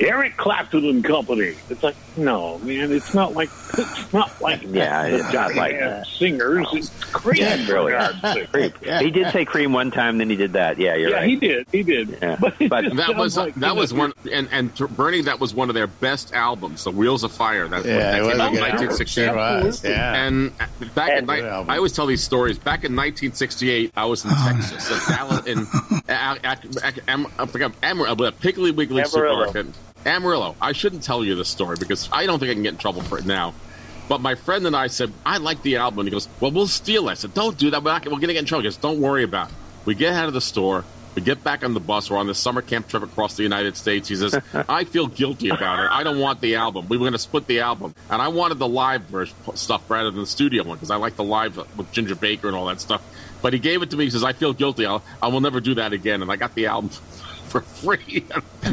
Eric 0.00 0.36
Clapton 0.36 0.84
and 0.86 1.04
Company. 1.04 1.54
It's 1.68 1.82
like, 1.82 1.96
no, 2.16 2.58
man, 2.58 2.92
it's 2.92 3.14
not 3.14 3.32
like 3.34 3.48
it's 3.78 4.12
not 4.12 4.40
like 4.40 4.62
Yeah, 4.62 5.08
the 5.08 5.16
it's 5.16 5.32
not 5.32 5.54
like 5.54 5.72
Diane 5.72 5.88
that. 5.90 6.06
singers. 6.06 6.66
It's 6.72 6.90
Cream, 7.12 7.40
Yeah, 7.40 7.66
really. 7.70 7.92
God's 7.92 8.20
sake. 8.20 8.52
Cream. 8.52 8.72
He 9.00 9.10
did 9.10 9.32
say 9.32 9.44
cream 9.44 9.72
one 9.72 9.90
time, 9.90 10.18
then 10.18 10.28
he 10.28 10.36
did 10.36 10.52
that. 10.54 10.78
Yeah, 10.78 10.94
you're 10.94 11.10
Yeah, 11.10 11.16
right. 11.16 11.28
he 11.28 11.36
did. 11.36 11.66
He 11.72 11.82
did. 11.82 12.18
Yeah. 12.22 12.36
But, 12.40 12.54
But 12.68 12.96
that 12.96 13.16
was 13.16 13.36
like, 13.36 13.54
that 13.56 13.76
was 13.76 13.92
know, 13.92 14.00
one 14.00 14.12
and 14.30 14.48
and 14.52 14.74
to 14.76 14.88
Bernie 14.88 15.22
that 15.22 15.40
was 15.40 15.54
one 15.54 15.68
of 15.70 15.74
their 15.74 15.86
best 15.86 16.32
albums, 16.34 16.84
The 16.84 16.90
Wheels 16.90 17.24
of 17.24 17.32
Fire. 17.32 17.66
That, 17.68 17.84
Yeah, 17.84 17.98
that 17.98 18.20
it 18.20 18.30
came 18.30 18.40
a 18.40 18.42
out 18.44 18.54
in 18.54 18.60
1968. 18.60 19.80
Yeah. 19.90 20.24
And 20.26 20.52
back 20.94 21.18
in 21.18 21.26
Good 21.26 21.42
ni- 21.42 21.48
I 21.48 21.76
always 21.76 21.92
tell 21.92 22.06
these 22.06 22.22
stories. 22.22 22.58
Back 22.58 22.84
in 22.84 22.94
1968, 22.94 23.92
I 23.96 24.04
was 24.04 24.24
in 24.24 24.30
Texas, 24.30 24.90
in 25.08 25.14
Dallas, 25.14 25.46
in 25.46 25.58
uh, 26.08 26.36
at, 26.44 26.84
at, 26.84 26.98
Am- 27.08 27.26
I 27.38 27.46
forgot 27.46 27.72
Amarillo, 27.82 28.30
Piggly 28.52 28.74
Wiggly 28.74 29.02
Amarillo. 29.02 29.46
Supermarket, 29.46 29.66
Amarillo. 30.04 30.56
I 30.60 30.72
shouldn't 30.72 31.02
tell 31.02 31.24
you 31.24 31.34
this 31.34 31.48
story 31.48 31.76
because 31.78 32.08
I 32.12 32.26
don't 32.26 32.38
think 32.38 32.50
I 32.50 32.54
can 32.54 32.62
get 32.62 32.74
in 32.74 32.78
trouble 32.78 33.02
for 33.02 33.18
it 33.18 33.26
now. 33.26 33.54
But 34.08 34.20
my 34.20 34.34
friend 34.34 34.66
and 34.66 34.76
I 34.76 34.88
said, 34.88 35.12
I 35.24 35.38
like 35.38 35.62
the 35.62 35.76
album. 35.76 36.00
And 36.00 36.08
he 36.08 36.12
goes, 36.12 36.28
Well, 36.40 36.50
we'll 36.50 36.66
steal 36.66 37.08
it. 37.08 37.12
I 37.12 37.14
said, 37.14 37.34
Don't 37.34 37.56
do 37.56 37.70
that. 37.70 37.82
We're, 37.82 37.92
not, 37.92 38.04
we're 38.04 38.12
going 38.12 38.28
to 38.28 38.34
get 38.34 38.40
in 38.40 38.44
trouble. 38.46 38.62
He 38.62 38.66
goes, 38.66 38.76
Don't 38.76 39.00
worry 39.00 39.24
about 39.24 39.48
it. 39.48 39.54
We 39.84 39.94
get 39.94 40.14
out 40.14 40.28
of 40.28 40.34
the 40.34 40.40
store. 40.40 40.84
We 41.14 41.20
get 41.20 41.44
back 41.44 41.62
on 41.62 41.74
the 41.74 41.80
bus. 41.80 42.10
We're 42.10 42.16
on 42.16 42.26
this 42.26 42.38
summer 42.38 42.62
camp 42.62 42.88
trip 42.88 43.02
across 43.02 43.36
the 43.36 43.42
United 43.42 43.76
States. 43.76 44.08
He 44.08 44.16
says, 44.16 44.38
I 44.68 44.84
feel 44.84 45.06
guilty 45.06 45.50
about 45.50 45.78
it. 45.84 45.90
I 45.90 46.02
don't 46.02 46.18
want 46.18 46.40
the 46.40 46.56
album. 46.56 46.88
We 46.88 46.96
were 46.96 47.02
going 47.02 47.12
to 47.12 47.18
split 47.18 47.46
the 47.46 47.60
album. 47.60 47.94
And 48.10 48.22
I 48.22 48.28
wanted 48.28 48.58
the 48.58 48.68
live 48.68 49.02
version 49.02 49.36
stuff 49.54 49.90
rather 49.90 50.10
than 50.10 50.20
the 50.20 50.26
studio 50.26 50.64
one 50.64 50.76
because 50.76 50.90
I 50.90 50.96
like 50.96 51.16
the 51.16 51.24
live 51.24 51.56
with 51.76 51.92
Ginger 51.92 52.14
Baker 52.14 52.48
and 52.48 52.56
all 52.56 52.66
that 52.66 52.80
stuff. 52.80 53.02
But 53.42 53.52
he 53.52 53.58
gave 53.58 53.82
it 53.82 53.90
to 53.90 53.96
me. 53.96 54.04
He 54.04 54.10
says, 54.10 54.24
I 54.24 54.32
feel 54.32 54.52
guilty. 54.52 54.86
I'll, 54.86 55.02
I 55.20 55.28
will 55.28 55.40
never 55.40 55.60
do 55.60 55.74
that 55.74 55.92
again. 55.92 56.22
And 56.22 56.30
I 56.30 56.36
got 56.36 56.54
the 56.54 56.66
album 56.66 56.90
for 57.52 57.60
free. 57.60 58.24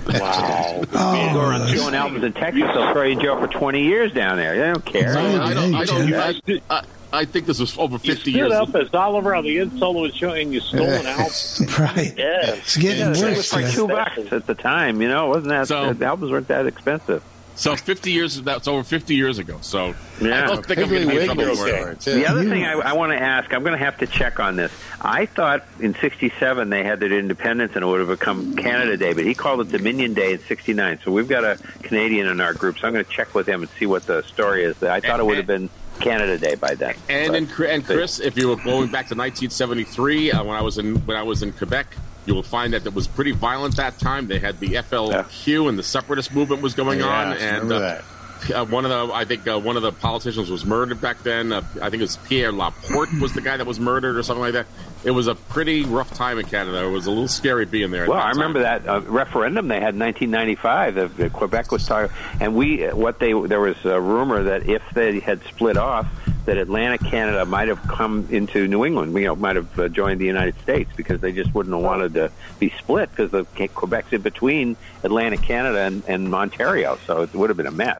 Wow. 0.07 0.83
Oh, 0.93 1.33
Go 1.33 1.39
around 1.41 1.67
showing 1.69 1.93
albums 1.95 2.23
in 2.23 2.33
Texas, 2.33 2.63
they'll 2.73 2.91
throw 2.93 3.03
you 3.03 3.11
in 3.13 3.19
jail 3.19 3.37
for 3.39 3.47
20 3.47 3.83
years 3.83 4.11
down 4.13 4.37
there. 4.37 4.55
They 4.55 4.73
don't 4.73 4.85
care. 4.85 5.17
I, 5.17 5.53
don't, 5.53 5.75
I, 5.75 5.85
don't, 5.85 6.07
Hey, 6.07 6.61
I, 6.69 6.75
I, 6.77 6.83
I 7.11 7.25
think 7.25 7.45
this 7.45 7.59
was 7.59 7.77
over 7.77 7.93
You 7.95 7.99
50 7.99 8.15
stood 8.15 8.33
years. 8.33 8.51
up 8.53 8.73
as 8.75 8.93
Oliver 8.93 9.35
on 9.35 9.43
the 9.43 9.59
Ed 9.59 9.77
Sullivan 9.77 10.11
Show 10.15 10.29
and 10.31 10.53
you 10.53 10.59
stole 10.61 10.87
an 10.87 11.05
album. 11.05 11.25
Right. 11.79 12.13
Yeah. 12.17 12.55
It's 12.55 12.77
getting 12.77 13.01
It 13.07 13.17
worse. 13.17 13.51
was 13.51 13.53
like 13.53 13.69
two 13.71 13.87
bucks 13.87 14.17
at 14.31 14.45
the 14.47 14.55
time, 14.55 15.01
you 15.01 15.07
know. 15.07 15.25
It 15.25 15.29
wasn't 15.29 15.49
that 15.49 15.67
So- 15.67 15.93
the 15.93 16.05
albums 16.05 16.31
weren't 16.31 16.47
that 16.47 16.65
expensive. 16.65 17.23
So 17.59 17.75
50 17.75 18.09
years, 18.09 18.41
that's 18.41 18.69
over 18.69 18.85
50 18.85 19.15
years 19.15 19.37
ago. 19.37 19.57
So 19.59 19.93
I 20.21 20.23
don't 20.23 20.65
think 20.65 20.79
I'm 20.79 20.85
Piggly 20.85 20.89
going 20.89 21.01
to 21.01 21.07
be 21.09 21.17
in 21.19 21.25
trouble 21.25 21.43
Wiggly 21.43 21.71
for 21.71 21.91
it. 21.91 21.99
The 21.99 22.25
other 22.25 22.43
thing 22.45 22.63
I, 22.63 22.71
I 22.71 22.93
want 22.93 23.11
to 23.11 23.21
ask, 23.21 23.53
I'm 23.53 23.63
going 23.63 23.77
to 23.77 23.83
have 23.83 23.97
to 23.97 24.07
check 24.07 24.39
on 24.39 24.55
this. 24.55 24.71
I 25.01 25.25
thought 25.25 25.65
in 25.81 25.93
'67 25.93 26.69
they 26.69 26.85
had 26.85 27.01
their 27.01 27.11
independence 27.11 27.73
and 27.75 27.83
it 27.83 27.85
would 27.85 27.99
have 27.99 28.07
become 28.07 28.55
Canada 28.55 28.95
Day, 28.95 29.11
but 29.11 29.25
he 29.25 29.35
called 29.35 29.59
it 29.59 29.71
Dominion 29.77 30.13
Day 30.13 30.31
in 30.31 30.39
'69. 30.39 31.01
So 31.03 31.11
we've 31.11 31.27
got 31.27 31.43
a 31.43 31.59
Canadian 31.83 32.27
in 32.27 32.39
our 32.39 32.53
group. 32.53 32.79
So 32.79 32.87
I'm 32.87 32.93
going 32.93 33.03
to 33.03 33.11
check 33.11 33.35
with 33.35 33.45
him 33.45 33.61
and 33.61 33.69
see 33.71 33.85
what 33.85 34.05
the 34.05 34.21
story 34.23 34.63
is. 34.63 34.81
I 34.81 35.01
thought 35.01 35.19
it 35.19 35.25
would 35.25 35.35
have 35.35 35.47
been 35.47 35.69
Canada 35.99 36.37
Day 36.37 36.55
by 36.55 36.75
then. 36.75 36.95
And 37.09 37.33
But- 37.33 37.59
in, 37.59 37.69
and 37.71 37.85
Chris, 37.85 38.21
if 38.21 38.37
you 38.37 38.47
were 38.47 38.55
going 38.55 38.89
back 38.89 39.09
to 39.09 39.15
1973, 39.15 40.31
uh, 40.31 40.43
when 40.45 40.55
I 40.55 40.61
was 40.61 40.77
in 40.77 40.95
when 41.05 41.17
I 41.17 41.23
was 41.23 41.43
in 41.43 41.51
Quebec, 41.51 41.87
you 42.29 42.35
will 42.35 42.43
find 42.43 42.73
that 42.73 42.85
it 42.85 42.93
was 42.93 43.07
pretty 43.07 43.31
violent 43.31 43.75
that 43.77 43.97
time. 43.97 44.27
They 44.27 44.37
had 44.39 44.59
the 44.59 44.67
FLQ 44.75 45.67
and 45.67 45.77
the 45.79 45.83
separatist 45.83 46.31
movement 46.33 46.61
was 46.61 46.75
going 46.75 46.99
Yeah, 46.99 47.07
on, 47.07 47.27
I 47.29 47.35
and 47.37 47.63
remember 47.63 47.75
uh, 47.75 47.79
that. 47.79 48.55
uh, 48.55 48.65
one 48.65 48.85
of 48.85 48.91
the 48.91 49.13
I 49.13 49.25
think 49.25 49.47
uh, 49.47 49.59
one 49.59 49.75
of 49.77 49.81
the 49.81 49.91
politicians 49.91 50.49
was 50.51 50.63
murdered 50.63 51.01
back 51.01 51.23
then. 51.23 51.51
Uh, 51.51 51.61
I 51.81 51.89
think 51.89 51.95
it 51.95 52.01
was 52.01 52.17
Pierre 52.17 52.51
Laporte 52.51 53.09
was 53.19 53.33
the 53.33 53.41
guy 53.41 53.57
that 53.57 53.65
was 53.65 53.79
murdered 53.79 54.15
or 54.15 54.21
something 54.23 54.41
like 54.41 54.53
that. 54.53 54.67
It 55.03 55.11
was 55.11 55.27
a 55.27 55.33
pretty 55.35 55.83
rough 55.85 56.13
time 56.13 56.37
in 56.37 56.45
Canada. 56.45 56.83
It 56.85 56.91
was 56.91 57.05
a 57.07 57.09
little 57.09 57.27
scary 57.29 57.65
being 57.65 57.89
there. 57.89 58.05
Well, 58.07 58.19
I 58.19 58.23
time. 58.25 58.33
remember 58.33 58.59
that 58.59 58.87
uh, 58.87 59.01
referendum 59.01 59.67
they 59.69 59.79
had 59.79 59.93
in 59.95 59.99
1995. 59.99 60.95
The, 60.95 61.07
the 61.07 61.29
Quebec 61.31 61.71
was 61.71 61.85
talking, 61.87 62.15
and 62.39 62.53
we 62.55 62.85
what 62.87 63.19
they 63.19 63.33
there 63.33 63.59
was 63.61 63.83
a 63.85 63.99
rumor 63.99 64.43
that 64.43 64.69
if 64.69 64.83
they 64.93 65.19
had 65.19 65.41
split 65.45 65.77
off, 65.77 66.05
that 66.49 66.57
Atlantic 66.57 67.01
Canada 67.01 67.45
might 67.45 67.67
have 67.67 67.79
come 67.87 68.27
into 68.31 68.67
New 68.67 68.83
England. 68.83 69.13
You 69.13 69.25
know, 69.25 69.35
might 69.35 69.55
have 69.55 69.79
uh, 69.79 69.87
joined 69.87 70.19
the 70.19 70.25
United 70.25 70.59
States 70.61 70.89
because 70.95 71.21
they 71.21 71.31
just 71.31 71.53
wouldn't 71.53 71.75
have 71.75 71.83
wanted 71.83 72.15
to 72.15 72.31
be 72.57 72.73
split 72.79 73.11
because 73.15 73.45
Quebec's 73.75 74.11
in 74.13 74.21
between 74.23 74.75
Atlantic 75.03 75.43
Canada 75.43 75.81
and, 75.81 76.03
and 76.07 76.33
Ontario, 76.33 76.97
so 77.05 77.21
it 77.21 77.31
would 77.35 77.51
have 77.51 77.57
been 77.57 77.67
a 77.67 77.71
mess. 77.71 77.99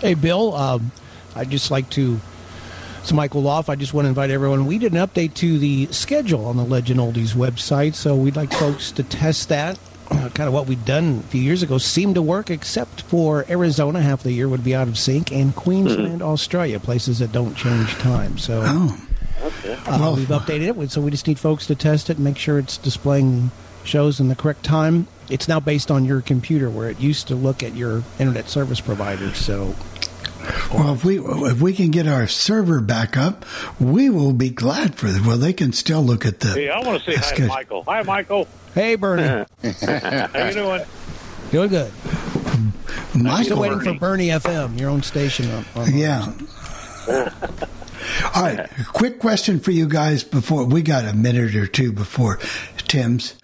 Hey, 0.00 0.14
Bill, 0.14 0.54
um, 0.54 0.90
I'd 1.36 1.50
just 1.50 1.70
like 1.70 1.90
to. 1.90 2.18
It's 3.02 3.12
Michael 3.12 3.42
Loff. 3.42 3.68
I 3.68 3.74
just 3.74 3.92
want 3.92 4.06
to 4.06 4.08
invite 4.08 4.30
everyone. 4.30 4.64
We 4.64 4.78
did 4.78 4.94
an 4.94 5.06
update 5.06 5.34
to 5.34 5.58
the 5.58 5.88
schedule 5.88 6.46
on 6.46 6.56
the 6.56 6.64
Legend 6.64 6.98
Oldies 6.98 7.34
website, 7.34 7.94
so 7.94 8.16
we'd 8.16 8.36
like 8.36 8.54
folks 8.54 8.90
to 8.92 9.02
test 9.02 9.50
that. 9.50 9.78
Uh, 10.12 10.28
kind 10.30 10.46
of 10.48 10.52
what 10.54 10.66
we'd 10.66 10.84
done 10.84 11.18
a 11.20 11.28
few 11.28 11.40
years 11.40 11.62
ago 11.62 11.78
seemed 11.78 12.14
to 12.16 12.22
work, 12.22 12.50
except 12.50 13.02
for 13.02 13.44
Arizona, 13.48 14.00
half 14.00 14.22
the 14.22 14.32
year 14.32 14.48
would 14.48 14.62
be 14.64 14.74
out 14.74 14.88
of 14.88 14.98
sync, 14.98 15.32
and 15.32 15.54
Queensland, 15.56 16.22
Australia, 16.22 16.78
places 16.78 17.18
that 17.20 17.32
don't 17.32 17.54
change 17.56 17.90
time. 17.94 18.36
So 18.38 18.62
Oh. 18.64 18.98
uh, 19.86 20.12
we've 20.16 20.28
updated 20.28 20.82
it, 20.82 20.90
so 20.90 21.00
we 21.00 21.10
just 21.10 21.26
need 21.26 21.38
folks 21.38 21.66
to 21.66 21.74
test 21.74 22.10
it 22.10 22.16
and 22.16 22.24
make 22.24 22.38
sure 22.38 22.58
it's 22.58 22.76
displaying 22.78 23.50
shows 23.84 24.20
in 24.20 24.28
the 24.28 24.36
correct 24.36 24.62
time. 24.64 25.06
It's 25.28 25.48
now 25.48 25.58
based 25.60 25.90
on 25.90 26.04
your 26.04 26.20
computer, 26.20 26.68
where 26.70 26.88
it 26.90 27.00
used 27.00 27.26
to 27.28 27.34
look 27.34 27.62
at 27.62 27.74
your 27.74 28.02
internet 28.18 28.48
service 28.48 28.80
provider. 28.80 29.34
So 29.34 29.74
Well, 30.72 30.94
if 30.94 31.04
we 31.04 31.18
if 31.20 31.60
we 31.60 31.72
can 31.72 31.90
get 31.90 32.06
our 32.06 32.26
server 32.26 32.80
back 32.80 33.16
up, 33.16 33.44
we 33.78 34.10
will 34.10 34.32
be 34.32 34.50
glad 34.50 34.94
for 34.94 35.06
it. 35.08 35.24
Well, 35.24 35.38
they 35.38 35.52
can 35.52 35.72
still 35.72 36.02
look 36.02 36.24
at 36.26 36.40
the. 36.40 36.48
Hey, 36.48 36.70
I 36.70 36.80
want 36.80 37.02
to 37.02 37.10
say 37.12 37.16
hi 37.16 37.34
to. 37.36 37.46
Michael. 37.46 37.82
Hi, 37.84 38.02
Michael. 38.02 38.48
Hey, 38.74 38.94
Bernie. 38.96 39.22
How 39.62 40.46
you 40.46 40.52
doing? 40.52 40.82
Doing 41.50 41.68
good. 41.68 41.92
I'm 43.14 43.22
Michael. 43.22 43.44
still 43.44 43.60
waiting 43.60 43.80
for 43.80 43.94
Bernie 43.94 44.28
FM, 44.28 44.78
your 44.80 44.90
own 44.90 45.02
station. 45.02 45.50
On, 45.50 45.64
on 45.76 45.96
Yeah. 45.96 46.32
All 48.34 48.42
right. 48.42 48.68
Quick 48.92 49.18
question 49.18 49.60
for 49.60 49.70
you 49.70 49.86
guys 49.86 50.24
before 50.24 50.64
we 50.64 50.82
got 50.82 51.04
a 51.04 51.12
minute 51.12 51.54
or 51.54 51.66
two 51.66 51.92
before 51.92 52.38
Tim's. 52.78 53.34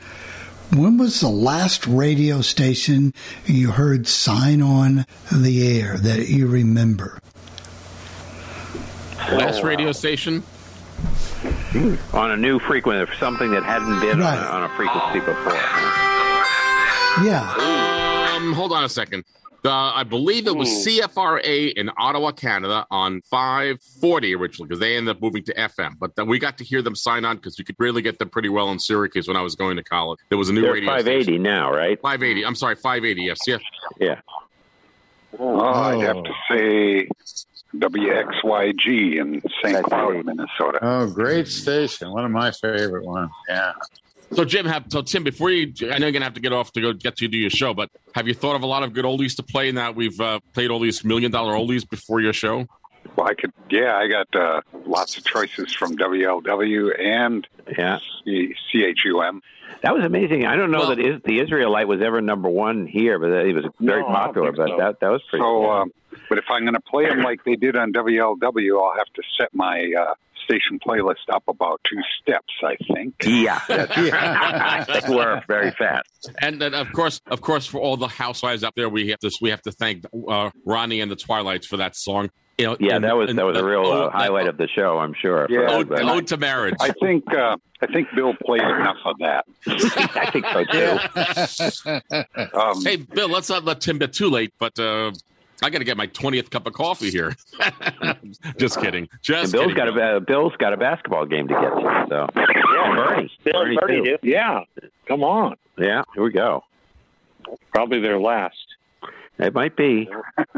When 0.70 0.98
was 0.98 1.20
the 1.20 1.28
last 1.28 1.86
radio 1.86 2.42
station 2.42 3.14
you 3.46 3.70
heard 3.70 4.06
sign 4.06 4.60
on 4.60 5.06
the 5.32 5.80
air 5.80 5.96
that 5.96 6.28
you 6.28 6.46
remember? 6.46 7.20
Last 9.32 9.62
radio 9.62 9.92
station. 9.92 10.42
on 12.12 12.30
a 12.32 12.36
new 12.36 12.58
frequency, 12.58 13.10
something 13.18 13.50
that 13.52 13.62
hadn't 13.62 14.00
been 14.00 14.20
on, 14.20 14.38
a, 14.38 14.40
on 14.40 14.64
a 14.64 14.68
frequency 14.76 15.20
before. 15.20 15.52
Yeah. 17.24 18.34
Um, 18.36 18.52
hold 18.52 18.72
on 18.72 18.84
a 18.84 18.88
second. 18.88 19.24
Uh, 19.64 19.92
I 19.94 20.04
believe 20.04 20.46
it 20.46 20.54
was 20.54 20.68
CFRA 20.68 21.72
in 21.72 21.90
Ottawa, 21.98 22.30
Canada, 22.30 22.86
on 22.90 23.20
540 23.22 24.34
originally, 24.34 24.68
because 24.68 24.78
they 24.78 24.96
ended 24.96 25.16
up 25.16 25.22
moving 25.22 25.42
to 25.44 25.54
FM. 25.54 25.98
But 25.98 26.14
then 26.14 26.28
we 26.28 26.38
got 26.38 26.56
to 26.58 26.64
hear 26.64 26.80
them 26.80 26.94
sign 26.94 27.24
on 27.24 27.36
because 27.36 27.58
you 27.58 27.64
could 27.64 27.74
really 27.78 28.00
get 28.00 28.18
them 28.20 28.30
pretty 28.30 28.48
well 28.48 28.70
in 28.70 28.78
Syracuse 28.78 29.26
when 29.26 29.36
I 29.36 29.42
was 29.42 29.56
going 29.56 29.76
to 29.76 29.82
college. 29.82 30.20
There 30.28 30.38
was 30.38 30.48
a 30.48 30.52
new 30.52 30.62
They're 30.62 30.74
radio 30.74 30.90
580 30.90 31.22
station. 31.24 31.42
now, 31.42 31.72
right? 31.72 32.00
580. 32.00 32.46
I'm 32.46 32.54
sorry, 32.54 32.76
580. 32.76 33.22
Yes, 33.22 33.38
yeah. 33.46 33.58
Yeah. 33.98 34.20
Oh, 35.38 35.60
I'd 35.60 36.00
have 36.00 36.22
to 36.22 36.32
say 36.50 37.08
WXYG 37.76 39.18
in 39.18 39.42
St. 39.62 39.84
Cloud, 39.84 40.24
Minnesota. 40.24 40.78
Oh, 40.80 41.10
great 41.10 41.48
station. 41.48 42.10
One 42.12 42.24
of 42.24 42.30
my 42.30 42.50
favorite 42.50 43.04
ones. 43.04 43.30
Yeah. 43.48 43.72
So 44.32 44.44
Jim, 44.44 44.66
have 44.66 44.84
so 44.90 45.02
Tim, 45.02 45.24
before 45.24 45.50
you, 45.50 45.72
I 45.90 45.98
know 45.98 46.06
you're 46.06 46.12
gonna 46.12 46.24
have 46.26 46.34
to 46.34 46.40
get 46.40 46.52
off 46.52 46.72
to 46.72 46.80
go 46.80 46.92
get 46.92 47.16
to 47.16 47.28
do 47.28 47.38
your 47.38 47.50
show, 47.50 47.72
but 47.74 47.90
have 48.14 48.28
you 48.28 48.34
thought 48.34 48.56
of 48.56 48.62
a 48.62 48.66
lot 48.66 48.82
of 48.82 48.92
good 48.92 49.04
oldies 49.04 49.36
to 49.36 49.42
play? 49.42 49.72
Now 49.72 49.86
that 49.86 49.96
we've 49.96 50.20
uh, 50.20 50.40
played 50.54 50.70
all 50.70 50.80
these 50.80 51.04
million 51.04 51.30
dollar 51.30 51.54
oldies 51.54 51.88
before 51.88 52.20
your 52.20 52.32
show. 52.32 52.66
Well, 53.16 53.26
I 53.26 53.34
could, 53.34 53.52
yeah, 53.70 53.96
I 53.96 54.06
got 54.06 54.34
uh, 54.36 54.60
lots 54.86 55.16
of 55.16 55.24
choices 55.24 55.72
from 55.74 55.96
WLW 55.96 57.00
and 57.00 57.46
Yeah. 57.76 57.98
C- 58.24 58.54
CHUM. 58.70 59.40
That 59.82 59.94
was 59.94 60.04
amazing. 60.04 60.44
I 60.44 60.56
don't 60.56 60.70
know 60.70 60.88
that 60.88 60.98
is, 60.98 61.20
the 61.24 61.40
Israelite 61.40 61.88
was 61.88 62.00
ever 62.02 62.20
number 62.20 62.48
one 62.48 62.86
here, 62.86 63.18
but 63.18 63.30
it 63.30 63.54
was 63.54 63.64
very 63.80 64.02
No, 64.02 64.08
popular. 64.08 64.52
But 64.52 64.68
so. 64.68 64.76
that 64.76 65.00
that 65.00 65.08
was 65.08 65.22
pretty. 65.30 65.42
So, 65.42 65.46
cool. 65.46 65.70
um, 65.70 65.92
but 66.28 66.38
if 66.38 66.44
I'm 66.50 66.62
going 66.62 66.74
to 66.74 66.80
play 66.80 67.06
them 67.08 67.22
like 67.22 67.44
they 67.44 67.56
did 67.56 67.76
on 67.76 67.92
WLW, 67.92 68.80
I'll 68.82 68.96
have 68.98 69.12
to 69.14 69.22
set 69.38 69.54
my 69.54 69.90
uh, 69.98 70.14
station 70.48 70.78
playlist 70.78 71.28
up 71.32 71.42
about 71.48 71.80
two 71.84 72.00
steps, 72.20 72.52
I 72.64 72.76
think. 72.92 73.14
yeah, 73.24 73.60
that's 73.68 75.06
they 75.06 75.14
were 75.14 75.42
very 75.46 75.70
fast. 75.72 76.30
And 76.40 76.60
then, 76.60 76.74
of 76.74 76.90
course, 76.92 77.20
of 77.26 77.40
course, 77.40 77.66
for 77.66 77.78
all 77.80 77.96
the 77.96 78.08
housewives 78.08 78.64
out 78.64 78.74
there, 78.76 78.88
we 78.88 79.08
have 79.08 79.18
to 79.20 79.30
we 79.40 79.50
have 79.50 79.62
to 79.62 79.72
thank 79.72 80.04
uh, 80.28 80.50
Ronnie 80.64 81.00
and 81.00 81.10
the 81.10 81.22
Hi-Lites 81.28 81.66
for 81.66 81.76
that 81.78 81.96
song. 81.96 82.30
You 82.56 82.66
know, 82.66 82.76
Yeah, 82.80 82.96
and- 82.96 83.04
that 83.04 83.16
was 83.16 83.30
and 83.30 83.38
that 83.38 83.44
was 83.44 83.56
a 83.56 83.64
real 83.64 83.82
uh, 83.86 84.06
ode- 84.06 84.12
highlight 84.12 84.48
of 84.48 84.56
the 84.56 84.66
show. 84.68 84.98
I'm 84.98 85.14
sure. 85.14 85.46
Yeah, 85.48 85.70
ode, 85.70 85.92
everybody. 85.92 86.08
ode 86.08 86.26
to 86.28 86.36
marriage. 86.38 86.74
I 86.80 86.90
think 87.00 87.22
uh, 87.32 87.56
I 87.80 87.86
think 87.86 88.08
Bill 88.16 88.34
played 88.44 88.62
enough 88.62 88.96
of 89.04 89.16
that. 89.20 89.44
I 89.68 90.30
think 90.30 90.44
so 90.46 90.64
too. 90.64 92.00
Um, 92.58 92.84
hey, 92.84 92.96
Bill, 92.96 93.28
let's 93.28 93.48
not 93.48 93.64
let 93.64 93.80
Tim 93.80 93.98
get 93.98 94.12
too 94.12 94.28
late, 94.28 94.52
but 94.58 94.76
uh, 94.78 95.12
I 95.62 95.70
got 95.70 95.78
to 95.78 95.84
get 95.84 95.96
my 95.96 96.06
twentieth 96.06 96.50
cup 96.50 96.66
of 96.66 96.72
coffee 96.72 97.10
here. 97.10 97.34
Just 98.58 98.80
kidding. 98.80 99.08
Just 99.22 99.44
And 99.44 99.52
Bill's 99.52 99.74
kidding. 99.74 99.94
got 99.94 99.98
a 99.98 100.16
uh, 100.16 100.20
Bill's 100.20 100.52
got 100.58 100.72
a 100.72 100.76
basketball 100.76 101.26
game 101.26 101.48
to 101.48 101.54
get 101.54 101.60
to. 101.60 102.06
So 102.08 102.26
yeah, 102.36 102.94
Bernie, 102.96 103.30
Bill 103.44 103.60
and 103.62 103.78
Bernie 103.80 103.96
too. 104.04 104.16
do. 104.22 104.28
Yeah. 104.28 104.60
Come 105.06 105.24
on. 105.24 105.56
Yeah, 105.78 106.02
here 106.14 106.22
we 106.22 106.30
go. 106.32 106.64
Probably 107.72 108.00
their 108.00 108.18
last. 108.20 108.56
It 109.38 109.54
might 109.54 109.76
be. 109.76 110.08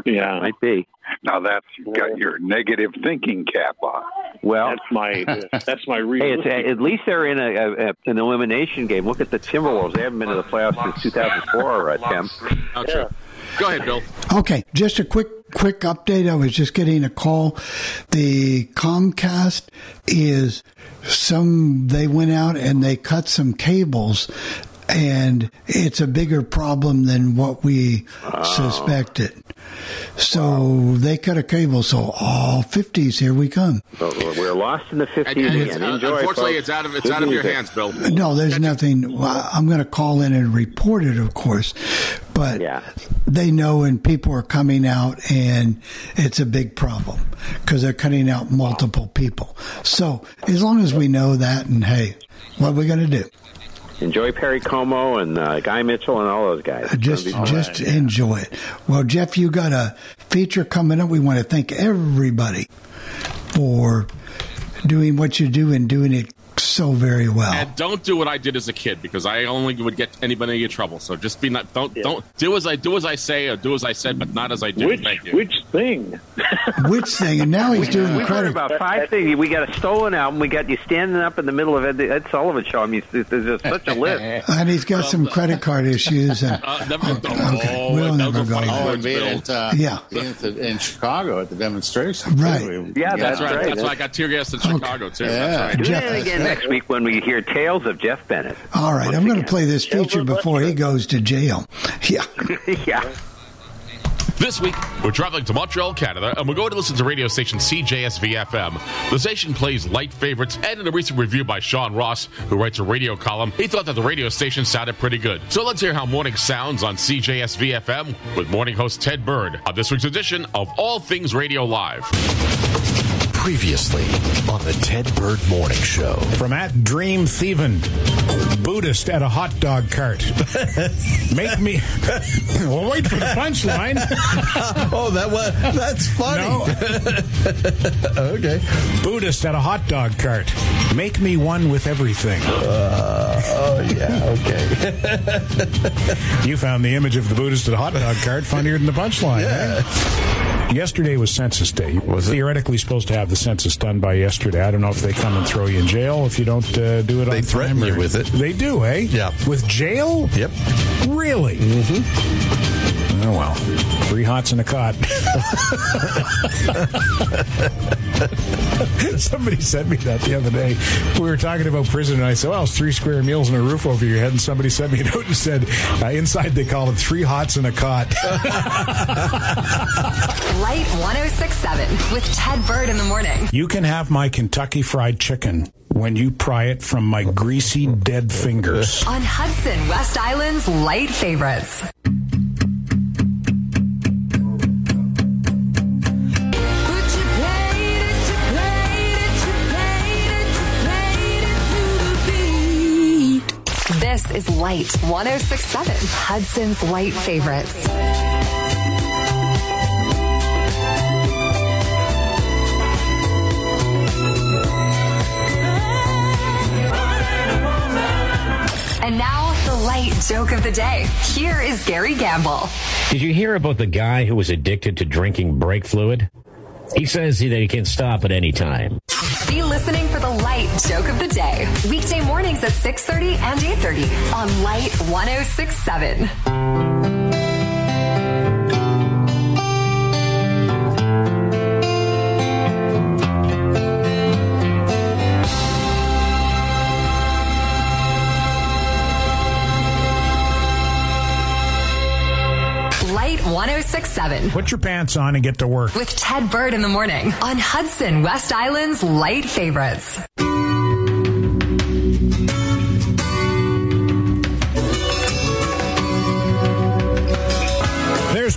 Yeah. 0.05 0.37
it 0.37 0.41
Might 0.41 0.59
be. 0.59 0.87
now 1.23 1.39
that's 1.39 1.65
got 1.95 2.17
your 2.17 2.39
negative 2.39 2.91
thinking 3.03 3.45
cap 3.45 3.75
on. 3.83 4.03
Well, 4.41 4.69
That's 4.69 4.81
my 4.91 5.23
that's 5.65 5.87
my 5.87 5.97
Hey, 5.97 6.01
reason. 6.01 6.39
it's, 6.47 6.67
at 6.71 6.81
least 6.81 7.03
they're 7.05 7.27
in 7.27 7.39
a, 7.39 7.53
a, 7.55 7.89
a 7.89 7.93
an 8.07 8.17
elimination 8.17 8.87
game. 8.87 9.05
Look 9.05 9.21
at 9.21 9.29
the 9.29 9.37
Timberwolves; 9.37 9.93
they 9.93 10.01
haven't 10.01 10.17
been 10.19 10.29
to 10.29 10.35
the 10.35 10.43
playoffs 10.43 10.81
since 10.93 11.03
2004. 11.03 11.89
Uh, 11.91 11.97
Tim. 12.09 12.29
Oh, 12.75 12.83
true. 12.83 13.05
Go 13.57 13.67
ahead, 13.67 13.85
Bill. 13.85 14.01
Okay, 14.33 14.63
just 14.73 14.99
a 14.99 15.05
quick 15.05 15.27
quick 15.51 15.81
update. 15.81 16.29
I 16.29 16.35
was 16.35 16.53
just 16.53 16.73
getting 16.73 17.03
a 17.03 17.09
call. 17.09 17.57
The 18.11 18.65
Comcast 18.67 19.63
is 20.07 20.63
some 21.03 21.87
they 21.87 22.07
went 22.07 22.31
out 22.31 22.55
and 22.55 22.83
they 22.83 22.95
cut 22.95 23.27
some 23.27 23.53
cables 23.53 24.29
and 24.87 25.49
it's 25.67 26.01
a 26.01 26.07
bigger 26.07 26.41
problem 26.41 27.05
than 27.05 27.35
what 27.35 27.63
we 27.63 28.05
suspected. 28.43 29.43
So 30.17 30.93
they 30.97 31.17
cut 31.17 31.37
a 31.37 31.43
cable. 31.43 31.83
So 31.83 32.11
all 32.19 32.63
50s, 32.63 33.17
here 33.19 33.33
we 33.33 33.47
come. 33.49 33.81
So 33.97 34.11
we're 34.37 34.53
lost 34.53 34.91
in 34.91 34.97
the 34.97 35.07
50s 35.07 35.27
And, 35.27 35.37
and 35.39 35.55
it's, 35.61 35.75
again. 35.75 35.83
uh, 35.89 35.93
unfortunately, 35.95 36.53
folks. 36.53 36.59
it's 36.59 36.69
out 36.69 36.85
of 36.85 36.95
it's 36.95 37.03
Good 37.03 37.11
out 37.13 37.23
of 37.23 37.29
your 37.31 37.43
music. 37.43 37.55
hands, 37.55 37.69
Bill. 37.71 37.91
No, 38.11 38.35
there's 38.35 38.59
nothing. 38.59 39.17
Well, 39.17 39.49
I'm 39.53 39.67
going 39.67 39.79
to 39.79 39.85
call 39.85 40.21
in 40.21 40.33
and 40.33 40.53
report 40.53 41.03
it, 41.03 41.17
of 41.17 41.33
course, 41.33 41.73
but 42.33 42.61
Yeah. 42.61 42.81
they 43.25 43.51
know 43.51 43.83
and 43.83 44.03
people 44.03 44.33
are 44.33 44.43
coming 44.43 44.85
out 44.85 45.19
and 45.31 45.81
it's 46.15 46.39
a 46.39 46.45
big 46.45 46.75
problem 46.75 47.19
because 47.63 47.81
they're 47.81 47.93
cutting 47.93 48.29
out 48.29 48.51
multiple 48.51 49.07
people. 49.07 49.55
So 49.83 50.23
as 50.47 50.61
long 50.61 50.81
as 50.81 50.93
we 50.93 51.07
know 51.07 51.35
that 51.37 51.65
and 51.67 51.83
hey, 51.83 52.15
what 52.57 52.69
are 52.69 52.73
we 52.73 52.85
going 52.87 52.99
to 52.99 53.07
do? 53.23 53.29
Enjoy 54.01 54.31
Perry 54.31 54.59
Como 54.59 55.17
and 55.17 55.37
uh, 55.37 55.59
Guy 55.59 55.83
Mitchell 55.83 56.19
and 56.19 56.27
all 56.29 56.45
those 56.45 56.63
guys. 56.63 56.85
It's 56.91 56.97
Just 56.97 57.25
gonna 57.31 57.45
be 57.45 57.51
fun. 57.51 57.63
just 57.63 57.81
enjoy 57.81 58.37
it. 58.39 58.53
Well, 58.87 59.03
Jeff, 59.03 59.37
you 59.37 59.51
got 59.51 59.71
a 59.73 59.95
feature 60.17 60.65
coming 60.65 60.99
up. 60.99 61.09
We 61.09 61.19
want 61.19 61.37
to 61.37 61.43
thank 61.43 61.71
everybody 61.71 62.65
for 63.53 64.07
doing 64.85 65.15
what 65.17 65.39
you 65.39 65.47
do 65.49 65.71
and 65.73 65.87
doing 65.87 66.13
it 66.13 66.33
so 66.61 66.91
very 66.93 67.29
well. 67.29 67.51
And 67.53 67.75
don't 67.75 68.03
do 68.03 68.15
what 68.17 68.27
I 68.27 68.37
did 68.37 68.55
as 68.55 68.67
a 68.67 68.73
kid 68.73 69.01
because 69.01 69.25
I 69.25 69.45
only 69.45 69.75
would 69.81 69.95
get 69.95 70.09
anybody 70.21 70.63
in 70.63 70.69
trouble. 70.69 70.99
So 70.99 71.15
just 71.15 71.41
be 71.41 71.49
not 71.49 71.73
don't 71.73 71.93
don't 71.95 72.23
do 72.37 72.55
as 72.55 72.65
I 72.67 72.75
do 72.75 72.95
as 72.97 73.05
I 73.05 73.15
say 73.15 73.47
or 73.49 73.55
do 73.55 73.73
as 73.73 73.83
I 73.83 73.93
said, 73.93 74.19
but 74.19 74.33
not 74.33 74.51
as 74.51 74.63
I 74.63 74.71
do. 74.71 74.87
which 74.87 75.01
Thank 75.03 75.25
you. 75.25 75.35
which 75.35 75.63
thing? 75.71 76.19
Which 76.87 77.09
thing? 77.09 77.41
And 77.41 77.51
now 77.51 77.71
he's 77.73 77.89
doing 77.89 78.15
We've 78.15 78.27
heard 78.27 78.51
credit. 78.51 78.51
about 78.51 78.77
five 78.79 79.09
things. 79.09 79.35
We 79.35 79.49
got 79.49 79.69
a 79.69 79.73
stolen 79.77 80.13
album. 80.13 80.39
We 80.39 80.47
got 80.47 80.67
you 80.69 80.77
standing 80.85 81.17
up 81.21 81.37
in 81.39 81.45
the 81.45 81.51
middle 81.51 81.77
of 81.77 81.85
Ed, 81.85 81.99
Ed 82.01 82.25
Sullivan 82.31 82.63
show. 82.65 82.81
I 82.81 82.85
mean, 82.87 83.03
there's 83.11 83.27
just 83.29 83.63
such 83.63 83.87
a 83.87 83.93
list. 83.93 84.49
And 84.49 84.69
he's 84.69 84.85
got 84.85 85.05
some 85.05 85.27
credit 85.27 85.61
card 85.61 85.85
issues. 85.85 86.43
And 86.43 86.61
Uh, 86.71 86.85
never, 86.89 87.11
okay, 87.11 87.75
oh, 87.77 87.93
we'll 87.95 88.15
never 88.15 88.39
are 88.39 88.45
go 88.45 88.53
funny 88.53 88.67
there. 88.67 88.83
Oh, 88.83 88.93
and 88.93 89.03
being 89.03 89.37
at, 89.37 89.49
uh, 89.49 89.71
Yeah. 89.75 89.99
being 90.09 90.25
at 90.27 90.37
the, 90.39 90.69
in 90.69 90.77
Chicago 90.77 91.39
at 91.41 91.49
the 91.49 91.55
demonstration. 91.55 92.35
Right. 92.37 92.59
too. 92.61 92.93
Yeah, 92.95 93.15
That's 93.15 93.39
That's 93.39 93.41
right. 93.41 93.55
right. 93.57 93.65
That's 93.67 93.81
why 93.83 93.89
I 93.89 93.95
got 93.95 94.13
tear 94.13 94.27
gas 94.27 94.53
in 94.53 94.59
Chicago 94.59 95.09
too. 95.09 95.25
Yeah. 95.25 95.29
That's 95.29 95.61
right. 95.61 95.77
Do 95.77 95.83
Jeff- 95.83 96.03
that 96.03 96.21
again 96.21 96.41
next 96.55 96.67
week 96.67 96.89
when 96.89 97.03
we 97.05 97.21
hear 97.21 97.41
tales 97.41 97.85
of 97.85 97.97
Jeff 97.97 98.27
Bennett. 98.27 98.57
All 98.75 98.93
right, 98.93 99.05
Once 99.05 99.17
I'm 99.17 99.25
going 99.25 99.39
to 99.39 99.47
play 99.47 99.63
this 99.63 99.85
feature 99.85 100.23
before 100.23 100.59
he 100.61 100.73
goes 100.73 101.07
to 101.07 101.21
jail. 101.21 101.65
Yeah. 102.09 102.25
yeah. 102.87 103.15
This 104.37 104.59
week, 104.59 104.75
we're 105.03 105.11
traveling 105.11 105.45
to 105.45 105.53
Montreal, 105.53 105.93
Canada, 105.93 106.33
and 106.35 106.49
we're 106.49 106.55
going 106.55 106.71
to 106.71 106.75
listen 106.75 106.95
to 106.97 107.03
radio 107.03 107.27
station 107.27 107.59
CJSV 107.59 108.43
FM. 108.45 109.09
The 109.11 109.19
station 109.19 109.53
plays 109.53 109.87
light 109.87 110.11
favorites, 110.11 110.57
and 110.63 110.79
in 110.79 110.87
a 110.87 110.91
recent 110.91 111.19
review 111.19 111.43
by 111.43 111.59
Sean 111.59 111.93
Ross, 111.93 112.25
who 112.49 112.57
writes 112.57 112.79
a 112.79 112.83
radio 112.83 113.15
column, 113.15 113.51
he 113.51 113.67
thought 113.67 113.85
that 113.85 113.93
the 113.93 114.01
radio 114.01 114.29
station 114.29 114.65
sounded 114.65 114.97
pretty 114.97 115.19
good. 115.19 115.41
So 115.49 115.63
let's 115.63 115.79
hear 115.79 115.93
how 115.93 116.07
morning 116.07 116.35
sounds 116.35 116.81
on 116.81 116.95
CJSV 116.95 117.81
FM 117.81 118.35
with 118.35 118.49
morning 118.49 118.75
host 118.75 118.99
Ted 118.99 119.25
Bird 119.25 119.61
on 119.67 119.75
this 119.75 119.91
week's 119.91 120.05
edition 120.05 120.45
of 120.55 120.69
All 120.77 120.99
Things 120.99 121.35
Radio 121.35 121.63
Live. 121.63 122.03
Previously 123.41 124.03
on 124.53 124.61
the 124.63 124.71
Ted 124.83 125.11
Bird 125.15 125.39
Morning 125.49 125.75
Show. 125.77 126.13
From 126.37 126.53
at 126.53 126.83
Dream 126.83 127.21
Thievin, 127.25 127.81
Buddhist 128.63 129.09
at 129.09 129.23
a 129.23 129.27
hot 129.27 129.59
dog 129.59 129.89
cart. 129.89 130.23
Make 131.35 131.59
me. 131.59 131.81
well, 132.59 132.91
wait 132.91 133.07
for 133.07 133.15
the 133.15 133.25
punchline. 133.35 133.97
oh, 134.93 135.09
that 135.15 135.31
was 135.31 135.51
that's 135.75 136.07
funny. 136.09 136.43
okay. 138.15 138.61
Buddhist 139.01 139.43
at 139.43 139.55
a 139.55 139.59
hot 139.59 139.87
dog 139.87 140.19
cart. 140.19 140.53
Make 140.95 141.19
me 141.19 141.35
one 141.35 141.71
with 141.71 141.87
everything. 141.87 142.39
Uh, 142.43 143.41
oh 143.43 143.81
yeah. 143.81 144.35
Okay. 144.37 144.67
you 146.47 146.57
found 146.57 146.85
the 146.85 146.93
image 146.95 147.15
of 147.15 147.27
the 147.27 147.33
Buddhist 147.33 147.67
at 147.67 147.73
a 147.73 147.77
hot 147.77 147.93
dog 147.93 148.17
cart 148.17 148.45
funnier 148.45 148.77
than 148.77 148.85
the 148.85 148.91
punchline. 148.91 149.45
eh? 149.45 149.81
Yesterday 150.71 151.17
was 151.17 151.31
Census 151.31 151.71
Day. 151.73 151.97
Was 151.99 152.29
it? 152.29 152.31
Theoretically 152.31 152.77
supposed 152.77 153.09
to 153.09 153.13
have 153.13 153.29
the 153.29 153.35
census 153.35 153.75
done 153.75 153.99
by 153.99 154.13
yesterday. 154.13 154.61
I 154.61 154.71
don't 154.71 154.79
know 154.79 154.89
if 154.89 155.01
they 155.01 155.11
come 155.11 155.35
and 155.35 155.45
throw 155.45 155.65
you 155.65 155.79
in 155.79 155.87
jail 155.87 156.25
if 156.25 156.39
you 156.39 156.45
don't 156.45 156.65
uh, 156.77 157.01
do 157.01 157.21
it. 157.21 157.25
They 157.25 157.41
threaten 157.41 157.79
you 157.79 157.97
with 157.97 158.15
it. 158.15 158.27
They 158.27 158.53
do, 158.53 158.85
eh? 158.85 159.07
Yeah. 159.09 159.33
With 159.47 159.67
jail? 159.67 160.29
Yep. 160.33 160.51
Really? 161.09 161.57
Mm-hmm. 161.57 162.90
Oh 163.23 163.31
well, 163.37 163.53
three 164.05 164.23
hots 164.23 164.51
and 164.51 164.61
a 164.61 164.63
cot. 164.63 164.95
Somebody 169.17 169.61
sent 169.61 169.89
me 169.89 169.97
that 169.97 170.21
the 170.21 170.35
other 170.35 170.49
day. 170.49 170.75
We 171.15 171.21
were 171.29 171.37
talking 171.37 171.67
about 171.67 171.85
prison, 171.87 172.15
and 172.15 172.25
I 172.25 172.33
said, 172.33 172.49
"Well, 172.49 172.63
it's 172.63 172.75
three 172.75 172.91
square 172.91 173.21
meals 173.21 173.49
and 173.49 173.57
a 173.57 173.61
roof 173.61 173.85
over 173.85 174.03
your 174.05 174.19
head." 174.19 174.31
And 174.31 174.41
somebody 174.41 174.69
sent 174.69 174.91
me 174.91 175.01
a 175.01 175.03
note 175.03 175.25
and 175.27 175.35
said, 175.35 175.67
uh, 176.01 176.07
"Inside 176.07 176.53
they 176.53 176.65
call 176.65 176.89
it 176.89 176.95
three 176.95 177.21
hots 177.23 177.57
and 177.57 177.67
a 177.67 177.71
cot." 177.71 178.07
Light 180.61 180.85
1067 180.99 181.89
with 182.13 182.23
Ted 182.35 182.65
Bird 182.65 182.89
in 182.89 182.97
the 182.97 183.03
morning. 183.03 183.47
you 183.51 183.67
can 183.67 183.83
have 183.83 184.09
my 184.09 184.29
Kentucky 184.29 184.81
Fried 184.81 185.19
Chicken 185.19 185.71
when 185.89 186.15
you 186.15 186.31
pry 186.31 186.65
it 186.65 186.81
from 186.81 187.05
my 187.05 187.23
greasy 187.23 187.87
dead 187.87 188.31
fingers. 188.31 189.03
On 189.05 189.21
Hudson, 189.21 189.87
West 189.87 190.17
Island's 190.17 190.67
light 190.67 191.09
favorites. 191.09 191.83
Is 204.35 204.47
Light 204.49 204.89
1067, 205.03 205.93
Hudson's 205.99 206.81
light 206.83 207.11
favorites. 207.11 207.87
And 219.03 219.17
now, 219.17 219.53
the 219.65 219.75
light 219.75 220.13
joke 220.25 220.53
of 220.53 220.63
the 220.63 220.71
day. 220.71 221.07
Here 221.23 221.59
is 221.59 221.83
Gary 221.85 222.15
Gamble. 222.15 222.69
Did 223.09 223.21
you 223.21 223.33
hear 223.33 223.55
about 223.55 223.77
the 223.77 223.85
guy 223.85 224.23
who 224.23 224.35
was 224.35 224.49
addicted 224.49 224.95
to 224.97 225.05
drinking 225.05 225.59
brake 225.59 225.85
fluid? 225.85 226.29
He 226.95 227.05
says 227.05 227.39
that 227.39 227.49
he 227.49 227.67
can 227.67 227.83
stop 227.83 228.23
at 228.23 228.31
any 228.31 228.53
time. 228.53 228.99
Be 229.51 229.61
listening 229.61 230.07
for 230.07 230.21
the 230.21 230.29
light 230.29 230.69
joke 230.87 231.09
of 231.09 231.19
the 231.19 231.27
day. 231.27 231.67
Weekday 231.89 232.23
mornings 232.23 232.63
at 232.63 232.71
6:30 232.71 233.35
and 233.35 233.59
8:30 233.59 234.07
on 234.33 234.47
Light 234.63 234.93
1067. 235.09 237.00
1067 253.51 254.51
Put 254.51 254.71
your 254.71 254.79
pants 254.79 255.17
on 255.17 255.35
and 255.35 255.43
get 255.43 255.57
to 255.59 255.67
work. 255.67 255.93
with 255.95 256.09
Ted 256.15 256.49
Bird 256.49 256.73
in 256.73 256.81
the 256.81 256.89
morning 256.89 257.27
on 257.41 257.57
Hudson, 257.57 258.23
West 258.23 258.51
Island's 258.53 259.03
light 259.03 259.45
favorites. 259.45 260.19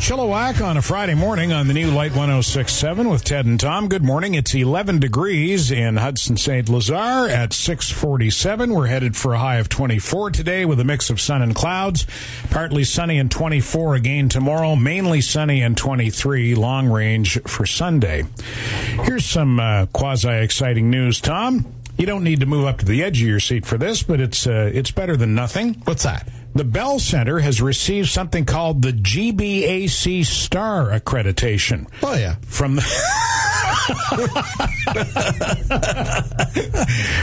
Chilliwack 0.05 0.63
on 0.63 0.77
a 0.77 0.83
Friday 0.83 1.15
morning 1.15 1.51
on 1.55 1.67
the 1.67 1.73
new 1.73 1.91
Light 1.91 2.11
1067 2.11 3.09
with 3.09 3.25
Ted 3.25 3.47
and 3.47 3.59
Tom. 3.59 3.89
Good 3.89 4.03
morning. 4.03 4.35
It's 4.35 4.55
11 4.55 4.99
degrees 4.99 5.71
in 5.71 5.97
Hudson 5.97 6.37
St. 6.37 6.67
Lazare 6.67 7.31
at 7.31 7.55
647. 7.55 8.75
We're 8.75 8.89
headed 8.89 9.17
for 9.17 9.33
a 9.33 9.39
high 9.39 9.57
of 9.57 9.71
24 9.71 10.33
today 10.33 10.67
with 10.67 10.79
a 10.79 10.85
mix 10.85 11.09
of 11.09 11.23
sun 11.23 11.41
and 11.41 11.55
clouds. 11.55 12.07
Partly 12.51 12.85
sunny 12.85 13.19
and 13.19 13.31
24 13.31 13.95
again 13.95 14.29
tomorrow. 14.29 14.77
Mainly 14.77 15.23
sunny 15.23 15.63
and 15.63 15.75
23 15.75 16.55
long 16.55 16.91
range 16.91 17.41
for 17.45 17.65
Sunday. 17.65 18.25
Here's 19.05 19.25
some 19.25 19.59
uh, 19.59 19.87
quasi 19.87 20.29
exciting 20.29 20.91
news, 20.91 21.19
Tom. 21.23 21.65
You 21.97 22.05
don't 22.05 22.25
need 22.25 22.41
to 22.41 22.47
move 22.47 22.67
up 22.67 22.77
to 22.81 22.85
the 22.85 23.03
edge 23.03 23.23
of 23.23 23.29
your 23.29 23.41
seat 23.41 23.65
for 23.65 23.79
this, 23.79 24.03
but 24.03 24.21
it's 24.21 24.47
uh, 24.47 24.71
it's 24.75 24.91
better 24.91 25.17
than 25.17 25.35
nothing. 25.35 25.81
What's 25.87 26.03
that? 26.03 26.29
The 26.55 26.65
Bell 26.65 27.01
Center 27.01 27.41
has 27.41 27.61
received 27.61 28.09
something 28.09 28.45
called 28.45 28.83
the 28.83 28.93
GBAC 28.93 30.25
Star 30.25 30.91
accreditation. 30.91 31.89
Oh 32.03 32.15
yeah. 32.15 32.37
From 32.47 32.77
the 32.77 32.83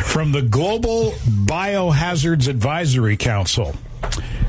from 0.05 0.31
the 0.33 0.41
Global 0.41 1.11
Biohazards 1.11 2.47
Advisory 2.47 3.15
Council. 3.17 3.73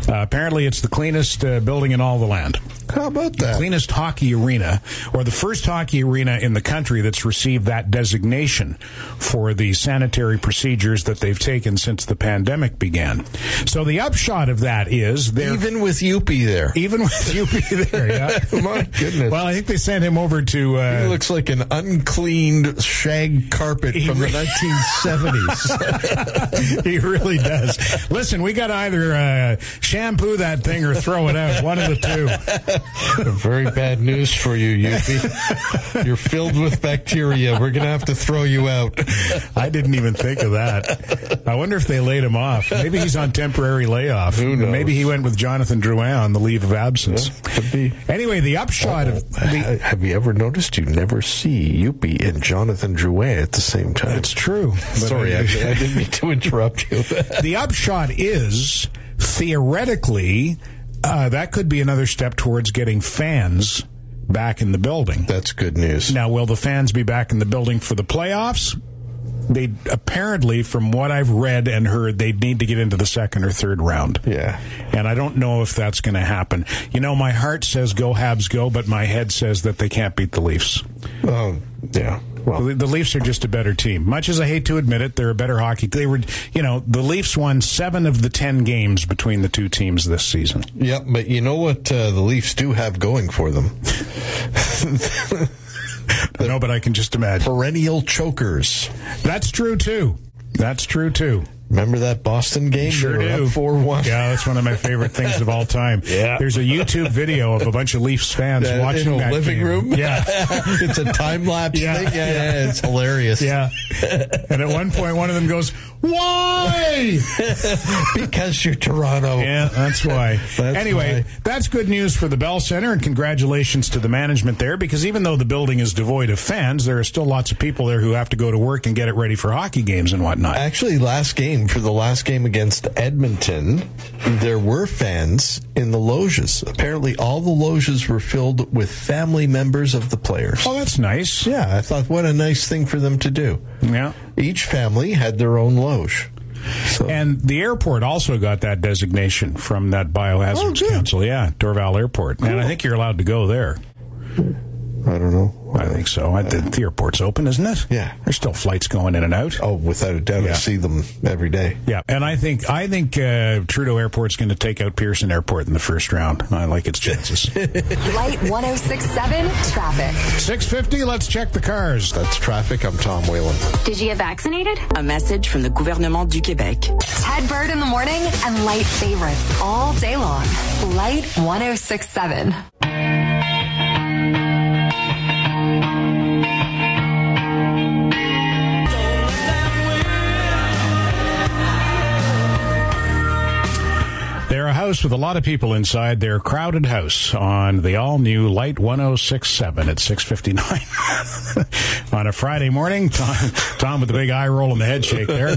Uh, 0.09 0.14
apparently, 0.14 0.66
it's 0.66 0.80
the 0.80 0.88
cleanest 0.88 1.44
uh, 1.44 1.60
building 1.60 1.92
in 1.92 2.00
all 2.00 2.18
the 2.18 2.26
land. 2.26 2.59
How 2.94 3.06
about 3.09 3.36
that? 3.39 3.56
Cleanest 3.56 3.90
hockey 3.90 4.35
arena, 4.35 4.81
or 5.14 5.24
the 5.24 5.31
first 5.31 5.64
hockey 5.66 6.02
arena 6.05 6.39
in 6.40 6.52
the 6.55 6.60
country 6.60 7.01
that's 7.01 7.24
received 7.24 7.66
that 7.66 7.90
designation 7.90 8.74
for 9.19 9.55
the 9.55 9.73
sanitary 9.74 10.39
procedures 10.39 11.05
that 11.05 11.19
they've 11.20 11.39
taken 11.39 11.77
since 11.77 12.05
the 12.05 12.16
pandemic 12.16 12.78
began. 12.78 13.24
So 13.66 13.85
the 13.85 14.01
upshot 14.01 14.48
of 14.48 14.60
that 14.60 14.89
is 14.93 15.36
Even 15.39 15.81
with 15.81 15.97
Youppi 16.01 16.44
there. 16.47 16.73
even 16.77 17.01
with 17.02 17.36
UP 17.43 17.51
there, 17.90 18.09
yeah. 18.10 18.39
My 18.62 18.82
goodness. 18.98 19.31
Well, 19.32 19.47
I 19.47 19.55
think 19.55 19.66
they 19.66 19.77
sent 19.77 20.05
him 20.05 20.19
over 20.19 20.43
to. 20.43 20.74
he 20.74 20.78
Uh, 20.81 21.09
looks 21.09 21.31
like 21.31 21.48
an 21.48 21.62
uncleaned 21.70 22.82
shag 22.82 23.51
carpet 23.51 23.94
from 24.02 24.19
the 24.19 24.27
1970s. 24.28 26.82
he 26.85 26.98
really 26.98 27.39
does. 27.39 28.10
Listen, 28.10 28.43
we 28.43 28.52
got 28.52 28.66
to 28.69 28.74
either 28.74 29.12
uh, 29.14 29.56
shampoo 29.81 30.36
that 30.39 30.60
thing 30.62 30.85
or 30.85 30.94
throw 30.94 31.28
it 31.28 31.36
out. 31.36 31.62
One 31.64 31.78
of 31.78 31.89
the 31.89 31.97
two. 31.97 32.28
Very 33.18 33.64
bad 33.64 34.00
news 34.00 34.34
for 34.34 34.56
you, 34.56 34.88
Youppi. 34.88 36.04
You're 36.06 36.16
filled 36.16 36.59
with 36.59 36.80
bacteria. 36.80 37.52
We're 37.52 37.70
going 37.70 37.84
to 37.84 37.90
have 37.90 38.04
to 38.06 38.14
throw 38.14 38.44
you 38.44 38.68
out. 38.68 38.98
I 39.56 39.68
didn't 39.68 39.94
even 39.94 40.14
think 40.14 40.40
of 40.42 40.52
that. 40.52 41.42
I 41.46 41.54
wonder 41.54 41.76
if 41.76 41.86
they 41.86 42.00
laid 42.00 42.24
him 42.24 42.36
off. 42.36 42.70
Maybe 42.70 42.98
he's 42.98 43.16
on 43.16 43.32
temporary 43.32 43.86
layoff. 43.86 44.38
Who 44.38 44.56
knows? 44.56 44.68
Maybe 44.68 44.94
he 44.94 45.04
went 45.04 45.24
with 45.24 45.36
Jonathan 45.36 45.80
Drouin 45.80 46.18
on 46.18 46.32
the 46.32 46.40
leave 46.40 46.64
of 46.64 46.72
absence. 46.72 47.28
Could 47.42 47.70
be. 47.72 47.92
Anyway, 48.09 48.40
the 48.40 48.56
upshot 48.56 49.09
of 49.09 49.16
oh, 49.16 49.20
the. 49.20 49.78
Have 49.82 50.02
you 50.02 50.14
ever 50.14 50.32
noticed 50.32 50.78
you 50.78 50.84
never 50.84 51.22
see 51.22 51.82
Youppi 51.82 52.26
and 52.26 52.42
Jonathan 52.42 52.94
Drouin 52.94 53.42
at 53.42 53.52
the 53.52 53.60
same 53.60 53.94
time? 53.94 54.18
It's 54.18 54.30
true. 54.30 54.76
Sorry, 54.76 55.34
I, 55.36 55.40
I 55.40 55.44
didn't 55.44 55.96
mean 55.96 56.10
to 56.10 56.30
interrupt 56.30 56.90
you. 56.90 57.02
the 57.42 57.56
upshot 57.56 58.10
is 58.10 58.88
theoretically 59.18 60.59
uh, 61.05 61.29
that 61.31 61.53
could 61.53 61.69
be 61.69 61.81
another 61.81 62.07
step 62.07 62.37
towards 62.37 62.70
getting 62.70 63.01
fans 63.01 63.85
back 64.29 64.62
in 64.62 64.73
the 64.73 64.79
building. 64.79 65.24
That's 65.27 65.53
good 65.53 65.77
news. 65.77 66.12
Now, 66.12 66.29
will 66.29 66.47
the 66.47 66.57
fans 66.57 66.93
be 66.93 67.03
back 67.03 67.33
in 67.33 67.39
the 67.39 67.47
building 67.47 67.81
for 67.81 67.95
the 67.95 68.05
playoffs? 68.05 68.81
They 69.49 69.73
apparently, 69.91 70.62
from 70.62 70.93
what 70.93 71.11
I've 71.11 71.31
read 71.31 71.66
and 71.66 71.87
heard, 71.87 72.19
they 72.19 72.33
need 72.33 72.61
to 72.61 72.66
get 72.66 72.79
into 72.79 72.97
the 72.97 73.07
second 73.07 73.45
or 73.45 73.51
third 73.51 73.83
round. 73.83 74.20
Yeah. 74.24 74.61
And 74.93 75.09
I 75.09 75.15
don't 75.15 75.37
know 75.37 75.62
if 75.62 75.74
that's 75.74 76.01
going 76.01 76.15
to 76.15 76.20
happen. 76.20 76.65
You 76.93 77.01
know, 77.01 77.16
my 77.16 77.33
heart 77.33 77.65
says 77.65 77.93
go 77.93 78.15
Habs 78.15 78.49
go, 78.49 78.70
but 78.70 78.87
my 78.87 79.05
head 79.05 79.33
says 79.33 79.62
that 79.62 79.79
they 79.79 79.89
can't 79.89 80.15
beat 80.15 80.33
the 80.33 80.41
Leafs. 80.41 80.85
Oh, 81.24 81.59
yeah. 81.91 82.20
Well, 82.44 82.62
The, 82.62 82.74
the 82.74 82.86
Leafs 82.86 83.14
are 83.16 83.20
just 83.20 83.44
a 83.44 83.48
better 83.48 83.74
team. 83.74 84.09
Much 84.09 84.28
as 84.28 84.40
I 84.40 84.47
hate 84.47 84.64
to 84.66 84.77
admit 84.78 85.01
it, 85.01 85.16
they're 85.16 85.31
a 85.31 85.35
better 85.35 85.59
hockey. 85.59 85.86
They 85.86 86.06
were, 86.06 86.20
you 86.52 86.62
know, 86.62 86.82
the 86.86 87.02
Leafs 87.02 87.36
won 87.36 87.60
seven 87.60 88.06
of 88.06 88.23
the 88.23 88.28
ten 88.31 88.64
games 88.64 89.05
between 89.06 89.43
the 89.43 89.48
two 89.48 89.69
teams 89.69 90.05
this 90.05 90.24
season. 90.24 90.64
yeah, 90.74 91.01
but 91.06 91.28
you 91.28 91.40
know 91.40 91.56
what 91.56 91.90
uh, 91.93 92.10
the 92.10 92.20
Leafs 92.20 92.55
do 92.55 92.73
have 92.73 92.98
going 92.98 93.28
for 93.31 93.51
them? 93.51 93.64
no, 96.40 96.59
but 96.59 96.70
I 96.70 96.78
can 96.81 96.94
just 96.94 97.14
imagine. 97.14 97.47
Perennial 97.47 98.02
chokers. 98.02 98.89
That's 99.23 99.51
true 99.51 99.77
too. 99.77 100.19
That's 100.52 100.85
true 100.85 101.10
too. 101.10 101.44
Remember 101.73 102.01
that 102.01 102.23
Boston 102.23 102.69
game? 102.69 102.90
Sure 102.90 103.16
do. 103.16 103.47
4-1. 103.47 104.05
Yeah, 104.05 104.28
that's 104.28 104.47
one 104.47 104.59
of 104.59 104.65
my 104.65 104.77
favorite 104.77 105.11
things 105.12 105.40
of 105.40 105.49
all 105.49 105.65
time. 105.65 106.03
Yeah. 106.12 106.36
There's 106.39 106.59
a 106.59 106.61
YouTube 106.62 107.09
video 107.09 107.55
of 107.55 107.66
a 107.66 107.73
bunch 107.73 107.94
of 107.94 108.03
Leafs 108.03 108.31
fans 108.32 108.69
Uh, 108.69 108.78
watching 108.82 109.07
in 109.09 109.15
a 109.15 109.19
that 109.19 109.32
living 109.32 109.57
game. 109.59 109.66
room. 109.66 109.94
Yeah. 109.94 110.23
it's 110.28 110.99
a 110.99 111.05
time 111.12 111.47
lapse 111.47 111.81
Yeah. 111.81 111.94
thing. 111.94 112.05
Yeah, 112.15 112.32
yeah, 112.32 112.69
it's 112.69 112.81
hilarious. 112.81 113.40
Yeah. 113.40 113.70
And 114.51 114.61
at 114.61 114.69
one 114.69 114.90
point, 114.90 115.16
one 115.16 115.31
of 115.31 115.35
them 115.35 115.47
goes, 115.49 115.73
Why? 116.03 117.20
because 118.16 118.65
you're 118.65 118.74
Toronto. 118.74 119.39
Yeah, 119.39 119.69
that's 119.69 120.05
why. 120.05 120.37
That's 120.57 120.77
anyway, 120.77 121.23
why. 121.23 121.31
that's 121.45 121.69
good 121.69 121.89
news 121.89 122.16
for 122.16 122.29
the 122.29 122.37
Bell 122.37 122.61
Center, 122.61 122.93
and 122.93 123.03
congratulations 123.03 123.89
to 123.91 123.99
the 124.01 124.09
management 124.09 124.59
there. 124.59 124.77
Because 124.77 125.07
even 125.07 125.23
though 125.23 125.37
the 125.37 125.45
building 125.45 125.79
is 125.79 125.95
devoid 125.95 126.29
of 126.31 126.39
fans, 126.39 126.85
there 126.85 126.99
are 126.99 127.05
still 127.05 127.24
lots 127.24 127.53
of 127.53 127.59
people 127.59 127.87
there 127.87 128.01
who 128.01 128.12
have 128.12 128.29
to 128.31 128.37
go 128.37 128.51
to 128.51 128.59
work 128.59 128.87
and 128.87 128.95
get 128.97 129.09
it 129.09 129.15
ready 129.15 129.35
for 129.35 129.53
hockey 129.53 129.83
games 129.83 130.12
and 130.12 130.23
whatnot. 130.23 130.57
Actually, 130.57 130.99
last 130.99 131.37
game 131.37 131.69
for 131.69 131.79
the 131.79 131.93
last 131.93 132.24
game 132.24 132.45
against 132.45 132.89
Edmonton, 132.97 133.89
there 134.41 134.59
were 134.59 134.87
fans 134.87 135.61
in 135.77 135.91
the 135.93 135.99
loges. 135.99 136.62
Apparently, 136.66 137.16
all 137.16 137.41
the 137.41 137.51
loges 137.51 138.09
were 138.09 138.20
filled 138.20 138.74
with 138.74 138.91
family 138.91 139.47
members 139.47 139.95
of 139.95 140.11
the 140.11 140.16
players. 140.16 140.65
Oh, 140.66 140.74
that's 140.74 140.99
nice. 140.99 141.47
Yeah, 141.47 141.77
I 141.77 141.81
thought 141.81 142.09
what 142.09 142.24
a 142.24 142.33
nice 142.33 142.69
thing 142.69 142.87
for 142.87 142.99
them 142.99 143.19
to 143.20 143.31
do. 143.31 143.61
Yeah. 143.81 144.12
Each 144.36 144.64
family 144.64 145.12
had 145.12 145.38
their 145.38 145.59
own 145.59 145.76
loge. 145.76 146.30
And 147.04 147.40
the 147.40 147.60
airport 147.60 148.02
also 148.02 148.38
got 148.38 148.60
that 148.60 148.80
designation 148.80 149.56
from 149.56 149.90
that 149.90 150.09
Biohazards 150.09 150.82
oh, 150.84 150.88
Council. 150.88 151.24
Yeah, 151.24 151.50
Dorval 151.59 151.98
Airport. 151.98 152.40
And 152.40 152.60
I 152.60 152.66
think 152.66 152.84
you're 152.84 152.94
allowed 152.94 153.18
to 153.18 153.24
go 153.24 153.46
there. 153.46 153.78
I 155.07 155.19
don't 155.19 155.33
know. 155.33 155.53
I 155.74 155.87
think 155.87 156.07
so. 156.07 156.33
I 156.33 156.43
think 156.43 156.74
the 156.74 156.83
airport's 156.83 157.20
open, 157.20 157.47
isn't 157.47 157.65
it? 157.65 157.87
Yeah. 157.91 158.15
There's 158.24 158.37
still 158.37 158.53
flights 158.53 158.89
going 158.89 159.15
in 159.15 159.24
and 159.24 159.33
out. 159.33 159.59
Oh, 159.62 159.74
without 159.74 160.15
a 160.15 160.20
doubt, 160.20 160.45
I 160.45 160.53
see 160.53 160.77
them 160.77 161.03
every 161.24 161.49
day. 161.49 161.77
Yeah, 161.87 162.03
and 162.09 162.24
I 162.24 162.37
think 162.37 162.69
I 162.69 162.89
think 162.89 163.16
uh, 163.16 163.61
Trudeau 163.66 163.97
Airport's 163.97 164.37
going 164.37 164.51
to 164.51 164.55
take 164.55 164.81
out 164.81 164.97
Pearson 164.97 165.33
Airport 165.33 165.66
in 165.66 165.73
the 165.73 165.79
first 165.79 166.12
round. 166.12 166.43
I 166.51 166.66
like 166.66 166.87
its 166.87 166.99
chances. 166.99 167.55
Light 167.57 168.39
1067 168.43 169.49
traffic. 169.73 170.15
650, 170.41 171.05
let's 171.05 171.27
check 171.27 171.53
the 171.53 171.61
cars. 171.61 172.12
That's 172.12 172.37
traffic. 172.37 172.85
I'm 172.85 172.97
Tom 172.99 173.27
Whalen. 173.27 173.57
Did 173.85 173.99
you 173.99 174.09
get 174.09 174.19
vaccinated? 174.19 174.79
A 174.97 175.03
message 175.03 175.49
from 175.49 175.62
the 175.62 175.70
gouvernement 175.70 176.31
du 176.31 176.41
Québec. 176.41 176.81
Ted 177.01 177.49
Bird 177.49 177.70
in 177.70 177.81
the 177.81 177.87
morning 177.87 178.23
and 178.45 178.65
light 178.65 178.87
favorites 178.87 179.61
all 179.61 179.95
day 179.95 180.16
long. 180.16 180.45
Light 180.95 181.24
1067. 181.37 183.22
House 194.82 195.04
with 195.04 195.12
a 195.12 195.16
lot 195.16 195.36
of 195.36 195.44
people 195.44 195.74
inside. 195.74 196.18
They're 196.18 196.40
crowded 196.40 196.86
house 196.86 197.32
on 197.36 197.82
the 197.82 197.94
all 197.94 198.18
new 198.18 198.48
Light 198.48 198.80
1067 198.80 199.88
at 199.88 200.00
659 200.00 202.09
on 202.12 202.26
a 202.26 202.32
Friday 202.32 202.68
morning. 202.68 203.09
Tom, 203.09 203.36
Tom 203.78 204.00
with 204.00 204.09
the 204.09 204.12
big 204.12 204.30
eye 204.30 204.48
roll 204.48 204.72
and 204.72 204.80
the 204.80 204.84
head 204.84 205.04
shake 205.04 205.28
there. 205.28 205.56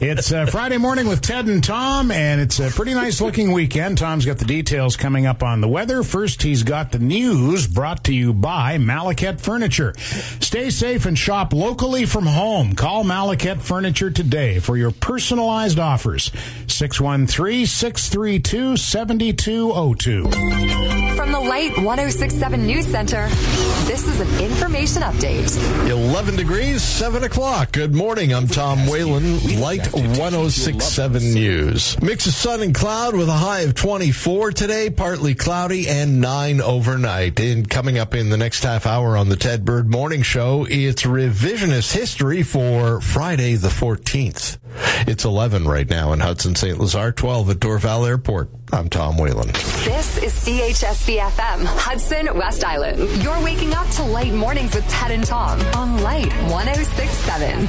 It's 0.00 0.30
uh, 0.30 0.46
Friday 0.46 0.76
morning 0.76 1.08
with 1.08 1.20
Ted 1.20 1.46
and 1.46 1.64
Tom, 1.64 2.12
and 2.12 2.40
it's 2.40 2.60
a 2.60 2.70
pretty 2.70 2.94
nice 2.94 3.20
looking 3.20 3.50
weekend. 3.50 3.98
Tom's 3.98 4.24
got 4.24 4.38
the 4.38 4.44
details 4.44 4.96
coming 4.96 5.26
up 5.26 5.42
on 5.42 5.60
the 5.60 5.68
weather. 5.68 6.04
First, 6.04 6.42
he's 6.42 6.62
got 6.62 6.92
the 6.92 7.00
news 7.00 7.66
brought 7.66 8.04
to 8.04 8.14
you 8.14 8.32
by 8.32 8.78
Malaket 8.78 9.40
Furniture. 9.40 9.94
Stay 9.98 10.70
safe 10.70 11.06
and 11.06 11.18
shop 11.18 11.52
locally 11.52 12.06
from 12.06 12.24
home. 12.24 12.76
Call 12.76 13.02
Malaket 13.02 13.60
Furniture 13.60 14.12
today 14.12 14.60
for 14.60 14.76
your 14.76 14.92
personalized 14.92 15.80
offers. 15.80 16.30
613 16.68 17.66
632 17.66 18.59
7202. 18.60 20.22
From 21.16 21.32
the 21.32 21.40
Light 21.40 21.76
1067 21.78 22.66
News 22.66 22.86
Center, 22.86 23.26
this 23.86 24.06
is 24.06 24.20
an 24.20 24.44
information 24.44 25.02
update. 25.02 25.90
11 25.90 26.36
degrees, 26.36 26.82
7 26.82 27.24
o'clock. 27.24 27.72
Good 27.72 27.94
morning. 27.94 28.32
I'm 28.34 28.46
Tom 28.46 28.86
Whalen, 28.86 29.60
Light 29.60 29.92
1067 29.92 31.34
News. 31.34 32.00
Mix 32.02 32.26
of 32.26 32.34
sun 32.34 32.62
and 32.62 32.74
cloud 32.74 33.16
with 33.16 33.28
a 33.28 33.32
high 33.32 33.60
of 33.60 33.74
24 33.74 34.52
today, 34.52 34.90
partly 34.90 35.34
cloudy 35.34 35.88
and 35.88 36.20
9 36.20 36.60
overnight. 36.60 37.40
And 37.40 37.68
coming 37.68 37.98
up 37.98 38.14
in 38.14 38.28
the 38.28 38.36
next 38.36 38.62
half 38.62 38.86
hour 38.86 39.16
on 39.16 39.28
the 39.28 39.36
Ted 39.36 39.64
Bird 39.64 39.90
Morning 39.90 40.22
Show, 40.22 40.66
it's 40.68 41.02
revisionist 41.02 41.92
history 41.92 42.42
for 42.42 43.00
Friday 43.00 43.54
the 43.54 43.68
14th. 43.68 44.59
It's 45.06 45.24
11 45.24 45.64
right 45.66 45.88
now 45.88 46.12
in 46.12 46.20
Hudson 46.20 46.54
St. 46.54 46.78
Lazare, 46.78 47.14
12 47.14 47.50
at 47.50 47.56
Dorval 47.58 48.06
Airport. 48.06 48.50
I'm 48.72 48.88
Tom 48.88 49.16
Whalen. 49.18 49.48
This 49.48 50.18
is 50.18 50.32
CHSV 50.44 51.18
FM, 51.18 51.64
Hudson, 51.64 52.28
West 52.36 52.64
Island. 52.64 53.22
You're 53.22 53.42
waking 53.42 53.74
up 53.74 53.88
to 53.90 54.04
Light 54.04 54.32
Mornings 54.32 54.74
with 54.74 54.88
Ted 54.88 55.10
and 55.10 55.24
Tom 55.24 55.60
on 55.74 56.02
Light 56.02 56.32
1067. 56.50 57.68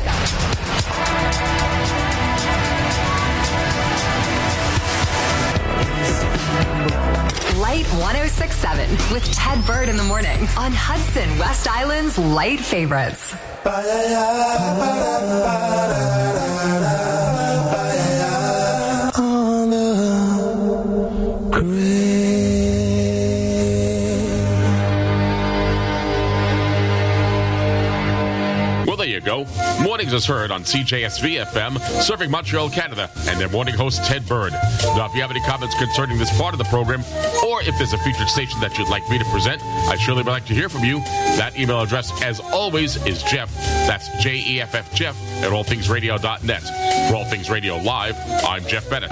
Light 7.59 7.85
1067 7.93 8.89
with 9.13 9.23
Ted 9.33 9.65
Bird 9.65 9.87
in 9.87 9.95
the 9.95 10.03
morning 10.03 10.41
on 10.57 10.71
Hudson, 10.73 11.37
West 11.39 11.67
Island's 11.69 12.17
Light 12.17 12.59
Favorites. 12.59 13.33
Mornings 30.11 30.23
is 30.25 30.35
heard 30.35 30.51
on 30.51 30.63
CJSV 30.63 31.45
FM, 31.45 31.79
serving 32.01 32.29
Montreal, 32.29 32.69
Canada, 32.69 33.09
and 33.29 33.39
their 33.39 33.47
morning 33.47 33.73
host, 33.73 34.03
Ted 34.03 34.27
Bird. 34.27 34.51
Now, 34.51 35.05
if 35.05 35.15
you 35.15 35.21
have 35.21 35.31
any 35.31 35.39
comments 35.41 35.73
concerning 35.75 36.17
this 36.17 36.37
part 36.37 36.53
of 36.53 36.57
the 36.57 36.65
program, 36.65 36.99
or 37.45 37.61
if 37.61 37.77
there's 37.77 37.93
a 37.93 37.97
featured 37.99 38.27
station 38.27 38.59
that 38.59 38.77
you'd 38.77 38.89
like 38.89 39.09
me 39.09 39.17
to 39.19 39.25
present, 39.25 39.61
I 39.63 39.95
surely 39.95 40.23
would 40.23 40.31
like 40.31 40.45
to 40.47 40.53
hear 40.53 40.67
from 40.67 40.83
you. 40.83 40.99
That 41.37 41.57
email 41.57 41.79
address, 41.79 42.11
as 42.23 42.41
always, 42.41 42.97
is 43.05 43.23
Jeff. 43.23 43.55
That's 43.87 44.09
J 44.21 44.43
E 44.45 44.59
F 44.59 44.75
F 44.75 44.93
Jeff 44.93 45.15
at 45.41 45.51
allthingsradio.net. 45.51 47.09
For 47.09 47.15
All 47.15 47.23
Things 47.23 47.49
Radio 47.49 47.77
Live, 47.77 48.17
I'm 48.43 48.67
Jeff 48.67 48.89
Bennett. 48.89 49.11